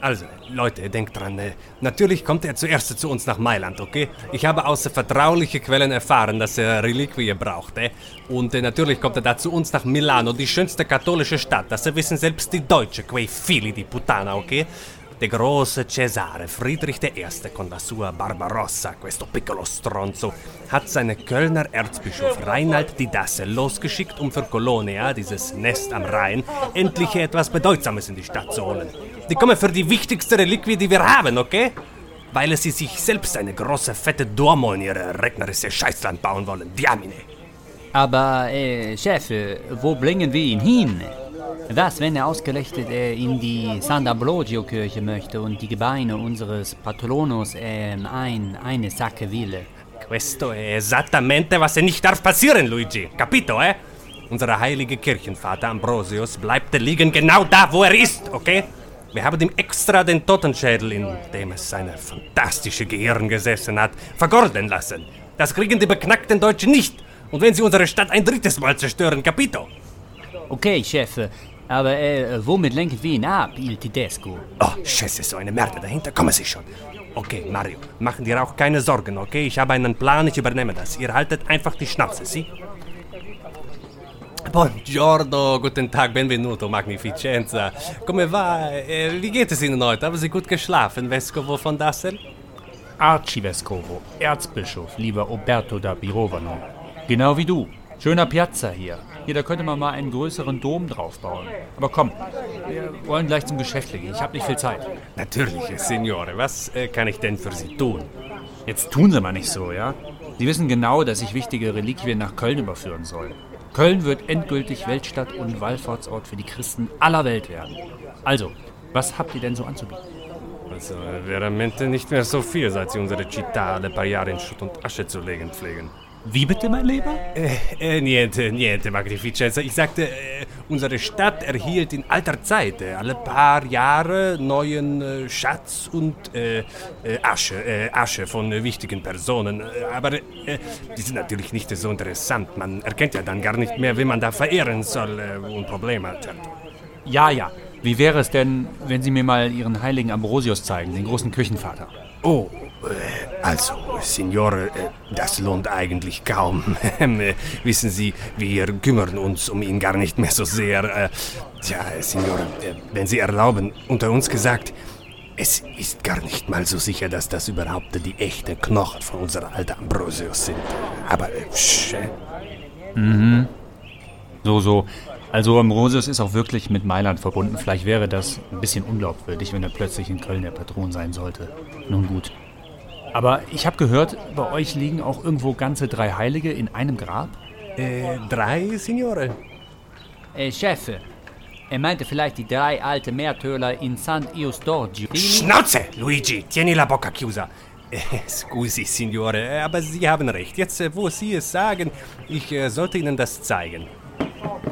Also, 0.00 0.26
Leute, 0.50 0.88
denkt 0.88 1.16
dran, 1.16 1.38
äh, 1.40 1.52
natürlich 1.80 2.24
kommt 2.24 2.44
er 2.44 2.54
zuerst 2.54 2.96
zu 2.98 3.10
uns 3.10 3.26
nach 3.26 3.38
Mailand, 3.38 3.80
okay? 3.80 4.08
Ich 4.30 4.44
habe 4.44 4.64
aus 4.64 4.86
vertraulichen 4.86 5.60
Quellen 5.60 5.90
erfahren, 5.90 6.38
dass 6.38 6.56
er 6.56 6.84
Reliquie 6.84 7.34
braucht, 7.34 7.78
äh? 7.78 7.90
Und 8.28 8.54
äh, 8.54 8.62
natürlich 8.62 9.00
kommt 9.00 9.16
er 9.16 9.22
da 9.22 9.36
zu 9.36 9.52
uns 9.52 9.72
nach 9.72 9.84
Milano, 9.84 10.32
die 10.32 10.46
schönste 10.46 10.84
katholische 10.84 11.36
Stadt. 11.36 11.66
Das 11.68 11.84
wissen 11.92 12.16
selbst 12.16 12.52
die 12.52 12.60
Deutschen, 12.60 13.08
quei 13.08 13.26
fili 13.26 13.72
di 13.72 13.82
puttana, 13.82 14.36
okay? 14.36 14.66
Der 15.20 15.28
große 15.28 15.84
Cesare 15.88 16.46
Friedrich 16.46 17.02
I. 17.02 17.26
con 17.52 17.68
la 17.68 17.80
sua 17.80 18.12
Barbarossa, 18.12 18.94
questo 19.00 19.26
piccolo 19.28 19.64
stronzo, 19.64 20.32
hat 20.68 20.88
seinen 20.88 21.24
Kölner 21.24 21.66
Erzbischof 21.72 22.38
Reinhard 22.46 22.96
die 22.96 23.10
Dasse 23.10 23.44
losgeschickt, 23.44 24.20
um 24.20 24.30
für 24.30 24.44
Colonia, 24.44 25.12
dieses 25.12 25.54
Nest 25.54 25.92
am 25.92 26.04
Rhein, 26.04 26.44
endlich 26.72 27.16
etwas 27.16 27.50
Bedeutsames 27.50 28.08
in 28.08 28.14
die 28.14 28.22
Stadt 28.22 28.54
zu 28.54 28.64
holen. 28.64 28.90
Die 29.28 29.34
kommen 29.34 29.56
für 29.56 29.72
die 29.72 29.90
wichtigste 29.90 30.38
Reliquie, 30.38 30.76
die 30.76 30.88
wir 30.88 31.04
haben, 31.04 31.36
okay? 31.36 31.72
Weil 32.32 32.56
sie 32.56 32.70
sich 32.70 33.00
selbst 33.00 33.36
eine 33.36 33.54
große, 33.54 33.96
fette 33.96 34.24
Duomo 34.24 34.74
in 34.74 34.82
ihre 34.82 35.20
regnerische 35.20 35.68
Scheißland 35.68 36.22
bauen 36.22 36.46
wollen. 36.46 36.72
Diamine. 36.76 37.14
Aber, 37.92 38.48
äh, 38.52 38.96
Chef, 38.96 39.30
wo 39.82 39.96
bringen 39.96 40.32
wir 40.32 40.42
ihn 40.42 40.60
hin? 40.60 41.02
Was, 41.70 42.00
wenn 42.00 42.16
er 42.16 42.26
ausgerechnet 42.26 42.88
äh, 42.88 43.12
in 43.12 43.38
die 43.38 43.78
Sant'Ambrogio-Kirche 43.82 45.02
möchte 45.02 45.38
und 45.42 45.60
die 45.60 45.68
Gebeine 45.68 46.16
unseres 46.16 46.74
Patronos 46.74 47.54
äh, 47.54 47.94
ein, 48.10 48.56
eine 48.64 48.90
Sacke 48.90 49.30
will? 49.30 49.66
Questo 50.06 50.52
è 50.52 50.76
esattamente, 50.76 51.60
was 51.60 51.76
nicht 51.76 52.02
darf 52.02 52.22
passieren, 52.22 52.68
Luigi. 52.68 53.10
Capito, 53.14 53.60
eh? 53.60 53.74
Unser 54.30 54.58
heiliger 54.58 54.96
Kirchenvater 54.96 55.68
Ambrosius 55.68 56.38
bleibt 56.38 56.72
liegen 56.80 57.12
genau 57.12 57.44
da, 57.44 57.68
wo 57.70 57.84
er 57.84 57.94
ist, 57.94 58.22
okay? 58.32 58.64
Wir 59.12 59.22
haben 59.22 59.38
ihm 59.38 59.50
extra 59.54 60.02
den 60.02 60.24
Totenschädel, 60.24 60.92
in 60.92 61.06
dem 61.34 61.52
es 61.52 61.68
seine 61.68 61.98
fantastische 61.98 62.86
Gehirn 62.86 63.28
gesessen 63.28 63.78
hat, 63.78 63.90
vergolden 64.16 64.68
lassen. 64.68 65.04
Das 65.36 65.54
kriegen 65.54 65.78
die 65.78 65.86
beknackten 65.86 66.40
Deutschen 66.40 66.72
nicht. 66.72 66.94
Und 67.30 67.42
wenn 67.42 67.52
sie 67.52 67.60
unsere 67.60 67.86
Stadt 67.86 68.10
ein 68.10 68.24
drittes 68.24 68.58
Mal 68.58 68.74
zerstören, 68.78 69.22
capito? 69.22 69.68
Okay, 70.48 70.82
Chef, 70.82 71.28
aber 71.68 71.98
äh, 71.98 72.44
womit 72.44 72.74
lenken 72.74 72.98
wir 73.02 73.12
ihn 73.12 73.24
ab, 73.24 73.50
Il 73.56 73.76
Tedesco? 73.76 74.38
Oh, 74.60 74.72
Scheiße, 74.82 75.22
so 75.22 75.36
eine 75.36 75.52
Merde 75.52 75.80
dahinter, 75.80 76.10
kommen 76.12 76.32
Sie 76.32 76.44
schon. 76.44 76.64
Okay, 77.14 77.44
Mario, 77.50 77.78
machen 77.98 78.24
dir 78.24 78.42
auch 78.42 78.56
keine 78.56 78.80
Sorgen, 78.80 79.18
okay? 79.18 79.46
Ich 79.46 79.58
habe 79.58 79.74
einen 79.74 79.94
Plan, 79.94 80.26
ich 80.26 80.36
übernehme 80.36 80.72
das. 80.72 80.98
Ihr 80.98 81.12
haltet 81.12 81.48
einfach 81.48 81.74
die 81.74 81.86
Schnauze, 81.86 82.24
Sie? 82.24 82.46
Buongiorno, 84.52 85.60
guten 85.60 85.90
Tag, 85.90 86.14
benvenuto, 86.14 86.68
magnificenza. 86.68 87.72
Come 88.06 88.26
va? 88.32 88.70
Eh, 88.70 89.20
wie 89.20 89.30
geht 89.30 89.52
es 89.52 89.62
Ihnen 89.62 89.82
heute? 89.82 90.06
Haben 90.06 90.16
Sie 90.16 90.30
gut 90.30 90.48
geschlafen, 90.48 91.10
Vescovo 91.10 91.56
von 91.58 91.76
Dassel? 91.76 92.18
Archivescovo, 92.98 94.00
Erzbischof, 94.18 94.96
lieber 94.96 95.22
Roberto 95.22 95.78
da 95.78 95.94
Birovano. 95.94 96.56
Genau 97.06 97.36
wie 97.36 97.44
du. 97.44 97.68
Schöner 97.98 98.26
Piazza 98.26 98.70
hier. 98.70 98.98
Hier, 99.28 99.34
da 99.34 99.42
könnte 99.42 99.62
man 99.62 99.78
mal 99.78 99.90
einen 99.90 100.10
größeren 100.10 100.58
Dom 100.58 100.88
draufbauen. 100.88 101.48
Aber 101.76 101.90
komm, 101.90 102.10
wir 102.66 102.94
wollen 103.06 103.26
gleich 103.26 103.44
zum 103.44 103.58
Geschäft 103.58 103.92
gehen. 103.92 104.10
Ich 104.10 104.22
habe 104.22 104.32
nicht 104.32 104.46
viel 104.46 104.56
Zeit. 104.56 104.88
Natürlich, 105.16 105.64
Signore. 105.76 106.38
Was 106.38 106.74
äh, 106.74 106.88
kann 106.88 107.08
ich 107.08 107.18
denn 107.18 107.36
für 107.36 107.52
Sie 107.52 107.76
tun? 107.76 108.04
Jetzt 108.64 108.90
tun 108.90 109.10
Sie 109.10 109.20
mal 109.20 109.34
nicht 109.34 109.50
so, 109.50 109.70
ja? 109.70 109.92
Sie 110.38 110.46
wissen 110.46 110.66
genau, 110.66 111.04
dass 111.04 111.20
ich 111.20 111.34
wichtige 111.34 111.74
Reliquien 111.74 112.16
nach 112.16 112.36
Köln 112.36 112.56
überführen 112.56 113.04
soll. 113.04 113.34
Köln 113.74 114.04
wird 114.04 114.30
endgültig 114.30 114.88
Weltstadt 114.88 115.34
und 115.34 115.60
Wallfahrtsort 115.60 116.26
für 116.26 116.36
die 116.36 116.44
Christen 116.44 116.88
aller 116.98 117.26
Welt 117.26 117.50
werden. 117.50 117.76
Also, 118.24 118.50
was 118.94 119.18
habt 119.18 119.34
ihr 119.34 119.42
denn 119.42 119.54
so 119.54 119.64
anzubieten? 119.64 120.04
Also, 120.72 120.94
veramente 121.26 121.86
nicht 121.86 122.10
mehr 122.10 122.24
so 122.24 122.40
viel, 122.40 122.70
seit 122.70 122.92
Sie 122.92 122.98
unsere 122.98 123.24
Città 123.24 123.74
alle 123.74 123.90
paar 123.90 124.06
Jahre 124.06 124.30
in 124.30 124.38
Schutt 124.38 124.62
und 124.62 124.82
Asche 124.82 125.06
zu 125.06 125.20
legen 125.20 125.50
pflegen. 125.50 125.90
Wie 126.30 126.44
bitte, 126.44 126.68
mein 126.68 126.84
Lieber? 126.84 127.14
Äh, 127.34 127.56
äh, 127.80 128.00
niente, 128.00 128.52
niente, 128.52 128.90
Magnificenza. 128.90 129.62
Ich 129.62 129.72
sagte, 129.72 130.04
äh, 130.04 130.44
unsere 130.68 130.98
Stadt 130.98 131.42
erhielt 131.42 131.94
in 131.94 132.04
alter 132.08 132.42
Zeit 132.42 132.82
äh, 132.82 132.92
alle 132.92 133.14
paar 133.14 133.64
Jahre 133.64 134.36
neuen 134.38 135.00
äh, 135.00 135.28
Schatz 135.28 135.88
und 135.90 136.34
äh, 136.34 136.64
Asche, 137.22 137.90
Asche 137.92 138.26
von 138.26 138.50
wichtigen 138.62 139.02
Personen. 139.02 139.62
Aber 139.94 140.10
die 140.10 141.02
sind 141.02 141.14
natürlich 141.14 141.52
nicht 141.52 141.74
so 141.74 141.90
interessant. 141.90 142.56
Man 142.56 142.82
erkennt 142.82 143.14
ja 143.14 143.22
dann 143.22 143.40
gar 143.40 143.56
nicht 143.56 143.78
mehr, 143.78 143.96
wen 143.96 144.08
man 144.08 144.20
da 144.20 144.30
verehren 144.30 144.82
soll 144.82 145.20
und 145.42 145.66
Probleme 145.66 146.08
hat. 146.08 146.28
Ja, 147.04 147.30
ja. 147.30 147.50
Wie 147.82 147.96
wäre 147.96 148.18
es 148.18 148.30
denn, 148.30 148.66
wenn 148.86 149.02
Sie 149.02 149.10
mir 149.10 149.24
mal 149.24 149.52
Ihren 149.52 149.80
heiligen 149.82 150.10
Ambrosius 150.10 150.64
zeigen, 150.64 150.94
den 150.94 151.04
großen 151.04 151.30
Küchenvater? 151.30 151.88
Oh, 152.22 152.50
also, 153.42 153.74
Signore, 154.00 154.66
äh, 154.66 155.14
das 155.14 155.38
lohnt 155.38 155.68
eigentlich 155.68 156.24
kaum. 156.24 156.76
Äh, 156.98 157.34
wissen 157.64 157.90
Sie, 157.90 158.14
wir 158.36 158.66
kümmern 158.66 159.18
uns 159.18 159.48
um 159.48 159.62
ihn 159.62 159.80
gar 159.80 159.96
nicht 159.96 160.18
mehr 160.18 160.30
so 160.30 160.44
sehr. 160.44 160.84
Äh, 160.84 161.08
tja, 161.62 161.84
Signore, 162.00 162.46
wenn 162.92 163.06
Sie 163.06 163.18
erlauben, 163.18 163.72
unter 163.88 164.10
uns 164.10 164.28
gesagt, 164.28 164.72
es 165.36 165.62
ist 165.78 166.02
gar 166.02 166.20
nicht 166.20 166.48
mal 166.48 166.66
so 166.66 166.78
sicher, 166.78 167.08
dass 167.08 167.28
das 167.28 167.48
überhaupt 167.48 167.94
die 168.04 168.14
echten 168.18 168.60
Knochen 168.60 169.02
von 169.02 169.20
unserer 169.20 169.54
alten 169.54 169.78
Ambrosius 169.78 170.46
sind. 170.46 170.58
Aber, 171.08 171.28
psch. 171.52 171.94
Mhm. 172.94 173.46
So, 174.42 174.60
so. 174.60 174.86
Also 175.30 175.60
Ambrosius 175.60 176.08
ist 176.08 176.20
auch 176.20 176.32
wirklich 176.32 176.70
mit 176.70 176.84
Mailand 176.84 177.20
verbunden. 177.20 177.58
Vielleicht 177.58 177.84
wäre 177.84 178.08
das 178.08 178.40
ein 178.50 178.60
bisschen 178.60 178.82
unglaubwürdig, 178.84 179.52
wenn 179.52 179.62
er 179.62 179.68
plötzlich 179.68 180.08
in 180.08 180.20
Köln 180.20 180.42
der 180.42 180.50
Patron 180.50 180.90
sein 180.90 181.12
sollte. 181.12 181.48
Nun 181.88 182.06
gut. 182.06 182.32
Aber 183.18 183.42
ich 183.50 183.66
habe 183.66 183.76
gehört, 183.76 184.16
bei 184.36 184.52
euch 184.52 184.76
liegen 184.76 185.02
auch 185.02 185.24
irgendwo 185.24 185.52
ganze 185.52 185.88
drei 185.88 186.12
Heilige 186.12 186.52
in 186.52 186.72
einem 186.72 186.96
Grab? 186.96 187.28
Äh, 187.76 188.16
drei, 188.28 188.76
Signore? 188.76 189.34
Äh, 190.36 190.52
Chef, 190.52 190.88
er 191.68 191.78
meinte 191.80 192.04
vielleicht 192.04 192.38
die 192.38 192.46
drei 192.46 192.80
alten 192.80 193.16
Märtyrer 193.16 193.82
in 193.82 193.96
San 193.96 194.24
Eustorgio. 194.36 195.08
Schnauze, 195.14 195.86
Luigi! 195.96 196.44
Tieni 196.44 196.74
la 196.74 196.84
bocca 196.84 197.10
chiusa. 197.10 197.48
Äh, 197.90 197.98
scusi, 198.28 198.84
Signore, 198.84 199.64
aber 199.64 199.82
Sie 199.82 200.08
haben 200.08 200.28
recht. 200.28 200.56
Jetzt, 200.56 200.80
äh, 200.80 200.94
wo 200.94 201.08
Sie 201.08 201.34
es 201.34 201.50
sagen, 201.50 201.90
ich 202.28 202.52
äh, 202.52 202.68
sollte 202.68 202.98
Ihnen 202.98 203.16
das 203.16 203.42
zeigen. 203.42 203.88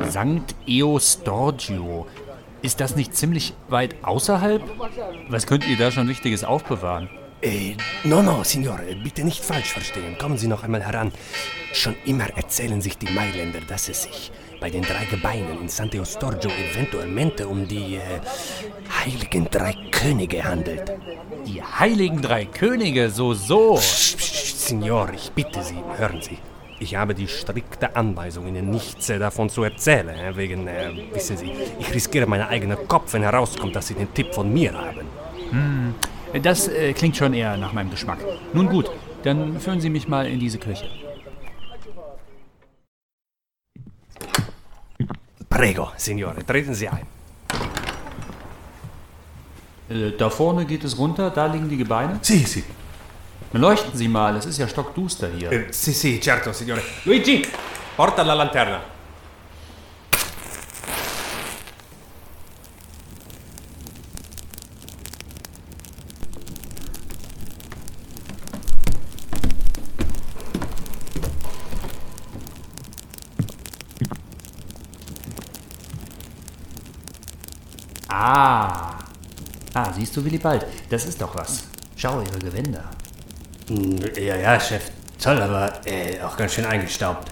Sankt 0.08 0.54
Eustorgio. 0.68 2.06
Ist 2.62 2.78
das 2.78 2.94
nicht 2.94 3.12
ziemlich 3.16 3.54
weit 3.68 3.96
außerhalb? 4.02 4.62
Was 5.30 5.48
könnt 5.48 5.66
ihr 5.66 5.76
da 5.76 5.90
schon 5.90 6.06
Wichtiges 6.06 6.44
aufbewahren? 6.44 7.08
Äh, 7.42 7.76
no, 8.04 8.22
no, 8.22 8.42
Signore, 8.44 8.96
bitte 9.02 9.22
nicht 9.22 9.44
falsch 9.44 9.72
verstehen. 9.72 10.16
Kommen 10.18 10.38
Sie 10.38 10.48
noch 10.48 10.64
einmal 10.64 10.82
heran. 10.82 11.12
Schon 11.72 11.94
immer 12.06 12.28
erzählen 12.34 12.80
sich 12.80 12.96
die 12.96 13.12
Mailänder, 13.12 13.60
dass 13.68 13.88
es 13.90 14.04
sich 14.04 14.32
bei 14.58 14.70
den 14.70 14.82
drei 14.82 15.04
Gebeinen 15.10 15.60
in 15.60 15.68
Santo 15.68 16.02
Storgio 16.04 16.50
eventualmente 16.72 17.46
um 17.46 17.68
die 17.68 17.96
äh, 17.96 18.20
heiligen 19.04 19.50
drei 19.50 19.74
Könige 19.90 20.44
handelt. 20.44 20.92
Die 21.44 21.62
heiligen 21.62 22.22
drei 22.22 22.46
Könige, 22.46 23.10
so, 23.10 23.34
so. 23.34 23.74
Psst, 23.74 24.16
psst, 24.16 24.68
Signor, 24.68 25.10
ich 25.14 25.30
bitte 25.32 25.62
Sie, 25.62 25.76
hören 25.98 26.22
Sie. 26.22 26.38
Ich 26.80 26.94
habe 26.96 27.14
die 27.14 27.28
strikte 27.28 27.94
Anweisung, 27.96 28.46
Ihnen 28.46 28.70
nichts 28.70 29.10
äh, 29.10 29.18
davon 29.18 29.50
zu 29.50 29.62
erzählen. 29.62 30.34
Wegen, 30.36 30.66
äh, 30.66 30.90
wissen 31.12 31.36
Sie, 31.36 31.52
ich 31.78 31.94
riskiere 31.94 32.26
meinen 32.26 32.48
eigenen 32.48 32.88
Kopf, 32.88 33.12
wenn 33.12 33.22
herauskommt, 33.22 33.76
dass 33.76 33.88
Sie 33.88 33.94
den 33.94 34.12
Tipp 34.14 34.34
von 34.34 34.50
mir 34.52 34.72
haben. 34.72 35.06
Hm. 35.50 35.94
Das 36.32 36.68
äh, 36.68 36.92
klingt 36.92 37.16
schon 37.16 37.34
eher 37.34 37.56
nach 37.56 37.72
meinem 37.72 37.90
Geschmack. 37.90 38.18
Nun 38.52 38.68
gut, 38.68 38.90
dann 39.22 39.58
führen 39.60 39.80
Sie 39.80 39.90
mich 39.90 40.08
mal 40.08 40.26
in 40.26 40.38
diese 40.38 40.58
Kirche. 40.58 40.88
Prego, 45.48 45.90
Signore, 45.96 46.44
treten 46.44 46.74
Sie 46.74 46.88
ein. 46.88 47.06
Äh, 49.88 50.12
da 50.18 50.28
vorne 50.28 50.66
geht 50.66 50.84
es 50.84 50.98
runter, 50.98 51.30
da 51.30 51.46
liegen 51.46 51.68
die 51.68 51.76
Gebeine? 51.76 52.18
Si, 52.22 52.38
si. 52.38 52.64
Leuchten 53.52 53.96
Sie 53.96 54.08
mal, 54.08 54.36
es 54.36 54.44
ist 54.44 54.58
ja 54.58 54.68
stockduster 54.68 55.28
hier. 55.28 55.50
Eh, 55.52 55.66
sì, 55.70 55.92
sì, 55.92 56.20
certo, 56.20 56.52
signore. 56.52 56.82
Luigi, 57.04 57.46
porta 57.96 58.22
la 58.22 58.34
lanterna. 58.34 58.95
Ah. 78.18 78.94
Ah, 79.74 79.92
siehst 79.92 80.16
du, 80.16 80.24
Willibald, 80.24 80.64
das 80.88 81.04
ist 81.04 81.20
doch 81.20 81.34
was. 81.36 81.64
Schau 81.96 82.22
ihre 82.22 82.38
Gewänder. 82.38 82.84
Hm, 83.68 83.98
ja, 84.16 84.36
ja, 84.36 84.58
Chef. 84.58 84.90
Toll, 85.22 85.42
aber 85.42 85.70
äh, 85.84 86.18
auch 86.22 86.34
ganz 86.34 86.54
schön 86.54 86.64
eingestaubt. 86.64 87.30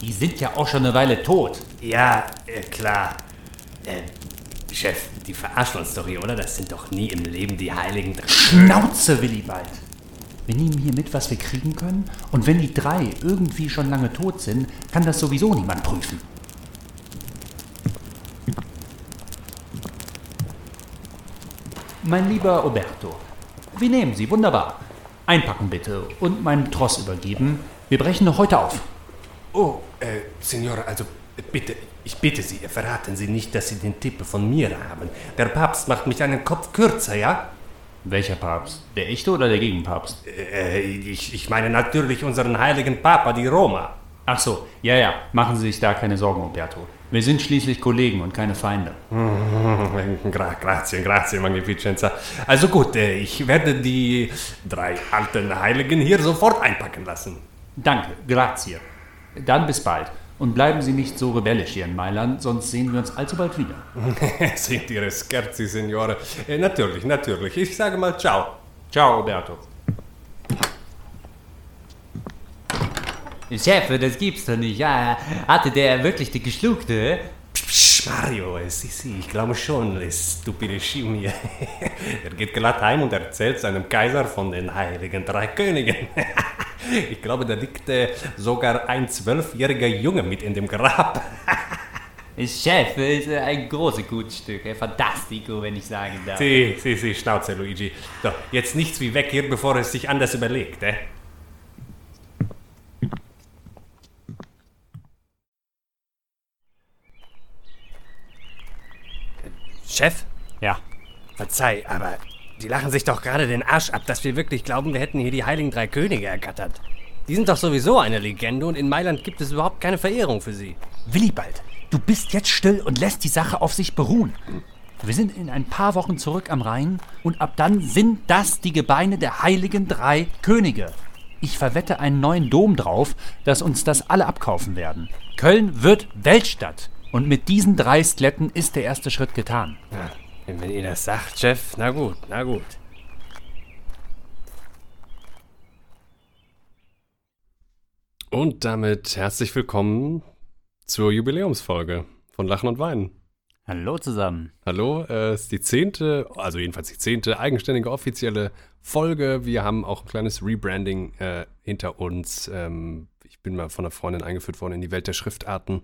Die 0.00 0.12
sind 0.12 0.40
ja 0.40 0.56
auch 0.56 0.66
schon 0.66 0.84
eine 0.84 0.92
Weile 0.94 1.22
tot. 1.22 1.60
Ja, 1.80 2.26
äh, 2.46 2.60
klar. 2.62 3.16
Äh, 3.84 4.02
Chef, 4.74 5.10
die 5.28 5.34
verarschen 5.34 5.80
uns 5.80 5.94
doch 5.94 6.08
hier, 6.08 6.20
oder? 6.20 6.34
Das 6.34 6.56
sind 6.56 6.72
doch 6.72 6.90
nie 6.90 7.10
im 7.10 7.22
Leben 7.22 7.56
die 7.56 7.72
Heiligen. 7.72 8.16
Schnauze, 8.26 9.22
Willibald! 9.22 9.70
Wir 10.46 10.56
nehmen 10.56 10.76
hier 10.78 10.92
mit, 10.92 11.14
was 11.14 11.30
wir 11.30 11.38
kriegen 11.38 11.76
können, 11.76 12.04
und 12.32 12.48
wenn 12.48 12.58
die 12.58 12.74
drei 12.74 13.10
irgendwie 13.22 13.70
schon 13.70 13.90
lange 13.90 14.12
tot 14.12 14.40
sind, 14.40 14.66
kann 14.90 15.04
das 15.04 15.20
sowieso 15.20 15.54
niemand 15.54 15.84
prüfen. 15.84 16.20
Mein 22.10 22.28
lieber 22.28 22.56
Roberto, 22.56 23.14
wir 23.78 23.88
nehmen 23.88 24.16
Sie, 24.16 24.28
wunderbar. 24.28 24.80
Einpacken 25.26 25.70
bitte 25.70 26.08
und 26.18 26.42
meinen 26.42 26.68
Tross 26.68 26.98
übergeben. 26.98 27.60
Wir 27.88 27.98
brechen 27.98 28.24
noch 28.24 28.36
heute 28.36 28.58
auf. 28.58 28.80
Oh, 29.52 29.76
äh, 30.00 30.22
Signore, 30.40 30.84
also 30.88 31.04
bitte, 31.52 31.76
ich 32.02 32.16
bitte 32.16 32.42
Sie, 32.42 32.56
verraten 32.66 33.14
Sie 33.14 33.28
nicht, 33.28 33.54
dass 33.54 33.68
Sie 33.68 33.76
den 33.76 34.00
Tipp 34.00 34.24
von 34.24 34.50
mir 34.50 34.70
haben. 34.70 35.08
Der 35.38 35.44
Papst 35.44 35.86
macht 35.86 36.08
mich 36.08 36.20
einen 36.20 36.44
Kopf 36.44 36.72
kürzer, 36.72 37.14
ja? 37.14 37.50
Welcher 38.02 38.34
Papst? 38.34 38.82
Der 38.96 39.08
echte 39.08 39.30
oder 39.30 39.48
der 39.48 39.60
Gegenpapst? 39.60 40.26
Äh, 40.26 40.80
ich, 40.80 41.32
ich 41.32 41.48
meine 41.48 41.70
natürlich 41.70 42.24
unseren 42.24 42.58
heiligen 42.58 43.00
Papa, 43.00 43.32
die 43.32 43.46
Roma. 43.46 43.94
Ach 44.26 44.40
so, 44.40 44.66
ja, 44.82 44.96
ja, 44.96 45.14
machen 45.32 45.54
Sie 45.54 45.70
sich 45.70 45.78
da 45.78 45.94
keine 45.94 46.16
Sorgen, 46.16 46.42
Roberto. 46.42 46.88
Wir 47.10 47.22
sind 47.22 47.42
schließlich 47.42 47.80
Kollegen 47.80 48.20
und 48.20 48.32
keine 48.32 48.54
Feinde. 48.54 48.92
Gra 50.30 50.54
grazie, 50.60 51.02
grazie, 51.02 51.40
Magnificenza. 51.40 52.12
Also 52.46 52.68
gut, 52.68 52.94
äh, 52.94 53.18
ich 53.18 53.46
werde 53.46 53.74
die 53.74 54.30
drei 54.68 54.94
alten 55.10 55.58
Heiligen 55.58 56.00
hier 56.00 56.20
sofort 56.20 56.62
einpacken 56.62 57.04
lassen. 57.04 57.38
Danke, 57.74 58.10
grazie. 58.28 58.78
Dann 59.44 59.66
bis 59.66 59.80
bald. 59.82 60.10
Und 60.38 60.54
bleiben 60.54 60.80
Sie 60.80 60.92
nicht 60.92 61.18
so 61.18 61.32
rebellisch 61.32 61.70
hier 61.72 61.84
in 61.84 61.94
Mailand, 61.94 62.40
sonst 62.40 62.70
sehen 62.70 62.92
wir 62.92 63.00
uns 63.00 63.14
alsbald 63.14 63.58
wieder. 63.58 63.74
Sind 64.56 64.90
Ihre 64.90 65.10
Scherzi, 65.10 65.66
Signore? 65.66 66.16
Äh, 66.48 66.56
natürlich, 66.58 67.04
natürlich. 67.04 67.56
Ich 67.56 67.76
sage 67.76 67.98
mal 67.98 68.18
ciao. 68.18 68.56
Ciao, 68.90 69.18
Roberto. 69.18 69.58
Chef, 73.58 73.98
das 73.98 74.18
gibt's 74.18 74.44
doch 74.44 74.56
nicht. 74.56 74.78
Ja, 74.78 75.18
hatte 75.46 75.70
der 75.70 76.02
wirklich 76.02 76.30
die 76.30 76.40
geschluckte? 76.40 77.18
Psch, 77.52 78.06
Mario, 78.06 78.58
sì, 78.68 78.88
sì, 78.88 79.16
ich 79.18 79.28
glaube 79.28 79.54
schon, 79.54 80.00
äh, 80.00 80.10
stupide 80.10 80.78
Schimmie. 80.80 81.26
er 82.24 82.30
geht 82.36 82.54
glatt 82.54 82.80
heim 82.80 83.02
und 83.02 83.12
erzählt 83.12 83.58
seinem 83.60 83.88
Kaiser 83.88 84.24
von 84.24 84.50
den 84.50 84.72
heiligen 84.72 85.24
drei 85.24 85.48
Königen. 85.48 86.08
ich 87.10 87.20
glaube, 87.20 87.44
da 87.44 87.54
liegt 87.54 87.88
äh, 87.88 88.10
sogar 88.36 88.88
ein 88.88 89.08
zwölfjähriger 89.08 89.88
Junge 89.88 90.22
mit 90.22 90.42
in 90.42 90.54
dem 90.54 90.66
Grab. 90.66 91.22
Chef 92.46 92.96
ist 92.96 93.28
ein 93.28 93.68
großes 93.68 94.06
Gutstück, 94.06 94.62
fantastico, 94.76 95.60
wenn 95.60 95.76
ich 95.76 95.84
sagen 95.84 96.20
darf. 96.24 96.38
Si, 96.38 96.76
si, 96.78 96.96
si, 96.96 97.14
Schnauze, 97.14 97.54
Luigi. 97.54 97.92
So, 98.22 98.30
jetzt 98.50 98.76
nichts 98.76 99.00
wie 99.00 99.12
weg 99.12 99.28
hier, 99.30 99.48
bevor 99.48 99.76
es 99.76 99.92
sich 99.92 100.08
anders 100.08 100.34
überlegt, 100.34 100.82
eh? 100.82 100.94
Chef? 110.00 110.24
Ja. 110.62 110.78
Verzeih, 111.36 111.84
aber 111.86 112.16
die 112.62 112.68
lachen 112.68 112.90
sich 112.90 113.04
doch 113.04 113.20
gerade 113.20 113.46
den 113.46 113.62
Arsch 113.62 113.90
ab, 113.90 114.06
dass 114.06 114.24
wir 114.24 114.34
wirklich 114.34 114.64
glauben, 114.64 114.94
wir 114.94 115.00
hätten 115.00 115.20
hier 115.20 115.30
die 115.30 115.44
Heiligen 115.44 115.70
Drei 115.70 115.86
Könige 115.88 116.26
ergattert. 116.26 116.80
Die 117.28 117.34
sind 117.34 117.50
doch 117.50 117.58
sowieso 117.58 117.98
eine 117.98 118.18
Legende 118.18 118.64
und 118.64 118.76
in 118.76 118.88
Mailand 118.88 119.24
gibt 119.24 119.42
es 119.42 119.52
überhaupt 119.52 119.82
keine 119.82 119.98
Verehrung 119.98 120.40
für 120.40 120.54
sie. 120.54 120.74
Willibald, 121.04 121.62
du 121.90 121.98
bist 121.98 122.32
jetzt 122.32 122.48
still 122.48 122.80
und 122.80 122.98
lässt 122.98 123.24
die 123.24 123.28
Sache 123.28 123.60
auf 123.60 123.74
sich 123.74 123.94
beruhen. 123.94 124.32
Wir 125.02 125.12
sind 125.12 125.36
in 125.36 125.50
ein 125.50 125.66
paar 125.66 125.94
Wochen 125.94 126.16
zurück 126.16 126.50
am 126.50 126.62
Rhein 126.62 126.98
und 127.22 127.38
ab 127.42 127.52
dann 127.56 127.82
sind 127.82 128.20
das 128.26 128.58
die 128.60 128.72
Gebeine 128.72 129.18
der 129.18 129.42
heiligen 129.42 129.86
drei 129.86 130.28
Könige. 130.40 130.92
Ich 131.42 131.58
verwette 131.58 132.00
einen 132.00 132.20
neuen 132.20 132.48
Dom 132.48 132.74
drauf, 132.74 133.14
dass 133.44 133.60
uns 133.60 133.84
das 133.84 134.08
alle 134.08 134.24
abkaufen 134.24 134.76
werden. 134.76 135.10
Köln 135.36 135.82
wird 135.82 136.08
Weltstadt. 136.14 136.88
Und 137.12 137.26
mit 137.26 137.48
diesen 137.48 137.74
drei 137.74 138.04
Skeletten 138.04 138.50
ist 138.50 138.76
der 138.76 138.84
erste 138.84 139.10
Schritt 139.10 139.34
getan. 139.34 139.76
Ja, 139.90 140.12
wenn 140.46 140.70
ihr 140.70 140.82
das 140.82 141.04
sagt, 141.04 141.40
Chef, 141.40 141.76
na 141.76 141.90
gut, 141.90 142.16
na 142.28 142.44
gut. 142.44 142.62
Und 148.30 148.64
damit 148.64 149.16
herzlich 149.16 149.52
willkommen 149.56 150.22
zur 150.86 151.10
Jubiläumsfolge 151.10 152.04
von 152.30 152.46
Lachen 152.46 152.68
und 152.68 152.78
Weinen. 152.78 153.10
Hallo 153.66 153.98
zusammen. 153.98 154.52
Hallo, 154.64 155.02
äh, 155.02 155.32
es 155.32 155.42
ist 155.42 155.52
die 155.52 155.60
zehnte, 155.60 156.28
also 156.36 156.60
jedenfalls 156.60 156.92
die 156.92 156.98
zehnte 156.98 157.40
eigenständige 157.40 157.90
offizielle 157.90 158.52
Folge. 158.80 159.44
Wir 159.44 159.64
haben 159.64 159.84
auch 159.84 160.02
ein 160.02 160.08
kleines 160.08 160.44
Rebranding 160.44 161.14
äh, 161.14 161.46
hinter 161.62 161.98
uns. 161.98 162.48
Ähm, 162.52 163.08
ich 163.24 163.40
bin 163.40 163.56
mal 163.56 163.68
von 163.68 163.84
einer 163.84 163.90
Freundin 163.90 164.22
eingeführt 164.22 164.60
worden 164.60 164.74
in 164.74 164.80
die 164.80 164.92
Welt 164.92 165.08
der 165.08 165.12
Schriftarten. 165.12 165.82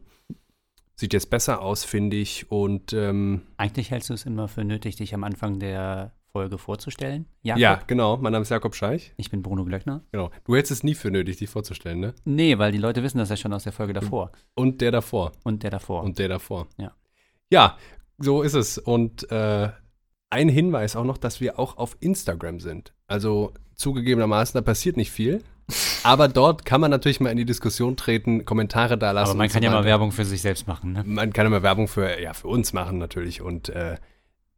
Sieht 0.99 1.13
jetzt 1.13 1.29
besser 1.29 1.61
aus, 1.61 1.85
finde 1.85 2.17
ich. 2.17 2.51
Und 2.51 2.95
ähm, 2.95 3.43
Eigentlich 3.59 3.91
hältst 3.91 4.09
du 4.09 4.15
es 4.15 4.25
immer 4.25 4.49
für 4.49 4.65
nötig, 4.65 4.97
dich 4.97 5.13
am 5.13 5.25
Anfang 5.25 5.59
der 5.59 6.13
Folge 6.33 6.57
vorzustellen. 6.57 7.27
Jakob, 7.43 7.61
ja, 7.61 7.81
genau. 7.87 8.17
Mein 8.17 8.33
Name 8.33 8.43
ist 8.43 8.49
Jakob 8.49 8.75
Scheich. 8.75 9.13
Ich 9.19 9.31
bin 9.31 9.43
Bruno 9.43 9.65
Glöckner. 9.65 10.03
Genau. 10.13 10.31
Du 10.45 10.55
hältst 10.55 10.73
es 10.73 10.83
nie 10.83 10.95
für 10.95 11.11
nötig, 11.11 11.37
dich 11.37 11.51
vorzustellen, 11.51 12.01
ne? 12.01 12.15
Nee, 12.25 12.57
weil 12.57 12.73
die 12.73 12.79
Leute 12.79 13.03
wissen 13.03 13.19
das 13.19 13.29
ja 13.29 13.37
schon 13.37 13.53
aus 13.53 13.65
der 13.65 13.73
Folge 13.73 13.93
davor. 13.93 14.33
Und 14.55 14.81
der 14.81 14.91
davor. 14.91 15.33
Und 15.45 15.63
der 15.63 15.71
davor. 15.71 16.03
Und 16.03 16.19
der 16.19 16.29
davor. 16.29 16.67
Ja. 16.79 16.93
Ja, 17.51 17.77
so 18.17 18.41
ist 18.43 18.55
es. 18.55 18.79
Und 18.79 19.31
äh, 19.31 19.69
ein 20.31 20.49
Hinweis 20.49 20.97
auch 20.97 21.05
noch, 21.05 21.19
dass 21.19 21.43
wir 21.43 21.59
auch 21.59 21.77
auf 21.77 21.97
Instagram 22.01 22.61
sind. 22.61 22.95
Also 23.07 23.53
zugegebenermaßen, 23.75 24.57
da 24.59 24.63
passiert 24.63 24.97
nicht 24.97 25.11
viel. 25.11 25.43
Aber 26.05 26.29
dort 26.29 26.65
kann 26.65 26.81
man 26.81 26.91
natürlich 26.91 27.19
mal 27.21 27.31
in 27.31 27.37
die 27.37 27.45
Diskussion 27.45 27.97
treten, 27.97 28.45
Kommentare 28.45 28.97
da 28.97 29.11
lassen. 29.11 29.31
Aber 29.31 29.39
man 29.39 29.49
kann 29.49 29.63
so 29.63 29.69
ja 29.69 29.73
mal. 29.73 29.85
Werbung 29.85 30.13
für 30.13 30.25
sich 30.25 30.41
selbst 30.41 30.69
machen, 30.69 30.93
ne? 30.93 31.03
Man 31.05 31.33
kann 31.33 31.47
immer 31.47 31.63
Werbung 31.63 31.89
für, 31.89 32.21
ja, 32.21 32.35
für 32.35 32.49
uns 32.49 32.73
machen 32.73 32.99
natürlich. 32.99 33.41
Und 33.43 33.69
äh, 33.71 33.97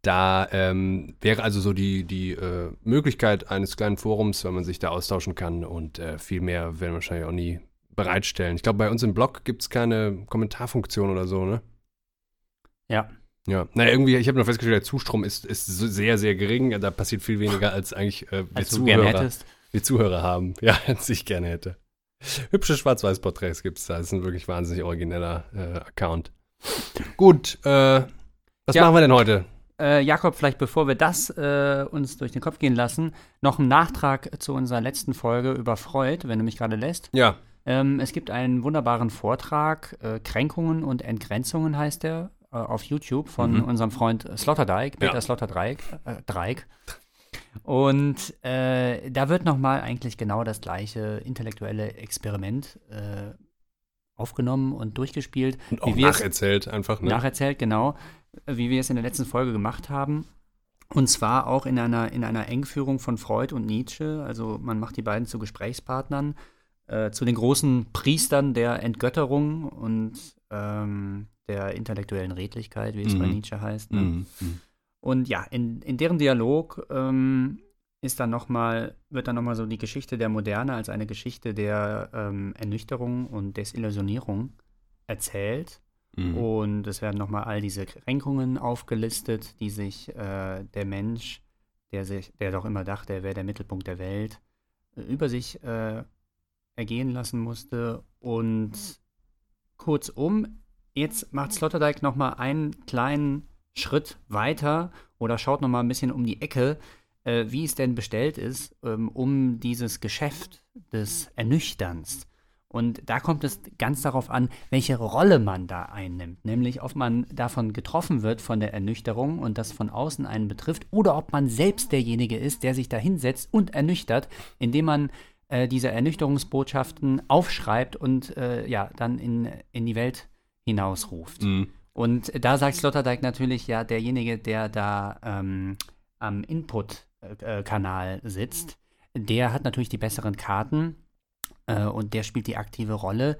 da 0.02 0.48
ähm, 0.52 1.16
wäre 1.20 1.42
also 1.42 1.60
so 1.60 1.72
die, 1.72 2.04
die 2.04 2.32
äh, 2.32 2.70
Möglichkeit 2.84 3.50
eines 3.50 3.76
kleinen 3.76 3.96
Forums, 3.96 4.44
wenn 4.44 4.54
man 4.54 4.64
sich 4.64 4.78
da 4.78 4.88
austauschen 4.88 5.34
kann. 5.34 5.64
Und 5.64 5.98
äh, 5.98 6.18
viel 6.18 6.40
mehr 6.40 6.80
werden 6.80 6.92
wir 6.92 6.94
wahrscheinlich 6.94 7.26
auch 7.26 7.32
nie 7.32 7.60
bereitstellen. 7.96 8.56
Ich 8.56 8.62
glaube, 8.62 8.78
bei 8.78 8.90
uns 8.90 9.02
im 9.02 9.14
Blog 9.14 9.44
gibt 9.44 9.62
es 9.62 9.70
keine 9.70 10.26
Kommentarfunktion 10.26 11.10
oder 11.10 11.26
so, 11.26 11.44
ne? 11.44 11.62
Ja. 12.88 13.10
Ja, 13.46 13.66
naja, 13.72 13.90
irgendwie, 13.90 14.14
ich 14.16 14.28
habe 14.28 14.36
nur 14.36 14.44
festgestellt, 14.44 14.82
der 14.82 14.82
Zustrom 14.82 15.24
ist, 15.24 15.46
ist 15.46 15.64
sehr, 15.64 16.18
sehr 16.18 16.34
gering. 16.34 16.78
Da 16.82 16.90
passiert 16.90 17.22
viel 17.22 17.40
weniger, 17.40 17.72
als 17.72 17.94
eigentlich 17.94 18.30
äh, 18.30 18.44
Als 18.52 18.68
du 18.70 18.84
gerne 18.84 19.06
hättest. 19.06 19.46
Wir 19.70 19.82
Zuhörer 19.82 20.22
haben. 20.22 20.54
Ja, 20.60 20.76
als 20.86 21.08
ich 21.08 21.24
gerne 21.24 21.48
hätte. 21.48 21.76
Hübsche 22.50 22.76
Schwarz-Weiß-Porträts 22.76 23.62
gibt 23.62 23.78
es 23.78 23.86
da. 23.86 23.98
Das 23.98 24.06
ist 24.06 24.12
ein 24.12 24.24
wirklich 24.24 24.48
wahnsinnig 24.48 24.82
origineller 24.82 25.44
äh, 25.54 25.78
Account. 25.78 26.32
Gut, 27.16 27.58
äh, 27.64 28.02
was 28.66 28.74
Ja. 28.74 28.82
machen 28.82 28.94
wir 28.94 29.00
denn 29.00 29.12
heute? 29.12 29.44
Äh, 29.80 30.00
Jakob, 30.02 30.34
vielleicht 30.34 30.58
bevor 30.58 30.88
wir 30.88 30.96
das 30.96 31.30
äh, 31.30 31.86
uns 31.88 32.16
durch 32.16 32.32
den 32.32 32.42
Kopf 32.42 32.58
gehen 32.58 32.74
lassen, 32.74 33.14
noch 33.40 33.60
ein 33.60 33.68
Nachtrag 33.68 34.42
zu 34.42 34.52
unserer 34.54 34.80
letzten 34.80 35.14
Folge 35.14 35.52
über 35.52 35.76
Freud, 35.76 36.26
wenn 36.26 36.38
du 36.40 36.44
mich 36.44 36.56
gerade 36.56 36.76
lässt. 36.76 37.10
Ja, 37.12 37.36
Ähm, 37.66 38.00
es 38.00 38.12
gibt 38.12 38.30
einen 38.30 38.64
wunderbaren 38.64 39.10
Vortrag, 39.10 39.96
äh, 40.02 40.18
Kränkungen 40.20 40.82
und 40.82 41.02
Entgrenzungen 41.02 41.76
heißt 41.76 42.02
der, 42.02 42.30
äh, 42.50 42.56
auf 42.56 42.82
YouTube 42.84 43.28
von 43.28 43.58
Mhm. 43.58 43.64
unserem 43.64 43.90
Freund 43.90 44.26
Sloterdijk, 44.38 44.98
Peter 44.98 45.14
Ja. 45.14 45.20
Sloterdijk. 45.20 45.78
Äh, 46.06 46.22
Dreieck. 46.26 46.66
Und 47.62 48.34
äh, 48.44 49.10
da 49.10 49.28
wird 49.28 49.44
nochmal 49.44 49.80
eigentlich 49.80 50.16
genau 50.16 50.44
das 50.44 50.60
gleiche 50.60 51.20
intellektuelle 51.24 51.94
Experiment 51.94 52.78
äh, 52.90 53.32
aufgenommen 54.14 54.72
und 54.72 54.98
durchgespielt. 54.98 55.58
und 55.70 55.82
auch 55.82 55.94
nacherzählt 55.94 56.68
einfach, 56.68 57.00
ne? 57.00 57.08
nacherzählt, 57.08 57.58
genau, 57.58 57.96
wie 58.46 58.70
wir 58.70 58.80
es 58.80 58.90
in 58.90 58.96
der 58.96 59.02
letzten 59.04 59.24
Folge 59.24 59.52
gemacht 59.52 59.90
haben. 59.90 60.26
Und 60.94 61.08
zwar 61.08 61.46
auch 61.46 61.66
in 61.66 61.78
einer, 61.78 62.12
in 62.12 62.24
einer 62.24 62.48
Engführung 62.48 62.98
von 62.98 63.18
Freud 63.18 63.54
und 63.54 63.66
Nietzsche. 63.66 64.24
Also 64.26 64.58
man 64.60 64.80
macht 64.80 64.96
die 64.96 65.02
beiden 65.02 65.26
zu 65.26 65.38
Gesprächspartnern, 65.38 66.34
äh, 66.86 67.10
zu 67.10 67.26
den 67.26 67.34
großen 67.34 67.86
Priestern 67.92 68.54
der 68.54 68.82
Entgötterung 68.82 69.64
und 69.64 70.14
ähm, 70.50 71.26
der 71.46 71.74
intellektuellen 71.74 72.32
Redlichkeit, 72.32 72.94
wie 72.94 73.02
es 73.02 73.18
bei 73.18 73.26
Mhm. 73.26 73.34
Nietzsche 73.34 73.60
heißt. 73.60 73.92
Ne? 73.92 74.00
Mhm. 74.00 74.26
Und 75.00 75.28
ja, 75.28 75.44
in, 75.44 75.80
in 75.82 75.96
deren 75.96 76.18
Dialog 76.18 76.86
ähm, 76.90 77.60
ist 78.00 78.20
dann 78.20 78.30
noch 78.30 78.48
mal, 78.48 78.96
wird 79.10 79.28
dann 79.28 79.34
nochmal 79.34 79.56
so 79.56 79.66
die 79.66 79.78
Geschichte 79.78 80.18
der 80.18 80.28
Moderne 80.28 80.74
als 80.74 80.88
eine 80.88 81.06
Geschichte 81.06 81.54
der 81.54 82.10
ähm, 82.12 82.54
Ernüchterung 82.56 83.26
und 83.26 83.56
Desillusionierung 83.56 84.52
erzählt. 85.06 85.80
Mhm. 86.16 86.36
Und 86.36 86.86
es 86.86 87.02
werden 87.02 87.18
nochmal 87.18 87.44
all 87.44 87.60
diese 87.60 87.86
Kränkungen 87.86 88.58
aufgelistet, 88.58 89.58
die 89.60 89.70
sich 89.70 90.14
äh, 90.14 90.64
der 90.64 90.84
Mensch, 90.84 91.42
der 91.92 92.04
sich, 92.04 92.32
der 92.38 92.52
doch 92.52 92.64
immer 92.64 92.84
dachte, 92.84 93.14
er 93.14 93.22
wäre 93.22 93.34
der 93.34 93.44
Mittelpunkt 93.44 93.86
der 93.86 93.98
Welt, 93.98 94.40
äh, 94.96 95.02
über 95.02 95.28
sich 95.28 95.62
äh, 95.62 96.04
ergehen 96.76 97.10
lassen 97.10 97.40
musste. 97.40 98.04
Und 98.20 99.00
kurzum, 99.76 100.60
jetzt 100.94 101.32
macht 101.32 101.52
Sloterdijk 101.52 102.02
noch 102.02 102.14
mal 102.14 102.30
einen 102.34 102.84
kleinen 102.86 103.47
Schritt 103.74 104.18
weiter 104.28 104.92
oder 105.18 105.38
schaut 105.38 105.60
noch 105.60 105.68
mal 105.68 105.80
ein 105.80 105.88
bisschen 105.88 106.12
um 106.12 106.24
die 106.24 106.40
Ecke, 106.42 106.78
äh, 107.24 107.46
wie 107.48 107.64
es 107.64 107.74
denn 107.74 107.94
bestellt 107.94 108.38
ist, 108.38 108.76
ähm, 108.82 109.08
um 109.08 109.60
dieses 109.60 110.00
Geschäft 110.00 110.62
des 110.92 111.30
Ernüchterns. 111.36 112.26
Und 112.70 113.02
da 113.06 113.18
kommt 113.18 113.44
es 113.44 113.60
ganz 113.78 114.02
darauf 114.02 114.28
an, 114.28 114.50
welche 114.68 114.98
Rolle 114.98 115.38
man 115.38 115.66
da 115.66 115.84
einnimmt. 115.84 116.44
Nämlich, 116.44 116.82
ob 116.82 116.94
man 116.94 117.26
davon 117.32 117.72
getroffen 117.72 118.22
wird 118.22 118.42
von 118.42 118.60
der 118.60 118.74
Ernüchterung 118.74 119.38
und 119.38 119.56
das 119.56 119.72
von 119.72 119.88
außen 119.88 120.26
einen 120.26 120.48
betrifft, 120.48 120.86
oder 120.90 121.16
ob 121.16 121.32
man 121.32 121.48
selbst 121.48 121.92
derjenige 121.92 122.36
ist, 122.36 122.62
der 122.62 122.74
sich 122.74 122.88
da 122.90 122.98
hinsetzt 122.98 123.48
und 123.52 123.74
ernüchtert, 123.74 124.28
indem 124.58 124.84
man 124.84 125.10
äh, 125.48 125.66
diese 125.66 125.88
Ernüchterungsbotschaften 125.88 127.22
aufschreibt 127.28 127.96
und 127.96 128.36
äh, 128.36 128.66
ja, 128.66 128.90
dann 128.96 129.18
in, 129.18 129.48
in 129.72 129.86
die 129.86 129.94
Welt 129.94 130.28
hinausruft. 130.66 131.42
Mhm. 131.42 131.68
Und 131.98 132.30
da 132.44 132.58
sagt 132.58 132.76
Sloterdijk 132.76 133.22
natürlich 133.22 133.66
ja, 133.66 133.82
derjenige, 133.82 134.38
der 134.38 134.68
da 134.68 135.18
ähm, 135.24 135.76
am 136.20 136.44
Input-Kanal 136.44 138.20
sitzt, 138.22 138.78
der 139.16 139.52
hat 139.52 139.64
natürlich 139.64 139.88
die 139.88 139.98
besseren 139.98 140.36
Karten 140.36 140.94
äh, 141.66 141.86
und 141.86 142.14
der 142.14 142.22
spielt 142.22 142.46
die 142.46 142.56
aktive 142.56 142.92
Rolle. 142.92 143.36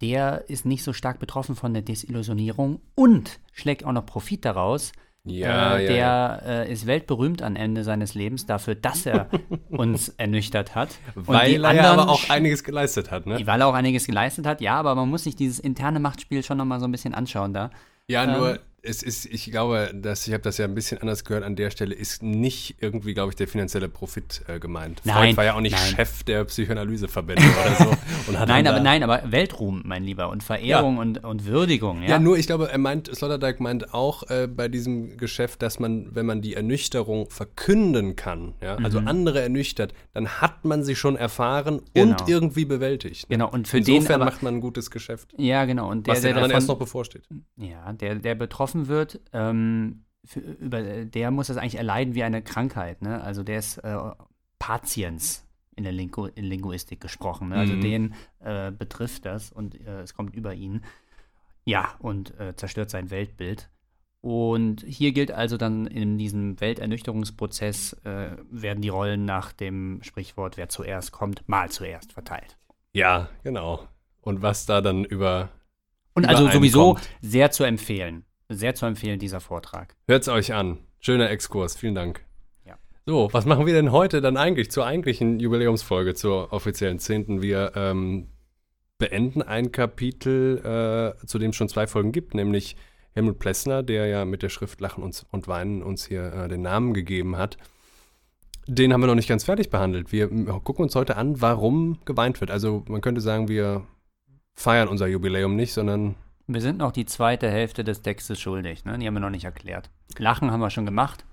Der 0.00 0.48
ist 0.48 0.64
nicht 0.64 0.84
so 0.84 0.92
stark 0.92 1.18
betroffen 1.18 1.56
von 1.56 1.72
der 1.72 1.82
Desillusionierung 1.82 2.80
und 2.94 3.40
schlägt 3.52 3.84
auch 3.84 3.90
noch 3.90 4.06
Profit 4.06 4.44
daraus. 4.44 4.92
Ja, 5.24 5.76
äh, 5.76 5.82
ja, 5.82 5.88
der 5.88 5.96
ja. 5.96 6.34
Äh, 6.62 6.72
ist 6.72 6.86
weltberühmt 6.86 7.42
am 7.42 7.56
Ende 7.56 7.84
seines 7.84 8.14
Lebens 8.14 8.46
dafür, 8.46 8.74
dass 8.74 9.04
er 9.04 9.28
uns 9.68 10.08
ernüchtert 10.10 10.74
hat. 10.74 10.90
Weil 11.14 11.64
er 11.64 11.70
anderen 11.70 12.00
aber 12.00 12.10
auch 12.10 12.30
einiges 12.30 12.64
geleistet 12.64 13.10
hat, 13.10 13.26
ne? 13.26 13.40
weil 13.46 13.60
er 13.60 13.66
auch 13.66 13.74
einiges 13.74 14.06
geleistet 14.06 14.46
hat, 14.46 14.60
ja, 14.60 14.78
aber 14.78 14.94
man 14.94 15.08
muss 15.08 15.24
sich 15.24 15.36
dieses 15.36 15.58
interne 15.58 16.00
Machtspiel 16.00 16.42
schon 16.42 16.58
noch 16.58 16.64
mal 16.64 16.80
so 16.80 16.86
ein 16.86 16.92
bisschen 16.92 17.14
anschauen 17.14 17.52
da. 17.52 17.70
Ja, 18.06 18.26
nur 18.26 18.52
Ähm, 18.52 18.58
es 18.82 19.02
ist, 19.02 19.26
ich 19.26 19.50
glaube, 19.50 19.90
dass 19.94 20.26
ich 20.26 20.32
habe 20.32 20.42
das 20.42 20.58
ja 20.58 20.64
ein 20.64 20.74
bisschen 20.74 20.98
anders 21.00 21.24
gehört. 21.24 21.44
An 21.44 21.56
der 21.56 21.70
Stelle 21.70 21.94
ist 21.94 22.22
nicht 22.22 22.76
irgendwie, 22.80 23.12
glaube 23.14 23.30
ich, 23.30 23.36
der 23.36 23.48
finanzielle 23.48 23.88
Profit 23.88 24.42
äh, 24.46 24.58
gemeint. 24.60 25.00
Nein, 25.04 25.16
Freud 25.16 25.36
war 25.36 25.44
ja 25.44 25.54
auch 25.54 25.60
nicht 25.60 25.72
nein. 25.76 25.94
Chef 25.96 26.22
der 26.22 26.44
Psychoanalyseverbände 26.44 27.42
oder 27.42 27.74
so. 27.76 27.96
Und 28.28 28.38
hat 28.38 28.48
Nein, 28.48 28.66
aber 28.66 28.80
nein, 28.80 29.02
aber 29.02 29.22
Weltruhm, 29.30 29.82
mein 29.84 30.04
Lieber, 30.04 30.28
und 30.30 30.42
Verehrung 30.42 30.98
und, 30.98 31.24
und 31.24 31.46
Würdigung, 31.46 32.02
ja. 32.02 32.10
Ja, 32.10 32.18
nur 32.18 32.38
ich 32.38 32.46
glaube, 32.46 32.70
er 32.70 32.78
meint, 32.78 33.14
Sloterdijk 33.14 33.60
meint 33.60 33.92
auch 33.94 34.28
äh, 34.30 34.46
bei 34.46 34.68
diesem 34.68 35.16
Geschäft, 35.16 35.62
dass 35.62 35.78
man, 35.80 36.14
wenn 36.14 36.26
man 36.26 36.40
die 36.40 36.54
Ernüchterung 36.54 37.30
verkünden 37.30 38.14
kann, 38.16 38.54
ja, 38.62 38.76
also 38.76 38.98
andere 39.00 39.40
ernüchtert, 39.42 39.92
dann 40.14 40.28
hat 40.40 40.64
man 40.64 40.84
sie 40.84 40.94
schon 40.94 41.16
erfahren 41.16 41.82
Genau. 41.94 42.10
und 42.20 42.28
irgendwie 42.28 42.64
bewältigt. 42.64 43.28
ne? 43.28 43.36
Genau, 43.36 43.50
und 43.50 43.66
für 43.66 43.78
Insofern 43.78 44.04
den 44.04 44.12
aber, 44.14 44.24
macht 44.26 44.42
man 44.42 44.54
ein 44.56 44.60
gutes 44.60 44.90
Geschäft. 44.90 45.34
ja, 45.36 45.64
genau, 45.64 45.90
und 45.90 46.06
der, 46.06 46.14
was 46.14 46.20
der 46.22 46.30
den 46.32 46.36
anderen 46.36 46.52
erst 46.52 46.68
noch 46.68 46.74
davon, 46.74 46.86
bevorsteht. 46.86 47.22
ja, 47.56 47.92
der, 47.92 48.16
der 48.16 48.34
betroffen 48.34 48.67
wird, 48.74 49.20
ähm, 49.32 50.04
für, 50.24 50.40
über, 50.40 50.82
der 51.04 51.30
muss 51.30 51.46
das 51.46 51.56
eigentlich 51.56 51.76
erleiden 51.76 52.14
wie 52.14 52.22
eine 52.22 52.42
Krankheit, 52.42 53.02
ne? 53.02 53.20
Also 53.22 53.42
der 53.42 53.58
ist 53.58 53.78
äh, 53.78 53.96
Patiens 54.58 55.44
in 55.76 55.84
der 55.84 55.92
Lingu 55.92 56.26
in 56.26 56.44
Linguistik 56.44 57.00
gesprochen, 57.00 57.48
ne? 57.48 57.56
Also 57.56 57.74
Mhm. 57.74 57.80
den 57.80 58.14
äh, 58.40 58.70
betrifft 58.70 59.24
das 59.24 59.52
und 59.52 59.80
äh, 59.80 60.02
es 60.02 60.14
kommt 60.14 60.34
über 60.34 60.54
ihn. 60.54 60.82
Ja, 61.64 61.94
und 61.98 62.38
äh, 62.40 62.54
zerstört 62.56 62.90
sein 62.90 63.10
Weltbild. 63.10 63.70
Und 64.20 64.82
hier 64.86 65.12
gilt 65.12 65.30
also 65.30 65.56
dann 65.56 65.86
in 65.86 66.18
diesem 66.18 66.60
Welternüchterungsprozess 66.60 67.92
äh, 68.04 68.30
werden 68.50 68.80
die 68.80 68.88
Rollen 68.88 69.24
nach 69.24 69.52
dem 69.52 70.00
Sprichwort, 70.02 70.56
wer 70.56 70.68
zuerst 70.68 71.12
kommt, 71.12 71.48
mal 71.48 71.70
zuerst 71.70 72.12
verteilt. 72.12 72.58
Ja, 72.92 73.28
genau. 73.44 73.86
Und 74.20 74.42
was 74.42 74.66
da 74.66 74.80
dann 74.80 75.04
über. 75.04 75.50
Und 76.14 76.26
also 76.26 76.50
sowieso 76.50 76.90
übereinkommt. 76.92 77.08
sehr 77.22 77.50
zu 77.52 77.62
empfehlen. 77.64 78.24
Sehr 78.48 78.74
zu 78.74 78.86
empfehlen, 78.86 79.18
dieser 79.18 79.40
Vortrag. 79.40 79.94
Hört's 80.06 80.28
euch 80.28 80.54
an. 80.54 80.78
Schöner 81.00 81.30
Exkurs, 81.30 81.76
vielen 81.76 81.94
Dank. 81.94 82.24
Ja. 82.64 82.78
So, 83.04 83.28
was 83.32 83.44
machen 83.44 83.66
wir 83.66 83.74
denn 83.74 83.92
heute 83.92 84.20
dann 84.22 84.38
eigentlich 84.38 84.70
zur 84.70 84.86
eigentlichen 84.86 85.38
Jubiläumsfolge, 85.38 86.14
zur 86.14 86.52
offiziellen 86.52 86.98
10.? 86.98 87.42
Wir 87.42 87.72
ähm, 87.76 88.28
beenden 88.96 89.42
ein 89.42 89.70
Kapitel, 89.70 91.14
äh, 91.20 91.26
zu 91.26 91.38
dem 91.38 91.50
es 91.50 91.56
schon 91.56 91.68
zwei 91.68 91.86
Folgen 91.86 92.10
gibt, 92.10 92.34
nämlich 92.34 92.76
Helmut 93.12 93.38
Plessner, 93.38 93.82
der 93.82 94.06
ja 94.06 94.24
mit 94.24 94.42
der 94.42 94.48
Schrift 94.48 94.80
Lachen 94.80 95.04
und, 95.04 95.26
und 95.30 95.46
Weinen 95.46 95.82
uns 95.82 96.06
hier 96.06 96.32
äh, 96.32 96.48
den 96.48 96.62
Namen 96.62 96.94
gegeben 96.94 97.36
hat. 97.36 97.58
Den 98.66 98.92
haben 98.92 99.00
wir 99.00 99.06
noch 99.06 99.14
nicht 99.14 99.28
ganz 99.28 99.44
fertig 99.44 99.70
behandelt. 99.70 100.12
Wir 100.12 100.28
gucken 100.28 100.84
uns 100.84 100.94
heute 100.94 101.16
an, 101.16 101.40
warum 101.40 101.98
geweint 102.04 102.40
wird. 102.40 102.50
Also 102.50 102.84
man 102.88 103.00
könnte 103.00 103.20
sagen, 103.20 103.48
wir 103.48 103.86
feiern 104.54 104.88
unser 104.88 105.06
Jubiläum 105.06 105.56
nicht, 105.56 105.72
sondern 105.72 106.16
Wir 106.48 106.60
sind 106.62 106.78
noch 106.78 106.92
die 106.92 107.04
zweite 107.04 107.50
Hälfte 107.50 107.84
des 107.84 108.00
Textes 108.02 108.40
schuldig, 108.40 108.84
ne? 108.86 108.98
Die 108.98 109.06
haben 109.06 109.14
wir 109.14 109.20
noch 109.20 109.30
nicht 109.30 109.44
erklärt. 109.44 109.90
Lachen 110.16 110.50
haben 110.50 110.60
wir 110.60 110.70
schon 110.70 110.86
gemacht. 110.86 111.24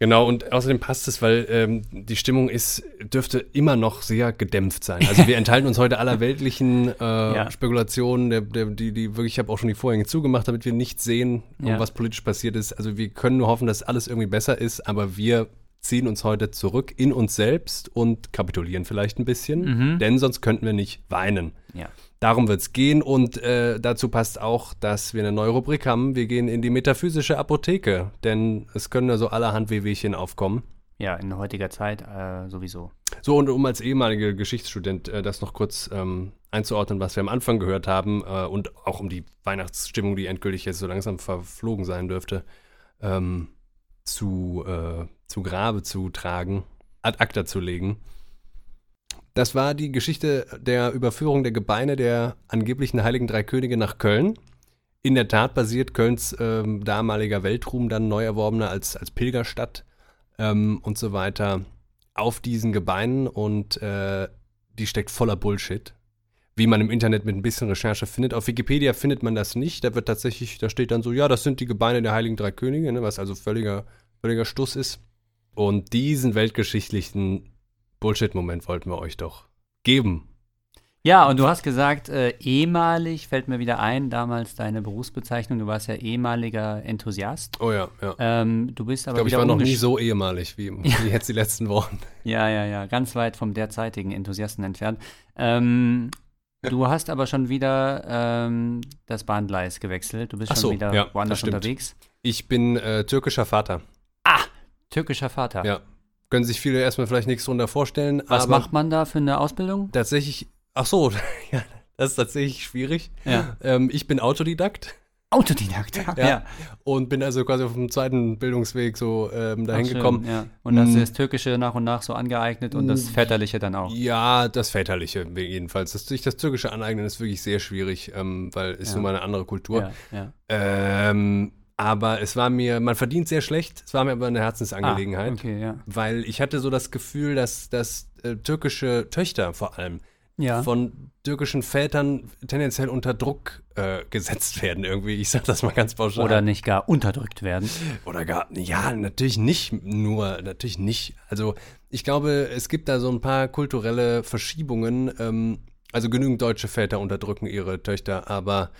Genau, 0.00 0.26
und 0.26 0.52
außerdem 0.52 0.80
passt 0.80 1.06
es, 1.06 1.22
weil 1.22 1.46
ähm, 1.48 1.82
die 1.92 2.16
Stimmung 2.16 2.48
ist, 2.48 2.82
dürfte 3.00 3.38
immer 3.38 3.76
noch 3.76 4.02
sehr 4.02 4.32
gedämpft 4.32 4.82
sein. 4.82 5.06
Also 5.08 5.26
wir 5.26 5.36
enthalten 5.36 5.68
uns 5.68 5.78
heute 5.78 5.98
aller 5.98 6.18
weltlichen 6.18 6.88
äh, 6.88 6.94
Ja. 7.00 7.50
Spekulationen, 7.50 8.28
der, 8.30 8.40
der, 8.40 8.66
die, 8.66 8.92
die 8.92 9.16
wirklich, 9.16 9.34
ich 9.34 9.38
habe 9.38 9.52
auch 9.52 9.58
schon 9.58 9.68
die 9.68 9.74
Vorhänge 9.74 10.04
zugemacht, 10.04 10.48
damit 10.48 10.64
wir 10.64 10.72
nicht 10.72 11.00
sehen, 11.00 11.42
um 11.60 11.68
Ja. 11.68 11.78
was 11.78 11.92
politisch 11.92 12.22
passiert 12.22 12.56
ist. 12.56 12.72
Also 12.72 12.96
wir 12.96 13.08
können 13.10 13.36
nur 13.36 13.46
hoffen, 13.46 13.66
dass 13.68 13.82
alles 13.82 14.08
irgendwie 14.08 14.26
besser 14.26 14.58
ist, 14.58 14.86
aber 14.88 15.16
wir 15.16 15.46
ziehen 15.80 16.08
uns 16.08 16.24
heute 16.24 16.50
zurück 16.50 16.92
in 16.96 17.12
uns 17.12 17.36
selbst 17.36 17.94
und 17.94 18.32
kapitulieren 18.32 18.86
vielleicht 18.86 19.18
ein 19.18 19.26
bisschen, 19.26 19.98
denn 19.98 20.18
sonst 20.18 20.40
könnten 20.40 20.64
wir 20.64 20.72
nicht 20.72 21.02
weinen. 21.10 21.52
Ja. 21.74 21.88
Darum 22.20 22.48
wird 22.48 22.60
es 22.60 22.72
gehen 22.72 23.02
und 23.02 23.36
äh, 23.42 23.78
dazu 23.78 24.08
passt 24.08 24.40
auch, 24.40 24.72
dass 24.74 25.14
wir 25.14 25.22
eine 25.22 25.32
neue 25.32 25.50
Rubrik 25.50 25.84
haben. 25.84 26.16
Wir 26.16 26.26
gehen 26.26 26.48
in 26.48 26.62
die 26.62 26.70
metaphysische 26.70 27.36
Apotheke, 27.36 28.12
denn 28.22 28.66
es 28.72 28.88
können 28.88 29.08
ja 29.08 29.18
so 29.18 29.28
allerhand 29.28 29.68
Wehwehchen 29.68 30.14
aufkommen. 30.14 30.62
Ja, 30.98 31.16
in 31.16 31.36
heutiger 31.36 31.70
Zeit 31.70 32.02
äh, 32.02 32.48
sowieso. 32.48 32.92
So, 33.20 33.36
und 33.36 33.48
um 33.48 33.66
als 33.66 33.80
ehemaliger 33.80 34.32
Geschichtsstudent 34.32 35.08
äh, 35.08 35.22
das 35.22 35.40
noch 35.40 35.52
kurz 35.52 35.90
ähm, 35.92 36.32
einzuordnen, 36.50 37.00
was 37.00 37.16
wir 37.16 37.20
am 37.20 37.28
Anfang 37.28 37.58
gehört 37.58 37.88
haben 37.88 38.22
äh, 38.24 38.44
und 38.46 38.76
auch 38.86 39.00
um 39.00 39.08
die 39.08 39.24
Weihnachtsstimmung, 39.42 40.14
die 40.14 40.26
endgültig 40.26 40.64
jetzt 40.64 40.78
so 40.78 40.86
langsam 40.86 41.18
verflogen 41.18 41.84
sein 41.84 42.08
dürfte, 42.08 42.44
ähm, 43.02 43.48
zu, 44.04 44.64
äh, 44.66 45.06
zu 45.26 45.42
Grabe 45.42 45.82
zu 45.82 46.10
tragen, 46.10 46.62
ad 47.02 47.18
acta 47.18 47.44
zu 47.44 47.58
legen. 47.58 47.98
Das 49.34 49.56
war 49.56 49.74
die 49.74 49.90
Geschichte 49.90 50.46
der 50.60 50.92
Überführung 50.92 51.42
der 51.42 51.50
Gebeine 51.50 51.96
der 51.96 52.36
angeblichen 52.46 53.02
Heiligen 53.02 53.26
Drei 53.26 53.42
Könige 53.42 53.76
nach 53.76 53.98
Köln. 53.98 54.34
In 55.02 55.16
der 55.16 55.26
Tat 55.26 55.54
basiert 55.54 55.92
Kölns 55.92 56.36
ähm, 56.38 56.84
damaliger 56.84 57.42
Weltruhm 57.42 57.88
dann 57.88 58.06
neu 58.06 58.24
erworbener 58.24 58.70
als, 58.70 58.96
als 58.96 59.10
Pilgerstadt 59.10 59.84
ähm, 60.38 60.78
und 60.82 60.96
so 60.98 61.12
weiter 61.12 61.62
auf 62.14 62.38
diesen 62.38 62.72
Gebeinen 62.72 63.26
und 63.26 63.82
äh, 63.82 64.28
die 64.78 64.86
steckt 64.86 65.10
voller 65.10 65.34
Bullshit. 65.34 65.94
Wie 66.54 66.68
man 66.68 66.80
im 66.80 66.90
Internet 66.90 67.24
mit 67.24 67.34
ein 67.34 67.42
bisschen 67.42 67.68
Recherche 67.68 68.06
findet. 68.06 68.32
Auf 68.32 68.46
Wikipedia 68.46 68.92
findet 68.92 69.24
man 69.24 69.34
das 69.34 69.56
nicht. 69.56 69.82
Da 69.82 69.96
wird 69.96 70.06
tatsächlich, 70.06 70.58
da 70.58 70.70
steht 70.70 70.92
dann 70.92 71.02
so, 71.02 71.10
ja, 71.10 71.26
das 71.26 71.42
sind 71.42 71.58
die 71.58 71.66
Gebeine 71.66 72.00
der 72.00 72.12
Heiligen 72.12 72.36
Drei 72.36 72.52
Könige, 72.52 72.92
ne, 72.92 73.02
was 73.02 73.18
also 73.18 73.34
völliger, 73.34 73.84
völliger 74.20 74.44
Stuss 74.44 74.76
ist. 74.76 75.00
Und 75.56 75.92
diesen 75.92 76.36
weltgeschichtlichen 76.36 77.53
Bullshit-Moment 78.04 78.68
wollten 78.68 78.90
wir 78.90 78.98
euch 78.98 79.16
doch 79.16 79.46
geben. 79.82 80.28
Ja, 81.02 81.26
und 81.26 81.38
du 81.38 81.46
hast 81.46 81.62
gesagt, 81.62 82.10
äh, 82.10 82.34
ehemalig 82.38 83.28
fällt 83.28 83.48
mir 83.48 83.58
wieder 83.58 83.78
ein, 83.78 84.10
damals 84.10 84.54
deine 84.54 84.82
Berufsbezeichnung. 84.82 85.58
Du 85.58 85.66
warst 85.66 85.88
ja 85.88 85.94
ehemaliger 85.94 86.82
Enthusiast. 86.84 87.58
Oh 87.62 87.72
ja, 87.72 87.88
ja. 88.02 88.14
Ähm, 88.18 88.74
du 88.74 88.84
bist 88.84 89.04
Ich 89.04 89.08
aber 89.08 89.16
glaube, 89.16 89.30
ich 89.30 89.36
war 89.38 89.46
noch 89.46 89.56
nie 89.56 89.74
so 89.74 89.98
ehemalig 89.98 90.58
wie, 90.58 90.70
wie 90.82 91.08
jetzt 91.08 91.30
die 91.30 91.32
letzten 91.32 91.70
Wochen. 91.70 91.98
Ja, 92.24 92.46
ja, 92.50 92.66
ja, 92.66 92.84
ganz 92.84 93.14
weit 93.14 93.38
vom 93.38 93.54
derzeitigen 93.54 94.12
Enthusiasten 94.12 94.64
entfernt. 94.64 94.98
Ähm, 95.34 96.10
du 96.60 96.86
hast 96.86 97.08
aber 97.08 97.26
schon 97.26 97.48
wieder 97.48 98.04
ähm, 98.06 98.82
das 99.06 99.24
Bahngleis 99.24 99.80
gewechselt. 99.80 100.34
Du 100.34 100.36
bist 100.36 100.52
Ach 100.52 100.56
schon 100.56 100.62
so, 100.62 100.72
wieder 100.72 100.92
ja, 100.92 101.08
woanders 101.14 101.42
unterwegs. 101.42 101.96
Ich 102.20 102.48
bin 102.48 102.76
äh, 102.76 103.04
türkischer 103.04 103.46
Vater. 103.46 103.80
Türkischer 104.90 105.28
Vater. 105.28 105.64
Ja. 105.64 105.80
Können 106.30 106.44
sich 106.44 106.60
viele 106.60 106.80
erstmal 106.80 107.06
vielleicht 107.06 107.28
nichts 107.28 107.44
drunter 107.44 107.68
vorstellen. 107.68 108.22
Was 108.26 108.48
macht 108.48 108.72
man 108.72 108.90
da 108.90 109.04
für 109.04 109.18
eine 109.18 109.38
Ausbildung? 109.38 109.90
Tatsächlich, 109.92 110.48
ach 110.74 110.86
so, 110.86 111.10
ja, 111.52 111.62
das 111.96 112.10
ist 112.10 112.16
tatsächlich 112.16 112.64
schwierig. 112.64 113.10
Ja. 113.24 113.56
Ähm, 113.62 113.88
ich 113.92 114.06
bin 114.06 114.20
Autodidakt 114.20 114.94
Autodidakt. 115.30 115.96
Ja. 116.16 116.44
und 116.84 117.08
bin 117.08 117.20
also 117.20 117.44
quasi 117.44 117.64
auf 117.64 117.72
dem 117.72 117.90
zweiten 117.90 118.38
Bildungsweg 118.38 118.96
so 118.96 119.30
ähm, 119.32 119.66
dahin 119.66 119.84
schön, 119.86 119.94
gekommen. 119.96 120.24
Ja. 120.24 120.46
Und 120.62 120.74
Mm. 120.76 120.94
du 120.94 121.00
das 121.00 121.12
Türkische 121.12 121.58
nach 121.58 121.74
und 121.74 121.82
nach 121.82 122.02
so 122.02 122.14
angeeignet 122.14 122.76
und 122.76 122.86
das 122.86 123.08
Väterliche 123.08 123.58
dann 123.58 123.74
auch. 123.74 123.92
Ja, 123.92 124.46
das 124.46 124.70
Väterliche 124.70 125.26
jedenfalls. 125.34 125.90
Das, 125.90 126.06
sich 126.06 126.22
das 126.22 126.36
Türkische 126.36 126.70
aneignen 126.70 127.04
ist 127.04 127.18
wirklich 127.18 127.42
sehr 127.42 127.58
schwierig, 127.58 128.12
ähm, 128.14 128.50
weil 128.54 128.72
es 128.80 128.90
Ja. 128.90 128.94
nun 128.94 129.02
mal 129.02 129.08
eine 129.10 129.22
andere 129.22 129.44
Kultur. 129.44 129.90
Ja, 130.12 130.16
ja. 130.16 130.32
Ähm, 130.48 131.50
aber 131.76 132.20
es 132.20 132.36
war 132.36 132.50
mir, 132.50 132.80
man 132.80 132.94
verdient 132.94 133.28
sehr 133.28 133.40
schlecht, 133.40 133.82
es 133.86 133.94
war 133.94 134.04
mir 134.04 134.12
aber 134.12 134.26
eine 134.26 134.40
Herzensangelegenheit. 134.40 135.30
Ah, 135.30 135.34
okay, 135.34 135.60
ja. 135.60 135.78
weil 135.86 136.24
ich 136.24 136.40
hatte 136.40 136.60
so 136.60 136.70
das 136.70 136.90
Gefühl, 136.90 137.34
dass, 137.34 137.68
dass 137.68 138.10
äh, 138.22 138.36
türkische 138.36 139.08
Töchter 139.10 139.52
vor 139.54 139.78
allem, 139.78 140.00
Ja. 140.36 140.62
von 140.62 141.10
türkischen 141.24 141.62
Vätern 141.62 142.30
tendenziell 142.46 142.88
unter 142.88 143.14
Druck 143.14 143.62
äh, 143.76 144.04
gesetzt 144.10 144.62
werden 144.62 144.84
irgendwie. 144.84 145.14
Ich 145.14 145.30
sag 145.30 145.44
das 145.44 145.62
mal 145.62 145.72
ganz 145.72 145.94
pauschal. 145.94 146.24
Oder 146.24 146.42
nicht 146.42 146.64
gar 146.64 146.88
unterdrückt 146.88 147.42
werden. 147.42 147.68
Oder 148.04 148.24
gar, 148.24 148.46
ja, 148.52 148.92
natürlich 148.92 149.38
nicht 149.38 149.72
nur, 149.72 150.42
natürlich 150.42 150.78
nicht. 150.78 151.14
Also 151.28 151.54
ich 151.90 152.04
glaube, 152.04 152.48
es 152.54 152.68
gibt 152.68 152.88
da 152.88 153.00
so 153.00 153.10
ein 153.10 153.20
paar 153.20 153.48
kulturelle 153.48 154.22
Verschiebungen. 154.22 155.12
Ähm, 155.18 155.58
also 155.92 156.10
genügend 156.10 156.42
deutsche 156.42 156.68
Väter 156.68 156.98
unterdrücken 157.00 157.46
ihre 157.46 157.82
Töchter, 157.82 158.28
aber 158.28 158.70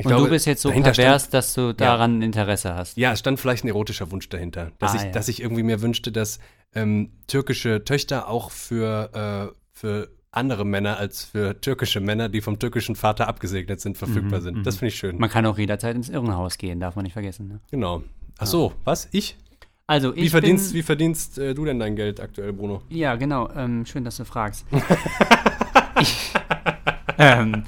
ich 0.00 0.06
Und 0.06 0.10
glaube, 0.12 0.24
du 0.24 0.30
bist 0.30 0.46
jetzt 0.46 0.62
so 0.62 0.70
pervers, 0.70 0.94
stand, 1.22 1.34
dass 1.34 1.54
du 1.54 1.72
daran 1.74 2.22
Interesse 2.22 2.74
hast. 2.74 2.96
ja, 2.96 3.12
es 3.12 3.18
stand 3.20 3.38
vielleicht 3.38 3.64
ein 3.64 3.68
erotischer 3.68 4.10
Wunsch 4.10 4.28
dahinter, 4.28 4.72
dass, 4.78 4.92
Ah, 4.92 4.96
ich, 4.96 5.02
ja. 5.02 5.10
dass 5.10 5.28
ich 5.28 5.40
irgendwie 5.42 5.62
mir 5.62 5.80
wünschte, 5.82 6.10
dass 6.12 6.38
ähm, 6.74 7.10
türkische 7.26 7.84
Töchter 7.84 8.28
auch 8.28 8.50
für, 8.50 9.50
äh, 9.52 9.54
für 9.72 10.08
andere 10.32 10.64
Männer 10.64 10.96
als 10.98 11.24
für 11.24 11.60
türkische 11.60 12.00
Männer, 12.00 12.28
die 12.28 12.40
vom 12.40 12.58
türkischen 12.58 12.94
Vater 12.96 13.26
abgesegnet 13.28 13.80
sind, 13.80 13.98
verfügbar 13.98 14.40
Mhm, 14.40 14.44
sind. 14.44 14.66
Das 14.66 14.76
finde 14.76 14.88
ich 14.88 14.96
schön. 14.98 15.18
Man 15.18 15.28
kann 15.28 15.44
auch 15.46 15.58
jederzeit 15.58 15.96
ins 15.96 16.08
Irrenhaus 16.08 16.56
gehen, 16.56 16.78
darf 16.80 16.94
man 16.96 17.02
nicht 17.02 17.12
vergessen. 17.14 17.48
Ne? 17.48 17.60
Genau. 17.70 18.02
Ach 18.38 18.46
so, 18.46 18.72
was? 18.84 19.08
Ich? 19.12 19.36
Also 19.88 20.14
ich 20.14 20.22
Wie 20.22 20.28
verdienst, 20.28 20.68
bin, 20.70 20.78
wie 20.78 20.82
verdienst 20.84 21.38
äh, 21.38 21.52
du 21.52 21.64
denn 21.64 21.80
dein 21.80 21.96
Geld 21.96 22.20
aktuell, 22.20 22.52
Bruno? 22.52 22.80
Ja, 22.90 23.16
genau. 23.16 23.50
Ähm, 23.56 23.84
schön, 23.84 24.04
dass 24.04 24.16
du 24.18 24.24
fragst. 24.24 24.64
ich 26.00 26.32
ähm, 27.18 27.64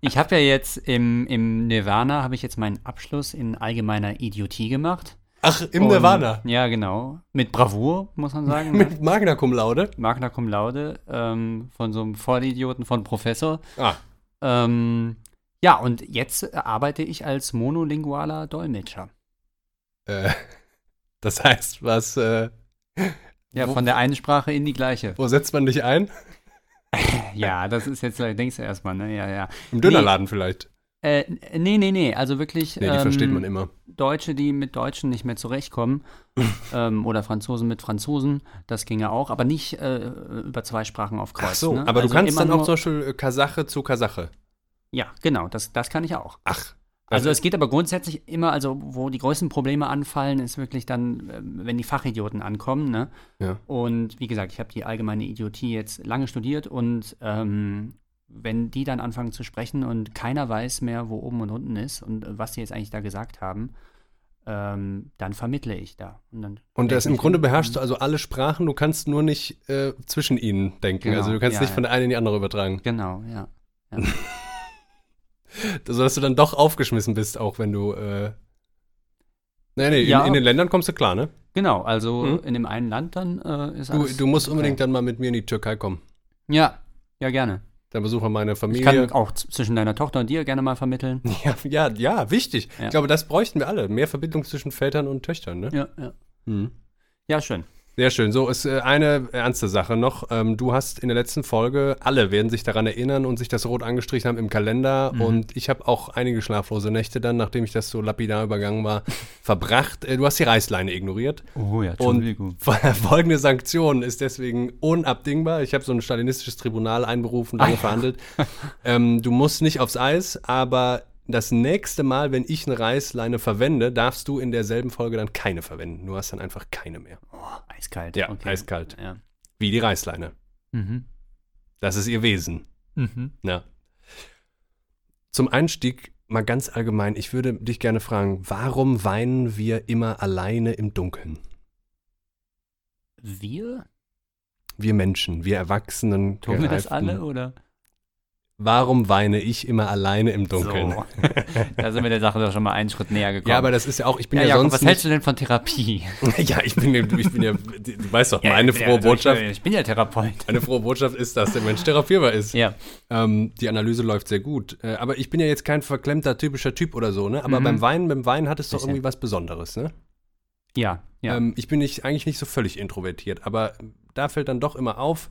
ich 0.00 0.16
habe 0.18 0.36
ja 0.36 0.40
jetzt 0.40 0.76
im, 0.78 1.26
im 1.26 1.66
Nirvana, 1.66 2.22
habe 2.22 2.34
ich 2.34 2.42
jetzt 2.42 2.58
meinen 2.58 2.78
Abschluss 2.84 3.34
in 3.34 3.56
allgemeiner 3.56 4.20
Idiotie 4.20 4.68
gemacht. 4.68 5.16
Ach, 5.42 5.60
im 5.70 5.84
Und- 5.84 5.88
Nirvana. 5.90 6.40
Ja, 6.44 6.66
genau. 6.66 7.20
Mit 7.32 7.52
Bravour, 7.52 8.08
muss 8.16 8.34
man 8.34 8.46
sagen. 8.46 8.72
ne? 8.72 8.78
Mit 8.78 9.00
Magna 9.02 9.34
Cum 9.36 9.52
Laude. 9.52 9.90
Magna 9.96 10.28
Cum 10.30 10.48
Laude 10.48 10.98
ähm, 11.08 11.70
von 11.76 11.92
so 11.92 12.02
einem 12.02 12.14
Vollidioten 12.16 12.84
von 12.84 13.04
Professor. 13.04 13.60
Ah, 13.76 13.94
Ähm, 14.42 15.16
ja, 15.62 15.76
und 15.76 16.02
jetzt 16.08 16.54
arbeite 16.54 17.02
ich 17.02 17.24
als 17.26 17.52
monolingualer 17.52 18.46
Dolmetscher. 18.46 19.08
äh, 20.06 20.30
das 21.20 21.42
heißt, 21.42 21.82
was, 21.82 22.16
äh, 22.16 22.50
Ja, 23.52 23.68
Wo- 23.68 23.74
von 23.74 23.84
der 23.84 23.96
einen 23.96 24.14
Sprache 24.16 24.52
in 24.52 24.64
die 24.64 24.72
gleiche. 24.72 25.14
wo 25.18 25.26
setzt 25.28 25.52
man 25.52 25.66
dich 25.66 25.82
ein? 25.84 26.10
Ja, 27.34 27.68
das 27.68 27.86
ist 27.86 28.02
jetzt, 28.02 28.18
denkst 28.18 28.56
du 28.56 28.62
erstmal, 28.62 28.94
ne? 28.94 29.14
Ja, 29.14 29.28
ja. 29.28 29.48
Im 29.70 29.80
Dönerladen 29.80 30.26
vielleicht. 30.26 30.70
Äh, 31.00 31.24
nee, 31.56 31.78
nee, 31.78 31.92
nee, 31.92 32.14
also 32.14 32.40
wirklich. 32.40 32.76
Nee, 32.76 32.88
die 32.90 32.96
ähm, 32.96 33.02
versteht 33.02 33.30
man 33.30 33.44
immer. 33.44 33.68
Deutsche, 33.86 34.34
die 34.34 34.52
mit 34.52 34.74
Deutschen 34.74 35.10
nicht 35.10 35.24
mehr 35.24 35.36
zurechtkommen. 35.36 36.04
ähm, 36.72 37.06
oder 37.06 37.22
Franzosen 37.22 37.68
mit 37.68 37.82
Franzosen, 37.82 38.42
das 38.66 38.84
ginge 38.84 39.10
auch, 39.10 39.30
aber 39.30 39.44
nicht 39.44 39.74
äh, 39.74 40.08
über 40.08 40.64
zwei 40.64 40.84
Sprachen 40.84 41.20
auf 41.20 41.34
Kreuz. 41.34 41.50
Ach 41.50 41.54
so, 41.54 41.74
ne? 41.74 41.86
aber 41.86 42.00
also 42.00 42.08
du 42.08 42.14
kannst 42.14 42.38
dann 42.40 42.50
auch 42.50 42.64
zum 42.64 42.72
Beispiel 42.74 43.04
äh, 43.08 43.12
Kasache 43.12 43.66
zu 43.66 43.82
Kasache. 43.82 44.30
Ja, 44.90 45.06
genau, 45.22 45.46
das, 45.48 45.72
das 45.72 45.90
kann 45.90 46.02
ich 46.02 46.16
auch. 46.16 46.38
Ach. 46.44 46.74
Also 47.10 47.30
es 47.30 47.40
geht 47.40 47.54
aber 47.54 47.68
grundsätzlich 47.68 48.28
immer, 48.28 48.52
also 48.52 48.78
wo 48.80 49.08
die 49.08 49.18
größten 49.18 49.48
Probleme 49.48 49.86
anfallen, 49.86 50.40
ist 50.40 50.58
wirklich 50.58 50.86
dann, 50.86 51.30
ähm, 51.32 51.60
wenn 51.62 51.78
die 51.78 51.84
Fachidioten 51.84 52.42
ankommen, 52.42 52.90
ne? 52.90 53.08
Ja. 53.38 53.58
Und 53.66 54.20
wie 54.20 54.26
gesagt, 54.26 54.52
ich 54.52 54.60
habe 54.60 54.72
die 54.72 54.84
allgemeine 54.84 55.24
Idiotie 55.24 55.72
jetzt 55.72 56.06
lange 56.06 56.28
studiert 56.28 56.66
und 56.66 57.16
ähm, 57.20 57.94
wenn 58.28 58.70
die 58.70 58.84
dann 58.84 59.00
anfangen 59.00 59.32
zu 59.32 59.42
sprechen 59.42 59.84
und 59.84 60.14
keiner 60.14 60.48
weiß 60.48 60.82
mehr, 60.82 61.08
wo 61.08 61.18
oben 61.18 61.40
und 61.40 61.50
unten 61.50 61.76
ist 61.76 62.02
und 62.02 62.24
äh, 62.24 62.38
was 62.38 62.54
sie 62.54 62.60
jetzt 62.60 62.72
eigentlich 62.72 62.90
da 62.90 63.00
gesagt 63.00 63.40
haben, 63.40 63.70
ähm, 64.46 65.10
dann 65.18 65.34
vermittle 65.34 65.74
ich 65.74 65.96
da. 65.96 66.20
Und, 66.30 66.42
dann 66.42 66.60
Und 66.74 66.92
das 66.92 67.06
im 67.06 67.16
Grunde 67.16 67.38
beherrschst 67.38 67.76
du 67.76 67.80
also 67.80 67.98
alle 67.98 68.18
Sprachen, 68.18 68.66
du 68.66 68.72
kannst 68.72 69.08
nur 69.08 69.22
nicht 69.22 69.68
äh, 69.68 69.92
zwischen 70.06 70.38
ihnen 70.38 70.80
denken. 70.80 71.04
Genau, 71.04 71.18
Also 71.18 71.32
du 71.32 71.40
kannst 71.40 71.56
ja, 71.56 71.60
nicht 71.60 71.70
ja. 71.70 71.74
von 71.74 71.82
der 71.82 71.92
einen 71.92 72.04
in 72.04 72.10
die 72.10 72.16
andere 72.16 72.36
übertragen. 72.36 72.80
Genau, 72.82 73.22
ja. 73.30 73.48
Sodass 75.86 76.14
du 76.14 76.20
dann 76.20 76.36
doch 76.36 76.54
aufgeschmissen 76.54 77.14
bist, 77.14 77.38
auch 77.38 77.58
wenn 77.58 77.72
du. 77.72 77.92
Äh, 77.92 78.32
nee, 79.76 79.90
nee, 79.90 80.00
Ja. 80.02 80.20
in, 80.22 80.28
in 80.28 80.32
den 80.34 80.42
Ländern 80.44 80.68
kommst 80.68 80.88
du 80.88 80.92
klar, 80.92 81.14
ne? 81.14 81.28
Genau, 81.54 81.82
also 81.82 82.22
Mhm. 82.24 82.40
in 82.44 82.54
dem 82.54 82.66
einen 82.66 82.88
Land 82.88 83.16
dann 83.16 83.40
äh, 83.42 83.78
ist 83.80 83.88
Du, 83.92 83.94
alles 84.00 84.16
du 84.16 84.26
musst 84.26 84.46
okay. 84.48 84.52
unbedingt 84.52 84.80
dann 84.80 84.92
mal 84.92 85.02
mit 85.02 85.18
mir 85.18 85.28
in 85.28 85.32
die 85.34 85.46
Türkei 85.46 85.76
kommen. 85.76 86.02
Ja, 86.48 86.78
ja, 87.20 87.30
gerne. 87.30 87.62
Dann 87.90 88.02
besuchen 88.02 88.24
wir 88.24 88.28
meine 88.28 88.52
Ich 88.52 88.58
Familie. 88.58 88.84
kann 88.84 89.10
auch 89.12 89.32
zwischen 89.32 89.74
deiner 89.74 89.94
Tochter 89.94 90.20
und 90.20 90.28
dir 90.28 90.44
gerne 90.44 90.60
mal 90.62 90.76
vermitteln. 90.76 91.22
Ja, 91.44 91.56
ja, 91.64 91.88
ja, 91.94 92.30
wichtig. 92.30 92.68
Ja. 92.78 92.84
Ich 92.84 92.90
glaube, 92.90 93.06
das 93.08 93.26
bräuchten 93.26 93.60
wir 93.60 93.66
alle. 93.68 93.88
Mehr 93.88 94.06
Verbindung 94.06 94.44
zwischen 94.44 94.70
Vätern 94.72 95.08
und 95.08 95.24
Töchtern, 95.24 95.60
ne? 95.60 95.70
Ja, 95.72 95.88
ja. 95.96 96.12
Mhm. 96.44 96.70
Ja, 97.28 97.40
schön. 97.40 97.64
Sehr 97.98 98.10
schön. 98.10 98.30
So 98.30 98.48
ist 98.48 98.64
äh, 98.64 98.78
eine 98.78 99.28
ernste 99.32 99.66
Sache 99.66 99.96
noch. 99.96 100.28
Ähm, 100.30 100.56
du 100.56 100.72
hast 100.72 101.00
in 101.00 101.08
der 101.08 101.16
letzten 101.16 101.42
Folge, 101.42 101.96
alle 101.98 102.30
werden 102.30 102.48
sich 102.48 102.62
daran 102.62 102.86
erinnern 102.86 103.26
und 103.26 103.40
sich 103.40 103.48
das 103.48 103.66
rot 103.66 103.82
angestrichen 103.82 104.28
haben 104.28 104.38
im 104.38 104.48
Kalender. 104.48 105.10
Mhm. 105.12 105.20
Und 105.20 105.56
ich 105.56 105.68
habe 105.68 105.88
auch 105.88 106.08
einige 106.10 106.40
schlaflose 106.40 106.92
Nächte 106.92 107.20
dann, 107.20 107.36
nachdem 107.36 107.64
ich 107.64 107.72
das 107.72 107.90
so 107.90 108.00
lapidar 108.00 108.44
übergangen 108.44 108.84
war, 108.84 109.02
verbracht. 109.42 110.04
Äh, 110.04 110.16
du 110.16 110.24
hast 110.26 110.38
die 110.38 110.44
Reißleine 110.44 110.94
ignoriert. 110.94 111.42
Oh 111.56 111.82
ja, 111.82 111.94
Und 111.98 112.36
folgende 113.02 113.36
Sanktion 113.38 114.02
ist 114.02 114.20
deswegen 114.20 114.74
unabdingbar. 114.78 115.62
Ich 115.62 115.74
habe 115.74 115.82
so 115.82 115.90
ein 115.90 116.00
stalinistisches 116.00 116.56
Tribunal 116.56 117.04
einberufen, 117.04 117.58
lange 117.58 117.72
Ah, 117.72 117.74
ja. 117.74 117.80
verhandelt. 117.80 118.16
Ähm, 118.84 119.22
du 119.22 119.32
musst 119.32 119.60
nicht 119.60 119.80
aufs 119.80 119.96
Eis, 119.96 120.38
aber 120.44 121.02
das 121.28 121.52
nächste 121.52 122.02
Mal, 122.02 122.32
wenn 122.32 122.44
ich 122.48 122.66
eine 122.66 122.78
Reißleine 122.78 123.38
verwende, 123.38 123.92
darfst 123.92 124.28
du 124.28 124.38
in 124.38 124.50
derselben 124.50 124.90
Folge 124.90 125.18
dann 125.18 125.32
keine 125.32 125.62
verwenden. 125.62 126.06
Du 126.06 126.16
hast 126.16 126.32
dann 126.32 126.40
einfach 126.40 126.66
keine 126.70 126.98
mehr. 126.98 127.18
Oh, 127.32 127.58
eiskalt. 127.68 128.16
Ja, 128.16 128.30
okay. 128.30 128.48
eiskalt. 128.48 128.96
Ja. 129.00 129.16
Wie 129.58 129.70
die 129.70 129.78
Reißleine. 129.78 130.32
Mhm. 130.72 131.04
Das 131.80 131.96
ist 131.96 132.08
ihr 132.08 132.22
Wesen. 132.22 132.66
Mhm. 132.94 133.32
Ja. 133.42 133.64
Zum 135.30 135.48
Einstieg 135.48 136.12
mal 136.28 136.44
ganz 136.44 136.68
allgemein, 136.68 137.14
ich 137.14 137.32
würde 137.32 137.54
dich 137.54 137.78
gerne 137.78 138.00
fragen, 138.00 138.42
warum 138.48 139.04
weinen 139.04 139.56
wir 139.56 139.88
immer 139.88 140.22
alleine 140.22 140.72
im 140.72 140.94
Dunkeln? 140.94 141.38
Wir? 143.20 143.86
Wir 144.76 144.94
Menschen, 144.94 145.44
wir 145.44 145.56
Erwachsenen. 145.56 146.40
Tun 146.40 146.62
wir 146.62 146.68
das 146.68 146.86
alle 146.86 147.22
oder? 147.22 147.52
Warum 148.68 149.08
weine 149.08 149.38
ich 149.40 149.68
immer 149.68 149.88
alleine 149.88 150.32
im 150.32 150.48
Dunkeln? 150.48 150.90
So. 150.90 151.04
da 151.76 151.92
sind 151.92 152.02
wir 152.02 152.10
der 152.10 152.18
Sache 152.18 152.40
doch 152.40 152.52
schon 152.52 152.64
mal 152.64 152.72
einen 152.72 152.90
Schritt 152.90 153.12
näher 153.12 153.32
gekommen. 153.32 153.50
Ja, 153.52 153.58
aber 153.58 153.70
das 153.70 153.86
ist 153.86 154.00
ja 154.00 154.06
auch, 154.06 154.18
ich 154.18 154.28
bin 154.28 154.40
ja, 154.40 154.46
ja, 154.46 154.48
Jakob, 154.56 154.62
sonst 154.72 154.72
was 154.82 154.84
hältst 154.88 155.04
du 155.04 155.08
denn 155.10 155.22
von 155.22 155.36
Therapie? 155.36 156.02
Ja, 156.38 156.58
ich 156.64 156.74
bin, 156.74 156.92
ja- 156.92 157.04
ich 157.04 157.30
bin 157.30 157.42
ja, 157.42 157.52
du 157.52 158.12
weißt 158.12 158.32
doch, 158.32 158.42
Ja, 158.42 158.50
meine 158.54 158.72
frohe 158.72 158.94
ja, 158.94 158.96
Botschaft, 158.96 159.40
Ich, 159.42 159.62
bin 159.62 159.72
ja 159.72 159.84
Therapeut. 159.84 160.32
eine 160.48 160.60
frohe 160.60 160.80
Botschaft 160.80 161.14
ist, 161.14 161.36
dass 161.36 161.52
der 161.52 161.62
Mensch 161.62 161.84
therapierbar 161.84 162.32
ist. 162.32 162.52
Ja. 162.52 162.74
Ähm, 163.10 163.54
die 163.60 163.68
Analyse 163.68 164.02
läuft 164.02 164.26
sehr 164.26 164.40
gut. 164.40 164.76
Äh, 164.82 164.94
aber 164.94 165.18
ich 165.18 165.30
bin 165.30 165.38
ja 165.38 165.46
jetzt 165.46 165.64
kein 165.64 165.80
verklemmter, 165.80 166.36
typischer 166.36 166.74
Typ 166.74 166.96
oder 166.96 167.12
so, 167.12 167.28
ne? 167.28 167.44
Aber 167.44 167.60
Mhm. 167.60 167.64
beim 167.64 167.80
Weinen, 167.80 168.08
beim 168.08 168.26
Weinen 168.26 168.48
hat 168.48 168.58
es 168.58 168.70
doch 168.70 168.82
irgendwie 168.82 169.04
was 169.04 169.20
Besonderes, 169.20 169.76
ne? 169.76 169.92
Ja, 170.76 171.04
ja. 171.20 171.36
Ähm, 171.36 171.54
ich 171.56 171.68
bin 171.68 171.78
nicht, 171.78 172.04
eigentlich 172.04 172.26
nicht 172.26 172.38
so 172.38 172.46
völlig 172.46 172.76
introvertiert, 172.76 173.46
aber 173.46 173.74
da 174.14 174.28
fällt 174.28 174.48
dann 174.48 174.58
doch 174.58 174.74
immer 174.74 174.98
auf, 174.98 175.30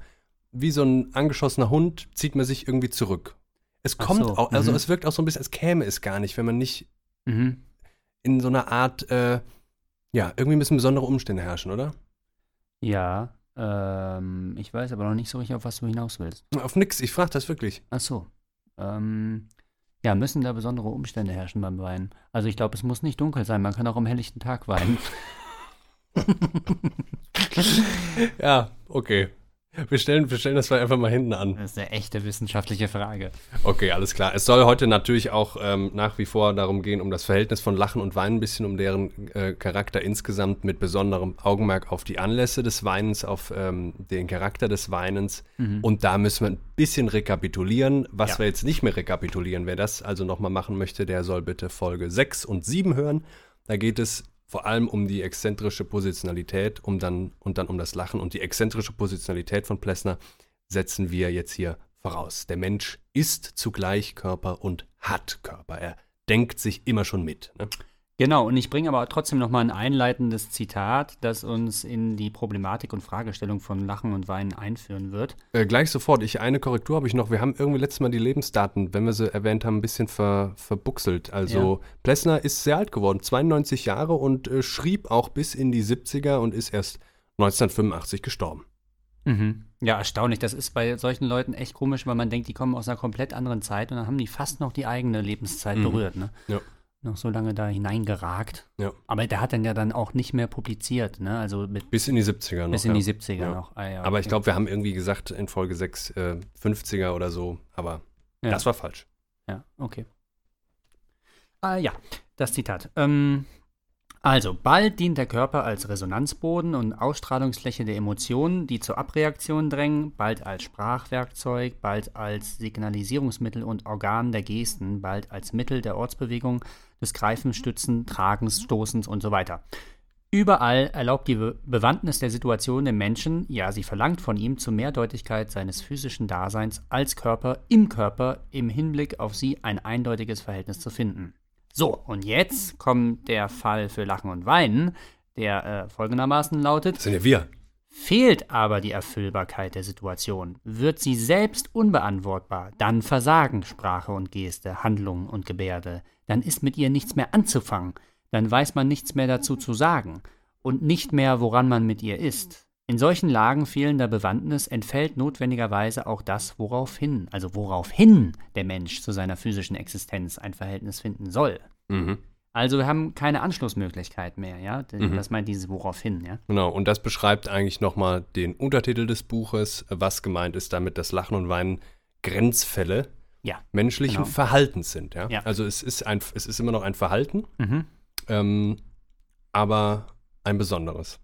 wie 0.62 0.72
so 0.72 0.84
ein 0.84 1.14
angeschossener 1.14 1.70
Hund 1.70 2.08
zieht 2.14 2.36
man 2.36 2.46
sich 2.46 2.68
irgendwie 2.68 2.90
zurück. 2.90 3.36
Es 3.84 3.98
kommt 3.98 4.24
so, 4.24 4.38
auch, 4.38 4.52
also 4.52 4.72
mhm. 4.72 4.78
es 4.78 4.90
wirkt 4.90 5.06
auch 5.06 5.12
so 5.12 5.22
ein 5.22 5.26
bisschen, 5.26 5.40
als 5.40 5.52
käme 5.52 5.86
es 5.86 6.02
gar 6.02 6.20
nicht, 6.20 6.38
wenn 6.38 6.46
man 6.46 6.58
nicht 6.58 6.90
mhm. 7.26 7.64
in 8.24 8.40
so 8.40 8.48
einer 8.48 8.72
Art, 8.72 9.10
äh, 9.10 9.42
ja, 10.12 10.34
irgendwie 10.36 10.58
müssen 10.58 10.78
besondere 10.78 11.06
Umstände 11.06 11.44
herrschen, 11.44 11.72
oder? 11.72 11.94
Ja. 12.82 13.34
Ähm, 13.56 14.56
ich 14.58 14.74
weiß 14.74 14.92
aber 14.92 15.06
noch 15.06 15.16
nicht 15.16 15.30
so 15.30 15.38
richtig, 15.40 15.56
auf 15.56 15.66
was 15.66 15.80
du 15.80 15.88
hinaus 15.88 16.20
willst. 16.20 16.46
Auf 16.62 16.76
nix, 16.76 17.00
ich 17.00 17.12
frage 17.12 17.32
das 17.32 17.50
wirklich. 17.50 17.82
Ach 17.90 18.00
so. 18.00 18.28
Ähm, 18.78 19.50
ja, 20.04 20.16
müssen 20.16 20.42
da 20.42 20.54
besondere 20.54 20.90
Umstände 20.90 21.34
herrschen 21.34 21.62
beim 21.62 21.80
Weinen? 21.80 22.12
Also 22.32 22.48
ich 22.48 22.56
glaube, 22.56 22.76
es 22.76 22.84
muss 22.84 23.04
nicht 23.04 23.20
dunkel 23.20 23.46
sein. 23.46 23.62
Man 23.62 23.74
kann 23.74 23.88
auch 23.88 23.96
am 23.96 24.06
helllichten 24.06 24.40
Tag 24.40 24.68
weinen. 24.68 24.98
Ja, 28.40 28.72
okay. 28.88 29.30
Wir 29.90 29.98
stellen, 30.00 30.30
wir 30.32 30.38
stellen 30.38 30.56
das 30.56 30.68
vielleicht 30.68 30.84
einfach 30.84 30.98
mal 30.98 31.12
hinten 31.12 31.34
an. 31.34 31.56
Das 31.56 31.72
ist 31.72 31.78
eine 31.78 31.92
echte 31.92 32.24
wissenschaftliche 32.26 32.88
Frage. 32.88 33.32
Okay, 33.64 33.92
alles 33.92 34.14
klar. 34.16 34.34
Es 34.34 34.46
soll 34.46 34.66
heute 34.66 34.88
natürlich 34.88 35.30
auch 35.30 35.58
ähm, 35.62 35.92
nach 35.94 36.18
wie 36.18 36.26
vor 36.26 36.54
darum 36.54 36.82
gehen, 36.82 37.00
um 37.02 37.12
das 37.12 37.24
Verhältnis 37.26 37.62
von 37.62 37.76
Lachen 37.78 38.02
und 38.02 38.16
Weinen, 38.16 38.38
ein 38.38 38.40
bisschen 38.40 38.66
um 38.66 38.78
deren 38.78 39.28
äh, 39.36 39.54
Charakter 39.54 40.02
insgesamt 40.02 40.64
mit 40.64 40.80
besonderem 40.80 41.36
Augenmerk 41.42 41.92
auf 41.92 42.04
die 42.04 42.20
Anlässe 42.20 42.64
des 42.64 42.84
Weinens, 42.84 43.24
auf 43.24 43.54
ähm, 43.56 43.94
den 43.98 44.28
Charakter 44.28 44.68
des 44.68 44.90
Weinens. 44.92 45.44
Mhm. 45.58 45.80
Und 45.82 46.04
da 46.04 46.18
müssen 46.18 46.46
wir 46.46 46.52
ein 46.52 46.60
bisschen 46.76 47.08
rekapitulieren. 47.08 48.08
Was 48.12 48.32
Ja. 48.32 48.40
wir 48.40 48.46
jetzt 48.48 48.64
nicht 48.64 48.84
mehr 48.84 48.96
rekapitulieren, 48.96 49.66
wer 49.66 49.76
das 49.76 50.02
also 50.02 50.26
nochmal 50.26 50.52
machen 50.52 50.78
möchte, 50.78 51.06
der 51.06 51.24
soll 51.24 51.42
bitte 51.42 51.70
Folge 51.70 52.10
6 52.10 52.46
und 52.46 52.66
7 52.66 52.96
hören. 52.96 53.24
Da 53.68 53.78
geht 53.78 54.00
es 54.00 54.24
vor 54.48 54.66
allem 54.66 54.88
um 54.88 55.08
die 55.08 55.22
exzentrische 55.22 55.84
Positionalität 55.84 56.84
um 56.84 57.00
dann, 57.00 57.34
und 57.40 57.58
dann 57.58 57.68
um 57.68 57.78
das 57.78 57.96
Lachen. 57.96 58.20
Und 58.20 58.34
die 58.34 58.42
exzentrische 58.42 58.94
Positionalität 58.94 59.68
von 59.68 59.80
Plessner 59.80 60.18
setzen 60.70 61.12
wir 61.12 61.32
jetzt 61.32 61.52
hier 61.52 61.78
voraus. 62.00 62.48
Der 62.48 62.58
Mensch 62.58 63.00
ist 63.14 63.44
zugleich 63.44 64.16
Körper 64.16 64.62
und 64.62 64.88
hat 65.00 65.40
Körper. 65.44 65.78
Er 65.78 65.98
denkt 66.30 66.60
sich 66.60 66.82
immer 66.86 67.06
schon 67.06 67.24
mit. 67.24 67.54
Ne? 67.58 67.70
Genau, 68.20 68.48
und 68.48 68.58
ich 68.58 68.72
bringe 68.72 68.90
aber 68.90 69.08
trotzdem 69.08 69.38
noch 69.38 69.50
mal 69.52 69.60
ein 69.60 69.70
einleitendes 69.70 70.50
Zitat, 70.50 71.18
das 71.22 71.44
uns 71.44 71.84
in 71.84 72.18
die 72.18 72.32
Problematik 72.32 72.92
und 72.92 73.02
Fragestellung 73.02 73.60
von 73.60 73.86
Lachen 73.86 74.14
und 74.14 74.28
Weinen 74.28 74.54
einführen 74.54 75.12
wird. 75.12 75.36
Äh, 75.54 75.68
gleich 75.68 75.92
sofort. 75.92 76.24
Ich, 76.24 76.42
eine 76.42 76.60
Korrektur 76.60 76.96
habe 76.96 77.06
ich 77.08 77.14
noch. 77.14 77.30
Wir 77.30 77.42
haben 77.42 77.54
irgendwie 77.56 77.80
letztes 77.80 78.00
Mal 78.00 78.10
die 78.10 78.18
Lebensdaten, 78.18 78.92
wenn 78.96 79.06
wir 79.06 79.14
sie 79.14 79.32
erwähnt 79.32 79.66
haben, 79.66 79.78
ein 79.78 79.82
bisschen 79.82 80.08
ver, 80.08 80.54
verbuchselt. 80.56 81.32
Also 81.32 81.80
Ja. 81.80 81.88
Plessner 82.02 82.44
ist 82.44 82.64
sehr 82.64 82.78
alt 82.78 82.92
geworden, 82.92 83.22
92 83.22 83.86
Jahre 83.86 84.14
und 84.14 84.48
äh, 84.48 84.64
schrieb 84.64 85.12
auch 85.12 85.30
bis 85.30 85.54
in 85.54 85.72
die 85.72 85.84
70er 85.84 86.38
und 86.38 86.56
ist 86.56 86.74
erst 86.74 86.98
1985 87.38 88.24
gestorben. 88.24 88.66
Mhm. 89.26 89.66
Ja, 89.80 89.96
erstaunlich. 90.00 90.40
Das 90.40 90.56
ist 90.56 90.74
bei 90.74 90.98
solchen 90.98 91.26
Leuten 91.26 91.54
echt 91.54 91.76
komisch, 91.76 92.08
weil 92.08 92.16
man 92.16 92.32
denkt, 92.32 92.48
die 92.48 92.54
kommen 92.54 92.74
aus 92.74 92.88
einer 92.88 92.98
komplett 92.98 93.34
anderen 93.34 93.62
Zeit 93.62 93.92
und 93.92 93.98
dann 93.98 94.08
haben 94.08 94.18
die 94.18 94.26
fast 94.26 94.60
noch 94.60 94.72
die 94.72 94.88
eigene 94.88 95.22
Lebenszeit 95.22 95.78
Mhm. 95.78 95.84
berührt. 95.84 96.16
Ne? 96.16 96.32
Ja. 96.48 96.62
Noch 97.04 97.16
so 97.16 97.30
lange 97.30 97.54
da 97.54 97.68
hineingeragt. 97.68 98.70
Ja. 98.80 98.92
Aber 99.06 99.28
der 99.28 99.40
hat 99.40 99.54
dann 99.54 99.64
ja 99.64 99.74
dann 99.74 99.92
auch 99.92 100.14
nicht 100.14 100.34
mehr 100.34 100.48
publiziert, 100.48 101.20
ne? 101.20 101.38
Also 101.40 101.68
Bis 101.68 102.08
in 102.08 102.16
die 102.16 102.24
70er 102.24 102.64
noch. 102.66 102.72
bis 102.72 102.86
in 102.86 102.96
ja. 102.96 102.98
die 102.98 103.04
70er 103.14 103.34
Ja. 103.36 103.54
noch. 103.54 103.76
Ah, 103.76 103.88
ja, 103.88 104.04
Aber 104.04 104.20
ich 104.20 104.26
okay. 104.26 104.30
glaube, 104.30 104.46
wir 104.48 104.56
haben 104.56 104.68
irgendwie 104.68 104.94
gesagt 104.94 105.30
in 105.32 105.48
Folge 105.48 105.76
6 105.76 106.10
äh, 106.12 106.40
50er 106.60 107.12
oder 107.12 107.30
so. 107.30 107.60
Aber 107.74 108.02
das 108.42 108.66
war 108.66 108.74
falsch. 108.74 109.06
Ja, 109.50 109.64
okay. 109.78 110.06
Ah, 111.62 111.78
ja, 111.78 111.92
das 112.36 112.54
Zitat. 112.54 112.90
Ähm, 112.96 113.46
also, 114.22 114.54
bald 114.54 115.00
dient 115.00 115.18
der 115.18 115.26
Körper 115.26 115.64
als 115.64 115.88
Resonanzboden 115.90 116.76
und 116.76 116.94
Ausstrahlungsfläche 116.94 117.86
der 117.86 117.96
Emotionen, 117.96 118.68
die 118.68 118.80
zur 118.80 118.98
Abreaktion 118.98 119.70
drängen, 119.70 120.16
bald 120.16 120.46
als 120.46 120.64
Sprachwerkzeug, 120.64 121.80
bald 121.82 122.16
als 122.16 122.58
Signalisierungsmittel 122.58 123.64
und 123.64 123.86
Organ 123.86 124.32
der 124.32 124.42
Gesten, 124.44 125.02
bald 125.02 125.32
als 125.32 125.54
Mittel 125.54 125.82
der 125.82 125.98
Ortsbewegung, 125.98 126.64
des 127.02 127.14
Greifens, 127.14 127.58
Stützen, 127.58 128.06
Tragens, 128.06 128.62
Stoßens 128.62 129.08
und 129.08 129.22
so 129.22 129.32
weiter. 129.32 129.64
Überall 130.30 130.88
erlaubt 130.88 131.30
die 131.30 131.36
Be 131.36 131.58
Bewandtnis 131.66 132.20
der 132.20 132.30
Situation 132.30 132.84
dem 132.84 132.98
Menschen, 132.98 133.46
ja, 133.48 133.72
sie 133.72 133.84
verlangt 133.84 134.20
von 134.20 134.36
ihm 134.36 134.58
zu 134.58 134.74
Mehrdeutigkeit 134.74 135.50
seines 135.52 135.82
physischen 135.82 136.28
Daseins 136.28 136.84
als 136.90 137.16
Körper 137.16 137.60
im 137.70 137.88
Körper 137.88 138.44
im 138.52 138.68
Hinblick 138.68 139.22
auf 139.22 139.36
sie 139.36 139.64
ein 139.64 139.80
eindeutiges 139.80 140.42
Verhältnis 140.42 140.82
zu 140.82 140.90
finden. 140.90 141.34
So, 141.72 141.96
und 141.96 142.26
jetzt 142.26 142.78
kommt 142.78 143.30
der 143.30 143.48
Fall 143.48 143.88
für 143.88 144.04
Lachen 144.04 144.30
und 144.30 144.46
Weinen, 144.46 144.96
der 145.38 145.66
äh, 145.66 145.90
folgendermaßen 145.90 146.62
lautet: 146.62 146.98
Das 146.98 147.04
sind 147.04 147.14
ja 147.14 147.24
wir. 147.24 147.48
Fehlt 147.90 148.52
aber 148.52 148.82
die 148.82 148.92
Erfüllbarkeit 148.92 149.76
der 149.76 149.84
Situation, 149.84 150.60
wird 150.64 151.00
sie 151.00 151.16
selbst 151.16 151.74
unbeantwortbar, 151.74 152.72
dann 152.78 153.02
versagen 153.02 153.64
Sprache 153.64 154.12
und 154.12 154.32
Geste, 154.32 154.84
Handlung 154.84 155.28
und 155.28 155.46
Gebärde, 155.46 156.04
dann 156.28 156.42
ist 156.42 156.64
mit 156.64 156.78
ihr 156.78 156.90
nichts 156.90 157.16
mehr 157.16 157.34
anzufangen, 157.34 157.94
dann 158.32 158.50
weiß 158.50 158.76
man 158.76 158.88
nichts 158.88 159.16
mehr 159.16 159.28
dazu 159.28 159.56
zu 159.56 159.74
sagen 159.74 160.22
und 160.62 160.82
nicht 160.82 161.14
mehr, 161.14 161.40
woran 161.40 161.68
man 161.68 161.86
mit 161.86 162.04
ihr 162.04 162.20
ist. 162.20 162.68
In 162.90 162.98
solchen 162.98 163.28
Lagen 163.28 163.66
fehlender 163.66 164.08
Bewandtnis 164.08 164.68
entfällt 164.68 165.18
notwendigerweise 165.18 166.08
auch 166.08 166.22
das, 166.22 166.58
woraufhin, 166.58 167.28
also 167.32 167.54
woraufhin 167.54 168.32
der 168.56 168.64
Mensch 168.64 169.02
zu 169.02 169.12
seiner 169.12 169.36
physischen 169.36 169.76
Existenz 169.76 170.38
ein 170.38 170.54
Verhältnis 170.54 171.02
finden 171.02 171.30
soll. 171.30 171.60
Mhm. 171.90 172.20
Also 172.54 172.78
wir 172.78 172.88
haben 172.88 173.14
keine 173.14 173.42
Anschlussmöglichkeit 173.42 174.38
mehr, 174.38 174.58
ja? 174.60 174.86
Mhm. 174.94 175.16
Das 175.16 175.30
meint 175.30 175.48
dieses 175.48 175.68
woraufhin, 175.68 176.24
ja? 176.26 176.40
Genau, 176.48 176.70
und 176.70 176.88
das 176.88 177.04
beschreibt 177.04 177.50
eigentlich 177.50 177.82
nochmal 177.82 178.26
den 178.36 178.56
Untertitel 178.56 179.06
des 179.06 179.22
Buches, 179.22 179.86
was 179.90 180.24
gemeint 180.24 180.56
ist 180.56 180.72
damit, 180.74 180.98
dass 180.98 181.12
Lachen 181.12 181.36
und 181.36 181.50
Weinen 181.50 181.82
Grenzfälle 182.24 183.10
Ja. 183.44 183.62
menschlichen 183.72 184.24
Genau. 184.24 184.28
Verhaltens 184.28 184.92
sind. 184.92 185.16
Ja? 185.16 185.30
Ja. 185.30 185.42
Also 185.46 185.64
es 185.66 185.84
ist, 185.84 186.06
ein, 186.06 186.20
es 186.34 186.46
ist 186.46 186.60
immer 186.60 186.72
noch 186.72 186.82
ein 186.82 186.94
Verhalten, 186.94 187.46
Mhm. 187.58 187.86
ähm, 188.28 188.78
aber 189.52 190.08
ein 190.44 190.58
besonderes. 190.58 191.20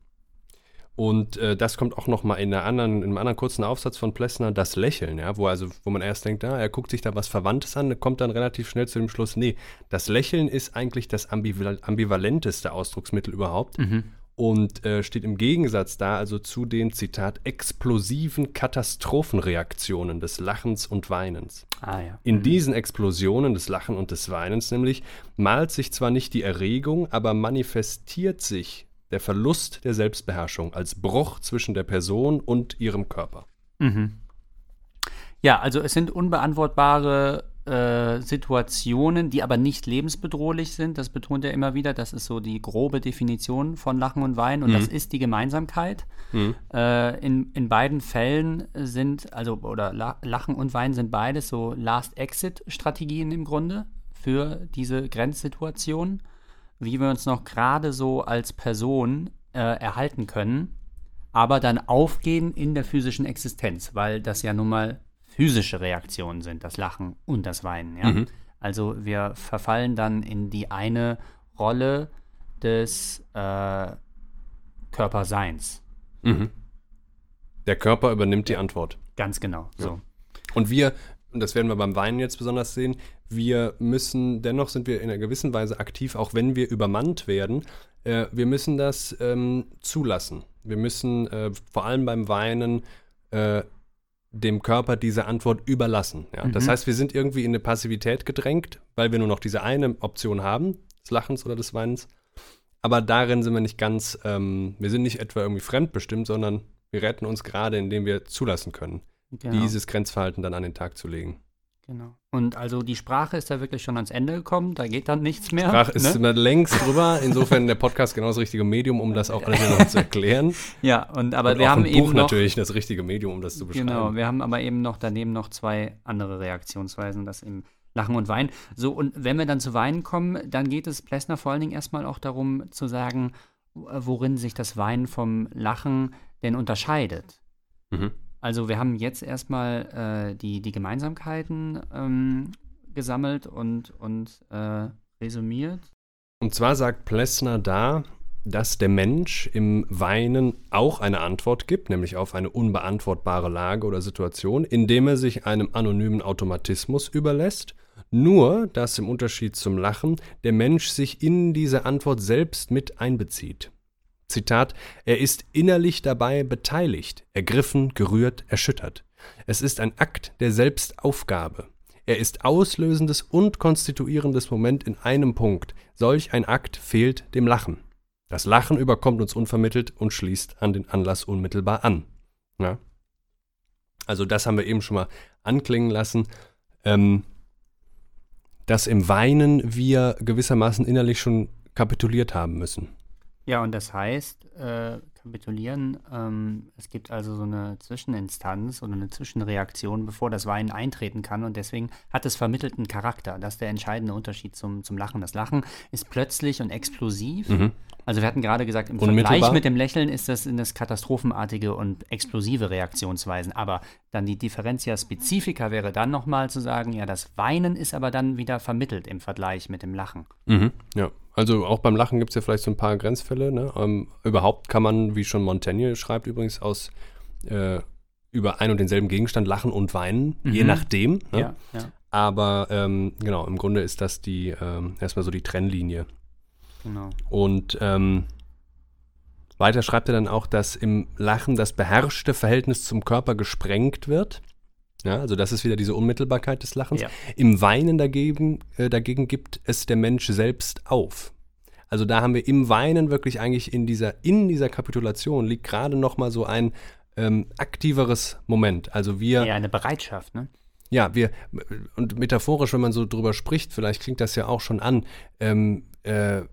Und 0.95 1.37
äh, 1.37 1.57
das 1.57 1.75
kommt 1.77 1.97
auch 1.97 2.05
noch 2.05 2.23
mal 2.23 2.35
in, 2.35 2.53
einer 2.53 2.65
anderen, 2.65 2.97
in 2.97 3.03
einem 3.05 3.17
anderen 3.17 3.35
kurzen 3.35 3.63
Aufsatz 3.63 3.97
von 3.97 4.13
Plessner, 4.13 4.51
das 4.51 4.75
Lächeln, 4.75 5.17
ja, 5.17 5.35
wo, 5.37 5.47
also, 5.47 5.67
wo 5.83 5.89
man 5.89 6.03
erst 6.03 6.23
denkt, 6.25 6.43
ah, 6.43 6.55
er 6.59 6.69
guckt 6.69 6.91
sich 6.91 7.01
da 7.01 7.15
was 7.15 7.27
Verwandtes 7.27 7.75
an, 7.77 7.99
kommt 7.99 8.21
dann 8.21 8.29
relativ 8.29 8.69
schnell 8.69 8.87
zu 8.87 8.99
dem 8.99 9.09
Schluss, 9.09 9.35
nee, 9.35 9.55
das 9.89 10.07
Lächeln 10.07 10.47
ist 10.47 10.75
eigentlich 10.75 11.07
das 11.07 11.31
ambival 11.31 11.79
ambivalenteste 11.81 12.71
Ausdrucksmittel 12.71 13.33
überhaupt 13.33 13.79
Mhm. 13.79 14.03
Und 14.35 14.85
äh, 14.85 15.03
steht 15.03 15.23
im 15.23 15.37
Gegensatz 15.37 15.97
da 15.97 16.17
also 16.17 16.39
zu 16.39 16.65
den, 16.65 16.91
Zitat, 16.91 17.39
explosiven 17.43 18.53
Katastrophenreaktionen 18.53 20.19
des 20.19 20.39
Lachens 20.39 20.87
und 20.87 21.09
Weinens. 21.09 21.67
Ah 21.81 22.01
ja. 22.01 22.19
In 22.23 22.41
diesen 22.41 22.73
Explosionen 22.73 23.53
des 23.53 23.69
Lachen 23.69 23.95
und 23.95 24.11
des 24.11 24.29
Weinens 24.29 24.71
nämlich 24.71 25.03
malt 25.37 25.71
sich 25.71 25.93
zwar 25.93 26.09
nicht 26.09 26.33
die 26.33 26.41
Erregung, 26.41 27.11
aber 27.11 27.33
manifestiert 27.33 28.41
sich 28.41 28.87
der 29.11 29.19
Verlust 29.19 29.85
der 29.85 29.93
Selbstbeherrschung 29.93 30.73
als 30.73 30.95
Bruch 30.95 31.39
zwischen 31.39 31.75
der 31.75 31.83
Person 31.83 32.39
und 32.39 32.79
ihrem 32.79 33.09
Körper. 33.09 33.45
Mhm. 33.77 34.13
Ja, 35.43 35.59
also 35.59 35.81
es 35.81 35.93
sind 35.93 36.09
unbeantwortbare 36.09 37.43
äh, 37.65 38.21
Situationen, 38.21 39.29
die 39.29 39.43
aber 39.43 39.57
nicht 39.57 39.85
lebensbedrohlich 39.85 40.73
sind. 40.73 40.97
Das 40.97 41.09
betont 41.09 41.45
er 41.45 41.53
immer 41.53 41.73
wieder. 41.73 41.93
Das 41.93 42.13
ist 42.13 42.25
so 42.25 42.39
die 42.39 42.61
grobe 42.61 43.01
Definition 43.01 43.77
von 43.77 43.97
Lachen 43.97 44.23
und 44.23 44.35
Weinen. 44.35 44.63
Und 44.63 44.71
Mhm. 44.71 44.75
das 44.75 44.87
ist 44.87 45.13
die 45.13 45.19
Gemeinsamkeit. 45.19 46.05
Äh, 46.73 47.25
in, 47.25 47.51
in 47.53 47.69
beiden 47.69 48.01
Fällen 48.01 48.67
sind, 48.73 49.33
also, 49.33 49.59
oder 49.61 49.93
La 49.93 50.17
Lachen 50.23 50.55
und 50.55 50.73
Weinen 50.73 50.93
sind 50.93 51.11
beides 51.11 51.47
so 51.47 51.73
Last-Exit-Strategien 51.77 53.31
im 53.31 53.45
Grunde 53.45 53.85
für 54.13 54.67
diese 54.75 55.07
Grenzsituation, 55.09 56.21
wie 56.79 56.99
wir 56.99 57.09
uns 57.09 57.25
noch 57.25 57.43
gerade 57.43 57.93
so 57.93 58.21
als 58.21 58.53
Person 58.53 59.29
äh, 59.53 59.59
erhalten 59.59 60.27
können 60.27 60.75
aber 61.33 61.59
dann 61.59 61.79
aufgehen 61.79 62.53
in 62.53 62.75
der 62.75 62.85
physischen 62.85 63.25
Existenz, 63.25 63.95
weil 63.95 64.21
das 64.21 64.43
ja 64.43 64.53
nun 64.53 64.69
mal 64.69 65.01
physische 65.35 65.81
Reaktionen 65.81 66.41
sind, 66.41 66.63
das 66.63 66.77
Lachen 66.77 67.15
und 67.25 67.45
das 67.45 67.63
Weinen. 67.63 67.97
Ja? 67.97 68.11
Mhm. 68.11 68.27
Also 68.59 68.95
wir 69.03 69.33
verfallen 69.35 69.95
dann 69.95 70.23
in 70.23 70.49
die 70.49 70.71
eine 70.71 71.17
Rolle 71.59 72.09
des 72.61 73.19
äh, 73.33 73.91
Körperseins. 74.91 75.83
Mhm. 76.21 76.49
Der 77.67 77.75
Körper 77.75 78.11
übernimmt 78.11 78.49
die 78.49 78.57
Antwort. 78.57 78.97
Ganz 79.15 79.39
genau. 79.39 79.69
So. 79.77 80.01
Und 80.53 80.69
wir, 80.69 80.93
und 81.31 81.39
das 81.39 81.55
werden 81.55 81.67
wir 81.67 81.75
beim 81.75 81.95
Weinen 81.95 82.19
jetzt 82.19 82.37
besonders 82.37 82.73
sehen, 82.73 82.97
wir 83.29 83.75
müssen, 83.79 84.41
dennoch 84.41 84.69
sind 84.69 84.87
wir 84.87 85.01
in 85.01 85.09
einer 85.09 85.17
gewissen 85.17 85.53
Weise 85.53 85.79
aktiv, 85.79 86.15
auch 86.15 86.33
wenn 86.33 86.55
wir 86.55 86.69
übermannt 86.69 87.27
werden. 87.27 87.65
Äh, 88.03 88.27
wir 88.31 88.45
müssen 88.45 88.77
das 88.77 89.15
ähm, 89.19 89.65
zulassen. 89.79 90.45
Wir 90.63 90.77
müssen 90.77 91.27
äh, 91.27 91.51
vor 91.71 91.85
allem 91.85 92.05
beim 92.05 92.27
Weinen 92.27 92.83
äh, 93.31 93.63
dem 94.33 94.61
Körper 94.61 94.95
diese 94.97 95.25
Antwort 95.25 95.61
überlassen. 95.67 96.25
Ja? 96.35 96.47
Das 96.47 96.65
Mhm. 96.65 96.69
heißt, 96.71 96.87
wir 96.87 96.93
sind 96.95 97.13
irgendwie 97.15 97.43
in 97.45 97.51
eine 97.51 97.59
Passivität 97.59 98.25
gedrängt, 98.25 98.81
weil 98.95 99.11
wir 99.11 99.19
nur 99.19 99.27
noch 99.27 99.39
diese 99.39 99.61
eine 99.63 99.95
Option 100.01 100.41
haben, 100.41 100.77
des 101.03 101.11
Lachens 101.11 101.45
oder 101.45 101.55
des 101.55 101.73
Weinens. 101.73 102.07
Aber 102.81 103.01
darin 103.01 103.43
sind 103.43 103.53
wir 103.53 103.61
nicht 103.61 103.77
ganz, 103.77 104.17
ähm, 104.25 104.75
wir 104.79 104.89
sind 104.89 105.03
nicht 105.03 105.19
etwa 105.19 105.41
irgendwie 105.41 105.61
fremdbestimmt, 105.61 106.27
sondern 106.27 106.61
wir 106.91 107.01
retten 107.03 107.25
uns 107.25 107.43
gerade, 107.43 107.77
indem 107.77 108.05
wir 108.05 108.25
zulassen 108.25 108.71
können 108.71 109.01
Genau. 109.31 109.61
dieses 109.61 109.87
Grenzverhalten 109.87 110.43
dann 110.43 110.53
an 110.53 110.63
den 110.63 110.73
Tag 110.73 110.97
zu 110.97 111.07
legen. 111.07 111.39
Genau. 111.85 112.15
Und 112.31 112.57
also 112.57 112.81
die 112.81 112.95
Sprache 112.95 113.37
ist 113.37 113.51
da 113.51 113.59
wirklich 113.59 113.83
schon 113.83 113.95
ans 113.97 114.11
Ende 114.11 114.33
gekommen, 114.33 114.73
da 114.73 114.87
geht 114.87 115.07
dann 115.07 115.21
nichts 115.21 115.51
mehr. 115.51 115.67
Sprach 115.67 115.89
ist 115.89 116.03
ne? 116.03 116.11
immer 116.11 116.33
längst 116.33 116.85
drüber. 116.85 117.19
Insofern 117.23 117.67
der 117.67 117.75
Podcast 117.75 118.15
genau 118.15 118.27
das 118.27 118.37
richtige 118.37 118.63
Medium, 118.63 118.99
um 118.99 119.13
das 119.13 119.29
auch 119.29 119.43
alles 119.43 119.59
noch 119.69 119.87
zu 119.87 119.97
erklären. 119.97 120.53
Ja, 120.81 121.09
und 121.11 121.35
aber 121.35 121.51
Und 121.51 121.59
wir 121.59 121.67
auch 121.67 121.71
haben 121.71 121.83
ein 121.83 121.91
eben 121.91 122.05
Buch 122.05 122.13
noch, 122.13 122.23
natürlich 122.23 122.55
das 122.55 122.73
richtige 122.73 123.03
Medium, 123.03 123.33
um 123.33 123.41
das 123.41 123.57
zu 123.57 123.67
beschreiben. 123.67 123.87
Genau, 123.87 124.15
wir 124.15 124.25
haben 124.25 124.41
aber 124.41 124.59
eben 124.61 124.81
noch 124.81 124.97
daneben 124.97 125.31
noch 125.31 125.49
zwei 125.49 125.97
andere 126.03 126.39
Reaktionsweisen, 126.39 127.25
das 127.25 127.41
im 127.41 127.63
Lachen 127.93 128.15
und 128.15 128.27
Weinen. 128.27 128.49
So, 128.75 128.91
und 128.91 129.13
wenn 129.15 129.37
wir 129.37 129.45
dann 129.45 129.59
zu 129.59 129.73
Weinen 129.73 130.03
kommen, 130.03 130.49
dann 130.49 130.69
geht 130.69 130.87
es 130.87 131.01
Plessner 131.01 131.37
vor 131.37 131.51
allen 131.51 131.61
Dingen 131.61 131.73
erstmal 131.73 132.05
auch 132.05 132.19
darum 132.19 132.71
zu 132.71 132.87
sagen, 132.87 133.33
worin 133.73 134.37
sich 134.37 134.53
das 134.53 134.77
Weinen 134.77 135.07
vom 135.07 135.47
Lachen 135.53 136.13
denn 136.41 136.55
unterscheidet. 136.55 137.39
Mhm. 137.91 138.11
Also 138.43 138.67
wir 138.67 138.77
haben 138.77 138.95
jetzt 138.95 139.23
erstmal 139.23 140.33
äh, 140.33 140.35
die, 140.35 140.61
die 140.61 140.73
Gemeinsamkeiten 140.73 141.79
ähm, 141.93 142.51
gesammelt 142.93 143.47
und, 143.47 143.91
und 143.91 144.43
äh, 144.49 144.89
resümiert. 145.21 145.79
Und 146.41 146.53
zwar 146.53 146.75
sagt 146.75 147.05
Plessner 147.05 147.57
da, 147.57 148.03
dass 148.43 148.77
der 148.77 148.89
Mensch 148.89 149.49
im 149.53 149.85
Weinen 149.87 150.55
auch 150.71 150.99
eine 150.99 151.21
Antwort 151.21 151.69
gibt, 151.69 151.89
nämlich 151.89 152.17
auf 152.17 152.35
eine 152.35 152.49
unbeantwortbare 152.49 153.47
Lage 153.47 153.87
oder 153.87 154.01
Situation, 154.01 154.65
indem 154.65 155.07
er 155.07 155.15
sich 155.15 155.45
einem 155.45 155.69
anonymen 155.71 156.21
Automatismus 156.21 157.07
überlässt. 157.07 157.75
Nur, 158.11 158.67
dass 158.67 158.99
im 158.99 159.07
Unterschied 159.07 159.55
zum 159.55 159.77
Lachen 159.77 160.17
der 160.43 160.51
Mensch 160.51 160.89
sich 160.89 161.23
in 161.23 161.53
diese 161.53 161.85
Antwort 161.85 162.19
selbst 162.19 162.71
mit 162.71 162.99
einbezieht. 162.99 163.71
Zitat, 164.33 164.73
er 165.05 165.19
ist 165.19 165.45
innerlich 165.53 166.01
dabei 166.01 166.43
beteiligt, 166.43 167.25
ergriffen, 167.33 167.93
gerührt, 167.93 168.43
erschüttert. 168.47 169.05
Es 169.45 169.61
ist 169.61 169.79
ein 169.79 169.97
Akt 169.97 170.33
der 170.39 170.51
Selbstaufgabe. 170.51 171.67
Er 172.05 172.17
ist 172.17 172.43
auslösendes 172.43 173.21
und 173.21 173.59
konstituierendes 173.59 174.51
Moment 174.51 174.83
in 174.83 174.97
einem 174.97 175.35
Punkt. 175.35 175.73
Solch 175.95 176.33
ein 176.33 176.43
Akt 176.43 176.75
fehlt 176.75 177.23
dem 177.33 177.47
Lachen. 177.47 177.77
Das 178.27 178.45
Lachen 178.45 178.77
überkommt 178.77 179.21
uns 179.21 179.35
unvermittelt 179.35 179.93
und 179.95 180.11
schließt 180.11 180.61
an 180.61 180.73
den 180.73 180.89
Anlass 180.89 181.23
unmittelbar 181.23 181.85
an. 181.85 182.05
Ja? 182.59 182.77
Also 184.05 184.25
das 184.25 184.45
haben 184.45 184.57
wir 184.57 184.65
eben 184.65 184.81
schon 184.81 184.95
mal 184.95 185.07
anklingen 185.43 185.89
lassen, 185.89 186.27
ähm, 186.83 187.23
dass 188.65 188.87
im 188.87 189.07
Weinen 189.07 189.75
wir 189.75 190.15
gewissermaßen 190.19 190.85
innerlich 190.85 191.19
schon 191.19 191.49
kapituliert 191.75 192.33
haben 192.33 192.57
müssen. 192.57 192.89
Ja, 193.45 193.61
und 193.61 193.73
das 193.73 193.93
heißt, 193.93 194.45
äh, 194.55 194.99
kapitulieren, 195.23 195.99
ähm, 196.11 196.71
es 196.77 196.89
gibt 196.89 197.09
also 197.09 197.35
so 197.35 197.43
eine 197.43 197.77
Zwischeninstanz 197.79 198.83
oder 198.83 198.93
eine 198.93 199.09
Zwischenreaktion, 199.09 200.05
bevor 200.05 200.29
das 200.29 200.45
Weinen 200.45 200.71
eintreten 200.71 201.21
kann 201.21 201.43
und 201.43 201.55
deswegen 201.55 201.89
hat 202.11 202.25
es 202.25 202.35
vermittelten 202.35 202.87
Charakter. 202.87 203.37
Das 203.39 203.55
ist 203.55 203.61
der 203.61 203.69
entscheidende 203.69 204.13
Unterschied 204.13 204.55
zum, 204.55 204.83
zum 204.83 204.97
Lachen. 204.97 205.21
Das 205.21 205.33
Lachen 205.33 205.65
ist 205.91 206.09
plötzlich 206.09 206.61
und 206.61 206.69
explosiv. 206.69 207.49
Mhm. 207.49 207.71
Also 208.05 208.21
wir 208.21 208.27
hatten 208.27 208.41
gerade 208.41 208.65
gesagt, 208.65 208.89
im. 208.89 208.99
Vergleich 208.99 209.51
mit 209.53 209.63
dem 209.63 209.77
Lächeln 209.77 210.09
ist 210.09 210.27
das 210.27 210.45
in 210.45 210.57
das 210.57 210.73
katastrophenartige 210.73 211.73
und 211.73 212.11
explosive 212.11 212.69
Reaktionsweisen. 212.69 213.53
Aber 213.53 213.79
dann 214.11 214.25
die 214.25 214.37
Differentia 214.37 214.97
Specifica 214.97 215.71
wäre 215.71 215.93
dann 215.93 216.11
nochmal 216.11 216.49
zu 216.49 216.59
sagen, 216.59 216.91
ja, 216.91 217.05
das 217.05 217.31
Weinen 217.37 217.77
ist 217.77 217.93
aber 217.93 218.11
dann 218.11 218.37
wieder 218.37 218.59
vermittelt 218.59 219.07
im 219.07 219.21
Vergleich 219.21 219.69
mit 219.69 219.83
dem 219.83 219.93
Lachen. 219.93 220.25
Mhm. 220.45 220.71
Ja, 220.95 221.11
also 221.33 221.65
auch 221.65 221.79
beim 221.79 221.95
Lachen 221.95 222.19
gibt 222.19 222.31
es 222.31 222.35
ja 222.35 222.41
vielleicht 222.41 222.63
so 222.63 222.71
ein 222.71 222.77
paar 222.77 222.97
Grenzfälle. 222.97 223.51
Ne? 223.51 223.71
Ähm, 223.75 224.07
überhaupt 224.23 224.69
kann 224.69 224.83
man, 224.83 225.15
wie 225.15 225.23
schon 225.25 225.43
Montaigne 225.43 225.95
schreibt 225.95 226.27
übrigens, 226.27 226.61
aus 226.61 226.91
äh, 227.47 227.79
über 228.31 228.61
ein 228.61 228.71
und 228.71 228.79
denselben 228.79 229.07
Gegenstand 229.07 229.47
lachen 229.47 229.71
und 229.71 229.93
weinen, 229.93 230.35
je 230.43 230.61
Mhm. 230.61 230.67
nachdem. 230.67 231.13
Ne? 231.31 231.39
Ja, 231.39 231.55
ja, 231.73 231.91
Aber 232.09 232.67
ähm, 232.69 233.13
genau, 233.19 233.45
im 233.47 233.57
Grunde 233.57 233.81
ist 233.81 234.01
das 234.01 234.21
die 234.21 234.49
ähm, 234.59 234.95
erstmal 234.99 235.23
so 235.23 235.31
die 235.31 235.41
Trennlinie. 235.41 236.05
genau. 236.83 237.09
Und 237.29 237.77
ähm, 237.81 238.25
weiter 239.57 239.81
schreibt 239.83 240.09
er 240.09 240.13
dann 240.13 240.27
auch, 240.27 240.47
dass 240.47 240.75
im 240.75 241.07
Lachen 241.17 241.55
das 241.55 241.73
beherrschte 241.73 242.33
Verhältnis 242.33 242.85
zum 242.85 243.05
Körper 243.05 243.35
gesprengt 243.35 244.07
wird. 244.07 244.41
Ja, 245.03 245.19
also 245.19 245.35
das 245.35 245.51
ist 245.51 245.63
wieder 245.63 245.75
diese 245.75 245.95
Unmittelbarkeit 245.95 246.63
des 246.63 246.75
Lachens. 246.75 247.01
Ja. 247.01 247.09
Im 247.35 247.59
Weinen 247.59 247.97
dagegen, 247.97 248.59
äh, 248.77 248.89
dagegen 248.89 249.27
gibt 249.27 249.59
es 249.65 249.85
der 249.85 249.97
Mensch 249.97 250.27
selbst 250.27 250.87
auf. 250.87 251.33
Also 251.89 252.05
da 252.05 252.21
haben 252.21 252.33
wir 252.33 252.47
im 252.47 252.69
Weinen 252.69 253.11
wirklich 253.11 253.39
eigentlich 253.39 253.73
in 253.73 253.85
dieser, 253.85 254.23
in 254.23 254.47
dieser 254.47 254.69
Kapitulation 254.69 255.45
liegt 255.45 255.63
gerade 255.63 255.95
noch 255.97 256.17
mal 256.17 256.31
so 256.31 256.45
ein 256.45 256.73
ähm, 257.17 257.47
aktiveres 257.57 258.37
Moment. 258.47 258.95
Also 258.95 259.19
wir, 259.19 259.45
Eher 259.45 259.55
eine 259.55 259.69
Bereitschaft, 259.69 260.33
ne? 260.33 260.47
ja, 260.89 261.13
wir, 261.13 261.31
und 261.95 262.17
metaphorisch, 262.17 262.73
wenn 262.73 262.81
man 262.81 262.91
so 262.91 263.05
drüber 263.05 263.33
spricht, 263.33 263.73
vielleicht 263.73 264.01
klingt 264.01 264.21
das 264.21 264.35
ja 264.35 264.47
auch 264.47 264.61
schon 264.61 264.79
an, 264.79 265.05
ähm, 265.39 265.83
äh, 266.03 266.43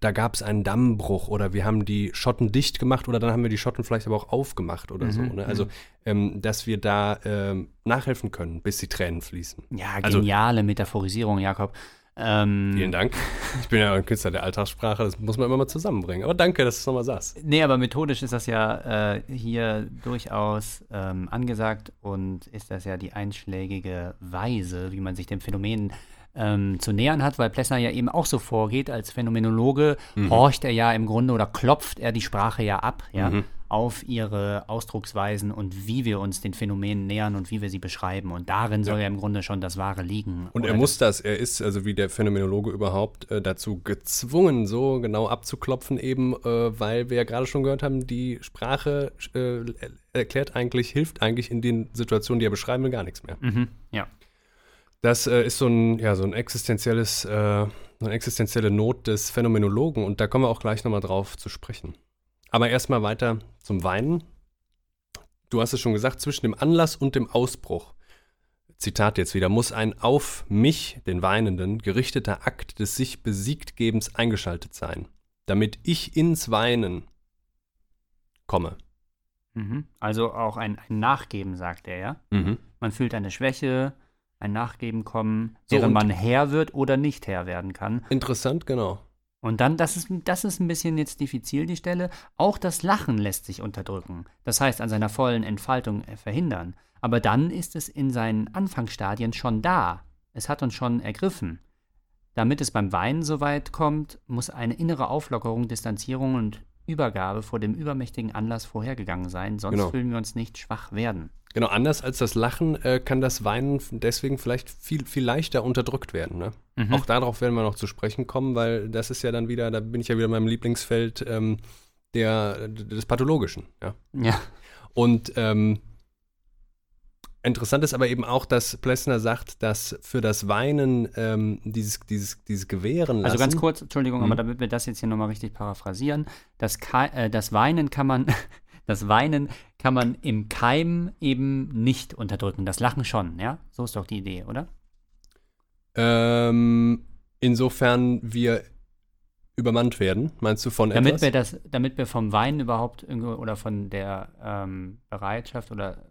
da 0.00 0.12
gab 0.12 0.34
es 0.34 0.42
einen 0.42 0.64
Dammbruch 0.64 1.28
oder 1.28 1.52
wir 1.52 1.64
haben 1.64 1.84
die 1.84 2.10
Schotten 2.14 2.52
dicht 2.52 2.78
gemacht 2.78 3.06
oder 3.06 3.18
dann 3.18 3.30
haben 3.32 3.42
wir 3.42 3.50
die 3.50 3.58
Schotten 3.58 3.84
vielleicht 3.84 4.06
aber 4.06 4.16
auch 4.16 4.30
aufgemacht 4.30 4.90
oder 4.92 5.10
so. 5.12 5.20
Mhm, 5.20 5.34
Ne? 5.36 5.44
Also, 5.46 5.66
ähm, 6.06 6.40
dass 6.40 6.66
wir 6.66 6.78
da 6.78 7.18
ähm, 7.24 7.68
nachhelfen 7.84 8.30
können, 8.30 8.62
bis 8.62 8.78
die 8.78 8.88
Tränen 8.88 9.20
fließen. 9.20 9.64
Ja, 9.70 9.98
Also- 10.02 10.18
geniale 10.20 10.62
Metaphorisierung, 10.62 11.38
Jakob. 11.38 11.74
Ähm, 12.16 12.72
Vielen 12.74 12.92
Dank. 12.92 13.14
Ich 13.62 13.68
bin 13.68 13.78
ja 13.78 13.94
ein 13.94 14.04
Künstler 14.04 14.30
der 14.32 14.42
Alltagssprache, 14.42 15.04
das 15.04 15.18
muss 15.18 15.38
man 15.38 15.46
immer 15.46 15.56
mal 15.56 15.68
zusammenbringen. 15.68 16.24
Aber 16.24 16.34
danke, 16.34 16.64
dass 16.64 16.74
du 16.76 16.80
es 16.80 16.86
nochmal 16.86 17.04
sagst. 17.04 17.42
Nee, 17.44 17.62
aber 17.62 17.78
methodisch 17.78 18.22
ist 18.22 18.32
das 18.32 18.46
ja 18.46 19.14
äh, 19.14 19.22
hier 19.28 19.88
durchaus 20.02 20.84
ähm, 20.90 21.28
angesagt 21.30 21.92
und 22.02 22.46
ist 22.48 22.70
das 22.70 22.84
ja 22.84 22.96
die 22.98 23.12
einschlägige 23.12 24.14
Weise, 24.20 24.92
wie 24.92 25.00
man 25.00 25.14
sich 25.14 25.26
dem 25.28 25.40
Phänomen 25.40 25.92
ähm, 26.34 26.78
zu 26.80 26.92
nähern 26.92 27.22
hat, 27.22 27.38
weil 27.38 27.50
Plessner 27.50 27.78
ja 27.78 27.90
eben 27.90 28.08
auch 28.08 28.26
so 28.26 28.38
vorgeht. 28.38 28.90
Als 28.90 29.10
Phänomenologe 29.10 29.96
horcht 30.28 30.64
er 30.64 30.70
ja 30.70 30.92
im 30.92 31.06
Grunde 31.06 31.34
oder 31.34 31.46
klopft 31.46 31.98
er 31.98 32.12
die 32.12 32.20
Sprache 32.20 32.62
ja 32.62 32.78
ab, 32.78 33.02
ja, 33.12 33.30
Mhm. 33.30 33.44
auf 33.68 34.02
ihre 34.08 34.68
Ausdrucksweisen 34.68 35.52
und 35.52 35.86
wie 35.86 36.04
wir 36.04 36.18
uns 36.18 36.40
den 36.40 36.54
Phänomenen 36.54 37.06
nähern 37.06 37.36
und 37.36 37.52
wie 37.52 37.62
wir 37.62 37.70
sie 37.70 37.78
beschreiben. 37.78 38.32
Und 38.32 38.48
darin 38.48 38.82
soll 38.82 38.98
ja 39.00 39.06
im 39.06 39.16
Grunde 39.16 39.44
schon 39.44 39.60
das 39.60 39.76
Wahre 39.76 40.02
liegen. 40.02 40.48
Und 40.52 40.66
er 40.66 40.74
muss 40.74 40.98
das, 40.98 41.20
er 41.20 41.38
ist, 41.38 41.62
also 41.62 41.84
wie 41.84 41.94
der 41.94 42.10
Phänomenologe 42.10 42.70
überhaupt, 42.70 43.30
äh, 43.30 43.40
dazu 43.40 43.80
gezwungen, 43.82 44.66
so 44.66 45.00
genau 45.00 45.28
abzuklopfen, 45.28 45.98
eben, 45.98 46.34
äh, 46.34 46.80
weil 46.80 47.10
wir 47.10 47.18
ja 47.18 47.24
gerade 47.24 47.46
schon 47.46 47.62
gehört 47.62 47.84
haben, 47.84 48.06
die 48.08 48.38
Sprache 48.40 49.12
äh, 49.34 49.60
erklärt 50.12 50.56
eigentlich, 50.56 50.90
hilft 50.90 51.22
eigentlich 51.22 51.50
in 51.50 51.60
den 51.62 51.90
Situationen, 51.92 52.40
die 52.40 52.46
er 52.46 52.50
beschreiben 52.50 52.82
will, 52.82 52.90
gar 52.90 53.04
nichts 53.04 53.22
mehr. 53.22 53.36
Mhm, 53.40 53.68
ja. 53.92 54.08
Das 55.02 55.26
äh, 55.26 55.42
ist 55.44 55.58
so 55.58 55.66
ein, 55.66 55.98
ja, 55.98 56.14
so 56.14 56.24
ein 56.24 56.32
existenzielles, 56.32 57.24
äh, 57.24 57.30
eine 57.30 58.10
existenzielle 58.10 58.70
Not 58.70 59.06
des 59.06 59.30
Phänomenologen 59.30 60.04
und 60.04 60.20
da 60.20 60.26
kommen 60.26 60.44
wir 60.44 60.48
auch 60.48 60.60
gleich 60.60 60.84
nochmal 60.84 61.00
drauf 61.00 61.36
zu 61.36 61.48
sprechen. 61.48 61.96
Aber 62.50 62.68
erstmal 62.68 63.02
weiter 63.02 63.38
zum 63.62 63.82
Weinen. 63.84 64.24
Du 65.48 65.60
hast 65.60 65.72
es 65.72 65.80
schon 65.80 65.92
gesagt, 65.92 66.20
zwischen 66.20 66.42
dem 66.46 66.54
Anlass 66.54 66.96
und 66.96 67.14
dem 67.14 67.30
Ausbruch. 67.30 67.94
Zitat 68.76 69.18
jetzt 69.18 69.34
wieder, 69.34 69.48
muss 69.48 69.72
ein 69.72 69.98
auf 69.98 70.44
mich, 70.48 71.00
den 71.06 71.22
Weinenden, 71.22 71.78
gerichteter 71.78 72.46
Akt 72.46 72.78
des 72.78 72.96
sich 72.96 73.22
besiegtgebens 73.22 74.14
eingeschaltet 74.14 74.74
sein, 74.74 75.08
damit 75.46 75.78
ich 75.82 76.16
ins 76.16 76.50
Weinen 76.50 77.04
komme. 78.46 78.78
Mhm. 79.54 79.86
Also 79.98 80.32
auch 80.32 80.56
ein, 80.56 80.78
ein 80.78 80.98
Nachgeben, 80.98 81.56
sagt 81.56 81.88
er, 81.88 81.98
ja? 81.98 82.20
Mhm. 82.30 82.58
Man 82.80 82.90
fühlt 82.90 83.14
eine 83.14 83.30
Schwäche, 83.30 83.92
ein 84.40 84.52
Nachgeben 84.52 85.04
kommen, 85.04 85.56
So, 85.66 85.76
während 85.76 85.94
man 85.94 86.10
Herr 86.10 86.50
wird 86.50 86.74
oder 86.74 86.96
nicht 86.96 87.26
Herr 87.26 87.46
werden 87.46 87.72
kann. 87.72 88.04
Interessant, 88.08 88.66
genau. 88.66 88.98
Und 89.40 89.60
dann, 89.60 89.76
das 89.76 89.96
ist, 89.96 90.08
das 90.24 90.44
ist 90.44 90.60
ein 90.60 90.68
bisschen 90.68 90.98
jetzt 90.98 91.20
diffizil, 91.20 91.66
die 91.66 91.76
Stelle, 91.76 92.10
auch 92.36 92.58
das 92.58 92.82
Lachen 92.82 93.16
lässt 93.16 93.46
sich 93.46 93.62
unterdrücken. 93.62 94.26
Das 94.44 94.60
heißt, 94.60 94.80
an 94.80 94.88
seiner 94.88 95.08
vollen 95.08 95.44
Entfaltung 95.44 96.02
äh, 96.04 96.16
verhindern. 96.16 96.74
Aber 97.00 97.20
dann 97.20 97.50
ist 97.50 97.76
es 97.76 97.88
in 97.88 98.10
seinen 98.10 98.54
Anfangsstadien 98.54 99.32
schon 99.32 99.62
da. 99.62 100.04
Es 100.34 100.48
hat 100.48 100.62
uns 100.62 100.74
schon 100.74 101.00
ergriffen. 101.00 101.60
Damit 102.34 102.60
es 102.60 102.70
beim 102.70 102.92
Weinen 102.92 103.22
so 103.22 103.40
weit 103.40 103.72
kommt, 103.72 104.20
muss 104.26 104.50
eine 104.50 104.74
innere 104.74 105.08
Auflockerung, 105.08 105.68
Distanzierung 105.68 106.34
und 106.34 106.62
Übergabe 106.86 107.42
vor 107.42 107.58
dem 107.60 107.74
übermächtigen 107.74 108.34
Anlass 108.34 108.64
vorhergegangen 108.64 109.28
sein, 109.28 109.58
sonst 109.58 109.76
Genau. 109.76 109.90
fühlen 109.90 110.10
wir 110.10 110.16
uns 110.18 110.34
nicht 110.34 110.58
schwach 110.58 110.92
werden. 110.92 111.30
Genau, 111.52 111.66
anders 111.66 112.02
als 112.02 112.18
das 112.18 112.34
Lachen 112.36 112.80
äh, 112.84 113.00
kann 113.00 113.20
das 113.20 113.42
Weinen 113.42 113.80
deswegen 113.90 114.38
vielleicht 114.38 114.70
viel, 114.70 115.04
viel 115.04 115.24
leichter 115.24 115.64
unterdrückt 115.64 116.12
werden. 116.12 116.38
Ne? 116.38 116.52
Mhm. 116.76 116.94
Auch 116.94 117.06
darauf 117.06 117.40
werden 117.40 117.54
wir 117.54 117.62
noch 117.62 117.74
zu 117.74 117.88
sprechen 117.88 118.26
kommen, 118.28 118.54
weil 118.54 118.88
das 118.88 119.10
ist 119.10 119.22
ja 119.22 119.32
dann 119.32 119.48
wieder, 119.48 119.70
da 119.72 119.80
bin 119.80 120.00
ich 120.00 120.08
ja 120.08 120.16
wieder 120.16 120.26
in 120.26 120.30
meinem 120.30 120.46
Lieblingsfeld 120.46 121.24
ähm, 121.26 121.56
der, 122.14 122.68
des 122.68 123.04
Pathologischen. 123.04 123.64
Ja? 123.82 123.94
Ja. 124.12 124.40
Und 124.94 125.32
ähm, 125.36 125.80
interessant 127.42 127.84
ist 127.84 127.94
aber 127.94 128.08
eben 128.08 128.24
auch, 128.24 128.44
dass 128.44 128.76
Plessner 128.76 129.20
sagt, 129.20 129.62
dass 129.62 129.98
für 130.02 130.20
das 130.20 130.48
Weinen 130.48 131.08
ähm, 131.16 131.60
dieses, 131.64 132.00
dieses, 132.00 132.44
dieses 132.44 132.68
Gewähren 132.68 133.18
lassen. 133.18 133.24
Also 133.32 133.38
ganz 133.38 133.56
kurz, 133.56 133.82
Entschuldigung, 133.82 134.20
Mhm. 134.20 134.26
aber 134.26 134.36
damit 134.36 134.60
wir 134.60 134.68
das 134.68 134.86
jetzt 134.86 135.00
hier 135.00 135.08
nochmal 135.08 135.28
richtig 135.28 135.54
paraphrasieren, 135.54 136.26
das, 136.58 136.78
äh, 136.92 137.30
das 137.30 137.52
Weinen 137.52 137.90
kann 137.90 138.06
man, 138.06 138.26
das 138.86 139.08
Weinen 139.08 139.48
kann 139.78 139.94
man 139.94 140.16
im 140.22 140.48
Keim 140.48 141.12
eben 141.20 141.68
nicht 141.68 142.12
unterdrücken. 142.14 142.66
Das 142.66 142.80
Lachen 142.80 143.04
schon, 143.04 143.38
ja? 143.38 143.58
So 143.70 143.84
ist 143.84 143.96
doch 143.96 144.06
die 144.06 144.18
Idee, 144.18 144.44
oder? 144.44 144.68
Ähm, 145.94 147.04
insofern 147.40 148.20
wir 148.22 148.62
übermannt 149.56 150.00
werden, 150.00 150.32
meinst 150.40 150.64
du 150.64 150.70
von 150.70 150.90
Damit 150.90 151.08
etwas? 151.14 151.22
wir 151.22 151.30
das, 151.32 151.60
damit 151.64 151.98
wir 151.98 152.06
vom 152.06 152.32
Weinen 152.32 152.60
überhaupt 152.60 153.04
oder 153.04 153.56
von 153.56 153.90
der 153.90 154.28
ähm, 154.42 154.98
Bereitschaft 155.10 155.70
oder 155.70 156.04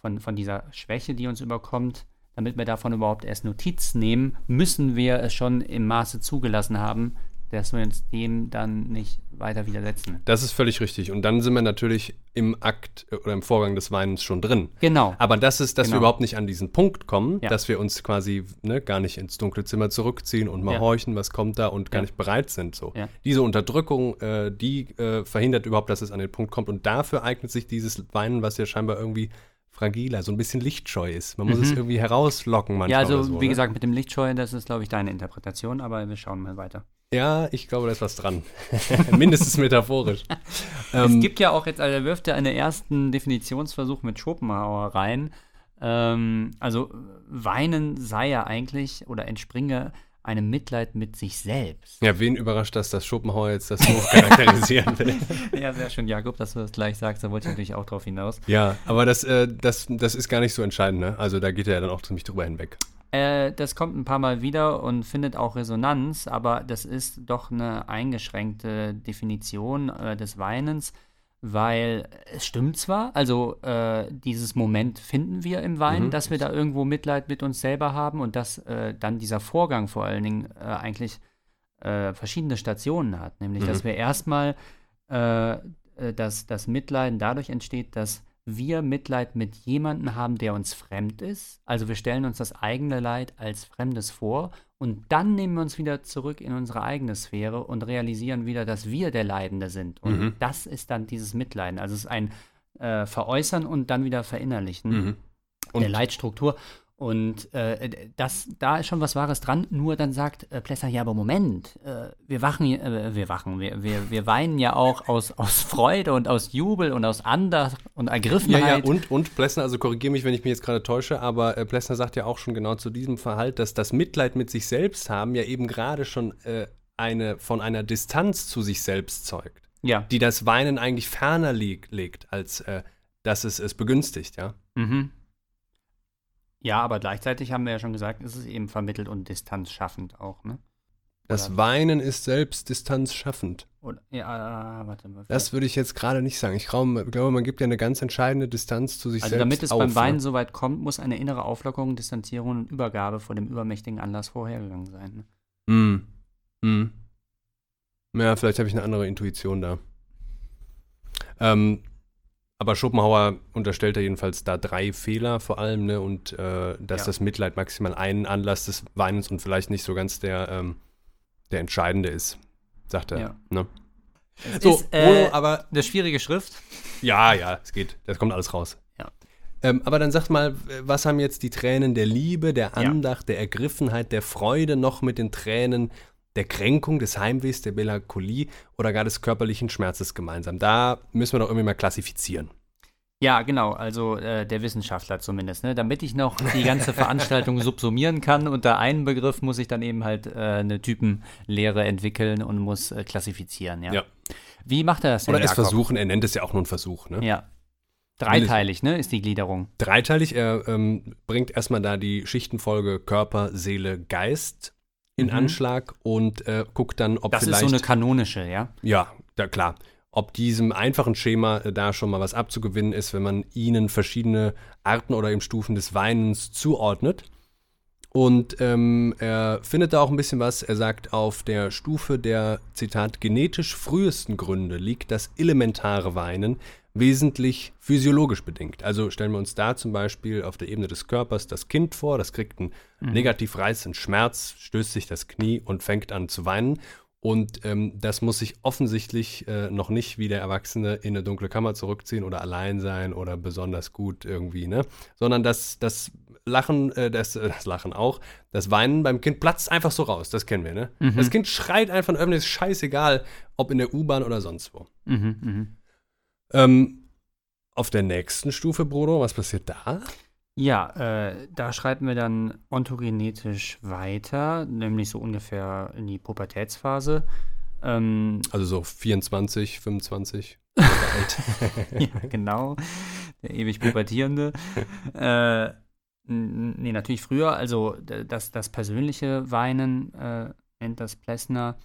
von, 0.00 0.20
von 0.20 0.36
dieser 0.36 0.64
Schwäche, 0.72 1.14
die 1.14 1.26
uns 1.26 1.40
überkommt, 1.40 2.06
damit 2.34 2.56
wir 2.56 2.64
davon 2.64 2.92
überhaupt 2.92 3.24
erst 3.24 3.44
Notiz 3.44 3.94
nehmen, 3.94 4.36
müssen 4.46 4.94
wir 4.96 5.20
es 5.20 5.34
schon 5.34 5.60
im 5.60 5.86
Maße 5.86 6.20
zugelassen 6.20 6.78
haben, 6.78 7.16
dass 7.50 7.72
wir 7.72 7.82
uns 7.82 8.06
dem 8.10 8.50
dann 8.50 8.88
nicht 8.88 9.20
weiter 9.30 9.66
widersetzen. 9.66 10.20
Das 10.26 10.42
ist 10.42 10.52
völlig 10.52 10.80
richtig. 10.82 11.10
Und 11.10 11.22
dann 11.22 11.40
sind 11.40 11.54
wir 11.54 11.62
natürlich 11.62 12.14
im 12.34 12.56
Akt 12.60 13.06
äh, 13.10 13.16
oder 13.16 13.32
im 13.32 13.40
Vorgang 13.42 13.74
des 13.74 13.90
Weinens 13.90 14.22
schon 14.22 14.42
drin. 14.42 14.68
Genau. 14.80 15.14
Aber 15.18 15.38
das 15.38 15.60
ist, 15.60 15.78
dass 15.78 15.86
wir 15.86 15.92
Genau. 15.92 16.00
überhaupt 16.00 16.20
nicht 16.20 16.36
an 16.36 16.46
diesen 16.46 16.72
Punkt 16.72 17.06
kommen, 17.06 17.40
Ja. 17.42 17.48
dass 17.48 17.66
wir 17.66 17.80
uns 17.80 18.02
quasi 18.02 18.44
ne, 18.62 18.82
gar 18.82 19.00
nicht 19.00 19.16
ins 19.16 19.38
dunkle 19.38 19.64
Zimmer 19.64 19.88
zurückziehen 19.88 20.46
und 20.48 20.62
mal 20.62 20.74
Ja. 20.74 20.80
horchen, 20.80 21.16
was 21.16 21.30
kommt 21.30 21.58
da 21.58 21.68
und 21.68 21.90
gar 21.90 22.00
Ja. 22.00 22.02
nicht 22.02 22.16
bereit 22.18 22.50
sind. 22.50 22.74
So. 22.74 22.92
Diese 23.24 23.40
Unterdrückung, 23.40 24.20
äh, 24.20 24.52
die 24.52 24.90
äh, 24.98 25.24
verhindert 25.24 25.64
überhaupt, 25.64 25.88
dass 25.88 26.02
es 26.02 26.12
an 26.12 26.18
den 26.18 26.30
Punkt 26.30 26.50
kommt. 26.52 26.68
Und 26.68 26.84
dafür 26.84 27.22
eignet 27.22 27.50
sich 27.50 27.66
dieses 27.66 28.04
Weinen, 28.12 28.42
was 28.42 28.58
ja 28.58 28.66
scheinbar 28.66 28.98
irgendwie 28.98 29.30
fragiler, 29.78 30.22
so 30.22 30.32
ein 30.32 30.36
bisschen 30.36 30.60
lichtscheu 30.60 31.10
ist. 31.12 31.38
Man 31.38 31.48
muss 31.48 31.58
es 31.58 31.70
irgendwie 31.72 32.00
herauslocken 32.00 32.76
manchmal. 32.76 32.90
Ja, 32.90 32.98
also 32.98 33.22
so, 33.22 33.40
wie 33.40 33.44
ne? 33.44 33.48
gesagt, 33.50 33.72
mit 33.72 33.82
dem 33.82 33.92
Lichtscheu, 33.92 34.34
das 34.34 34.52
ist, 34.52 34.66
glaube 34.66 34.82
ich, 34.82 34.88
deine 34.88 35.10
Interpretation, 35.10 35.80
aber 35.80 36.08
wir 36.08 36.16
schauen 36.16 36.40
mal 36.40 36.56
weiter. 36.56 36.84
Ja, 37.14 37.48
ich 37.52 37.68
glaube, 37.68 37.86
da 37.86 37.92
ist 37.92 38.02
was 38.02 38.16
dran. 38.16 38.42
Mindestens 39.16 39.56
metaphorisch. 39.56 40.24
es 40.92 40.94
Ähm, 40.94 41.20
gibt 41.20 41.40
ja 41.40 41.50
auch 41.50 41.66
jetzt, 41.66 41.80
also 41.80 41.94
er 41.94 42.04
wirft 42.04 42.26
ja 42.26 42.34
einen 42.34 42.54
ersten 42.54 43.12
Definitionsversuch 43.12 44.02
mit 44.02 44.18
Schopenhauer 44.18 44.94
rein, 44.94 45.30
Ähm, 45.80 46.50
also 46.58 46.90
weinen 47.28 47.96
sei 47.96 48.28
ja 48.30 48.44
eigentlich 48.44 49.06
oder 49.06 49.28
entspringe 49.28 49.92
einem 50.22 50.50
Mitleid 50.50 50.94
mit 50.94 51.16
sich 51.16 51.38
selbst. 51.38 52.02
Ja, 52.02 52.18
wen 52.18 52.36
überrascht 52.36 52.76
das, 52.76 52.90
dass 52.90 53.06
Schopenhauer 53.06 53.50
jetzt 53.50 53.70
das 53.70 53.80
so 53.80 53.92
charakterisieren 54.10 54.98
will? 54.98 55.16
ja, 55.58 55.72
sehr 55.72 55.90
schön, 55.90 56.08
Jakob, 56.08 56.36
dass 56.36 56.52
du 56.52 56.60
das 56.60 56.72
gleich 56.72 56.98
sagst, 56.98 57.24
da 57.24 57.30
wollte 57.30 57.48
ich 57.48 57.52
natürlich 57.52 57.74
auch 57.74 57.86
drauf 57.86 58.04
hinaus. 58.04 58.40
Ja, 58.46 58.76
aber 58.84 59.06
das, 59.06 59.24
äh, 59.24 59.48
das, 59.48 59.86
das 59.88 60.14
ist 60.14 60.28
gar 60.28 60.40
nicht 60.40 60.54
so 60.54 60.62
entscheidend, 60.62 61.00
ne? 61.00 61.18
Also 61.18 61.40
da 61.40 61.50
geht 61.50 61.66
er 61.66 61.74
ja 61.74 61.80
dann 61.80 61.90
auch 61.90 62.02
ziemlich 62.02 62.24
drüber 62.24 62.44
hinweg. 62.44 62.76
Äh, 63.10 63.52
das 63.52 63.74
kommt 63.74 63.96
ein 63.96 64.04
paar 64.04 64.18
Mal 64.18 64.42
wieder 64.42 64.82
und 64.82 65.04
findet 65.04 65.34
auch 65.34 65.56
Resonanz, 65.56 66.26
aber 66.28 66.62
das 66.66 66.84
ist 66.84 67.20
doch 67.24 67.50
eine 67.50 67.88
eingeschränkte 67.88 68.92
Definition 68.94 69.88
äh, 69.88 70.16
des 70.16 70.36
Weinens 70.36 70.92
weil 71.40 72.08
es 72.32 72.44
stimmt 72.44 72.76
zwar, 72.76 73.14
also 73.14 73.60
äh, 73.62 74.08
dieses 74.10 74.54
Moment 74.54 74.98
finden 74.98 75.44
wir 75.44 75.62
im 75.62 75.78
Wein, 75.78 76.04
mhm. 76.04 76.10
dass 76.10 76.30
wir 76.30 76.38
da 76.38 76.50
irgendwo 76.50 76.84
Mitleid 76.84 77.28
mit 77.28 77.42
uns 77.42 77.60
selber 77.60 77.92
haben 77.92 78.20
und 78.20 78.36
dass 78.36 78.58
äh, 78.58 78.94
dann 78.94 79.18
dieser 79.18 79.40
Vorgang 79.40 79.88
vor 79.88 80.04
allen 80.04 80.24
Dingen 80.24 80.48
äh, 80.56 80.64
eigentlich 80.64 81.20
äh, 81.80 82.12
verschiedene 82.12 82.56
Stationen 82.56 83.20
hat, 83.20 83.40
nämlich 83.40 83.62
mhm. 83.62 83.68
dass 83.68 83.84
wir 83.84 83.94
erstmal 83.94 84.56
äh, 85.08 85.58
äh, 85.98 86.14
dass 86.14 86.46
das 86.46 86.66
Mitleiden 86.66 87.18
dadurch 87.18 87.50
entsteht, 87.50 87.96
dass 87.96 88.24
wir 88.44 88.80
Mitleid 88.80 89.36
mit 89.36 89.56
jemandem 89.56 90.14
haben, 90.14 90.38
der 90.38 90.54
uns 90.54 90.72
fremd 90.72 91.20
ist. 91.20 91.60
Also 91.66 91.88
wir 91.88 91.96
stellen 91.96 92.24
uns 92.24 92.38
das 92.38 92.52
eigene 92.54 93.00
Leid 93.00 93.34
als 93.36 93.64
Fremdes 93.64 94.10
vor 94.10 94.52
und 94.78 95.06
dann 95.08 95.34
nehmen 95.34 95.54
wir 95.54 95.62
uns 95.62 95.76
wieder 95.76 96.02
zurück 96.04 96.40
in 96.40 96.52
unsere 96.52 96.82
eigene 96.82 97.16
Sphäre 97.16 97.64
und 97.64 97.86
realisieren 97.86 98.46
wieder, 98.46 98.64
dass 98.64 98.88
wir 98.88 99.10
der 99.10 99.24
Leidende 99.24 99.70
sind. 99.70 100.00
Und 100.02 100.20
mhm. 100.20 100.34
das 100.38 100.66
ist 100.66 100.90
dann 100.90 101.06
dieses 101.06 101.34
Mitleiden. 101.34 101.80
Also 101.80 101.94
es 101.94 102.00
ist 102.02 102.06
ein 102.06 102.30
äh, 102.78 103.04
Veräußern 103.04 103.66
und 103.66 103.90
dann 103.90 104.04
wieder 104.04 104.22
Verinnerlichen 104.22 104.90
mhm. 104.92 105.16
der 105.80 105.88
Leitstruktur. 105.88 106.56
Und 106.98 107.54
äh, 107.54 108.10
das, 108.16 108.48
da 108.58 108.78
ist 108.78 108.88
schon 108.88 109.00
was 109.00 109.14
Wahres 109.14 109.38
dran. 109.40 109.68
Nur 109.70 109.94
dann 109.94 110.12
sagt 110.12 110.50
äh, 110.50 110.60
Plesser, 110.60 110.88
ja, 110.88 111.02
aber 111.02 111.14
Moment, 111.14 111.78
äh, 111.84 112.08
wir 112.26 112.42
wachen, 112.42 112.66
äh, 112.66 113.14
wir 113.14 113.28
wachen, 113.28 113.60
wir, 113.60 113.84
wir, 113.84 114.10
wir 114.10 114.26
weinen 114.26 114.58
ja 114.58 114.74
auch 114.74 115.08
aus, 115.08 115.30
aus 115.30 115.62
Freude 115.62 116.12
und 116.12 116.26
aus 116.26 116.52
Jubel 116.52 116.92
und 116.92 117.04
aus 117.04 117.24
Andacht 117.24 117.76
und 117.94 118.08
Ergriffenheit. 118.08 118.62
Ja, 118.62 118.78
ja, 118.78 118.84
und, 118.84 119.12
und 119.12 119.36
Plessner, 119.36 119.62
also 119.62 119.78
korrigiere 119.78 120.10
mich, 120.10 120.24
wenn 120.24 120.34
ich 120.34 120.42
mich 120.42 120.50
jetzt 120.50 120.62
gerade 120.64 120.82
täusche, 120.82 121.20
aber 121.20 121.56
äh, 121.56 121.64
Plessner 121.64 121.94
sagt 121.94 122.16
ja 122.16 122.24
auch 122.24 122.38
schon 122.38 122.52
genau 122.52 122.74
zu 122.74 122.90
diesem 122.90 123.16
Verhalt, 123.16 123.60
dass 123.60 123.74
das 123.74 123.92
Mitleid 123.92 124.34
mit 124.34 124.50
sich 124.50 124.66
selbst 124.66 125.08
haben 125.08 125.36
ja 125.36 125.44
eben 125.44 125.68
gerade 125.68 126.04
schon 126.04 126.34
äh, 126.42 126.66
eine 126.96 127.38
von 127.38 127.60
einer 127.60 127.84
Distanz 127.84 128.48
zu 128.48 128.62
sich 128.62 128.82
selbst 128.82 129.24
zeugt. 129.24 129.70
Ja. 129.82 130.00
Die 130.10 130.18
das 130.18 130.46
Weinen 130.46 130.78
eigentlich 130.78 131.08
ferner 131.08 131.52
legt, 131.52 132.26
als 132.32 132.60
äh, 132.62 132.82
dass 133.22 133.44
es 133.44 133.60
es 133.60 133.74
begünstigt, 133.74 134.36
ja. 134.36 134.54
Mhm. 134.74 135.12
Ja, 136.60 136.80
aber 136.80 136.98
gleichzeitig 136.98 137.52
haben 137.52 137.64
wir 137.64 137.72
ja 137.72 137.78
schon 137.78 137.92
gesagt, 137.92 138.22
ist 138.22 138.34
es 138.34 138.46
eben 138.46 138.68
vermittelt 138.68 139.08
und 139.08 139.28
distanzschaffend 139.28 140.20
auch, 140.20 140.44
ne? 140.44 140.58
Das 141.28 141.58
Weinen 141.58 142.00
ist 142.00 142.24
selbst 142.24 142.70
distanzschaffend. 142.70 143.68
Oder, 143.82 144.00
ja, 144.10 144.82
warte 144.86 145.08
mal. 145.08 145.26
Das 145.28 145.52
würde 145.52 145.66
ich 145.66 145.76
jetzt 145.76 145.94
gerade 145.94 146.22
nicht 146.22 146.38
sagen. 146.38 146.56
Ich 146.56 146.66
glaube, 146.66 147.30
man 147.30 147.44
gibt 147.44 147.60
ja 147.60 147.66
eine 147.66 147.76
ganz 147.76 148.00
entscheidende 148.00 148.48
Distanz 148.48 148.98
zu 148.98 149.10
sich 149.10 149.22
also 149.22 149.36
selbst. 149.36 149.42
Also 149.42 149.50
damit 149.50 149.62
es 149.62 149.70
auf, 149.70 149.78
beim 149.78 149.94
Weinen 149.94 150.14
ne? 150.16 150.20
so 150.22 150.32
weit 150.32 150.54
kommt, 150.54 150.80
muss 150.80 150.98
eine 150.98 151.18
innere 151.18 151.44
Auflockerung, 151.44 151.96
Distanzierung 151.96 152.50
und 152.50 152.70
Übergabe 152.72 153.20
vor 153.20 153.36
dem 153.36 153.46
übermächtigen 153.46 154.00
Anlass 154.00 154.28
vorhergegangen 154.28 154.86
sein. 154.86 155.26
Ne? 155.66 155.74
Mm. 156.62 156.66
Mm. 156.66 156.92
Ja, 158.16 158.34
vielleicht 158.34 158.58
habe 158.58 158.68
ich 158.68 158.74
eine 158.74 158.82
andere 158.82 159.06
Intuition 159.06 159.60
da. 159.60 159.78
Ähm, 161.40 161.82
aber 162.58 162.74
Schopenhauer 162.74 163.36
unterstellt 163.52 163.96
ja 163.96 164.02
jedenfalls 164.02 164.42
da 164.42 164.56
drei 164.56 164.92
Fehler 164.92 165.38
vor 165.38 165.58
allem, 165.58 165.86
ne? 165.86 166.00
Und 166.00 166.32
äh, 166.32 166.76
dass 166.80 167.02
ja. 167.02 167.06
das 167.06 167.20
Mitleid 167.20 167.56
maximal 167.56 167.94
ein 167.94 168.26
Anlass 168.26 168.66
des 168.66 168.84
Weinens 168.94 169.30
und 169.30 169.40
vielleicht 169.40 169.70
nicht 169.70 169.84
so 169.84 169.94
ganz 169.94 170.18
der, 170.18 170.48
ähm, 170.50 170.76
der 171.52 171.60
entscheidende 171.60 172.08
ist, 172.08 172.38
sagt 172.86 173.12
er. 173.12 173.18
Ja. 173.18 173.36
Ne? 173.50 173.66
so, 174.60 174.74
ist, 174.74 174.92
äh, 174.92 175.28
aber 175.30 175.66
eine 175.70 175.82
schwierige 175.84 176.18
Schrift. 176.18 176.52
Ja, 177.00 177.32
ja, 177.32 177.60
es 177.62 177.72
geht. 177.72 177.96
Das 178.06 178.18
kommt 178.18 178.32
alles 178.32 178.52
raus. 178.52 178.76
Ja. 178.98 179.12
Ähm, 179.62 179.82
aber 179.84 180.00
dann 180.00 180.10
sag 180.10 180.28
mal, 180.28 180.56
was 180.82 181.06
haben 181.06 181.20
jetzt 181.20 181.44
die 181.44 181.50
Tränen 181.50 181.94
der 181.94 182.06
Liebe, 182.06 182.52
der 182.54 182.76
Andacht, 182.76 183.28
ja. 183.28 183.34
der 183.34 183.38
Ergriffenheit, 183.38 184.10
der 184.10 184.22
Freude 184.22 184.74
noch 184.74 185.00
mit 185.00 185.18
den 185.18 185.30
Tränen 185.30 185.92
der 186.36 186.44
Kränkung, 186.44 186.98
des 186.98 187.18
Heimwehs, 187.18 187.62
der 187.62 187.72
Melancholie 187.72 188.46
oder 188.76 188.92
gar 188.92 189.04
des 189.04 189.20
körperlichen 189.20 189.68
Schmerzes 189.68 190.14
gemeinsam. 190.14 190.58
Da 190.58 191.00
müssen 191.12 191.34
wir 191.34 191.40
doch 191.40 191.48
irgendwie 191.48 191.64
mal 191.64 191.74
klassifizieren. 191.74 192.50
Ja, 193.20 193.42
genau, 193.42 193.72
also 193.72 194.16
äh, 194.16 194.46
der 194.46 194.62
Wissenschaftler 194.62 195.18
zumindest. 195.18 195.64
Ne? 195.64 195.74
Damit 195.74 196.04
ich 196.04 196.14
noch 196.14 196.36
die 196.54 196.62
ganze 196.62 196.92
Veranstaltung 196.92 197.60
subsumieren 197.62 198.20
kann, 198.20 198.46
unter 198.46 198.78
einen 198.78 199.04
Begriff 199.04 199.42
muss 199.42 199.58
ich 199.58 199.66
dann 199.66 199.82
eben 199.82 200.04
halt 200.04 200.26
äh, 200.28 200.38
eine 200.38 200.80
Typenlehre 200.80 201.84
entwickeln 201.84 202.44
und 202.44 202.58
muss 202.58 202.92
äh, 202.92 203.02
klassifizieren. 203.02 203.82
Ja? 203.82 203.92
ja? 203.92 204.02
Wie 204.64 204.84
macht 204.84 205.02
er 205.02 205.10
das 205.10 205.24
denn? 205.24 205.34
Oder 205.34 205.44
es 205.44 205.52
versuchen, 205.52 205.96
er 205.96 206.04
nennt 206.04 206.22
es 206.22 206.34
ja 206.34 206.42
auch 206.44 206.52
nur 206.52 206.60
einen 206.60 206.66
Versuch. 206.66 207.10
Ne? 207.10 207.24
Ja. 207.24 207.48
Dreiteilig, 208.18 208.82
ne, 208.82 208.98
ist 208.98 209.12
die 209.12 209.22
Gliederung. 209.22 209.68
Dreiteilig, 209.78 210.34
er 210.34 210.66
ähm, 210.66 211.14
bringt 211.28 211.52
erstmal 211.52 211.80
da 211.80 211.96
die 211.96 212.26
Schichtenfolge 212.26 212.98
Körper, 212.98 213.50
Seele, 213.52 214.00
Geist 214.00 214.74
in 215.18 215.26
mhm. 215.26 215.32
Anschlag 215.32 215.94
und 216.02 216.46
äh, 216.46 216.64
guckt 216.72 217.00
dann, 217.00 217.18
ob 217.18 217.32
das 217.32 217.44
vielleicht. 217.44 217.62
Das 217.62 217.62
ist 217.64 217.70
so 217.70 217.76
eine 217.76 217.82
kanonische, 217.82 218.46
ja? 218.48 218.68
Ja, 218.82 219.12
da, 219.36 219.48
klar. 219.48 219.74
Ob 220.10 220.32
diesem 220.32 220.72
einfachen 220.72 221.14
Schema 221.14 221.58
äh, 221.58 221.72
da 221.72 221.92
schon 221.92 222.10
mal 222.10 222.20
was 222.20 222.34
abzugewinnen 222.34 222.92
ist, 222.92 223.12
wenn 223.12 223.22
man 223.22 223.44
ihnen 223.52 223.88
verschiedene 223.88 224.54
Arten 224.84 225.14
oder 225.14 225.30
eben 225.30 225.40
Stufen 225.40 225.74
des 225.74 225.92
Weinens 225.92 226.52
zuordnet. 226.52 227.24
Und 228.10 228.56
ähm, 228.60 229.14
er 229.18 229.60
findet 229.62 229.92
da 229.92 230.00
auch 230.00 230.10
ein 230.10 230.16
bisschen 230.16 230.38
was. 230.38 230.62
Er 230.62 230.76
sagt, 230.76 231.12
auf 231.12 231.42
der 231.42 231.70
Stufe 231.70 232.18
der, 232.18 232.60
Zitat, 232.72 233.20
genetisch 233.20 233.76
frühesten 233.76 234.36
Gründe 234.36 234.76
liegt 234.76 235.10
das 235.10 235.30
elementare 235.36 236.14
Weinen, 236.14 236.56
wesentlich 236.98 237.72
physiologisch 237.78 238.42
bedingt. 238.42 238.82
Also 238.82 239.10
stellen 239.10 239.32
wir 239.32 239.38
uns 239.38 239.54
da 239.54 239.76
zum 239.76 239.92
Beispiel 239.92 240.42
auf 240.42 240.56
der 240.56 240.68
Ebene 240.68 240.88
des 240.88 241.06
Körpers 241.06 241.46
das 241.46 241.68
Kind 241.68 241.94
vor, 241.94 242.18
das 242.18 242.32
kriegt 242.32 242.58
einen 242.58 242.72
mhm. 243.00 243.12
negativ 243.12 243.56
reißenden 243.56 243.94
Schmerz, 243.94 244.54
stößt 244.58 244.92
sich 244.92 245.06
das 245.06 245.28
Knie 245.28 245.60
und 245.64 245.82
fängt 245.82 246.12
an 246.12 246.28
zu 246.28 246.44
weinen. 246.44 246.80
Und 247.20 247.64
ähm, 247.64 247.94
das 247.98 248.22
muss 248.22 248.38
sich 248.38 248.54
offensichtlich 248.62 249.48
äh, 249.48 249.70
noch 249.70 249.90
nicht 249.90 250.18
wie 250.18 250.28
der 250.28 250.40
Erwachsene 250.40 250.94
in 250.94 251.16
eine 251.16 251.24
dunkle 251.24 251.48
Kammer 251.48 251.74
zurückziehen 251.74 252.22
oder 252.22 252.40
allein 252.40 252.78
sein 252.78 253.12
oder 253.12 253.36
besonders 253.36 253.92
gut 253.92 254.24
irgendwie, 254.24 254.68
ne? 254.68 254.82
Sondern 255.16 255.42
das, 255.42 255.80
das 255.80 256.12
Lachen, 256.44 256.92
äh, 256.92 257.10
das, 257.10 257.34
äh, 257.34 257.48
das 257.48 257.66
Lachen 257.66 257.92
auch, 257.92 258.20
das 258.52 258.70
Weinen 258.70 259.02
beim 259.02 259.20
Kind 259.20 259.40
platzt 259.40 259.70
einfach 259.70 259.90
so 259.90 260.04
raus, 260.04 260.30
das 260.30 260.46
kennen 260.46 260.64
wir, 260.64 260.74
ne? 260.74 260.90
Mhm. 261.00 261.16
Das 261.16 261.30
Kind 261.30 261.48
schreit 261.48 261.90
einfach 261.90 262.16
und 262.18 262.32
ist 262.32 262.46
scheißegal, 262.46 263.24
ob 263.56 263.72
in 263.72 263.78
der 263.78 263.92
U-Bahn 263.92 264.22
oder 264.22 264.40
sonst 264.40 264.72
wo. 264.72 264.86
Mhm, 265.04 265.36
mh. 265.40 265.66
Ähm, 266.52 267.10
auf 267.74 267.90
der 267.90 268.02
nächsten 268.02 268.52
Stufe, 268.52 268.84
Bruno, 268.84 269.20
was 269.20 269.34
passiert 269.34 269.68
da? 269.68 270.00
Ja, 270.56 270.90
äh, 271.28 271.48
da 271.54 271.72
schreiten 271.72 272.06
wir 272.06 272.16
dann 272.16 272.58
ontogenetisch 272.70 273.78
weiter, 273.82 274.64
nämlich 274.66 275.10
so 275.10 275.20
ungefähr 275.20 275.92
in 275.96 276.06
die 276.08 276.18
Pubertätsphase. 276.18 277.24
Ähm, 277.82 278.42
also 278.50 278.64
so 278.64 278.82
24, 278.82 279.78
25 279.78 280.58
ja, 281.98 282.28
genau. 282.28 282.76
Der 283.42 283.50
ewig 283.50 283.80
Pubertierende. 283.80 284.52
äh, 285.14 285.70
nee, 286.26 286.92
natürlich 286.92 287.22
früher. 287.22 287.56
Also 287.56 287.96
das, 287.96 288.50
das 288.50 288.68
persönliche 288.68 289.50
Weinen 289.50 290.14
äh, 290.14 290.52
nennt 290.80 291.00
das 291.00 291.16
Plessner. 291.16 291.76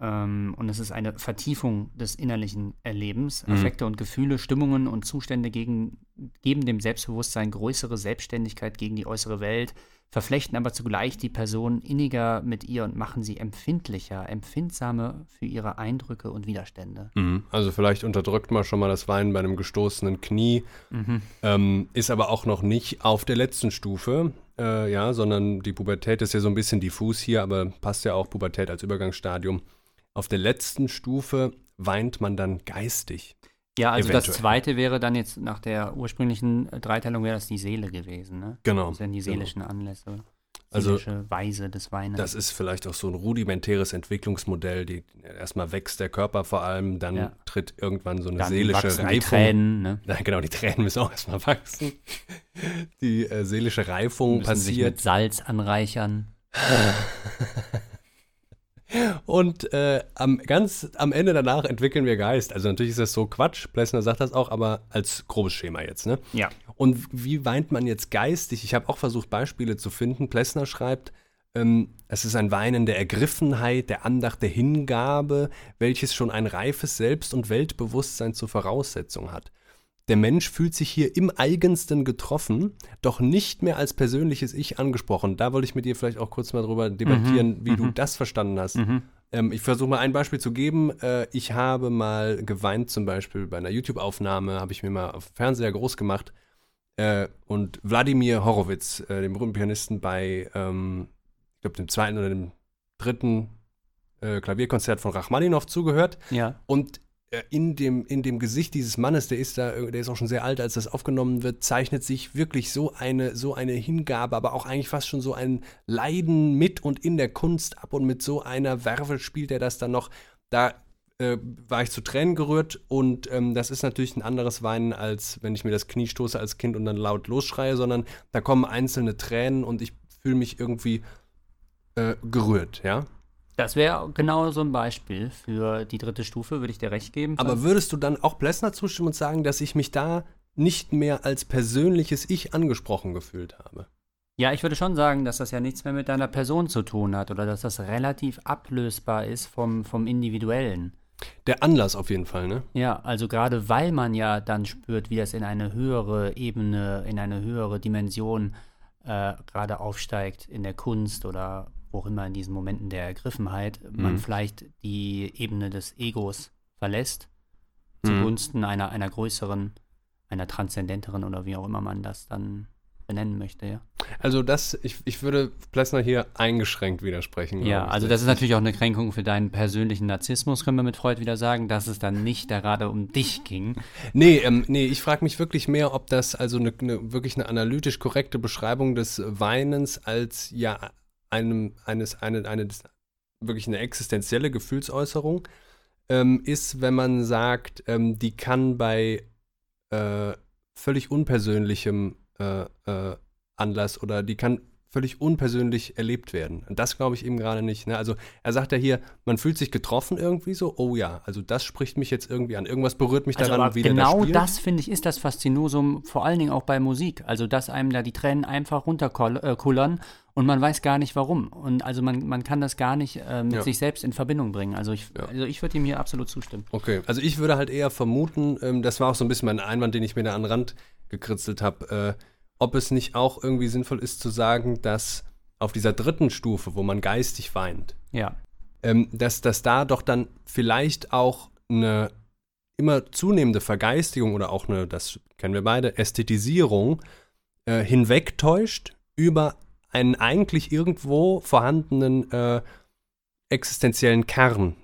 Ähm, 0.00 0.54
und 0.56 0.68
es 0.68 0.78
ist 0.78 0.92
eine 0.92 1.18
Vertiefung 1.18 1.90
des 1.96 2.14
innerlichen 2.14 2.74
Erlebens. 2.82 3.46
Mhm. 3.46 3.54
Affekte 3.54 3.86
und 3.86 3.96
Gefühle, 3.96 4.38
Stimmungen 4.38 4.86
und 4.86 5.04
Zustände 5.04 5.50
gegen, 5.50 5.98
geben 6.42 6.64
dem 6.64 6.80
Selbstbewusstsein 6.80 7.50
größere 7.50 7.96
Selbstständigkeit 7.96 8.78
gegen 8.78 8.96
die 8.96 9.06
äußere 9.06 9.40
Welt, 9.40 9.74
verflechten 10.10 10.56
aber 10.56 10.72
zugleich 10.72 11.18
die 11.18 11.28
Person 11.28 11.82
inniger 11.82 12.40
mit 12.42 12.64
ihr 12.64 12.84
und 12.84 12.96
machen 12.96 13.22
sie 13.22 13.36
empfindlicher, 13.36 14.28
empfindsamer 14.28 15.26
für 15.26 15.44
ihre 15.44 15.78
Eindrücke 15.78 16.30
und 16.30 16.46
Widerstände. 16.46 17.10
Mhm. 17.14 17.44
Also 17.50 17.72
vielleicht 17.72 18.04
unterdrückt 18.04 18.50
man 18.50 18.64
schon 18.64 18.78
mal 18.78 18.88
das 18.88 19.08
Weinen 19.08 19.32
bei 19.32 19.40
einem 19.40 19.56
gestoßenen 19.56 20.20
Knie, 20.20 20.64
mhm. 20.90 21.22
ähm, 21.42 21.88
ist 21.92 22.10
aber 22.10 22.30
auch 22.30 22.46
noch 22.46 22.62
nicht 22.62 23.04
auf 23.04 23.24
der 23.24 23.36
letzten 23.36 23.70
Stufe. 23.70 24.32
Äh, 24.58 24.90
ja, 24.90 25.12
sondern 25.12 25.60
die 25.60 25.72
Pubertät 25.72 26.20
ist 26.20 26.34
ja 26.34 26.40
so 26.40 26.48
ein 26.48 26.54
bisschen 26.54 26.80
diffus 26.80 27.20
hier, 27.20 27.44
aber 27.44 27.66
passt 27.80 28.04
ja 28.04 28.14
auch 28.14 28.28
Pubertät 28.28 28.70
als 28.70 28.82
Übergangsstadium. 28.82 29.62
Auf 30.18 30.26
der 30.26 30.38
letzten 30.38 30.88
Stufe 30.88 31.52
weint 31.76 32.20
man 32.20 32.36
dann 32.36 32.64
geistig. 32.64 33.36
Ja, 33.78 33.92
also 33.92 34.08
Eventuell. 34.08 34.26
das 34.26 34.36
zweite 34.36 34.76
wäre 34.76 34.98
dann 34.98 35.14
jetzt 35.14 35.36
nach 35.36 35.60
der 35.60 35.96
ursprünglichen 35.96 36.66
Dreiteilung 36.72 37.22
wäre 37.22 37.36
das 37.36 37.46
die 37.46 37.56
Seele 37.56 37.88
gewesen, 37.88 38.40
ne? 38.40 38.58
Genau. 38.64 38.88
Das 38.88 38.98
wären 38.98 39.12
die 39.12 39.20
genau. 39.20 39.36
seelischen 39.36 39.62
genau. 39.62 39.70
Anlässe. 39.70 40.24
Also 40.72 40.98
Weise 41.28 41.70
des 41.70 41.92
Weines. 41.92 42.16
Das 42.18 42.34
ist 42.34 42.50
vielleicht 42.50 42.88
auch 42.88 42.94
so 42.94 43.06
ein 43.06 43.14
rudimentäres 43.14 43.92
Entwicklungsmodell. 43.92 44.86
Die, 44.86 45.04
erstmal 45.22 45.70
wächst 45.70 46.00
der 46.00 46.08
Körper 46.08 46.42
vor 46.42 46.64
allem, 46.64 46.98
dann 46.98 47.14
ja. 47.14 47.32
tritt 47.44 47.74
irgendwann 47.76 48.20
so 48.20 48.30
eine 48.30 48.38
dann 48.38 48.48
seelische 48.48 48.88
Reifung. 48.88 49.08
Die 49.08 49.20
Tränen, 49.20 49.82
ne? 49.82 50.00
Nein, 50.04 50.24
genau, 50.24 50.40
die 50.40 50.48
Tränen 50.48 50.82
müssen 50.82 50.98
auch 50.98 51.12
erstmal 51.12 51.46
wachsen. 51.46 51.92
Die 53.00 53.24
äh, 53.24 53.44
seelische 53.44 53.86
Reifung 53.86 54.40
passiert. 54.40 54.64
Sich 54.64 54.78
mit 54.78 55.00
Salz 55.00 55.40
anreichern. 55.40 56.26
Und 59.26 59.72
äh, 59.72 60.02
am, 60.14 60.38
ganz 60.38 60.88
am 60.96 61.12
Ende 61.12 61.34
danach 61.34 61.64
entwickeln 61.64 62.06
wir 62.06 62.16
Geist. 62.16 62.52
Also 62.52 62.68
natürlich 62.68 62.90
ist 62.90 62.98
das 62.98 63.12
so 63.12 63.26
Quatsch, 63.26 63.66
Plessner 63.72 64.02
sagt 64.02 64.20
das 64.20 64.32
auch, 64.32 64.50
aber 64.50 64.82
als 64.88 65.26
grobes 65.28 65.52
Schema 65.52 65.82
jetzt, 65.82 66.06
ne? 66.06 66.18
Ja. 66.32 66.48
Und 66.76 67.06
wie 67.12 67.44
weint 67.44 67.70
man 67.70 67.86
jetzt 67.86 68.10
geistig? 68.10 68.64
Ich 68.64 68.74
habe 68.74 68.88
auch 68.88 68.98
versucht, 68.98 69.28
Beispiele 69.30 69.76
zu 69.76 69.90
finden. 69.90 70.30
Plessner 70.30 70.64
schreibt, 70.64 71.12
ähm, 71.54 71.90
es 72.08 72.24
ist 72.24 72.36
ein 72.36 72.50
Weinen 72.50 72.86
der 72.86 72.98
Ergriffenheit, 72.98 73.90
der 73.90 74.06
Andacht, 74.06 74.40
der 74.42 74.48
Hingabe, 74.48 75.50
welches 75.78 76.14
schon 76.14 76.30
ein 76.30 76.46
reifes 76.46 76.96
Selbst- 76.96 77.34
und 77.34 77.50
Weltbewusstsein 77.50 78.32
zur 78.32 78.48
Voraussetzung 78.48 79.32
hat. 79.32 79.50
Der 80.08 80.16
Mensch 80.16 80.50
fühlt 80.50 80.74
sich 80.74 80.90
hier 80.90 81.16
im 81.16 81.30
eigensten 81.30 82.04
getroffen, 82.04 82.74
doch 83.02 83.20
nicht 83.20 83.62
mehr 83.62 83.76
als 83.76 83.92
persönliches 83.92 84.54
Ich 84.54 84.78
angesprochen. 84.78 85.36
Da 85.36 85.52
wollte 85.52 85.66
ich 85.66 85.74
mit 85.74 85.84
dir 85.84 85.94
vielleicht 85.94 86.18
auch 86.18 86.30
kurz 86.30 86.52
mal 86.52 86.62
drüber 86.62 86.88
debattieren, 86.88 87.58
mhm, 87.58 87.64
wie 87.64 87.76
du 87.76 87.84
mhm. 87.84 87.94
das 87.94 88.16
verstanden 88.16 88.58
hast. 88.58 88.76
Mhm. 88.76 89.02
Ähm, 89.30 89.52
ich 89.52 89.60
versuche 89.60 89.90
mal 89.90 89.98
ein 89.98 90.12
Beispiel 90.12 90.40
zu 90.40 90.52
geben. 90.52 90.98
Äh, 91.00 91.26
ich 91.32 91.52
habe 91.52 91.90
mal 91.90 92.42
geweint, 92.42 92.90
zum 92.90 93.04
Beispiel 93.04 93.46
bei 93.46 93.58
einer 93.58 93.70
YouTube-Aufnahme, 93.70 94.60
habe 94.60 94.72
ich 94.72 94.82
mir 94.82 94.90
mal 94.90 95.10
auf 95.10 95.30
Fernseher 95.34 95.72
groß 95.72 95.96
gemacht. 95.96 96.32
Äh, 96.96 97.28
und 97.46 97.78
Wladimir 97.82 98.44
Horowitz, 98.44 99.00
äh, 99.08 99.20
dem 99.20 99.34
berühmten 99.34 99.52
Pianisten, 99.52 100.00
bei, 100.00 100.50
ähm, 100.54 101.08
ich 101.56 101.60
glaube, 101.60 101.76
dem 101.76 101.88
zweiten 101.88 102.16
oder 102.18 102.30
dem 102.30 102.52
dritten 102.96 103.50
äh, 104.20 104.40
Klavierkonzert 104.40 105.00
von 105.00 105.12
Rachmaninow 105.12 105.66
zugehört. 105.66 106.18
Ja. 106.30 106.60
Und 106.66 107.00
in 107.50 107.76
dem, 107.76 108.06
in 108.06 108.22
dem 108.22 108.38
Gesicht 108.38 108.72
dieses 108.72 108.96
Mannes, 108.96 109.28
der 109.28 109.38
ist 109.38 109.58
da, 109.58 109.72
der 109.72 110.00
ist 110.00 110.08
auch 110.08 110.16
schon 110.16 110.28
sehr 110.28 110.44
alt, 110.44 110.60
als 110.60 110.74
das 110.74 110.86
aufgenommen 110.86 111.42
wird, 111.42 111.62
zeichnet 111.62 112.02
sich 112.02 112.34
wirklich 112.34 112.72
so 112.72 112.94
eine, 112.94 113.36
so 113.36 113.54
eine 113.54 113.72
Hingabe, 113.72 114.34
aber 114.34 114.54
auch 114.54 114.64
eigentlich 114.64 114.88
fast 114.88 115.08
schon 115.08 115.20
so 115.20 115.34
ein 115.34 115.62
Leiden 115.86 116.54
mit 116.54 116.82
und 116.82 117.04
in 117.04 117.18
der 117.18 117.28
Kunst 117.28 117.78
ab 117.78 117.92
und 117.92 118.06
mit 118.06 118.22
so 118.22 118.42
einer 118.42 118.84
Werfe 118.86 119.18
spielt 119.18 119.50
er 119.50 119.58
das 119.58 119.76
dann 119.76 119.90
noch. 119.90 120.08
Da 120.48 120.74
äh, 121.18 121.36
war 121.68 121.82
ich 121.82 121.90
zu 121.90 122.00
Tränen 122.00 122.34
gerührt 122.34 122.80
und 122.88 123.30
ähm, 123.30 123.52
das 123.52 123.70
ist 123.70 123.82
natürlich 123.82 124.16
ein 124.16 124.22
anderes 124.22 124.62
Weinen, 124.62 124.94
als 124.94 125.42
wenn 125.42 125.54
ich 125.54 125.64
mir 125.64 125.70
das 125.70 125.86
Knie 125.86 126.06
stoße 126.06 126.40
als 126.40 126.56
Kind 126.56 126.76
und 126.76 126.86
dann 126.86 126.96
laut 126.96 127.28
losschreie, 127.28 127.76
sondern 127.76 128.06
da 128.32 128.40
kommen 128.40 128.64
einzelne 128.64 129.18
Tränen 129.18 129.64
und 129.64 129.82
ich 129.82 129.92
fühle 130.22 130.36
mich 130.36 130.58
irgendwie 130.58 131.02
äh, 131.94 132.14
gerührt, 132.22 132.80
ja. 132.84 133.06
Das 133.58 133.74
wäre 133.74 134.08
genau 134.14 134.52
so 134.52 134.60
ein 134.60 134.70
Beispiel 134.70 135.30
für 135.30 135.84
die 135.84 135.98
dritte 135.98 136.22
Stufe, 136.22 136.60
würde 136.60 136.70
ich 136.70 136.78
dir 136.78 136.92
recht 136.92 137.12
geben. 137.12 137.36
Aber 137.40 137.62
würdest 137.62 137.92
du 137.92 137.96
dann 137.96 138.16
auch 138.22 138.38
Plessner 138.38 138.72
zustimmen 138.72 139.08
und 139.08 139.16
sagen, 139.16 139.42
dass 139.42 139.60
ich 139.60 139.74
mich 139.74 139.90
da 139.90 140.22
nicht 140.54 140.92
mehr 140.92 141.24
als 141.24 141.44
persönliches 141.44 142.30
Ich 142.30 142.54
angesprochen 142.54 143.14
gefühlt 143.14 143.58
habe? 143.58 143.88
Ja, 144.36 144.52
ich 144.52 144.62
würde 144.62 144.76
schon 144.76 144.94
sagen, 144.94 145.24
dass 145.24 145.38
das 145.38 145.50
ja 145.50 145.58
nichts 145.58 145.82
mehr 145.82 145.92
mit 145.92 146.08
deiner 146.08 146.28
Person 146.28 146.68
zu 146.68 146.82
tun 146.82 147.16
hat 147.16 147.32
oder 147.32 147.46
dass 147.46 147.62
das 147.62 147.80
relativ 147.80 148.38
ablösbar 148.44 149.24
ist 149.24 149.46
vom, 149.46 149.84
vom 149.84 150.06
Individuellen. 150.06 150.92
Der 151.48 151.60
Anlass 151.64 151.96
auf 151.96 152.10
jeden 152.10 152.26
Fall, 152.26 152.46
ne? 152.46 152.62
Ja, 152.74 153.00
also 153.00 153.26
gerade 153.26 153.68
weil 153.68 153.90
man 153.90 154.14
ja 154.14 154.38
dann 154.38 154.66
spürt, 154.66 155.10
wie 155.10 155.16
das 155.16 155.34
in 155.34 155.42
eine 155.42 155.72
höhere 155.72 156.36
Ebene, 156.36 157.04
in 157.08 157.18
eine 157.18 157.40
höhere 157.40 157.80
Dimension 157.80 158.54
äh, 159.04 159.34
gerade 159.50 159.80
aufsteigt 159.80 160.46
in 160.48 160.62
der 160.62 160.74
Kunst 160.74 161.24
oder 161.24 161.72
auch 161.92 162.06
immer 162.06 162.26
in 162.26 162.34
diesen 162.34 162.52
Momenten 162.54 162.90
der 162.90 163.04
Ergriffenheit, 163.04 163.80
mhm. 163.82 164.02
man 164.02 164.18
vielleicht 164.18 164.64
die 164.82 165.32
Ebene 165.36 165.70
des 165.70 165.98
Egos 165.98 166.52
verlässt, 166.76 167.28
mhm. 168.02 168.08
zugunsten 168.08 168.64
einer, 168.64 168.90
einer 168.90 169.08
größeren, 169.08 169.72
einer 170.28 170.46
transzendenteren 170.46 171.24
oder 171.24 171.44
wie 171.44 171.56
auch 171.56 171.66
immer 171.66 171.80
man 171.80 172.02
das 172.02 172.26
dann 172.26 172.68
benennen 173.08 173.38
möchte, 173.38 173.66
ja. 173.66 173.80
Also 174.20 174.42
das, 174.42 174.78
ich, 174.82 174.96
ich 175.04 175.22
würde 175.22 175.50
Plessner 175.72 176.00
hier 176.00 176.26
eingeschränkt 176.34 177.02
widersprechen. 177.02 177.64
Ja, 177.64 177.86
also 177.86 178.06
das 178.06 178.20
ist 178.20 178.26
natürlich 178.26 178.54
auch 178.54 178.58
eine 178.58 178.72
Kränkung 178.72 179.12
für 179.12 179.22
deinen 179.22 179.50
persönlichen 179.50 180.06
Narzissmus, 180.06 180.64
können 180.64 180.76
wir 180.76 180.82
mit 180.82 180.96
Freud 180.96 181.20
wieder 181.20 181.36
sagen, 181.36 181.68
dass 181.68 181.86
es 181.86 181.98
dann 181.98 182.22
nicht 182.22 182.48
gerade 182.48 182.88
um 182.90 183.10
dich 183.10 183.44
ging. 183.44 183.76
Nee, 184.12 184.38
ähm, 184.38 184.64
nee, 184.68 184.86
ich 184.86 185.02
frage 185.02 185.24
mich 185.24 185.38
wirklich 185.38 185.68
mehr, 185.68 185.94
ob 185.94 186.06
das 186.08 186.34
also 186.34 186.58
eine, 186.58 186.72
eine, 186.80 187.12
wirklich 187.12 187.36
eine 187.36 187.48
analytisch 187.48 187.98
korrekte 187.98 188.38
Beschreibung 188.38 188.94
des 188.94 189.22
Weinens 189.24 189.98
als 190.04 190.50
ja 190.54 190.78
einem, 191.30 191.74
eines, 191.84 192.20
eine, 192.22 192.48
eine, 192.48 192.68
wirklich 193.40 193.66
eine 193.66 193.78
existenzielle 193.78 194.50
Gefühlsäußerung 194.50 195.46
ähm, 196.08 196.42
ist, 196.44 196.80
wenn 196.80 196.94
man 196.94 197.24
sagt, 197.24 197.84
ähm, 197.86 198.18
die 198.18 198.36
kann 198.36 198.78
bei 198.78 199.22
äh, 199.90 200.32
völlig 200.74 201.10
unpersönlichem 201.10 202.16
äh, 202.38 202.62
äh, 202.86 203.16
Anlass 203.56 204.02
oder 204.02 204.22
die 204.22 204.36
kann 204.36 204.60
völlig 204.90 205.20
unpersönlich 205.20 205.98
erlebt 205.98 206.32
werden. 206.32 206.64
Und 206.66 206.78
das 206.78 206.96
glaube 206.96 207.14
ich 207.14 207.24
eben 207.24 207.36
gerade 207.36 207.60
nicht. 207.60 207.86
Ne? 207.86 207.98
Also 207.98 208.14
er 208.42 208.52
sagt 208.54 208.72
ja 208.72 208.78
hier, 208.78 209.00
man 209.26 209.36
fühlt 209.36 209.58
sich 209.58 209.70
getroffen 209.70 210.16
irgendwie 210.16 210.54
so, 210.54 210.74
oh 210.78 210.96
ja, 210.96 211.20
also 211.26 211.42
das 211.42 211.62
spricht 211.62 211.98
mich 211.98 212.10
jetzt 212.10 212.30
irgendwie 212.30 212.56
an. 212.56 212.64
Irgendwas 212.64 212.94
berührt 212.94 213.26
mich 213.26 213.36
also 213.38 213.50
daran, 213.50 213.74
wie 213.74 213.82
Genau 213.82 214.24
das, 214.24 214.32
das 214.32 214.58
finde 214.58 214.80
ich, 214.80 214.90
ist 214.90 215.04
das 215.04 215.18
Faszinosum, 215.18 216.04
vor 216.04 216.24
allen 216.24 216.38
Dingen 216.38 216.50
auch 216.50 216.62
bei 216.62 216.80
Musik. 216.80 217.22
Also 217.26 217.46
dass 217.46 217.68
einem 217.68 217.90
da 217.90 218.02
die 218.02 218.12
Tränen 218.12 218.46
einfach 218.46 218.86
runterkullern 218.86 220.00
und 220.38 220.46
man 220.46 220.60
weiß 220.60 220.82
gar 220.82 220.98
nicht 220.98 221.16
warum. 221.16 221.48
Und 221.48 221.84
also 221.84 222.00
man, 222.00 222.24
man 222.28 222.44
kann 222.44 222.60
das 222.60 222.76
gar 222.76 222.94
nicht 222.94 223.16
äh, 223.16 223.42
mit 223.42 223.54
ja. 223.54 223.62
sich 223.62 223.76
selbst 223.76 224.04
in 224.04 224.12
Verbindung 224.12 224.52
bringen. 224.52 224.76
Also 224.76 224.92
ich, 224.92 225.08
ja. 225.18 225.24
also 225.24 225.44
ich 225.44 225.62
würde 225.62 225.76
ihm 225.76 225.84
hier 225.84 225.98
absolut 225.98 226.28
zustimmen. 226.28 226.64
Okay, 226.70 227.00
also 227.06 227.20
ich 227.20 227.38
würde 227.38 227.56
halt 227.56 227.70
eher 227.70 227.90
vermuten, 227.90 228.56
ähm, 228.62 228.82
das 228.82 229.00
war 229.00 229.10
auch 229.10 229.16
so 229.16 229.24
ein 229.24 229.28
bisschen 229.28 229.46
mein 229.46 229.58
Einwand, 229.58 229.96
den 229.96 230.04
ich 230.04 230.14
mir 230.14 230.22
da 230.22 230.36
an 230.36 230.42
den 230.42 230.52
Rand 230.52 230.76
gekritzelt 231.08 231.60
habe, 231.60 232.16
äh, 232.16 232.24
ob 232.60 232.76
es 232.76 232.92
nicht 232.92 233.16
auch 233.16 233.42
irgendwie 233.42 233.66
sinnvoll 233.66 233.98
ist 233.98 234.20
zu 234.20 234.28
sagen, 234.28 234.80
dass 234.80 235.24
auf 235.58 235.72
dieser 235.72 235.92
dritten 235.92 236.30
Stufe, 236.30 236.76
wo 236.76 236.84
man 236.84 237.00
geistig 237.00 237.56
weint, 237.56 237.96
ja. 238.12 238.36
ähm, 238.84 239.08
dass, 239.10 239.40
dass 239.40 239.62
da 239.62 239.84
doch 239.84 240.02
dann 240.02 240.28
vielleicht 240.44 241.12
auch 241.12 241.50
eine 241.68 242.12
immer 242.76 243.10
zunehmende 243.10 243.60
Vergeistigung 243.60 244.34
oder 244.34 244.52
auch 244.52 244.68
eine, 244.68 244.86
das 244.86 245.18
kennen 245.36 245.54
wir 245.54 245.62
beide, 245.62 245.98
Ästhetisierung 245.98 247.02
äh, 247.64 247.82
hinwegtäuscht 247.82 248.92
über 249.16 249.56
einen 249.90 250.14
eigentlich 250.14 250.72
irgendwo 250.72 251.40
vorhandenen 251.40 252.30
äh, 252.32 252.62
existenziellen 253.50 254.26
Kern 254.26 254.76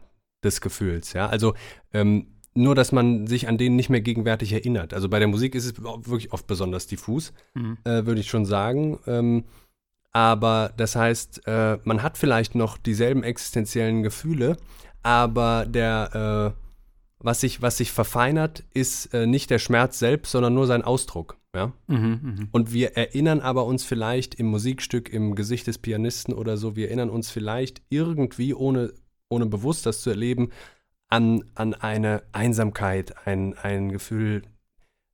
des 0.42 0.60
Gefühls. 0.60 1.12
Ja? 1.12 1.28
Also 1.28 1.54
ähm, 1.92 2.34
nur, 2.54 2.74
dass 2.74 2.92
man 2.92 3.26
sich 3.26 3.48
an 3.48 3.58
denen 3.58 3.76
nicht 3.76 3.90
mehr 3.90 4.00
gegenwärtig 4.00 4.52
erinnert. 4.52 4.94
Also 4.94 5.08
bei 5.08 5.18
der 5.18 5.28
Musik 5.28 5.54
ist 5.54 5.64
es 5.64 5.82
wirklich 5.82 6.32
oft 6.32 6.46
besonders 6.46 6.86
diffus, 6.86 7.32
mhm. 7.54 7.78
äh, 7.84 8.06
würde 8.06 8.20
ich 8.20 8.30
schon 8.30 8.46
sagen. 8.46 8.98
Ähm, 9.06 9.44
aber 10.12 10.72
das 10.76 10.94
heißt, 10.94 11.46
äh, 11.46 11.78
man 11.82 12.02
hat 12.02 12.16
vielleicht 12.16 12.54
noch 12.54 12.78
dieselben 12.78 13.24
existenziellen 13.24 14.04
Gefühle, 14.04 14.56
aber 15.02 15.66
der, 15.66 16.54
äh, 16.56 16.63
was, 17.18 17.40
sich, 17.40 17.62
was 17.62 17.76
sich 17.78 17.90
verfeinert, 17.90 18.64
ist 18.74 19.14
äh, 19.14 19.26
nicht 19.26 19.50
der 19.50 19.58
Schmerz 19.58 19.98
selbst, 19.98 20.32
sondern 20.32 20.54
nur 20.54 20.66
sein 20.66 20.82
Ausdruck. 20.82 21.38
Ja? 21.54 21.72
Mhm, 21.86 22.20
mh. 22.22 22.48
Und 22.52 22.72
wir 22.72 22.96
erinnern 22.96 23.40
aber 23.40 23.64
uns 23.64 23.84
vielleicht 23.84 24.34
im 24.34 24.46
Musikstück, 24.46 25.08
im 25.08 25.34
Gesicht 25.34 25.66
des 25.66 25.78
Pianisten 25.78 26.34
oder 26.34 26.56
so, 26.56 26.76
wir 26.76 26.88
erinnern 26.88 27.10
uns 27.10 27.30
vielleicht 27.30 27.82
irgendwie, 27.88 28.54
ohne, 28.54 28.92
ohne 29.28 29.46
bewusst 29.46 29.86
das 29.86 30.02
zu 30.02 30.10
erleben, 30.10 30.50
an, 31.08 31.44
an 31.54 31.74
eine 31.74 32.24
Einsamkeit, 32.32 33.26
ein, 33.26 33.54
ein 33.58 33.90
Gefühl 33.90 34.42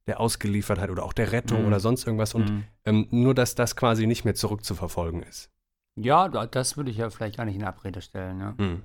der 0.06 0.18
Ausgeliefertheit 0.18 0.90
oder 0.90 1.04
auch 1.04 1.12
der 1.12 1.30
Rettung 1.30 1.60
mhm. 1.60 1.66
oder 1.66 1.78
sonst 1.78 2.06
irgendwas. 2.06 2.34
Und 2.34 2.50
mhm. 2.50 2.64
ähm, 2.84 3.06
nur, 3.10 3.34
dass 3.34 3.54
das 3.54 3.76
quasi 3.76 4.06
nicht 4.06 4.24
mehr 4.24 4.34
zurückzuverfolgen 4.34 5.22
ist. 5.22 5.50
Ja, 5.96 6.28
das 6.28 6.76
würde 6.76 6.90
ich 6.90 6.96
ja 6.96 7.10
vielleicht 7.10 7.36
gar 7.36 7.44
nicht 7.44 7.56
in 7.56 7.64
Abrede 7.64 8.00
stellen. 8.00 8.38
Ne? 8.38 8.54
Mhm. 8.58 8.82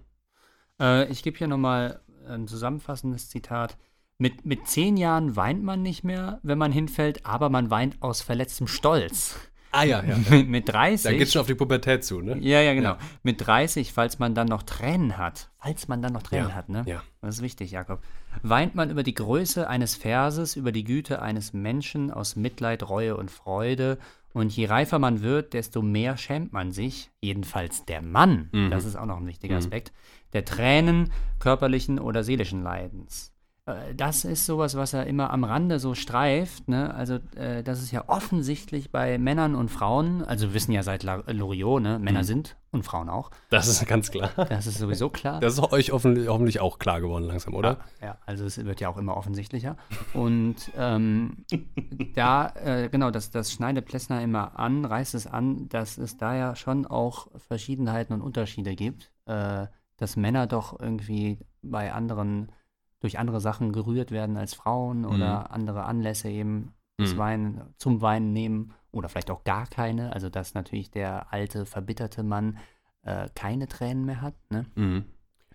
Äh, 0.80 1.10
ich 1.10 1.24
gebe 1.24 1.38
hier 1.38 1.48
nochmal 1.48 2.02
ein 2.28 2.48
zusammenfassendes 2.48 3.30
Zitat. 3.30 3.78
Mit, 4.18 4.46
mit 4.46 4.68
zehn 4.68 4.96
Jahren 4.96 5.36
weint 5.36 5.64
man 5.64 5.82
nicht 5.82 6.04
mehr, 6.04 6.40
wenn 6.42 6.58
man 6.58 6.72
hinfällt, 6.72 7.26
aber 7.26 7.50
man 7.50 7.70
weint 7.70 8.02
aus 8.02 8.22
verletztem 8.22 8.68
Stolz. 8.68 9.38
Ah 9.76 9.84
ja, 9.84 10.02
ja. 10.04 10.18
mit, 10.30 10.48
mit 10.48 10.70
30. 10.70 11.04
Da 11.04 11.18
geht 11.18 11.32
schon 11.32 11.42
auf 11.42 11.48
die 11.48 11.56
Pubertät 11.56 12.06
zu, 12.06 12.22
ne? 12.22 12.38
Ja, 12.40 12.62
ja, 12.62 12.74
genau. 12.74 12.92
Ja. 12.92 13.00
Mit 13.24 13.46
30, 13.46 13.92
falls 13.92 14.20
man 14.20 14.34
dann 14.34 14.48
noch 14.48 14.64
Tränen 14.64 15.18
hat, 15.18 15.50
falls 15.60 15.90
man 15.90 16.02
dann 16.02 16.14
noch 16.14 16.24
Tränen 16.24 16.50
ja, 16.50 16.56
hat, 16.56 16.70
ne? 16.70 16.84
Ja. 16.88 17.04
Das 17.22 17.36
ist 17.36 17.42
wichtig, 17.42 17.72
Jakob. 17.72 18.02
Weint 18.42 18.74
man 18.76 18.90
über 18.90 19.04
die 19.04 19.14
Größe 19.14 19.68
eines 19.68 19.96
Verses, 19.96 20.56
über 20.56 20.72
die 20.72 20.86
Güte 20.86 21.22
eines 21.22 21.52
Menschen 21.52 22.10
aus 22.10 22.38
Mitleid, 22.38 22.88
Reue 22.88 23.18
und 23.18 23.30
Freude. 23.30 23.98
Und 24.32 24.56
je 24.56 24.66
reifer 24.66 25.00
man 25.00 25.22
wird, 25.22 25.54
desto 25.54 25.82
mehr 25.82 26.18
schämt 26.18 26.54
man 26.54 26.72
sich, 26.72 27.10
jedenfalls 27.22 27.86
der 27.86 28.02
Mann, 28.02 28.50
mhm. 28.52 28.70
das 28.70 28.86
ist 28.86 28.96
auch 28.96 29.06
noch 29.06 29.18
ein 29.18 29.28
wichtiger 29.28 29.56
mhm. 29.56 29.60
Aspekt, 29.60 29.94
der 30.36 30.46
Tränen, 30.46 31.12
körperlichen 31.40 31.98
oder 32.00 32.24
seelischen 32.24 32.62
Leidens. 32.62 33.32
äh, 33.66 33.96
das 33.96 34.26
ist 34.26 34.46
sowas, 34.46 34.76
was 34.78 34.94
er 34.94 35.08
immer 35.08 35.32
am 35.32 35.44
Rande 35.44 35.80
so 35.80 35.96
streift. 35.96 36.68
Ne? 36.68 36.94
Also, 36.94 37.16
äh, 37.36 37.64
das 37.64 37.82
ist 37.82 37.92
ja 37.92 38.04
offensichtlich 38.08 38.92
bei 38.92 39.18
Männern 39.18 39.56
und 39.56 39.70
Frauen, 39.72 40.24
also 40.24 40.48
wir 40.50 40.54
wissen 40.54 40.72
ja 40.72 40.84
seit 40.84 41.02
Loriot, 41.04 41.82
ne? 41.82 41.98
Männer 41.98 42.20
Mhm. 42.20 42.24
sind 42.26 42.58
und 42.72 42.84
Frauen 42.84 43.10
auch. 43.10 43.32
Das 43.50 43.68
ist 43.68 43.84
ganz 43.88 44.12
klar. 44.12 44.30
Das 44.50 44.68
ist 44.68 44.78
sowieso 44.78 45.10
klar. 45.10 45.40
Das 45.40 45.54
ist 45.54 45.72
euch 45.72 45.92
hoffentlich, 45.92 46.28
hoffentlich 46.28 46.60
auch 46.60 46.78
klar 46.78 47.02
geworden 47.02 47.24
langsam, 47.26 47.54
oder? 47.56 47.80
Ja, 48.02 48.08
ja, 48.08 48.18
also 48.28 48.46
es 48.46 48.64
wird 48.64 48.82
ja 48.82 48.90
auch 48.90 48.98
immer 48.98 49.16
offensichtlicher. 49.18 49.78
Und 50.14 50.58
ähm, 50.78 51.46
da, 52.16 52.54
äh, 52.56 52.90
genau, 52.90 53.10
das, 53.12 53.32
das 53.32 53.52
schneidet 53.52 53.86
Plessner 53.86 54.22
immer 54.22 54.60
an, 54.60 54.86
reißt 54.86 55.16
es 55.16 55.26
an, 55.26 55.70
dass 55.70 55.98
es 55.98 56.18
da 56.18 56.36
ja 56.36 56.56
schon 56.56 56.86
auch 56.86 57.28
Verschiedenheiten 57.48 58.14
und 58.14 58.22
Unterschiede 58.22 58.76
gibt. 58.76 59.12
Äh, 59.26 59.68
dass 59.98 60.16
Männer 60.16 60.48
doch 60.48 60.80
irgendwie 60.80 61.40
bei 61.62 61.94
anderen, 61.94 62.52
durch 63.00 63.20
andere 63.20 63.40
Sachen 63.40 63.72
gerührt 63.72 64.12
werden 64.12 64.38
als 64.38 64.54
Frauen 64.54 65.06
oder 65.06 65.52
andere 65.52 65.84
Anlässe 65.86 66.30
eben 66.30 66.74
das 66.98 67.14
Mhm. 67.14 67.18
Weinen, 67.18 67.62
zum 67.78 68.02
Weinen 68.02 68.32
nehmen 68.32 68.74
oder 68.92 69.10
vielleicht 69.10 69.32
auch 69.32 69.44
gar 69.44 69.68
keine. 69.68 70.14
Also 70.14 70.30
dass 70.30 70.54
natürlich 70.54 70.92
der 70.92 71.32
alte, 71.34 71.66
verbitterte 71.66 72.24
Mann 72.24 72.58
äh, 73.04 73.30
keine 73.36 73.68
Tränen 73.68 74.06
mehr 74.06 74.22
hat. 74.22 74.36
Ne? 74.50 74.66
Mhm. 74.76 75.06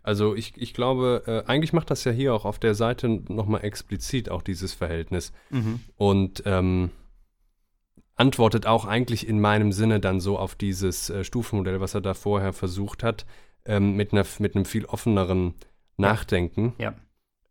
Also 0.03 0.35
ich, 0.35 0.57
ich 0.57 0.73
glaube, 0.75 1.23
äh, 1.27 1.51
eigentlich 1.51 1.73
macht 1.73 1.91
das 1.91 2.05
ja 2.05 2.13
hier 2.13 2.35
auch 2.35 2.45
auf 2.45 2.59
der 2.59 2.75
Seite 2.75 3.09
nochmal 3.09 3.65
explizit 3.65 4.31
auch 4.31 4.43
dieses 4.43 4.73
Verhältnis 4.73 5.33
und 5.97 6.43
ähm, 6.47 6.91
antwortet 8.17 8.67
auch 8.67 8.87
eigentlich 8.87 9.29
in 9.29 9.41
meinem 9.41 9.73
Sinne 9.73 10.01
dann 10.01 10.21
so 10.21 10.39
auf 10.39 10.55
dieses 10.55 11.11
äh, 11.11 11.25
Stufenmodell, 11.25 11.81
was 11.81 11.95
er 11.95 12.01
da 12.01 12.15
vorher 12.15 12.53
versucht 12.53 13.03
hat, 13.03 13.27
ähm, 13.65 13.97
mit, 13.97 14.13
einer, 14.13 14.25
mit 14.39 14.55
einem 14.57 14.65
viel 14.65 14.85
offeneren 14.87 15.55
Nachdenken. 15.97 16.75
Ja. 16.79 16.95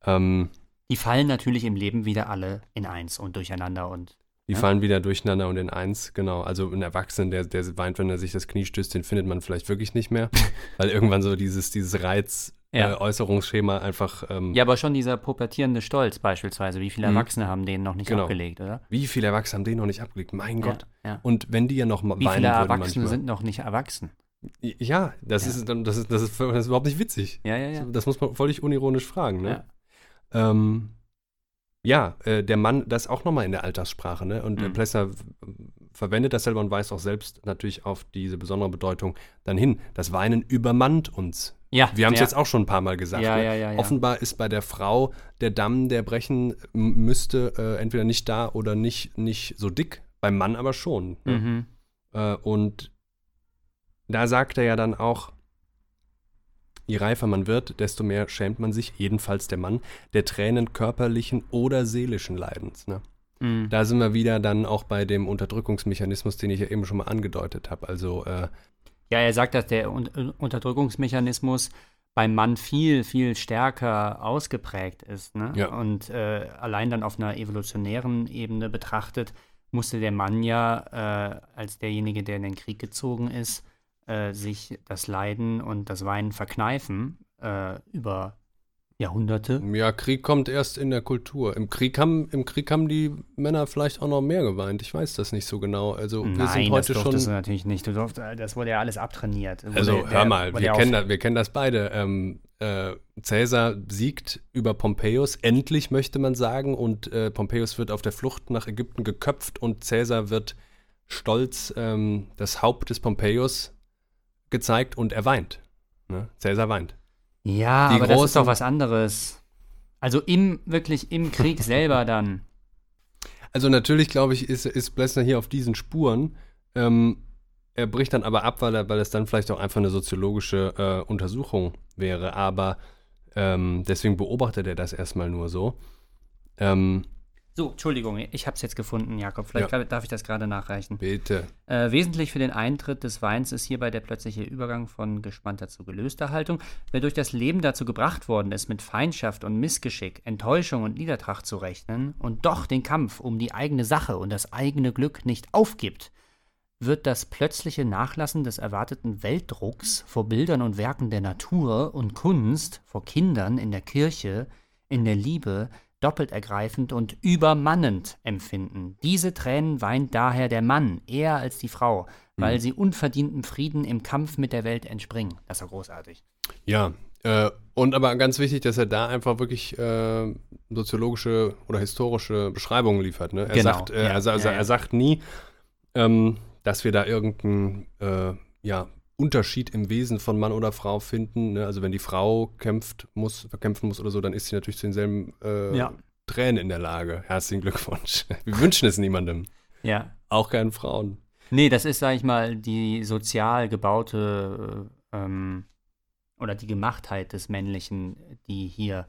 Ähm, 0.06 0.50
Die 0.92 0.96
fallen 0.96 1.28
natürlich 1.28 1.64
im 1.66 1.76
Leben 1.76 2.06
wieder 2.06 2.30
alle 2.30 2.62
in 2.74 2.86
eins 2.86 3.20
und 3.20 3.36
durcheinander 3.36 3.90
und 3.90 4.18
die 4.48 4.54
Ja. 4.54 4.60
fallen 4.60 4.82
wieder 4.82 5.00
durcheinander 5.00 5.48
und 5.48 5.58
in 5.58 5.70
eins, 5.70 6.14
genau. 6.16 6.42
Also 6.42 6.72
ein 6.72 6.82
Erwachsener, 6.82 7.30
der, 7.30 7.44
der 7.44 7.78
weint, 7.78 8.00
wenn 8.00 8.10
er 8.10 8.18
sich 8.18 8.32
das 8.32 8.48
Knie 8.48 8.66
stößt, 8.66 8.94
den 8.96 9.04
findet 9.04 9.28
man 9.28 9.42
vielleicht 9.42 9.70
wirklich 9.70 9.94
nicht 9.94 10.10
mehr, 10.10 10.30
weil 10.78 10.90
irgendwann 10.90 11.22
so 11.22 11.36
dieses, 11.36 11.70
dieses 11.70 12.02
Reiz, 12.02 12.56
Ja. 12.74 12.94
äh, 12.94 12.96
Äußerungsschema 12.96 13.78
einfach 13.78 14.24
ähm, 14.32 14.54
Ja, 14.56 14.64
aber 14.64 14.76
schon 14.78 14.96
dieser 14.96 15.18
pubertierende 15.18 15.82
Stolz 15.84 16.18
beispielsweise. 16.18 16.80
Wie 16.80 16.90
viele 16.90 17.08
Mhm. 17.10 17.16
Erwachsene 17.18 17.48
haben 17.48 17.68
den 17.68 17.84
noch 17.84 17.94
nicht 17.94 18.08
Genau. 18.08 18.24
abgelegt, 18.24 18.60
oder? 18.60 18.82
Wie 18.90 19.06
viele 19.06 19.28
Erwachsene 19.28 19.60
haben 19.60 19.66
den 19.66 19.78
noch 19.78 19.86
nicht 19.86 20.02
abgelegt? 20.02 20.34
Mein 20.34 20.62
Gott. 20.62 20.88
Ja. 21.06 21.20
Und 21.22 21.46
wenn 21.50 21.68
die 21.68 21.76
ja 21.76 21.86
noch 21.86 22.02
mal 22.02 22.20
Wie 22.20 22.26
weinen 22.26 22.36
viele 22.38 22.48
Erwachsene 22.48 23.08
sind 23.08 23.26
noch 23.26 23.44
nicht 23.44 23.60
erwachsen? 23.60 24.10
Ja, 24.62 25.14
das, 25.22 25.44
Ja. 25.44 25.50
Ist, 25.52 25.70
das, 25.70 25.98
ist, 25.98 26.12
das, 26.12 26.22
ist, 26.22 26.40
das 26.40 26.56
ist 26.58 26.68
überhaupt 26.68 26.86
nicht 26.86 27.00
witzig. 27.00 27.42
Ja, 27.44 27.58
ja, 27.58 27.70
ja. 27.70 27.86
Das 27.86 28.06
muss 28.06 28.20
man 28.22 28.36
völlig 28.36 28.64
unironisch 28.64 29.06
fragen. 29.06 29.42
Ne? 29.42 29.66
Ja, 30.34 30.50
ähm, 30.52 30.90
ja 31.84 32.16
äh, 32.24 32.44
der 32.44 32.58
Mann, 32.58 32.88
das 32.88 33.08
auch 33.08 33.26
nochmal 33.26 33.46
in 33.46 33.52
der 33.52 33.64
Alltagssprache. 33.64 34.26
Ne? 34.26 34.42
Und 34.44 34.62
äh, 34.62 34.70
Mhm. 34.70 34.74
Plessner 34.74 35.10
w- 35.12 35.16
verwendet 35.92 36.32
das 36.34 36.46
selber 36.46 36.62
und 36.62 36.72
weist 36.72 36.94
auch 36.94 37.00
selbst 37.00 37.46
natürlich 37.46 37.86
auf 37.86 38.06
diese 38.14 38.38
besondere 38.38 38.70
Bedeutung 38.70 39.16
dann 39.44 39.58
hin. 39.58 39.80
Das 39.94 40.12
Weinen 40.14 40.42
übermannt 40.42 41.10
uns. 41.14 41.56
Ja, 41.72 41.92
Wir 41.94 42.06
haben 42.08 42.14
es 42.14 42.20
ja. 42.20 42.26
jetzt 42.26 42.36
auch 42.36 42.46
schon 42.48 42.64
ein 42.64 42.66
paar 42.66 42.82
Mal 42.82 42.98
gesagt. 42.98 43.24
Ja, 43.24 43.36
ne? 43.36 43.44
ja, 43.46 43.54
ja, 43.54 43.72
ja. 43.74 43.80
Offenbar 43.80 44.22
ist 44.22 44.36
bei 44.38 44.48
der 44.50 44.62
Frau 44.62 45.14
der 45.42 45.52
Damm, 45.52 45.88
der 45.90 46.02
brechen 46.02 46.56
müsste, 46.74 47.54
äh, 47.58 47.76
entweder 47.82 48.06
nicht 48.06 48.28
da 48.30 48.50
oder 48.50 48.74
nicht, 48.76 49.18
nicht 49.18 49.56
so 49.58 49.70
dick. 49.70 50.02
Beim 50.22 50.38
Mann 50.38 50.56
aber 50.56 50.74
schon. 50.74 51.18
Ne? 51.26 51.38
Mhm. 51.38 51.66
Äh, 52.14 52.36
und 52.36 52.92
da 54.10 54.28
sagt 54.28 54.58
er 54.58 54.64
ja 54.66 54.76
dann 54.76 54.96
auch, 54.96 55.32
je 56.88 56.98
reifer 56.98 57.28
man 57.28 57.48
wird, 57.48 57.80
desto 57.80 58.04
mehr 58.04 58.28
schämt 58.28 58.60
man 58.60 58.74
sich, 58.74 58.94
jedenfalls 58.98 59.48
der 59.48 59.60
Mann, 59.60 59.80
der 60.14 60.26
Tränen 60.26 60.74
körperlichen 60.74 61.44
oder 61.52 61.86
seelischen 61.86 62.36
Leidens. 62.36 62.88
Ne? 62.88 63.02
Mhm. 63.40 63.70
Da 63.70 63.86
sind 63.86 64.00
wir 64.00 64.14
wieder 64.14 64.40
dann 64.40 64.66
auch 64.66 64.84
bei 64.84 65.06
dem 65.06 65.28
Unterdrückungsmechanismus, 65.28 66.38
den 66.38 66.50
ich 66.50 66.60
ja 66.60 66.68
eben 66.68 66.86
schon 66.86 66.98
mal 66.98 67.06
angedeutet 67.06 67.70
habe. 67.70 67.88
Also 67.88 68.26
äh, 68.26 68.48
Ja, 69.12 69.20
er 69.20 69.34
sagt, 69.34 69.54
dass 69.54 69.68
der 69.68 69.92
Un 69.92 70.08
Unterdrückungsmechanismus 70.38 71.70
beim 72.16 72.34
Mann 72.34 72.58
viel, 72.58 73.04
viel 73.04 73.36
stärker 73.36 74.24
ausgeprägt 74.24 75.04
ist. 75.04 75.36
Ne? 75.36 75.54
Ja. 75.56 75.68
Und 75.68 76.10
äh, 76.10 76.50
allein 76.60 76.90
dann 76.90 77.04
auf 77.04 77.20
einer 77.20 77.38
evolutionären 77.38 78.28
Ebene 78.28 78.70
betrachtet, 78.70 79.34
musste 79.72 80.00
der 80.00 80.12
Mann 80.12 80.42
ja 80.42 80.80
äh, 80.92 81.42
als 81.56 81.78
derjenige, 81.78 82.24
der 82.24 82.38
in 82.38 82.44
den 82.44 82.56
Krieg 82.56 82.80
gezogen 82.80 83.30
ist, 83.30 83.64
äh, 84.10 84.34
sich 84.34 84.80
das 84.86 85.08
Leiden 85.08 85.62
und 85.62 85.90
das 85.90 86.04
Weinen 86.04 86.32
verkneifen 86.32 87.20
äh, 87.42 87.80
über 87.92 88.38
Jahrhunderte. 88.98 89.62
ja, 89.74 89.94
Krieg 89.94 90.24
kommt 90.24 90.50
erst 90.50 90.78
in 90.78 90.90
der 90.90 91.02
Kultur. 91.02 91.56
Im 91.56 91.70
Krieg 91.70 91.98
haben, 91.98 92.28
im 92.32 92.44
Krieg 92.44 92.70
haben 92.70 92.90
die 92.90 93.16
Männer 93.38 93.66
vielleicht 93.66 94.02
auch 94.02 94.10
noch 94.10 94.20
mehr 94.20 94.42
geweint. 94.44 94.82
Ich 94.82 94.94
weiß 94.94 95.14
das 95.14 95.32
nicht 95.32 95.46
so 95.46 95.60
genau. 95.60 95.94
Also 95.94 96.26
wir 96.26 96.32
Nein, 96.32 96.48
sind 96.48 96.64
das 96.64 96.72
heute 96.72 96.94
durftest 96.94 97.26
du 97.28 97.30
schon. 97.30 97.34
natürlich 97.34 97.64
nicht. 97.64 97.88
Du 97.88 97.94
durft, 97.94 98.18
das 98.18 98.58
wurde 98.58 98.72
ja 98.72 98.80
alles 98.80 98.98
abtrainiert. 98.98 99.64
Wurde, 99.64 99.78
Also 99.78 100.08
hör 100.10 100.26
mal, 100.26 100.54
wir 100.54 100.74
kennen, 100.74 100.92
das, 100.92 101.08
wir 101.08 101.18
kennen 101.18 101.36
das 101.36 101.52
beide. 101.52 101.92
Ähm, 101.94 102.42
äh, 102.60 102.92
Caesar 103.22 103.76
siegt 103.88 104.42
über 104.52 104.74
Pompeius, 104.74 105.38
endlich 105.38 105.92
möchte 105.92 106.20
man 106.20 106.36
sagen, 106.36 106.74
und 106.76 107.10
äh, 107.14 107.32
Pompeius 107.32 107.78
wird 107.78 107.92
auf 107.92 108.02
der 108.02 108.12
Flucht 108.12 108.50
nach 108.50 108.68
Ägypten 108.68 109.06
geköpft 109.06 109.60
und 109.62 109.88
Caesar 109.88 110.30
wird 110.30 110.58
stolz 111.08 111.74
ähm, 111.78 112.28
das 112.36 112.62
Haupt 112.62 112.90
des 112.90 113.00
Pompeius 113.00 113.74
gezeigt 114.50 114.98
und 114.98 115.14
er 115.14 115.26
weint. 115.26 115.60
Ne? 116.08 116.30
Caesar 116.42 116.70
weint. 116.70 116.96
Ja, 117.44 117.90
Die 117.90 117.96
aber 117.96 118.08
das 118.08 118.24
ist 118.24 118.36
doch 118.36 118.46
was 118.46 118.62
anderes. 118.62 119.42
Also 120.00 120.22
im, 120.22 120.60
wirklich 120.66 121.12
im 121.12 121.32
Krieg 121.32 121.64
selber 121.64 122.06
dann. 122.06 122.42
Also 123.52 123.68
natürlich, 123.68 124.10
glaube 124.10 124.36
ich, 124.36 124.48
ist, 124.48 124.68
ist 124.68 124.92
Blessner 124.92 125.24
hier 125.24 125.40
auf 125.40 125.48
diesen 125.48 125.74
Spuren. 125.74 126.36
Ähm, 126.76 127.18
er 127.74 127.88
bricht 127.88 128.14
dann 128.14 128.22
aber 128.22 128.44
ab, 128.44 128.62
weil, 128.62 128.76
er, 128.76 128.88
weil 128.90 129.00
es 129.00 129.10
dann 129.10 129.26
vielleicht 129.26 129.50
auch 129.50 129.60
einfach 129.60 129.78
eine 129.78 129.90
soziologische 129.90 130.76
äh, 130.78 131.12
Untersuchung 131.12 131.74
wäre. 131.96 132.36
Aber 132.36 132.78
ähm, 133.36 133.84
deswegen 133.88 134.18
beobachtet 134.18 134.68
er 134.68 134.76
das 134.76 134.94
erstmal 134.94 135.32
nur 135.32 135.50
so. 135.50 135.80
Ähm, 136.58 137.06
So, 137.60 137.72
Entschuldigung, 137.72 138.26
ich 138.32 138.48
habe 138.48 138.56
es 138.56 138.62
jetzt 138.62 138.78
gefunden, 138.78 139.20
Jakob. 139.20 139.46
Vielleicht 139.46 139.74
darf 139.92 140.04
ich 140.06 140.10
das 140.10 140.24
gerade 140.24 140.48
nachreichen. 140.48 140.98
bitte. 140.98 141.46
Äh, 141.66 141.92
wesentlich 141.92 142.32
für 142.32 142.40
den 142.40 142.52
Eintritt 142.52 143.04
des 143.04 143.22
Weins 143.22 143.52
ist 143.52 143.66
hierbei 143.66 143.92
der 143.92 144.00
plötzliche 144.00 144.44
Übergang 144.44 144.88
von 144.88 145.22
gespannter 145.22 145.68
zu 145.68 145.84
gelöster 145.84 146.30
Haltung. 146.30 146.60
Wer 146.94 147.02
durch 147.02 147.14
das 147.14 147.34
Leben 147.34 147.60
dazu 147.60 147.84
gebracht 147.84 148.30
worden 148.30 148.54
ist, 148.54 148.70
mit 148.70 148.82
Feindschaft 148.82 149.44
und 149.44 149.60
Missgeschick, 149.60 150.22
Enttäuschung 150.24 150.84
und 150.84 150.98
Niedertracht 150.98 151.46
zu 151.46 151.58
rechnen 151.58 152.16
und 152.18 152.46
doch 152.46 152.66
den 152.66 152.82
Kampf 152.82 153.20
um 153.20 153.40
die 153.40 153.54
eigene 153.54 153.84
Sache 153.84 154.18
und 154.18 154.30
das 154.30 154.54
eigene 154.54 154.94
Glück 154.94 155.26
nicht 155.26 155.54
aufgibt, 155.54 156.14
wird 156.80 157.06
das 157.06 157.26
plötzliche 157.26 157.84
Nachlassen 157.84 158.46
des 158.46 158.58
erwarteten 158.58 159.22
Weltdrucks 159.22 160.06
vor 160.08 160.30
Bildern 160.30 160.62
und 160.62 160.78
Werken 160.78 161.10
der 161.10 161.20
Natur 161.20 161.94
und 161.94 162.14
Kunst, 162.14 162.80
vor 162.86 163.04
Kindern 163.04 163.58
in 163.58 163.72
der 163.72 163.82
Kirche, 163.82 164.48
in 164.88 165.04
der 165.04 165.18
Liebe, 165.18 165.70
doppelt 166.02 166.32
ergreifend 166.32 166.94
und 166.94 167.18
übermannend 167.22 168.18
empfinden. 168.24 168.98
Diese 169.04 169.34
Tränen 169.34 169.82
weint 169.82 170.16
daher 170.16 170.48
der 170.48 170.62
Mann 170.62 171.02
eher 171.08 171.36
als 171.36 171.58
die 171.58 171.68
Frau, 171.68 172.08
weil 172.38 172.60
sie 172.62 172.72
unverdientem 172.72 173.44
Frieden 173.44 173.84
im 173.84 174.02
Kampf 174.02 174.38
mit 174.38 174.54
der 174.54 174.64
Welt 174.64 174.86
entspringen. 174.86 175.34
Das 175.48 175.58
ist 175.58 175.62
ja 175.62 175.68
großartig. 175.68 176.24
Ja, 176.66 176.94
äh, 177.24 177.50
und 177.74 177.94
aber 177.96 178.16
ganz 178.16 178.40
wichtig, 178.40 178.62
dass 178.62 178.78
er 178.78 178.86
da 178.86 179.08
einfach 179.10 179.40
wirklich 179.40 179.78
äh, 179.78 180.34
soziologische 180.70 181.56
oder 181.68 181.80
historische 181.80 182.52
Beschreibungen 182.52 183.02
liefert. 183.02 183.34
Ne? 183.34 183.42
Er, 183.42 183.54
Genau, 183.54 183.74
sagt, 183.74 183.90
äh, 183.90 184.04
ja, 184.04 184.10
er, 184.12 184.22
sa- 184.22 184.38
ja, 184.38 184.44
ja. 184.46 184.52
er 184.52 184.64
sagt 184.66 184.94
nie, 184.94 185.22
ähm, 185.96 186.38
dass 186.64 186.84
wir 186.86 186.94
da 186.94 187.06
irgendeinen 187.06 187.88
äh, 188.00 188.34
ja, 188.62 188.88
Unterschied 189.20 189.72
im 189.72 189.90
Wesen 189.90 190.20
von 190.20 190.40
Mann 190.40 190.52
oder 190.52 190.72
Frau 190.72 191.00
finden. 191.00 191.54
Ne? 191.54 191.66
Also 191.66 191.82
wenn 191.82 191.92
die 191.92 192.00
Frau 192.00 192.48
kämpft, 192.58 193.08
muss, 193.14 193.48
kämpfen 193.60 193.88
muss 193.88 194.00
oder 194.00 194.12
so, 194.12 194.22
dann 194.22 194.34
ist 194.34 194.48
sie 194.48 194.56
natürlich 194.56 194.78
zu 194.78 194.88
denselben 194.88 195.34
äh, 195.44 195.76
Ja. 195.76 195.94
Tränen 196.26 196.58
in 196.58 196.70
der 196.70 196.80
Lage. 196.80 197.24
Herzlichen 197.28 197.62
Glückwunsch. 197.62 198.26
Wir 198.46 198.60
wünschen 198.60 198.88
es 198.88 198.98
niemandem. 198.98 199.46
Ja. 199.84 200.12
Auch 200.30 200.50
keinen 200.50 200.72
Frauen. 200.72 201.18
Nee, 201.52 201.70
das 201.70 201.86
ist, 201.86 202.00
sag 202.00 202.16
ich 202.16 202.24
mal, 202.24 202.56
die 202.56 203.04
sozial 203.04 203.68
gebaute 203.70 204.88
äh, 205.12 205.18
ähm, 205.18 205.66
oder 206.40 206.56
die 206.56 206.68
Gemachtheit 206.68 207.34
des 207.34 207.50
Männlichen, 207.50 208.16
die 208.48 208.68
hier 208.68 209.08